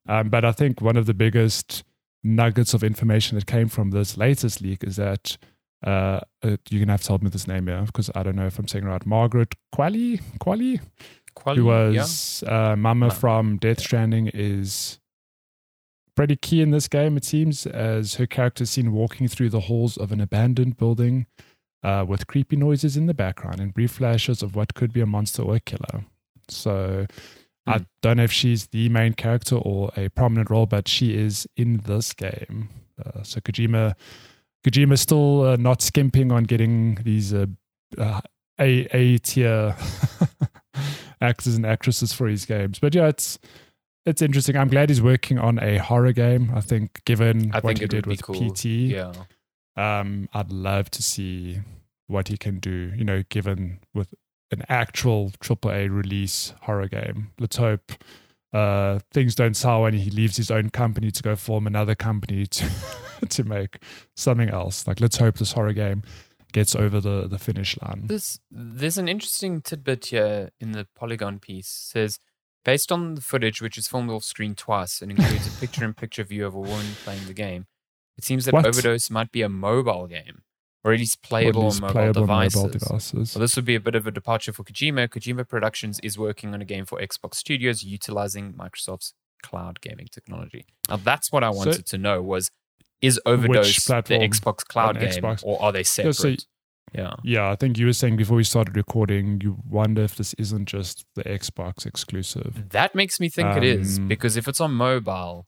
Um, 0.08 0.30
but 0.30 0.44
I 0.44 0.52
think 0.52 0.82
one 0.82 0.98
of 0.98 1.06
the 1.06 1.14
biggest 1.14 1.84
nuggets 2.24 2.74
of 2.74 2.84
information 2.84 3.36
that 3.36 3.48
came 3.48 3.68
from 3.68 3.92
this 3.92 4.18
latest 4.18 4.62
leak 4.62 4.84
is 4.84 4.96
that 4.96 5.38
uh, 5.86 6.20
uh, 6.44 6.58
you're 6.70 6.80
gonna 6.80 6.94
have 6.94 7.02
to 7.04 7.08
help 7.10 7.22
me 7.22 7.26
with 7.26 7.34
this 7.34 7.48
name 7.48 7.68
here 7.68 7.84
because 7.86 8.10
I 8.14 8.24
don't 8.24 8.36
know 8.36 8.46
if 8.46 8.60
I'm 8.60 8.68
saying 8.68 8.86
it 8.86 8.88
right. 8.88 9.06
Margaret 9.06 9.56
Qualley, 9.74 10.22
Qualley, 10.40 10.80
Quality, 11.36 11.62
who 11.62 11.70
yeah. 11.70 12.02
was 12.02 12.44
uh, 12.48 12.76
Mama 12.76 13.08
Ma- 13.08 13.14
from 13.14 13.58
Death 13.58 13.80
Stranding, 13.80 14.30
is 14.34 15.00
pretty 16.16 16.36
key 16.36 16.62
in 16.62 16.72
this 16.72 16.88
game. 16.88 17.18
It 17.18 17.26
seems 17.26 17.66
as 17.66 18.16
her 18.16 18.28
character 18.28 18.64
is 18.64 18.72
seen 18.72 18.92
walking 18.92 19.28
through 19.28 19.50
the 19.50 19.62
halls 19.62 19.98
of 19.98 20.12
an 20.12 20.22
abandoned 20.22 20.78
building 20.78 21.26
uh, 21.84 22.06
with 22.08 22.28
creepy 22.28 22.56
noises 22.56 22.96
in 22.98 23.06
the 23.08 23.14
background 23.14 23.60
and 23.60 23.74
brief 23.74 23.92
flashes 23.92 24.42
of 24.44 24.56
what 24.56 24.74
could 24.74 24.94
be 24.94 25.02
a 25.02 25.06
monster 25.06 25.42
or 25.44 25.56
a 25.56 25.60
killer. 25.60 26.06
So 26.48 27.06
I 27.68 27.78
Hmm. 27.78 27.84
don't 28.02 28.18
know 28.18 28.24
if 28.24 28.32
she's 28.32 28.68
the 28.68 28.90
main 28.90 29.14
character 29.14 29.56
or 29.56 29.92
a 29.96 30.10
prominent 30.10 30.50
role, 30.50 30.66
but 30.66 30.88
she 30.88 31.16
is 31.16 31.48
in 31.56 31.78
this 31.86 32.14
game. 32.14 32.70
Uh, 33.04 33.24
so 33.24 33.40
Kojima, 33.40 33.94
Kojima 34.66 34.98
still 34.98 35.44
uh, 35.44 35.56
not 35.56 35.82
skimping 35.82 36.32
on 36.32 36.44
getting 36.44 36.96
these 37.04 37.34
uh, 37.34 37.46
uh, 37.98 38.22
a 38.60 38.88
a 38.96 39.18
tier 39.20 39.76
actors 41.22 41.56
and 41.56 41.66
actresses 41.66 42.14
for 42.14 42.28
his 42.28 42.46
games. 42.46 42.80
But 42.80 42.96
yeah, 42.96 43.08
it's 43.08 43.40
it's 44.06 44.22
interesting. 44.22 44.58
I'm 44.58 44.68
glad 44.70 44.90
he's 44.90 45.02
working 45.02 45.38
on 45.38 45.60
a 45.60 45.78
horror 45.78 46.12
game. 46.14 46.52
I 46.56 46.62
think 46.62 47.04
given 47.06 47.52
I 47.54 47.58
what 47.60 47.64
think 47.78 47.80
he 47.80 47.88
did 47.88 48.06
with 48.08 48.24
cool. 48.24 48.52
PT, 48.52 48.66
Yeah. 48.66 49.14
Um, 49.76 50.30
I'd 50.34 50.52
love 50.52 50.90
to 50.92 51.04
see 51.04 51.60
what 52.08 52.28
he 52.28 52.38
can 52.38 52.60
do. 52.60 52.92
You 52.96 53.04
know, 53.04 53.24
given 53.30 53.80
with 53.94 54.14
an 54.52 54.64
actual 54.68 55.32
AAA 55.42 55.90
release 55.90 56.54
horror 56.64 56.88
game. 56.88 57.32
Let's 57.40 57.56
hope 57.56 57.92
uh, 58.54 59.00
things 59.12 59.34
don't 59.34 59.56
sour 59.56 59.88
and 59.88 59.98
he 59.98 60.12
leaves 60.12 60.36
his 60.36 60.52
own 60.52 60.70
company 60.70 61.10
to 61.10 61.24
go 61.24 61.36
form 61.36 61.66
another 61.66 61.96
company 61.96 62.46
to 62.48 62.70
to 63.30 63.44
make 63.44 63.82
something 64.16 64.50
else. 64.50 64.88
Like, 64.88 65.00
let's 65.00 65.18
hope 65.18 65.38
this 65.38 65.54
horror 65.54 65.74
game 65.74 66.04
gets 66.52 66.76
over 66.76 67.00
the 67.00 67.28
the 67.28 67.40
finish 67.40 67.78
line. 67.82 68.04
There's 68.06 68.40
there's 68.52 68.98
an 68.98 69.08
interesting 69.08 69.62
tidbit 69.62 70.08
here 70.08 70.50
in 70.60 70.74
the 70.74 70.88
Polygon 70.96 71.40
piece. 71.40 71.68
It 71.68 71.92
says 71.92 72.20
based 72.64 72.92
on 72.92 73.16
the 73.16 73.22
footage, 73.22 73.62
which 73.62 73.78
is 73.78 73.88
filmed 73.88 74.10
off 74.10 74.24
screen 74.24 74.54
twice 74.54 75.02
and 75.02 75.12
includes 75.12 75.48
a 75.48 75.52
picture-in-picture 75.60 76.24
view 76.26 76.46
of 76.46 76.54
a 76.54 76.60
woman 76.60 76.86
playing 77.04 77.26
the 77.26 77.34
game, 77.34 77.66
it 78.22 78.26
seems 78.26 78.46
that 78.46 78.54
What? 78.54 78.66
Overdose 78.68 79.10
might 79.10 79.32
be 79.32 79.42
a 79.42 79.50
mobile 79.50 80.06
game, 80.08 80.44
or 80.84 80.94
at 80.94 81.00
least 81.00 81.18
Or 81.18 81.26
at 81.26 81.30
playable 81.30 81.64
least 81.66 81.78
on 81.78 81.82
mobile 81.88 81.94
playable 81.94 82.22
devices. 82.22 82.56
mobile 82.56 82.70
devices. 82.80 83.36
Well, 83.36 83.40
this 83.42 83.56
would 83.56 83.66
be 83.66 83.76
a 83.76 83.80
bit 83.80 83.96
of 83.96 84.06
a 84.06 84.12
departure 84.12 84.54
for 84.54 84.64
Kojima. 84.64 85.08
Kojima 85.10 85.48
Productions 85.48 86.00
is 86.04 86.18
working 86.20 86.54
on 86.54 86.62
a 86.62 86.66
game 86.66 86.86
for 86.86 87.00
Xbox 87.00 87.36
Studios 87.36 87.84
utilizing 87.84 88.54
Microsoft's 88.54 89.14
cloud 89.44 89.82
gaming 89.82 90.08
technology. 90.12 90.66
Now, 90.88 90.98
that's 90.98 91.32
what 91.32 91.44
I 91.44 91.52
So- 91.52 91.58
wanted 91.58 91.86
to 91.88 91.98
know 91.98 92.22
was 92.22 92.52
is 93.02 93.20
Overdose 93.26 93.84
the? 93.86 93.94
Xbox 93.94 94.58
cloud 94.64 95.00
game 95.00 95.10
Xbox? 95.10 95.44
or 95.44 95.60
are 95.60 95.72
they 95.72 95.80
Yeah, 95.80 95.84
separate? 95.84 96.16
so- 96.16 96.36
yeah. 96.94 97.14
Yeah, 97.24 97.50
I 97.50 97.56
think 97.56 97.80
you 97.80 97.88
were 97.88 97.94
saying 97.94 98.18
before 98.18 98.38
we 98.38 98.44
started 98.44 98.76
recording, 98.78 99.42
you 99.42 99.58
wonder 99.68 100.04
if 100.04 100.16
this 100.16 100.36
isn't 100.36 100.68
just 100.68 101.06
the 101.16 101.24
Xbox 101.24 101.88
exclusive. 101.88 102.70
That 102.70 102.94
makes 102.94 103.20
me 103.20 103.28
think 103.30 103.58
it 103.58 103.64
is 103.64 103.98
Um, 103.98 104.08
because 104.08 104.38
if 104.38 104.48
it's 104.48 104.62
on 104.62 104.74
mobile 104.74 105.48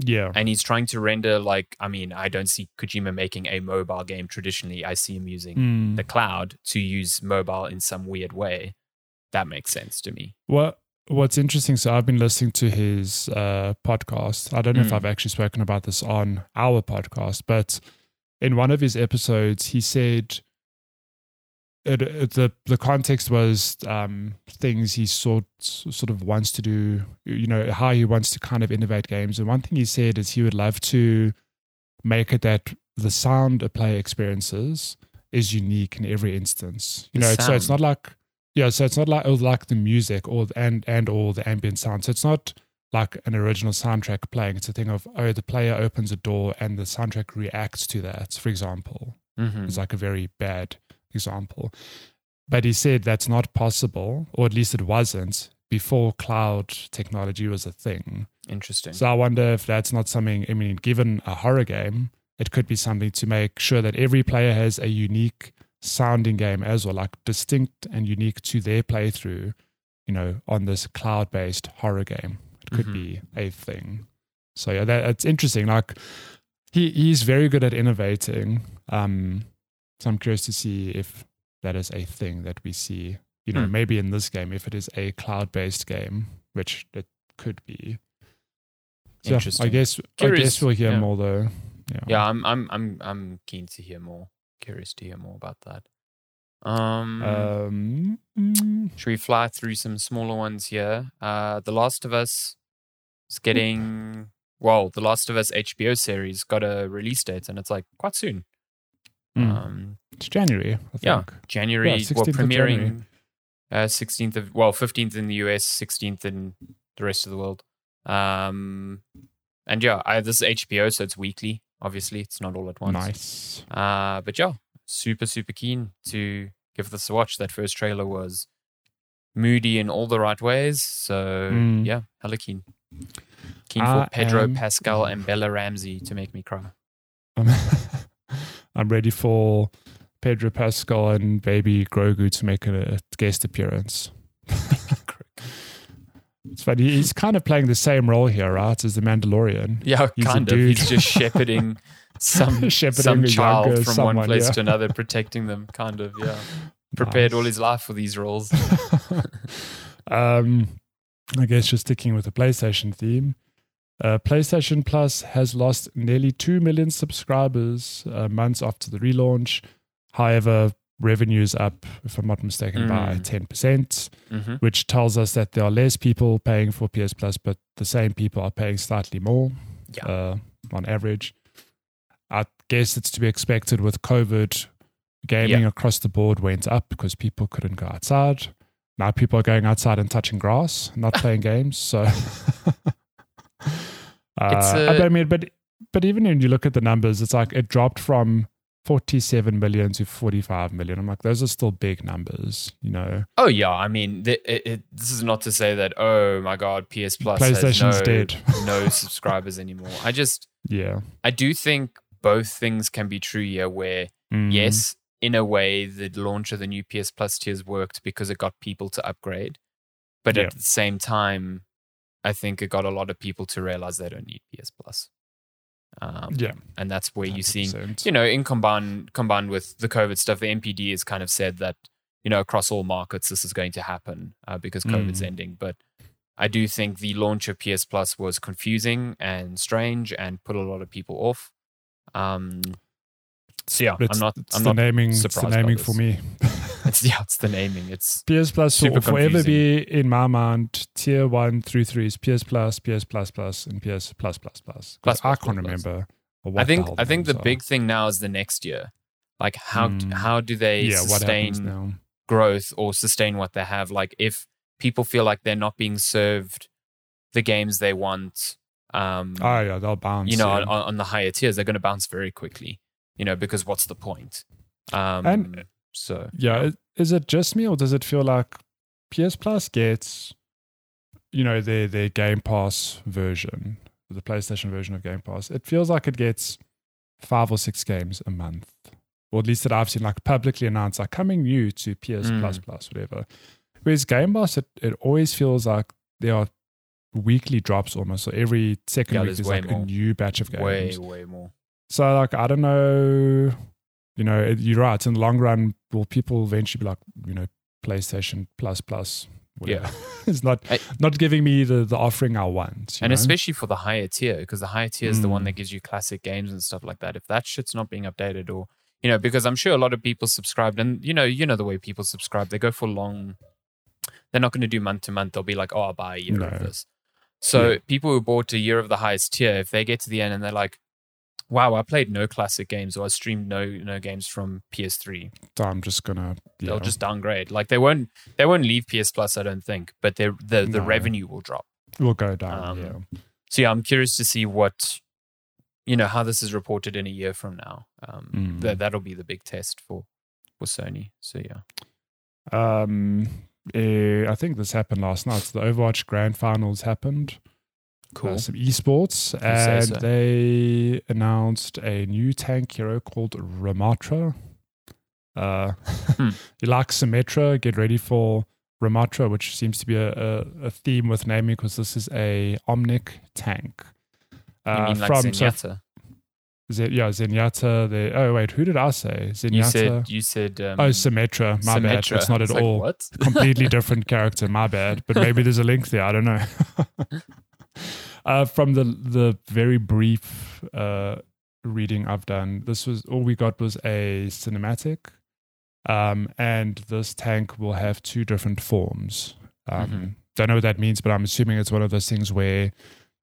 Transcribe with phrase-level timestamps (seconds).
[0.00, 0.30] Yeah.
[0.34, 4.04] and he's trying to render like I mean I don't see Kojima making a mobile
[4.04, 4.84] game traditionally.
[4.84, 5.96] I see him using Mm.
[5.96, 8.74] the cloud to use mobile in some weird way.
[9.32, 10.34] That makes sense to me.
[10.46, 11.76] What What's interesting?
[11.76, 14.52] So I've been listening to his uh, podcast.
[14.56, 14.96] I don't know if Mm.
[14.96, 17.80] I've actually spoken about this on our podcast, but
[18.42, 20.40] in one of his episodes, he said
[21.88, 27.02] it, it, the the context was um, things he sort sort of wants to do.
[27.24, 29.38] You know how he wants to kind of innovate games.
[29.38, 31.32] And one thing he said is he would love to
[32.04, 34.96] make it that the sound a player experiences
[35.32, 37.08] is unique in every instance.
[37.12, 38.14] You The know, so it's not like
[38.54, 41.78] yeah, so it's not like oh, like the music or and and or the ambient
[41.78, 42.04] sound.
[42.04, 42.54] So it's not
[42.92, 44.56] like an original soundtrack playing.
[44.56, 48.00] It's a thing of oh, the player opens a door and the soundtrack reacts to
[48.02, 48.34] that.
[48.34, 49.66] For example, Mm-hmm.
[49.66, 50.78] it's like a very bad
[51.14, 51.72] example.
[52.48, 57.66] But he said that's not possible, or at least it wasn't before cloud technology was
[57.66, 58.26] a thing.
[58.48, 58.94] Interesting.
[58.94, 60.46] So I wonder if that's not something.
[60.48, 64.22] I mean, given a horror game, it could be something to make sure that every
[64.22, 65.52] player has a unique
[65.82, 69.52] sounding game as well, like distinct and unique to their playthrough.
[70.06, 72.92] You know, on this cloud-based horror game, it could Mhm.
[72.94, 74.06] be a thing.
[74.56, 75.66] So yeah, that it's interesting.
[75.66, 75.98] Like
[76.72, 78.62] he he's very good at innovating.
[78.88, 79.44] Um,
[80.00, 81.24] so I'm curious to see if
[81.62, 83.18] that is a thing that we see.
[83.46, 83.72] You know, Hmm.
[83.72, 87.06] maybe in this game, if it is a cloud-based game, which it
[87.38, 87.98] could be.
[89.24, 89.66] So, yeah, Interesting.
[89.66, 91.00] I guess I guess we'll hear yeah.
[91.00, 91.48] more though.
[91.92, 92.00] Yeah.
[92.06, 94.28] yeah, I'm I'm I'm I'm keen to hear more.
[94.60, 95.82] Curious to hear more about that.
[96.62, 101.12] Um, Um, mm, should we fly through some smaller ones here?
[101.20, 102.56] Uh, The Last of Us
[103.30, 104.30] is getting
[104.60, 104.90] well.
[104.90, 108.44] The Last of Us HBO series got a release date, and it's like quite soon.
[109.36, 109.50] Mm.
[109.50, 110.74] Um, it's January.
[110.74, 111.02] I think.
[111.02, 111.88] yeah, January.
[111.94, 112.76] Yeah, well, 16th of January.
[112.76, 113.04] premiering
[113.70, 116.54] uh, 16th of well, 15th in the US, 16th in
[116.96, 117.62] the rest of the world.
[118.06, 119.02] Um,
[119.66, 121.62] and yeah, I, this is HBO, so it's weekly.
[121.82, 122.94] Obviously, it's not all at once.
[122.94, 123.62] Nice.
[123.70, 124.54] Uh, but yeah,
[124.86, 127.36] super, super keen to give this a watch.
[127.36, 128.46] That first trailer was
[129.36, 130.82] moody in all the right ways.
[130.82, 131.84] So Mm.
[131.86, 132.64] yeah, hella keen.
[133.68, 136.62] Keen for I Pedro am- Pascal and Bella Ramsey to make me cry.
[138.78, 139.70] I'm, ready for
[140.22, 144.10] Pedro Pascal and Baby Grogu to make a guest appearance.
[146.50, 146.84] it's funny.
[146.84, 148.82] He's kind of playing the same role here, right?
[148.84, 149.82] As the Mandalorian.
[149.84, 150.58] Yeah, He's kind of.
[150.58, 151.76] He's just shepherding
[152.18, 154.52] some Shepherding some child younger from someone, one place yeah.
[154.52, 155.68] to another, protecting them.
[155.72, 156.36] Kind of, yeah.
[156.96, 158.52] Prepared all his life for these roles.
[160.10, 160.68] um,
[161.38, 163.34] I guess just sticking with the PlayStation theme.
[164.02, 169.62] Uh, PlayStation Plus has lost nearly 2 million subscribers uh, months after the relaunch.
[170.12, 173.46] However, revenue is up, if I'm not mistaken, by Mm.
[173.48, 177.56] 10%, hmm which tells us that there are less people paying for PS Plus, but
[177.76, 179.50] the same people are paying slightly more.
[179.96, 180.04] Yeah.
[180.06, 180.36] uh,
[180.72, 181.34] on average.
[182.30, 184.66] I guess it's to be expected with COVID.
[185.26, 188.48] Gaming across the board went up because people couldn't go outside.
[188.98, 191.78] Now people are going outside and touching grass, not playing games.
[191.78, 192.06] So,
[193.60, 193.70] uh,
[194.40, 195.50] a- I mean, but
[195.92, 198.46] but even when you look at the numbers, it's like it dropped from
[198.84, 200.98] 47 million to 45 million.
[200.98, 203.24] I'm like, those are still big numbers, you know.
[203.36, 206.56] Oh yeah, I mean, th- it, it, this is not to say that oh my
[206.56, 208.34] god, PS Plus PlayStation's has no, dead.
[208.64, 209.90] no subscribers anymore.
[210.04, 211.00] I just Yeah.
[211.22, 213.68] I do think both things can be true here.
[213.68, 214.52] Where Mm.
[214.52, 218.36] yes, in a way, the launch of the new PS Plus tiers worked because it
[218.36, 219.56] got people to upgrade,
[220.22, 220.42] but Yeah.
[220.44, 221.62] at the same time,
[222.24, 225.08] I think it got a lot of people to realize they don't need PS Plus.
[226.02, 226.52] Um, Yeah.
[226.76, 230.46] and that's where you're seeing you know, in combined combined with the COVID stuff, the
[230.48, 231.76] NPD has kind of said that
[232.24, 235.26] you know across all markets this is going to happen uh, because COVID's Mm.
[235.26, 235.56] ending.
[235.58, 235.76] But
[236.36, 240.60] I do think the launch of PS Plus was confusing and strange and put a
[240.62, 241.50] lot of people off.
[242.14, 242.60] Um,
[243.66, 244.36] so yeah, It's, I'm not.
[244.38, 244.76] it's I'm the not.
[244.76, 245.10] naming.
[245.10, 246.18] It's the naming for me.
[246.88, 247.88] It's yeah, it's the naming.
[247.90, 250.86] It's PS Plus will forever be in my mind.
[250.94, 254.98] Tier one through three is PS Plus, PS Plus Plus, and PS Plus Plus Plus.
[255.02, 256.06] Plus, I can't remember.
[256.42, 256.88] what I think.
[256.98, 257.42] I think the are.
[257.42, 258.92] big thing now is the next year.
[259.40, 260.12] Like how Mm.
[260.14, 260.96] how do they yeah.
[260.96, 263.90] Sustain growth or sustain what they have.
[263.90, 264.46] Like if
[264.78, 266.68] people feel like they're not being served
[267.32, 268.56] the games they want,
[268.94, 270.30] um, Oh yeah, they'll bounce.
[270.30, 270.64] you know, yeah.
[270.64, 272.80] on, on the higher tiers, they're going to bounce very quickly.
[273.16, 274.44] You know, because what's the point?
[274.92, 275.64] Um, And-
[275.98, 278.54] so Yeah, is it just me or does it feel like
[279.10, 280.34] PS Plus gets,
[281.32, 283.76] you know, their their Game Pass version,
[284.10, 285.50] the PlayStation version of Game Pass?
[285.50, 286.58] It feels like it gets
[287.20, 288.70] five or six games a month,
[289.32, 292.40] or at least that I've seen like publicly announced, like coming new to PS Mm.
[292.40, 293.26] Plus Plus, whatever.
[293.82, 296.48] Whereas Game Pass, it, it always feels like there are
[297.14, 298.24] weekly drops almost.
[298.24, 299.80] So every second Yeah, week there's there's like more.
[299.80, 300.62] a new batch of games.
[300.62, 301.50] way way more.
[301.90, 303.52] So like I don't know,
[304.18, 305.06] you know, you're right.
[305.06, 307.46] In the long run, will people eventually be like, you know,
[307.86, 309.28] PlayStation Plus Plus?
[309.56, 309.90] Whatever.
[310.26, 312.98] it's not I- not giving me the the offering I want.
[313.00, 313.14] you And know?
[313.14, 315.46] especially for the higher tier, because the higher tier is the one Mm.
[315.46, 317.16] that gives you classic games and stuff like that.
[317.16, 318.66] If that shit's not being updated, or
[319.02, 321.56] you know, because I'm sure a lot of people subscribed, and you know, you know
[321.56, 323.34] the way people subscribe, they go for long.
[324.32, 325.32] They're not going to do month to month.
[325.32, 326.86] They'll be like, "Oh, I'll buy a year of this."
[327.40, 327.78] So Yeah.
[327.86, 330.34] people who bought a year of the highest tier, if they get to the end
[330.34, 330.78] and they're like,
[331.50, 335.64] "Wow, I played no classic games, or I streamed no no games from PS3," So
[335.64, 336.66] I'm just gonna yeah.
[336.68, 337.50] they'll just downgrade.
[337.50, 340.80] Like they won't they won't leave PS Plus, I don't think, but the the No.
[340.84, 341.66] revenue will drop.
[341.98, 342.68] we'll go down.
[342.68, 343.20] um, yeah.
[343.50, 345.00] So yeah, I'm curious to see what
[345.86, 347.86] you know how this is reported in a year from now.
[348.06, 348.60] Um, Mm.
[348.60, 350.04] that that'll be the big test for
[350.58, 351.10] for Sony.
[351.20, 351.60] So yeah,
[352.52, 353.26] Um,
[353.74, 355.42] eh, I think this happened last night.
[355.42, 357.38] So the Overwatch Grand Finals happened.
[358.14, 358.34] Cool.
[358.34, 359.94] Uh, some esports, and so.
[359.96, 364.34] they announced a new tank hero called Ramatra.
[365.36, 365.72] Uh,
[366.16, 366.30] Hmm.
[366.62, 368.44] you like Symmetra, get ready for
[368.82, 372.56] Ramatra, which seems to be a, a, a theme with naming because this is a
[372.68, 373.84] Omnic tank.
[374.32, 375.80] you Uh, mean like from so- Zenyatta?
[376.70, 378.12] Z- yeah, Zenyatta.
[378.14, 379.30] Oh wait, who did I say?
[379.32, 379.52] Zenyatta.
[379.54, 381.64] you said you said um, oh, Symmetra.
[381.64, 382.04] My bad.
[382.04, 382.16] Symmetra.
[382.18, 383.08] It's not at It's all what.
[383.20, 384.48] completely different character.
[384.48, 386.02] My bad, but maybe there's a link there.
[386.02, 386.42] I don't know.
[388.24, 391.16] uh, from the the very brief uh,
[391.64, 394.98] reading I've done, this was all we got was a cinematic,
[395.88, 399.34] um, and this tank will have two different forms.
[399.70, 400.14] Um, Mhm.
[400.36, 402.70] Don't know what that means, but I'm assuming it's one of those things where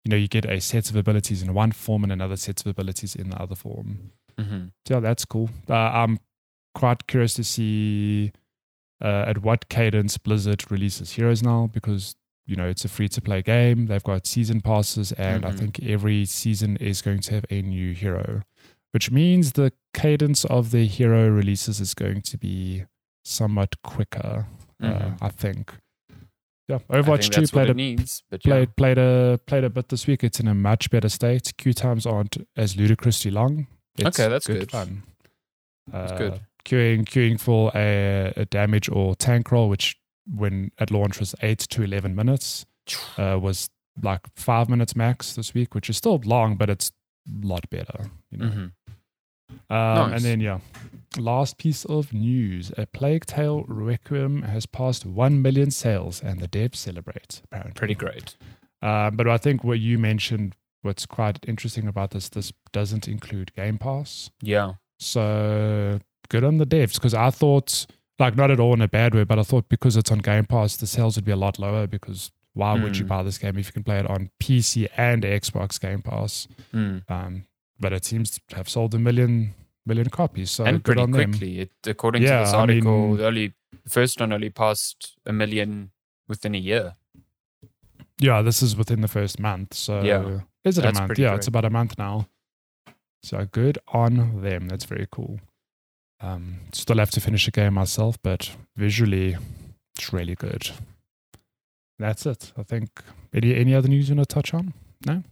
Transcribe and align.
you 0.04 0.10
know 0.10 0.18
you 0.18 0.28
get 0.28 0.46
a 0.46 0.60
set 0.60 0.90
of 0.90 0.96
abilities 0.98 1.42
in 1.42 1.54
one 1.54 1.72
form 1.72 2.04
and 2.04 2.12
another 2.12 2.36
set 2.36 2.60
of 2.62 2.68
abilities 2.68 3.16
in 3.16 3.30
the 3.30 3.42
other 3.42 3.56
form. 3.56 4.12
Mhm. 4.38 4.72
So 4.86 4.96
yeah, 4.96 5.00
that's 5.00 5.24
cool. 5.26 5.50
Uh, 5.70 5.74
I'm 5.76 6.20
quite 6.74 7.08
curious 7.08 7.34
to 7.36 7.44
see 7.44 8.32
uh, 9.02 9.26
at 9.28 9.38
what 9.44 9.70
cadence 9.70 10.18
Blizzard 10.18 10.70
releases 10.70 11.12
heroes 11.14 11.42
now 11.42 11.68
because 11.68 12.16
you 12.46 12.56
know 12.56 12.68
it's 12.68 12.86
a 12.86 12.90
free 12.90 13.08
to 13.10 13.22
play 13.22 13.42
game. 13.42 13.88
They've 13.88 14.04
got 14.04 14.28
season 14.28 14.62
passes, 14.62 15.12
and 15.14 15.46
I 15.46 15.52
Mhm. 15.52 15.60
think 15.60 15.84
every 15.84 16.26
season 16.26 16.78
is 16.78 17.02
going 17.02 17.20
to 17.22 17.34
have 17.36 17.46
a 17.50 17.62
new 17.62 17.94
hero, 17.94 18.42
which 18.92 19.12
means 19.12 19.54
the 19.54 19.72
cadence 19.94 20.46
of 20.46 20.72
the 20.72 20.86
hero 20.86 21.28
releases 21.30 21.80
is 21.80 21.94
going 21.94 22.22
to 22.22 22.38
be 22.38 22.84
somewhat 23.24 23.82
quicker. 23.84 24.46
Uh, 24.82 24.86
Mhm. 24.88 25.18
I 25.22 25.30
think. 25.30 25.74
Yeah, 26.68 26.80
Overwatch 26.90 27.30
Two 27.32 27.46
played 27.48 27.70
a 27.70 27.74
needs, 27.76 28.24
but 28.30 28.44
yeah. 28.46 28.54
played 28.66 28.76
played 28.76 28.98
a 28.98 29.40
played 29.46 29.64
a 29.64 29.70
bit 29.70 29.90
this 29.90 30.08
week. 30.08 30.24
It's 30.24 30.40
in 30.40 30.48
a 30.48 30.56
much 30.56 30.90
better 30.90 31.10
state. 31.10 31.54
Queue 31.58 31.74
times 31.74 32.06
aren't 32.08 32.38
as 32.58 32.76
ludicrously 32.76 33.30
long. 33.32 33.68
It's 33.98 34.20
Okay, 34.20 34.28
that's 34.30 34.48
good. 34.48 34.72
fun. 34.72 35.04
That's 35.92 36.12
Uh, 36.14 36.18
good. 36.18 36.40
Queuing 36.66 37.06
queuing 37.06 37.40
for 37.40 37.72
a, 37.76 38.34
a 38.36 38.46
damage 38.46 38.90
or 38.90 39.16
tank 39.16 39.52
role, 39.52 39.70
which 39.70 39.96
when 40.34 40.72
at 40.80 40.92
launch 40.92 41.20
was 41.20 41.36
eight 41.42 41.60
to 41.60 41.84
eleven 41.84 42.16
minutes, 42.16 42.66
uh, 43.18 43.38
was 43.42 43.70
like 44.02 44.22
five 44.36 44.70
minutes 44.70 44.96
max 44.96 45.34
this 45.36 45.54
week, 45.54 45.74
which 45.76 45.90
is 45.90 45.98
still 45.98 46.20
long, 46.26 46.56
but 46.58 46.70
it's 46.70 46.92
a 47.28 47.46
lot 47.48 47.70
better. 47.70 48.10
You 48.32 48.38
know. 48.38 48.46
Mhm. 48.46 48.72
Um, 49.70 50.10
Nice. 50.12 50.14
And 50.16 50.22
then, 50.26 50.40
yeah, 50.42 50.60
last 51.18 51.58
piece 51.58 51.86
of 51.86 52.12
news: 52.14 52.72
A 52.78 52.86
Plague 52.88 53.26
Tale 53.26 53.64
Requiem 53.68 54.42
has 54.44 54.66
passed 54.66 55.06
one 55.06 55.42
million 55.42 55.72
sales, 55.72 56.22
and 56.22 56.40
the 56.40 56.48
devs 56.48 56.76
celebrate. 56.78 57.42
Apparently, 57.46 57.74
Pretty 57.74 57.96
great. 57.96 58.36
um, 58.82 59.16
but 59.16 59.28
I 59.28 59.38
think 59.38 59.64
what 59.64 59.80
you 59.80 59.98
mentioned, 59.98 60.56
what's 60.82 61.06
quite 61.06 61.40
interesting 61.48 61.88
about 61.88 62.12
this, 62.12 62.30
this 62.30 62.52
doesn't 62.74 63.08
include 63.08 63.54
Game 63.56 63.78
Pass. 63.78 64.30
Yeah. 64.42 64.74
So 65.00 66.00
good 66.30 66.44
on 66.44 66.58
the 66.58 66.66
devs 66.66 66.96
because 66.96 67.14
I 67.14 67.30
thought, 67.30 67.86
like, 68.20 68.36
not 68.36 68.50
at 68.52 68.60
all 68.60 68.74
in 68.74 68.82
a 68.82 68.88
bad 68.88 69.14
way, 69.16 69.24
but 69.24 69.38
I 69.40 69.44
thought 69.44 69.68
because 69.70 69.98
it's 69.98 70.12
on 70.12 70.20
Game 70.20 70.46
Pass, 70.46 70.78
the 70.78 70.88
sales 70.88 71.16
would 71.18 71.26
be 71.26 71.32
a 71.32 71.36
lot 71.38 71.60
lower 71.60 71.88
because 71.88 72.32
Why 72.58 72.74
would 72.82 72.96
you 72.96 73.04
Mm. 73.04 73.10
buy 73.10 73.22
this 73.24 73.38
game 73.38 73.58
if 73.58 73.66
you 73.68 73.74
can 73.74 73.84
play 73.84 74.00
it 74.00 74.10
on 74.10 74.30
PC 74.40 74.88
and 74.96 75.24
Xbox 75.24 75.78
Game 75.78 76.02
Pass? 76.02 76.48
Mm. 76.74 77.04
Um, 77.12 77.44
but 77.82 77.92
it 77.92 78.06
seems 78.06 78.32
to 78.32 78.56
have 78.56 78.70
sold 78.70 78.94
a 78.96 78.98
million 79.00 79.54
million 79.86 80.10
copies. 80.10 80.52
So 80.52 80.64
and 80.64 80.78
good 80.82 80.84
pretty 80.96 81.02
on 81.02 81.12
them. 81.12 81.32
quickly. 81.32 81.60
It, 81.60 81.72
according 81.86 82.24
Yeah, 82.24 82.40
to 82.40 82.46
this 82.46 82.54
I 82.54 82.60
article, 82.62 83.08
mean- 83.10 83.18
the 83.18 83.26
only 83.28 83.54
the 83.84 83.90
first 83.90 84.22
one 84.22 84.32
only 84.32 84.50
passed 84.52 85.18
a 85.26 85.34
million 85.34 85.92
within 86.30 86.56
a 86.56 86.58
year. 86.58 86.96
Yeah, 88.20 88.42
this 88.42 88.64
is 88.64 88.78
within 88.78 89.02
the 89.02 89.10
first 89.10 89.38
month. 89.38 89.74
So 89.74 90.02
Yeah. 90.02 90.40
is 90.64 90.78
it 90.78 90.82
That's 90.84 90.98
a 90.98 91.02
month? 91.02 91.20
Yeah, 91.20 91.28
great. 91.32 91.38
it's 91.40 91.48
about 91.48 91.66
a 91.66 91.70
month 91.70 91.98
now. 91.98 92.30
So 93.22 93.46
good 93.52 93.80
on 93.90 94.42
them. 94.42 94.70
That's 94.70 94.86
very 94.86 95.08
cool. 95.12 95.42
Um, 96.26 96.60
still 96.74 96.98
have 96.98 97.12
to 97.12 97.22
finish 97.22 97.46
the 97.46 97.52
game 97.52 97.76
myself, 97.76 98.18
but 98.24 98.52
visually, 98.76 99.38
it's 99.96 100.12
really 100.12 100.36
good. 100.36 100.72
That's 102.00 102.26
it. 102.26 102.52
I 102.58 102.64
think. 102.64 102.90
Any 103.34 103.56
any 103.56 103.76
other 103.76 103.88
news 103.88 104.10
you 104.10 104.16
want 104.16 104.28
to 104.28 104.34
touch 104.34 104.54
on? 104.54 104.74
No? 105.06 105.24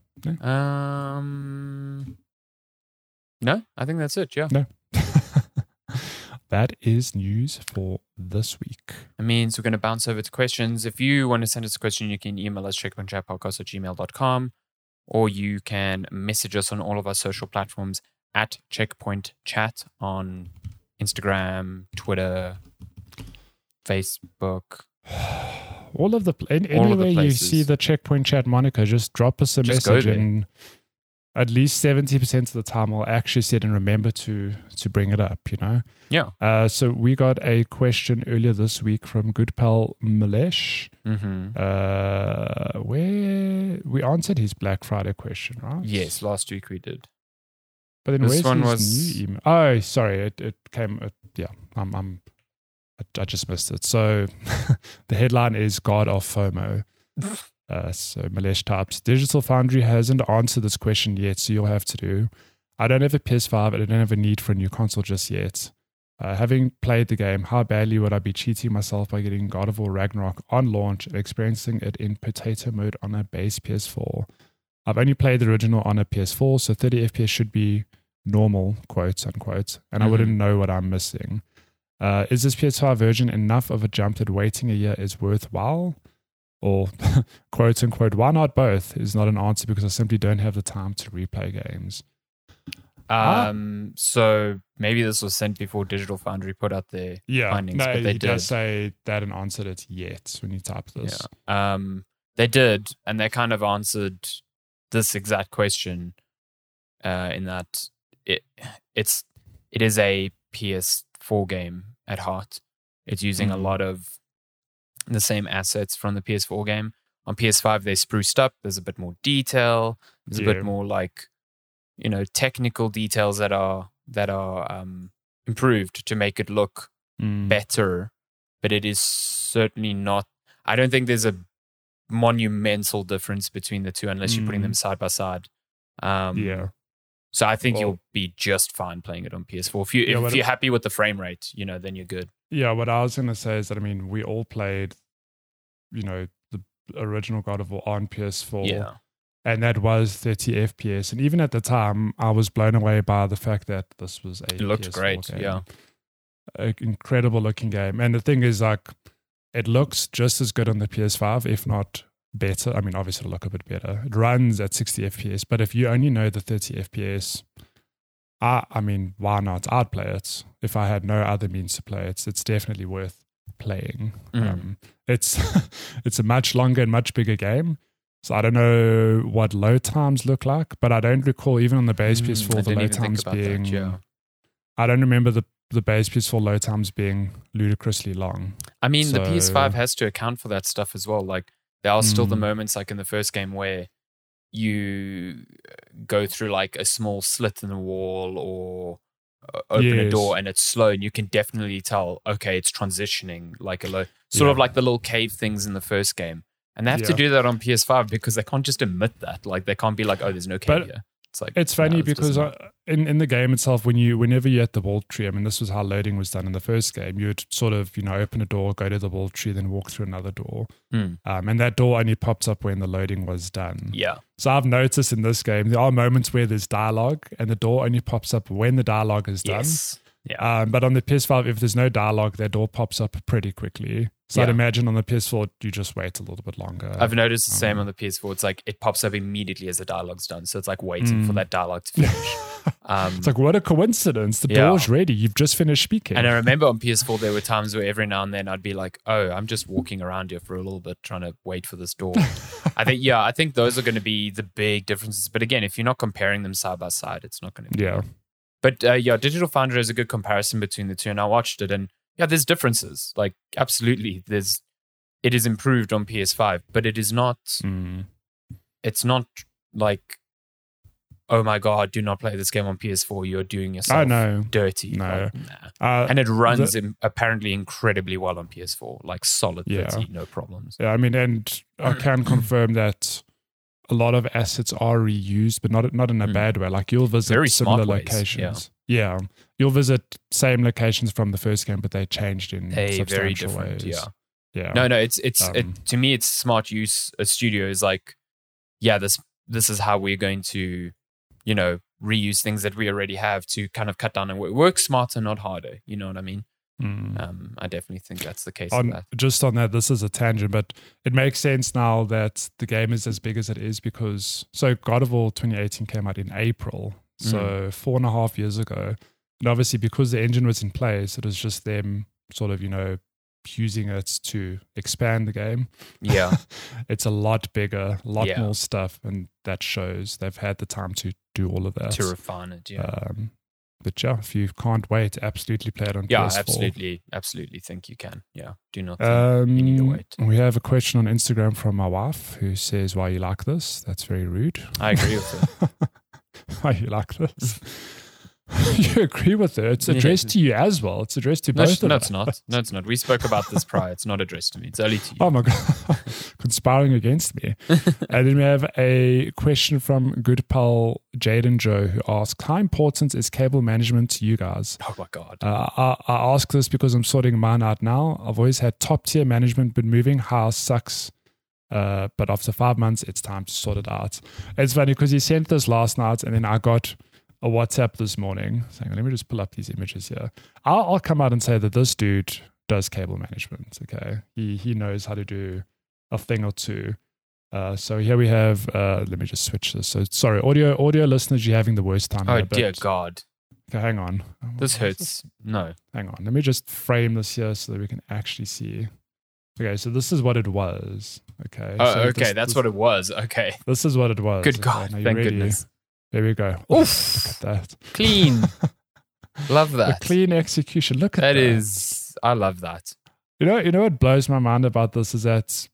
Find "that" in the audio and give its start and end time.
6.49-6.73, 84.17-84.29, 107.43-107.89, 123.39-123.51, 124.07-124.29, 143.69-143.77, 149.63-149.79, 153.67-153.87, 183.35-183.43, 190.49-190.65, 207.29-207.45, 209.19-209.45, 221.59-221.75, 232.37-232.51, 241.35-241.49, 282.73-283.23, 302.63-302.75, 308.89-309.05, 309.55-309.71, 312.05-312.49, 329.43-329.61, 331.75-331.91, 381.59-381.73, 397.73-397.81, 407.41-407.75, 409.73-409.99, 411.21-411.33, 411.33-411.43, 412.61-412.93, 415.23-415.67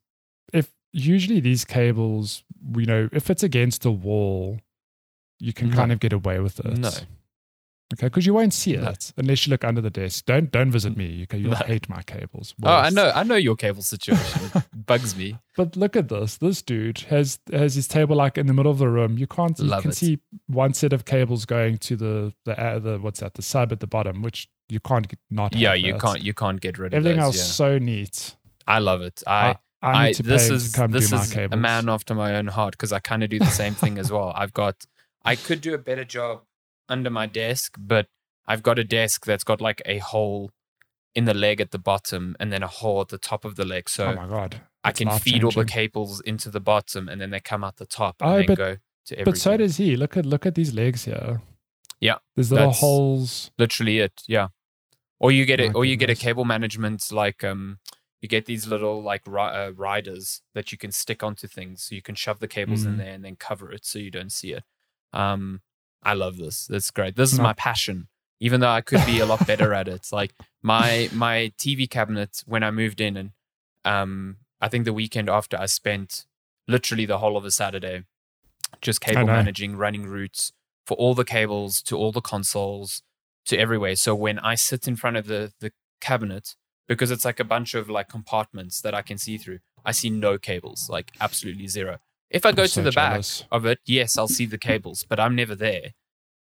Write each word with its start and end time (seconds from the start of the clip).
if 0.53 0.71
usually 0.93 1.41
these 1.41 1.65
cables, 1.65 2.43
you 2.75 2.85
know, 2.85 3.09
if 3.11 3.29
it's 3.29 3.43
against 3.43 3.85
a 3.85 3.91
wall, 3.91 4.59
you 5.39 5.51
can 5.51 5.69
No. 5.71 5.75
kind 5.75 5.91
of 5.91 5.99
get 5.99 6.13
away 6.13 6.39
with 6.39 6.59
it. 6.61 6.77
No. 6.77 6.89
Okay, 7.93 8.05
because 8.05 8.25
you 8.25 8.35
won't 8.35 8.53
see 8.53 8.75
No. 8.77 8.89
it 8.89 9.11
unless 9.17 9.47
you 9.47 9.51
look 9.51 9.63
under 9.63 9.81
the 9.81 9.89
desk. 9.89 10.25
Don't 10.25 10.51
don't 10.51 10.71
visit 10.71 10.95
me. 10.95 11.23
Okay, 11.23 11.39
you'll 11.39 11.51
No. 11.51 11.57
hate 11.65 11.89
my 11.89 12.03
cables. 12.03 12.53
Oh, 12.61 12.69
I 12.71 12.89
know. 12.91 13.11
I 13.15 13.23
know 13.23 13.35
your 13.35 13.55
cable 13.55 13.81
situation. 13.81 14.51
It 14.55 14.85
bugs 14.85 15.15
me. 15.15 15.37
But 15.57 15.75
look 15.75 15.95
at 15.95 16.07
this. 16.09 16.37
This 16.37 16.61
dude 16.61 16.99
has 17.09 17.39
has 17.51 17.73
his 17.75 17.87
table 17.87 18.15
like 18.15 18.37
in 18.37 18.45
the 18.47 18.53
middle 18.53 18.71
of 18.71 18.77
the 18.77 18.87
room. 18.89 19.17
You 19.17 19.25
can't 19.27 19.57
you 19.57 19.65
Love 19.65 19.81
can 19.81 19.91
it. 19.91 19.95
see 19.95 20.19
one 20.47 20.73
set 20.73 20.93
of 20.93 21.05
cables 21.05 21.45
going 21.45 21.77
to 21.79 21.95
the 21.95 22.33
the, 22.45 22.59
uh, 22.59 22.77
the 22.79 22.99
what's 22.99 23.21
that 23.21 23.33
the 23.33 23.41
sub 23.41 23.71
at 23.71 23.79
the 23.79 23.87
bottom, 23.87 24.21
which 24.21 24.47
you 24.69 24.79
can't 24.79 25.07
get- 25.07 25.19
not. 25.31 25.55
Yeah, 25.55 25.73
you 25.73 25.93
that. 25.93 26.01
can't. 26.01 26.21
You 26.23 26.33
can't 26.35 26.61
get 26.61 26.77
rid 26.77 26.93
of 26.93 26.97
Everything 26.97 27.17
those, 27.19 27.35
else 27.35 27.37
yeah. 27.37 27.43
so 27.43 27.77
neat. 27.79 28.35
I 28.67 28.79
love 28.79 29.01
it. 29.01 29.23
I. 29.25 29.55
I 29.81 30.03
need 30.03 30.09
I, 30.09 30.11
to 30.13 30.23
this 30.23 30.49
is 30.49 30.73
to 30.73 30.77
come 30.77 30.91
this 30.91 31.11
is 31.11 31.31
cables. 31.33 31.53
a 31.53 31.57
man 31.57 31.87
after 31.87 32.13
my 32.13 32.35
own 32.35 32.47
heart 32.47 32.73
because 32.73 32.91
I 32.91 32.99
kind 32.99 33.23
of 33.23 33.29
do 33.29 33.39
the 33.39 33.45
same 33.45 33.73
thing 33.73 33.97
as 33.97 34.11
well. 34.11 34.33
I've 34.35 34.51
got 34.53 34.85
I 35.23 35.35
could 35.37 35.61
do 35.61 35.73
a 35.73 35.77
better 35.77 36.03
job 36.03 36.41
under 36.89 37.09
my 37.09 37.25
desk, 37.27 37.75
but 37.79 38.07
I've 38.47 38.63
got 38.63 38.79
a 38.79 38.83
desk 38.83 39.25
that's 39.25 39.43
got 39.43 39.61
like 39.61 39.81
a 39.85 39.99
hole 39.99 40.51
in 41.15 41.25
the 41.25 41.33
leg 41.33 41.59
at 41.61 41.71
the 41.71 41.79
bottom 41.79 42.35
and 42.39 42.51
then 42.51 42.63
a 42.63 42.67
hole 42.67 43.01
at 43.01 43.07
the 43.09 43.17
top 43.17 43.45
of 43.45 43.55
the 43.55 43.65
leg, 43.65 43.89
so 43.89 44.07
oh 44.07 44.15
my 44.15 44.27
god! 44.27 44.61
I 44.83 44.91
can 44.91 45.09
feed 45.19 45.43
all 45.43 45.51
the 45.51 45.65
cables 45.65 46.21
into 46.21 46.49
the 46.49 46.59
bottom 46.59 47.09
and 47.09 47.19
then 47.21 47.29
they 47.31 47.39
come 47.39 47.63
out 47.63 47.77
the 47.77 47.85
top 47.85 48.15
and 48.21 48.29
Oh, 48.31 48.37
then 48.37 48.45
but- 48.47 48.57
go 48.57 48.77
to 49.05 49.13
everything. 49.15 49.25
But 49.33 49.37
so 49.37 49.57
does 49.57 49.77
he. 49.77 49.95
Look 49.95 50.17
at 50.17 50.25
look 50.25 50.45
at 50.45 50.55
these 50.55 50.73
legs 50.73 51.05
here. 51.05 51.41
Yeah, 51.99 52.17
there's 52.35 52.51
little 52.51 52.71
holes. 52.71 53.51
literally 53.57 53.99
it. 53.99 54.21
Yeah, 54.27 54.47
or 55.19 55.31
you 55.31 55.45
get 55.45 55.59
it, 55.59 55.75
or 55.75 55.83
you 55.85 55.95
get 55.97 56.09
a 56.09 56.15
cable 56.15 56.45
management 56.45 57.11
like 57.11 57.43
um. 57.43 57.79
You 58.21 58.27
get 58.27 58.45
these 58.47 58.67
little 58.67 59.01
like 59.01 59.21
ri- 59.25 59.41
uh, 59.41 59.71
riders 59.71 60.41
that 60.53 60.73
you 60.73 60.77
can 60.77 60.91
stick 60.91 61.23
onto 61.23 61.47
things, 61.47 61.83
so 61.83 61.95
you 61.95 62.01
can 62.01 62.15
shove 62.15 62.39
the 62.41 62.49
cables 62.49 62.83
in 62.83 62.95
Mm. 62.95 62.97
there 62.97 63.13
and 63.13 63.23
then 63.23 63.37
cover 63.37 63.71
it 63.71 63.85
so 63.85 63.97
you 63.97 64.11
don't 64.11 64.29
see 64.31 64.51
it. 64.51 64.63
Um, 65.13 65.61
I 66.03 66.13
love 66.13 66.37
this. 66.37 66.67
That's 66.67 66.91
great. 66.91 67.15
This 67.15 67.33
is 67.33 67.39
my 67.39 67.53
passion. 67.53 68.07
Even 68.39 68.61
though 68.61 68.69
I 68.69 68.81
could 68.81 69.05
be 69.05 69.19
a 69.19 69.25
lot 69.25 69.45
better 69.45 69.73
at 69.73 69.87
it. 69.87 70.07
Like 70.11 70.33
my 70.61 71.09
my 71.13 71.51
TV 71.57 71.89
cabinet 71.89 72.43
when 72.45 72.63
I 72.63 72.71
moved 72.71 73.01
in, 73.01 73.17
and 73.17 73.31
um, 73.83 74.37
I 74.61 74.69
think 74.69 74.85
the 74.85 74.93
weekend 74.93 75.29
after 75.29 75.57
I 75.59 75.65
spent 75.65 76.25
literally 76.67 77.05
the 77.05 77.17
whole 77.17 77.35
of 77.35 77.45
a 77.45 77.51
Saturday 77.51 78.03
just 78.81 79.01
cable 79.01 79.25
managing, 79.25 79.75
running 79.75 80.05
routes 80.05 80.53
for 80.85 80.95
all 80.95 81.13
the 81.13 81.25
cables 81.25 81.81
to 81.83 81.97
all 81.97 82.11
the 82.11 82.21
consoles 82.21 83.01
to 83.45 83.57
everywhere. 83.57 83.95
So 83.95 84.15
when 84.15 84.39
I 84.39 84.55
sit 84.55 84.87
in 84.87 84.95
front 84.95 85.17
of 85.17 85.27
the 85.27 85.51
the 85.59 85.71
cabinet, 85.99 86.55
because 86.87 87.11
it's 87.11 87.25
like 87.25 87.39
a 87.39 87.43
bunch 87.43 87.73
of 87.73 87.89
like 87.89 88.07
compartments 88.07 88.81
that 88.81 88.93
I 88.93 89.01
can 89.01 89.17
see 89.17 89.37
through, 89.37 89.59
I 89.85 89.91
see 89.91 90.09
no 90.09 90.37
cables, 90.37 90.87
like 90.89 91.11
absolutely 91.19 91.67
zero. 91.67 91.97
If 92.29 92.45
I 92.45 92.51
go 92.51 92.63
I'm 92.63 92.67
to 92.67 92.73
so 92.73 92.83
the 92.83 92.91
back 92.91 93.23
of 93.51 93.65
it, 93.65 93.79
yes, 93.85 94.17
I'll 94.17 94.27
see 94.27 94.45
the 94.45 94.57
cables, 94.57 95.03
but 95.07 95.19
I'm 95.19 95.35
never 95.35 95.55
there 95.55 95.91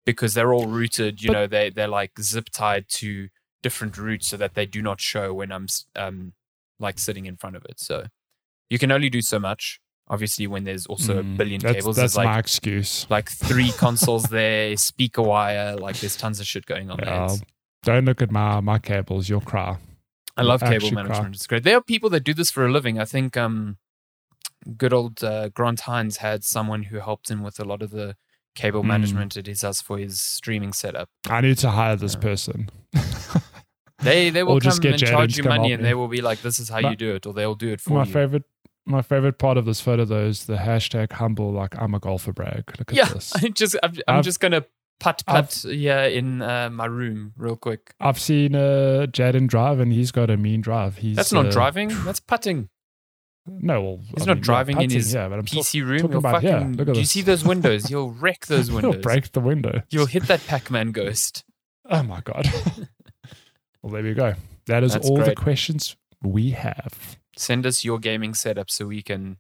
because 0.04 0.34
they're 0.34 0.52
all 0.52 0.66
routed. 0.66 1.22
You 1.22 1.28
But- 1.28 1.32
know, 1.32 1.46
they 1.46 1.70
they're 1.70 1.88
like 1.88 2.12
zip 2.20 2.48
tied 2.52 2.86
to 3.00 3.28
different 3.62 3.96
routes 3.98 4.26
so 4.28 4.36
that 4.36 4.54
they 4.54 4.66
do 4.66 4.82
not 4.82 5.00
show 5.00 5.32
when 5.34 5.50
I'm 5.52 5.66
um 5.94 6.32
like 6.78 6.98
sitting 6.98 7.26
in 7.26 7.36
front 7.36 7.56
of 7.56 7.64
it. 7.64 7.78
So 7.80 8.06
you 8.68 8.78
can 8.78 8.90
only 8.92 9.08
do 9.10 9.22
so 9.22 9.38
much. 9.38 9.80
Obviously, 10.08 10.46
when 10.46 10.62
there's 10.64 10.86
also 10.86 11.18
a 11.18 11.22
Mm, 11.24 11.36
billion 11.36 11.60
that's, 11.60 11.74
cables, 11.74 11.96
That's 11.96 12.14
like 12.16 12.26
my 12.26 12.38
excuse. 12.38 13.06
like 13.10 13.28
three 13.28 13.72
consoles 13.76 14.24
there, 14.24 14.76
speaker 14.76 15.22
wire, 15.22 15.74
like 15.76 15.96
there's 15.98 16.16
tons 16.16 16.38
of 16.38 16.46
shit 16.46 16.64
going 16.66 16.90
on 16.92 16.98
there. 16.98 17.06
Yeah, 17.08 17.24
It's- 17.24 17.40
don't 17.82 18.04
look 18.04 18.22
at 18.22 18.30
my 18.30 18.60
my 18.60 18.78
cables. 18.78 19.28
You'll 19.28 19.40
cry. 19.40 19.78
I 20.36 20.42
love 20.42 20.60
cable 20.60 20.74
actually 20.74 20.90
cry. 20.92 21.02
management. 21.02 21.34
It's 21.36 21.46
great. 21.46 21.62
There 21.64 21.76
are 21.76 21.80
people 21.82 22.10
that 22.10 22.20
do 22.24 22.34
this 22.34 22.50
for 22.50 22.66
a 22.66 22.70
living. 22.70 22.98
I 23.00 23.04
think 23.04 23.36
um, 23.36 23.78
good 24.76 24.93
old 24.93 25.22
uh, 25.24 25.48
Grant 25.51 25.80
Hines 25.80 26.18
had 26.18 26.44
someone 26.44 26.84
who 26.84 26.98
helped 27.01 27.30
him 27.30 27.43
with 27.43 27.59
a 27.60 27.64
lot 27.64 27.82
of 27.82 27.90
the 27.90 28.16
cable 28.55 28.82
Mm. 28.82 28.86
management 28.86 29.36
at 29.36 29.47
his 29.47 29.62
house 29.62 29.80
for 29.82 29.98
his 29.98 30.18
streaming 30.20 30.72
setup. 30.72 31.09
I 31.28 31.40
need 31.43 31.59
to 31.59 31.70
hire 31.70 31.94
this 31.97 32.14
Yeah. 32.14 32.20
person. 32.20 32.70
They 34.02 34.28
they 34.30 34.43
will 34.43 34.52
Or 34.52 34.60
come 34.60 34.66
just 34.70 34.82
get 34.82 34.93
and 34.93 35.02
Jaden 35.02 35.09
charge 35.10 35.38
you 35.38 35.44
money, 35.44 35.72
and 35.72 35.82
me. 35.82 35.88
they 35.88 35.94
will 35.94 36.06
be 36.09 36.20
like, 36.20 36.43
"This 36.43 36.59
is 36.59 36.68
how 36.68 36.80
My- 36.80 36.90
you 36.90 36.97
do 36.97 37.14
it," 37.14 37.26
or 37.26 37.32
they'll 37.32 37.55
do 37.55 37.68
it 37.72 37.80
for 37.80 37.94
my 37.94 38.05
you. 38.05 38.12
favorite 38.12 38.44
my 38.84 39.01
favorite 39.02 39.38
part 39.38 39.56
of 39.56 39.64
this 39.64 39.80
photo 39.80 40.05
though 40.05 40.26
is 40.26 40.44
the 40.44 40.56
hashtag 40.56 41.12
humble 41.12 41.51
like 41.51 41.74
I'm 41.80 41.94
a 41.94 41.98
golfer 41.98 42.32
brag. 42.32 42.64
Look 42.78 42.93
at 42.93 42.97
yeah, 42.97 43.06
this. 43.06 43.32
I 43.34 43.48
just 43.55 43.74
I'm, 43.82 43.94
I'm 44.06 44.22
just 44.22 44.38
gonna 44.38 44.64
putt 45.01 45.22
putt 45.26 45.64
yeah 45.64 46.05
in 46.05 46.43
uh, 46.43 46.68
my 46.70 46.84
room 46.84 47.32
real 47.38 47.56
quick. 47.56 47.94
I've 47.98 48.20
seen 48.20 48.55
uh, 48.55 49.06
Jaden 49.10 49.47
drive 49.48 49.80
and 49.80 49.93
he's 49.93 50.12
got 50.12 50.28
a 50.30 50.36
mean 50.36 50.60
drive. 50.60 50.98
He's 50.98 51.16
That's 51.16 51.32
not 51.32 51.47
uh, 51.47 51.51
driving. 51.51 51.88
That's 52.05 52.20
putting. 52.20 52.68
No, 53.47 53.81
well, 53.82 54.01
He's 54.14 54.23
I 54.23 54.27
not 54.27 54.35
mean, 54.39 54.43
driving 54.43 54.77
yeah, 54.78 54.82
in 54.85 54.90
his 54.90 55.14
yeah, 55.14 55.28
but 55.28 55.39
I'm 55.39 55.44
talk- 55.47 55.64
PC 55.64 55.86
room. 55.86 55.98
talking 55.98 56.10
You'll 56.12 56.18
about- 56.18 56.43
yeah, 56.43 56.59
fucking. 56.59 56.77
look 56.77 56.89
at 56.89 56.94
do 56.94 57.01
you 57.01 57.06
see 57.06 57.23
those 57.23 57.44
windows? 57.44 57.90
You'll 57.90 58.10
wreck 58.10 58.47
those 58.47 58.70
windows. 58.70 59.02
break 59.02 59.32
the 59.32 59.40
window. 59.40 59.82
You'll 59.90 60.06
hit 60.06 60.24
that 60.24 60.44
Pac-Man 60.47 60.93
ghost. 60.93 61.44
Oh 61.89 62.02
my 62.02 62.20
god. 62.23 62.48
well, 63.82 63.93
there 63.93 64.02
we 64.02 64.14
go. 64.14 64.35
That 64.66 64.82
is 64.82 64.93
That's 64.94 65.09
all 65.09 65.18
the 65.18 65.35
questions 65.35 65.97
we 66.23 66.51
have. 66.51 67.16
Send 67.36 67.66
us 67.66 67.85
your 67.85 67.98
gaming 67.98 68.35
setup 68.35 68.70
so 68.70 68.86
we 68.86 69.02
can 69.02 69.36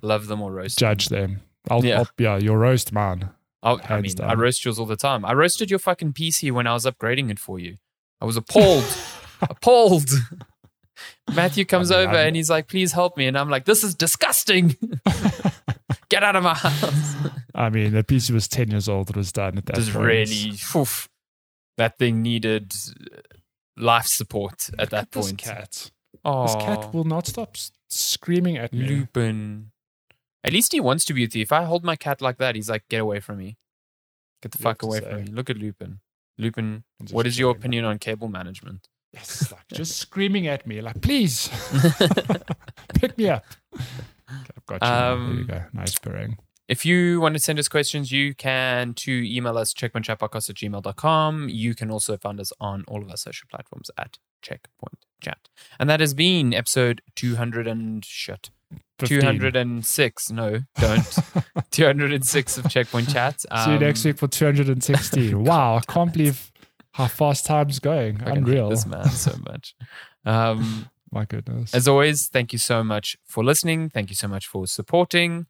love 0.00 0.28
them 0.28 0.40
or 0.40 0.52
roast. 0.52 0.78
them. 0.78 0.88
Judge 0.90 1.08
them. 1.08 1.40
I'll, 1.70 1.84
Yeah. 1.84 1.98
I'll 2.00 2.08
yeah, 2.18 2.38
your 2.38 2.58
roast 2.58 2.92
man. 2.92 3.30
I'll, 3.62 3.78
I 3.84 3.86
Hands 3.86 4.18
mean, 4.18 4.28
I 4.28 4.34
roast 4.34 4.64
yours 4.64 4.78
all 4.78 4.86
the 4.86 4.96
time. 4.96 5.24
I 5.24 5.34
roasted 5.34 5.70
your 5.70 5.78
fucking 5.78 6.14
PC 6.14 6.50
when 6.52 6.66
I 6.66 6.72
was 6.72 6.84
upgrading 6.84 7.30
it 7.30 7.38
for 7.38 7.58
you. 7.58 7.76
I 8.20 8.24
was 8.24 8.36
appalled. 8.36 8.84
appalled. 9.42 10.08
Matthew 11.34 11.64
comes 11.64 11.90
over 11.90 12.14
and 12.14 12.36
he's 12.36 12.50
like, 12.50 12.68
please 12.68 12.92
help 12.92 13.16
me. 13.16 13.26
And 13.26 13.38
I'm 13.38 13.48
like, 13.50 13.64
this 13.64 13.82
is 13.84 13.94
disgusting. 13.94 14.76
Get 16.08 16.22
out 16.22 16.36
of 16.36 16.42
my 16.42 16.54
house. 16.54 17.14
I 17.54 17.70
mean, 17.70 17.92
the 17.92 18.04
PC 18.04 18.30
was 18.32 18.48
ten 18.48 18.70
years 18.70 18.88
old. 18.88 19.10
It 19.10 19.16
was 19.16 19.32
done 19.32 19.56
at 19.58 19.66
that 19.66 19.76
was 19.76 19.90
point. 19.90 20.04
really, 20.06 20.52
oof, 20.76 21.08
that 21.78 21.98
thing 21.98 22.22
needed 22.22 22.72
uh, 23.12 23.16
life 23.76 24.06
support 24.06 24.68
at 24.78 24.90
that 24.90 25.10
This 25.12 25.26
point. 25.26 25.38
cat. 25.38 25.90
Oh, 26.24 26.46
This 26.46 26.54
cat 26.56 26.92
will 26.94 27.04
not 27.04 27.26
stop 27.26 27.56
screaming 27.88 28.58
at 28.58 28.72
me. 28.72 28.86
Lupin. 28.86 29.70
At 30.44 30.52
least 30.52 30.72
he 30.72 30.80
wants 30.80 31.04
to 31.06 31.14
be 31.14 31.22
with 31.24 31.34
you. 31.36 31.42
If 31.42 31.52
I 31.52 31.64
hold 31.64 31.84
my 31.84 31.96
cat 31.96 32.20
like 32.20 32.38
that, 32.38 32.56
he's 32.56 32.68
like, 32.68 32.84
get 32.88 33.00
away 33.00 33.20
from 33.20 33.38
me. 33.38 33.56
Get 34.42 34.52
the 34.52 34.58
You 34.58 34.62
fuck 34.62 34.82
away 34.82 35.00
from 35.00 35.24
me. 35.24 35.30
Look 35.30 35.48
at 35.50 35.56
Lupin. 35.56 36.00
Lupin, 36.36 36.84
what 37.10 37.26
is 37.26 37.38
your 37.38 37.52
opinion 37.52 37.84
on 37.84 37.98
cable 37.98 38.28
management? 38.28 38.88
Yes, 39.12 39.52
like 39.52 39.68
just 39.72 39.98
screaming 39.98 40.46
at 40.46 40.66
me, 40.66 40.80
like 40.80 41.00
please 41.02 41.48
pick 42.94 43.16
me 43.18 43.28
up. 43.28 43.44
Okay, 43.74 43.84
I've 44.56 44.66
got 44.66 44.82
you. 44.82 44.88
now. 44.88 45.14
there 45.16 45.24
you 45.34 45.40
Um, 45.40 45.46
go. 45.48 45.62
Nice 45.72 45.98
purring. 45.98 46.38
If 46.68 46.86
you 46.86 47.20
want 47.20 47.34
to 47.34 47.40
send 47.40 47.58
us 47.58 47.68
questions, 47.68 48.10
you 48.12 48.34
can 48.34 48.94
to 48.94 49.12
email 49.12 49.58
us 49.58 49.74
checkpointchatpodcast 49.74 50.48
at 50.48 50.56
gmail.com. 50.56 51.48
You 51.50 51.74
can 51.74 51.90
also 51.90 52.16
find 52.16 52.40
us 52.40 52.52
on 52.60 52.84
all 52.88 53.02
of 53.02 53.10
our 53.10 53.16
social 53.16 53.46
platforms 53.50 53.90
at 53.98 54.16
Checkpoint 54.40 55.04
Chat. 55.20 55.48
And 55.78 55.90
that 55.90 56.00
has 56.00 56.14
been 56.14 56.54
episode 56.54 57.02
200 57.16 57.66
and 57.66 58.02
shit. 58.04 58.50
15. 59.00 59.20
206. 59.40 60.30
No, 60.30 60.60
don't. 60.80 61.18
206 61.72 62.58
of 62.58 62.70
Checkpoint 62.70 63.10
Chat. 63.12 63.40
See 63.42 63.48
you 63.66 63.72
Um, 63.74 63.80
next 63.80 64.04
week 64.04 64.16
for 64.16 64.28
216. 64.28 65.44
wow, 65.44 65.76
I 65.76 65.80
can't 65.92 66.12
believe 66.12 66.51
how 66.92 67.06
fast 67.08 67.46
time's 67.46 67.78
going. 67.78 68.22
I 68.22 68.30
Unreal. 68.30 68.68
this 68.70 68.86
man 68.86 69.08
so 69.10 69.34
much. 69.48 69.74
Um, 70.24 70.88
My 71.10 71.24
goodness. 71.24 71.74
As 71.74 71.88
always, 71.88 72.28
thank 72.28 72.52
you 72.52 72.58
so 72.58 72.82
much 72.84 73.16
for 73.26 73.42
listening. 73.44 73.90
Thank 73.90 74.10
you 74.10 74.16
so 74.16 74.28
much 74.28 74.46
for 74.46 74.66
supporting. 74.66 75.46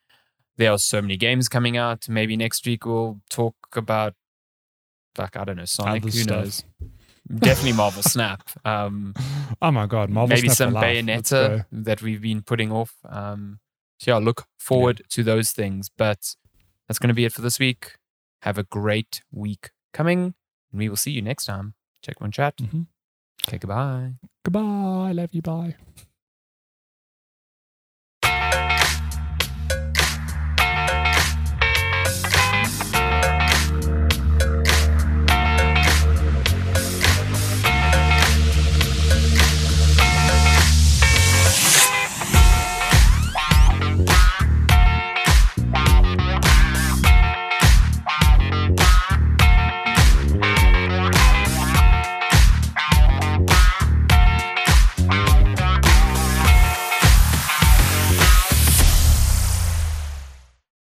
There 0.56 0.70
are 0.70 0.78
so 0.78 1.00
many 1.02 1.16
games 1.16 1.48
coming 1.48 1.76
out. 1.76 2.08
Maybe 2.08 2.36
next 2.36 2.66
week 2.66 2.84
we'll 2.84 3.20
talk 3.30 3.54
about, 3.74 4.14
like, 5.18 5.36
I 5.36 5.44
don't 5.44 5.56
know, 5.56 5.64
Sonic. 5.64 6.02
Other 6.02 6.10
Who 6.12 6.18
stuff. 6.18 6.36
knows? 6.44 6.64
Definitely 7.38 7.72
Marvel 7.74 8.02
Snap. 8.06 8.42
Um, 8.64 9.14
oh 9.62 9.70
my 9.70 9.86
god, 9.86 10.10
Marvel 10.10 10.34
maybe 10.36 10.48
Snap 10.48 10.56
some 10.56 10.74
Bayonetta 10.74 11.64
that 11.72 12.02
we've 12.02 12.20
been 12.20 12.42
putting 12.42 12.70
off. 12.72 12.94
Um, 13.08 13.60
so, 13.98 14.10
yeah, 14.12 14.18
look 14.18 14.44
forward 14.58 15.02
to 15.10 15.22
those 15.22 15.50
things. 15.52 15.88
But 15.96 16.34
that's 16.88 16.98
going 16.98 17.08
to 17.08 17.14
be 17.14 17.24
it 17.24 17.32
for 17.32 17.40
this 17.40 17.58
week. 17.58 17.92
Have 18.42 18.58
a 18.58 18.64
great 18.64 19.22
week 19.30 19.70
coming. 19.94 20.34
And 20.72 20.78
we 20.78 20.88
will 20.88 20.96
see 20.96 21.12
you 21.12 21.22
next 21.22 21.44
time. 21.44 21.74
Checkpoint 22.02 22.34
Chat. 22.34 22.56
Mhm. 22.56 22.86
Okay, 23.46 23.58
goodbye. 23.58 24.14
Goodbye. 24.44 25.08
I 25.08 25.12
love 25.12 25.32
you. 25.32 25.42
Bye. 25.42 25.76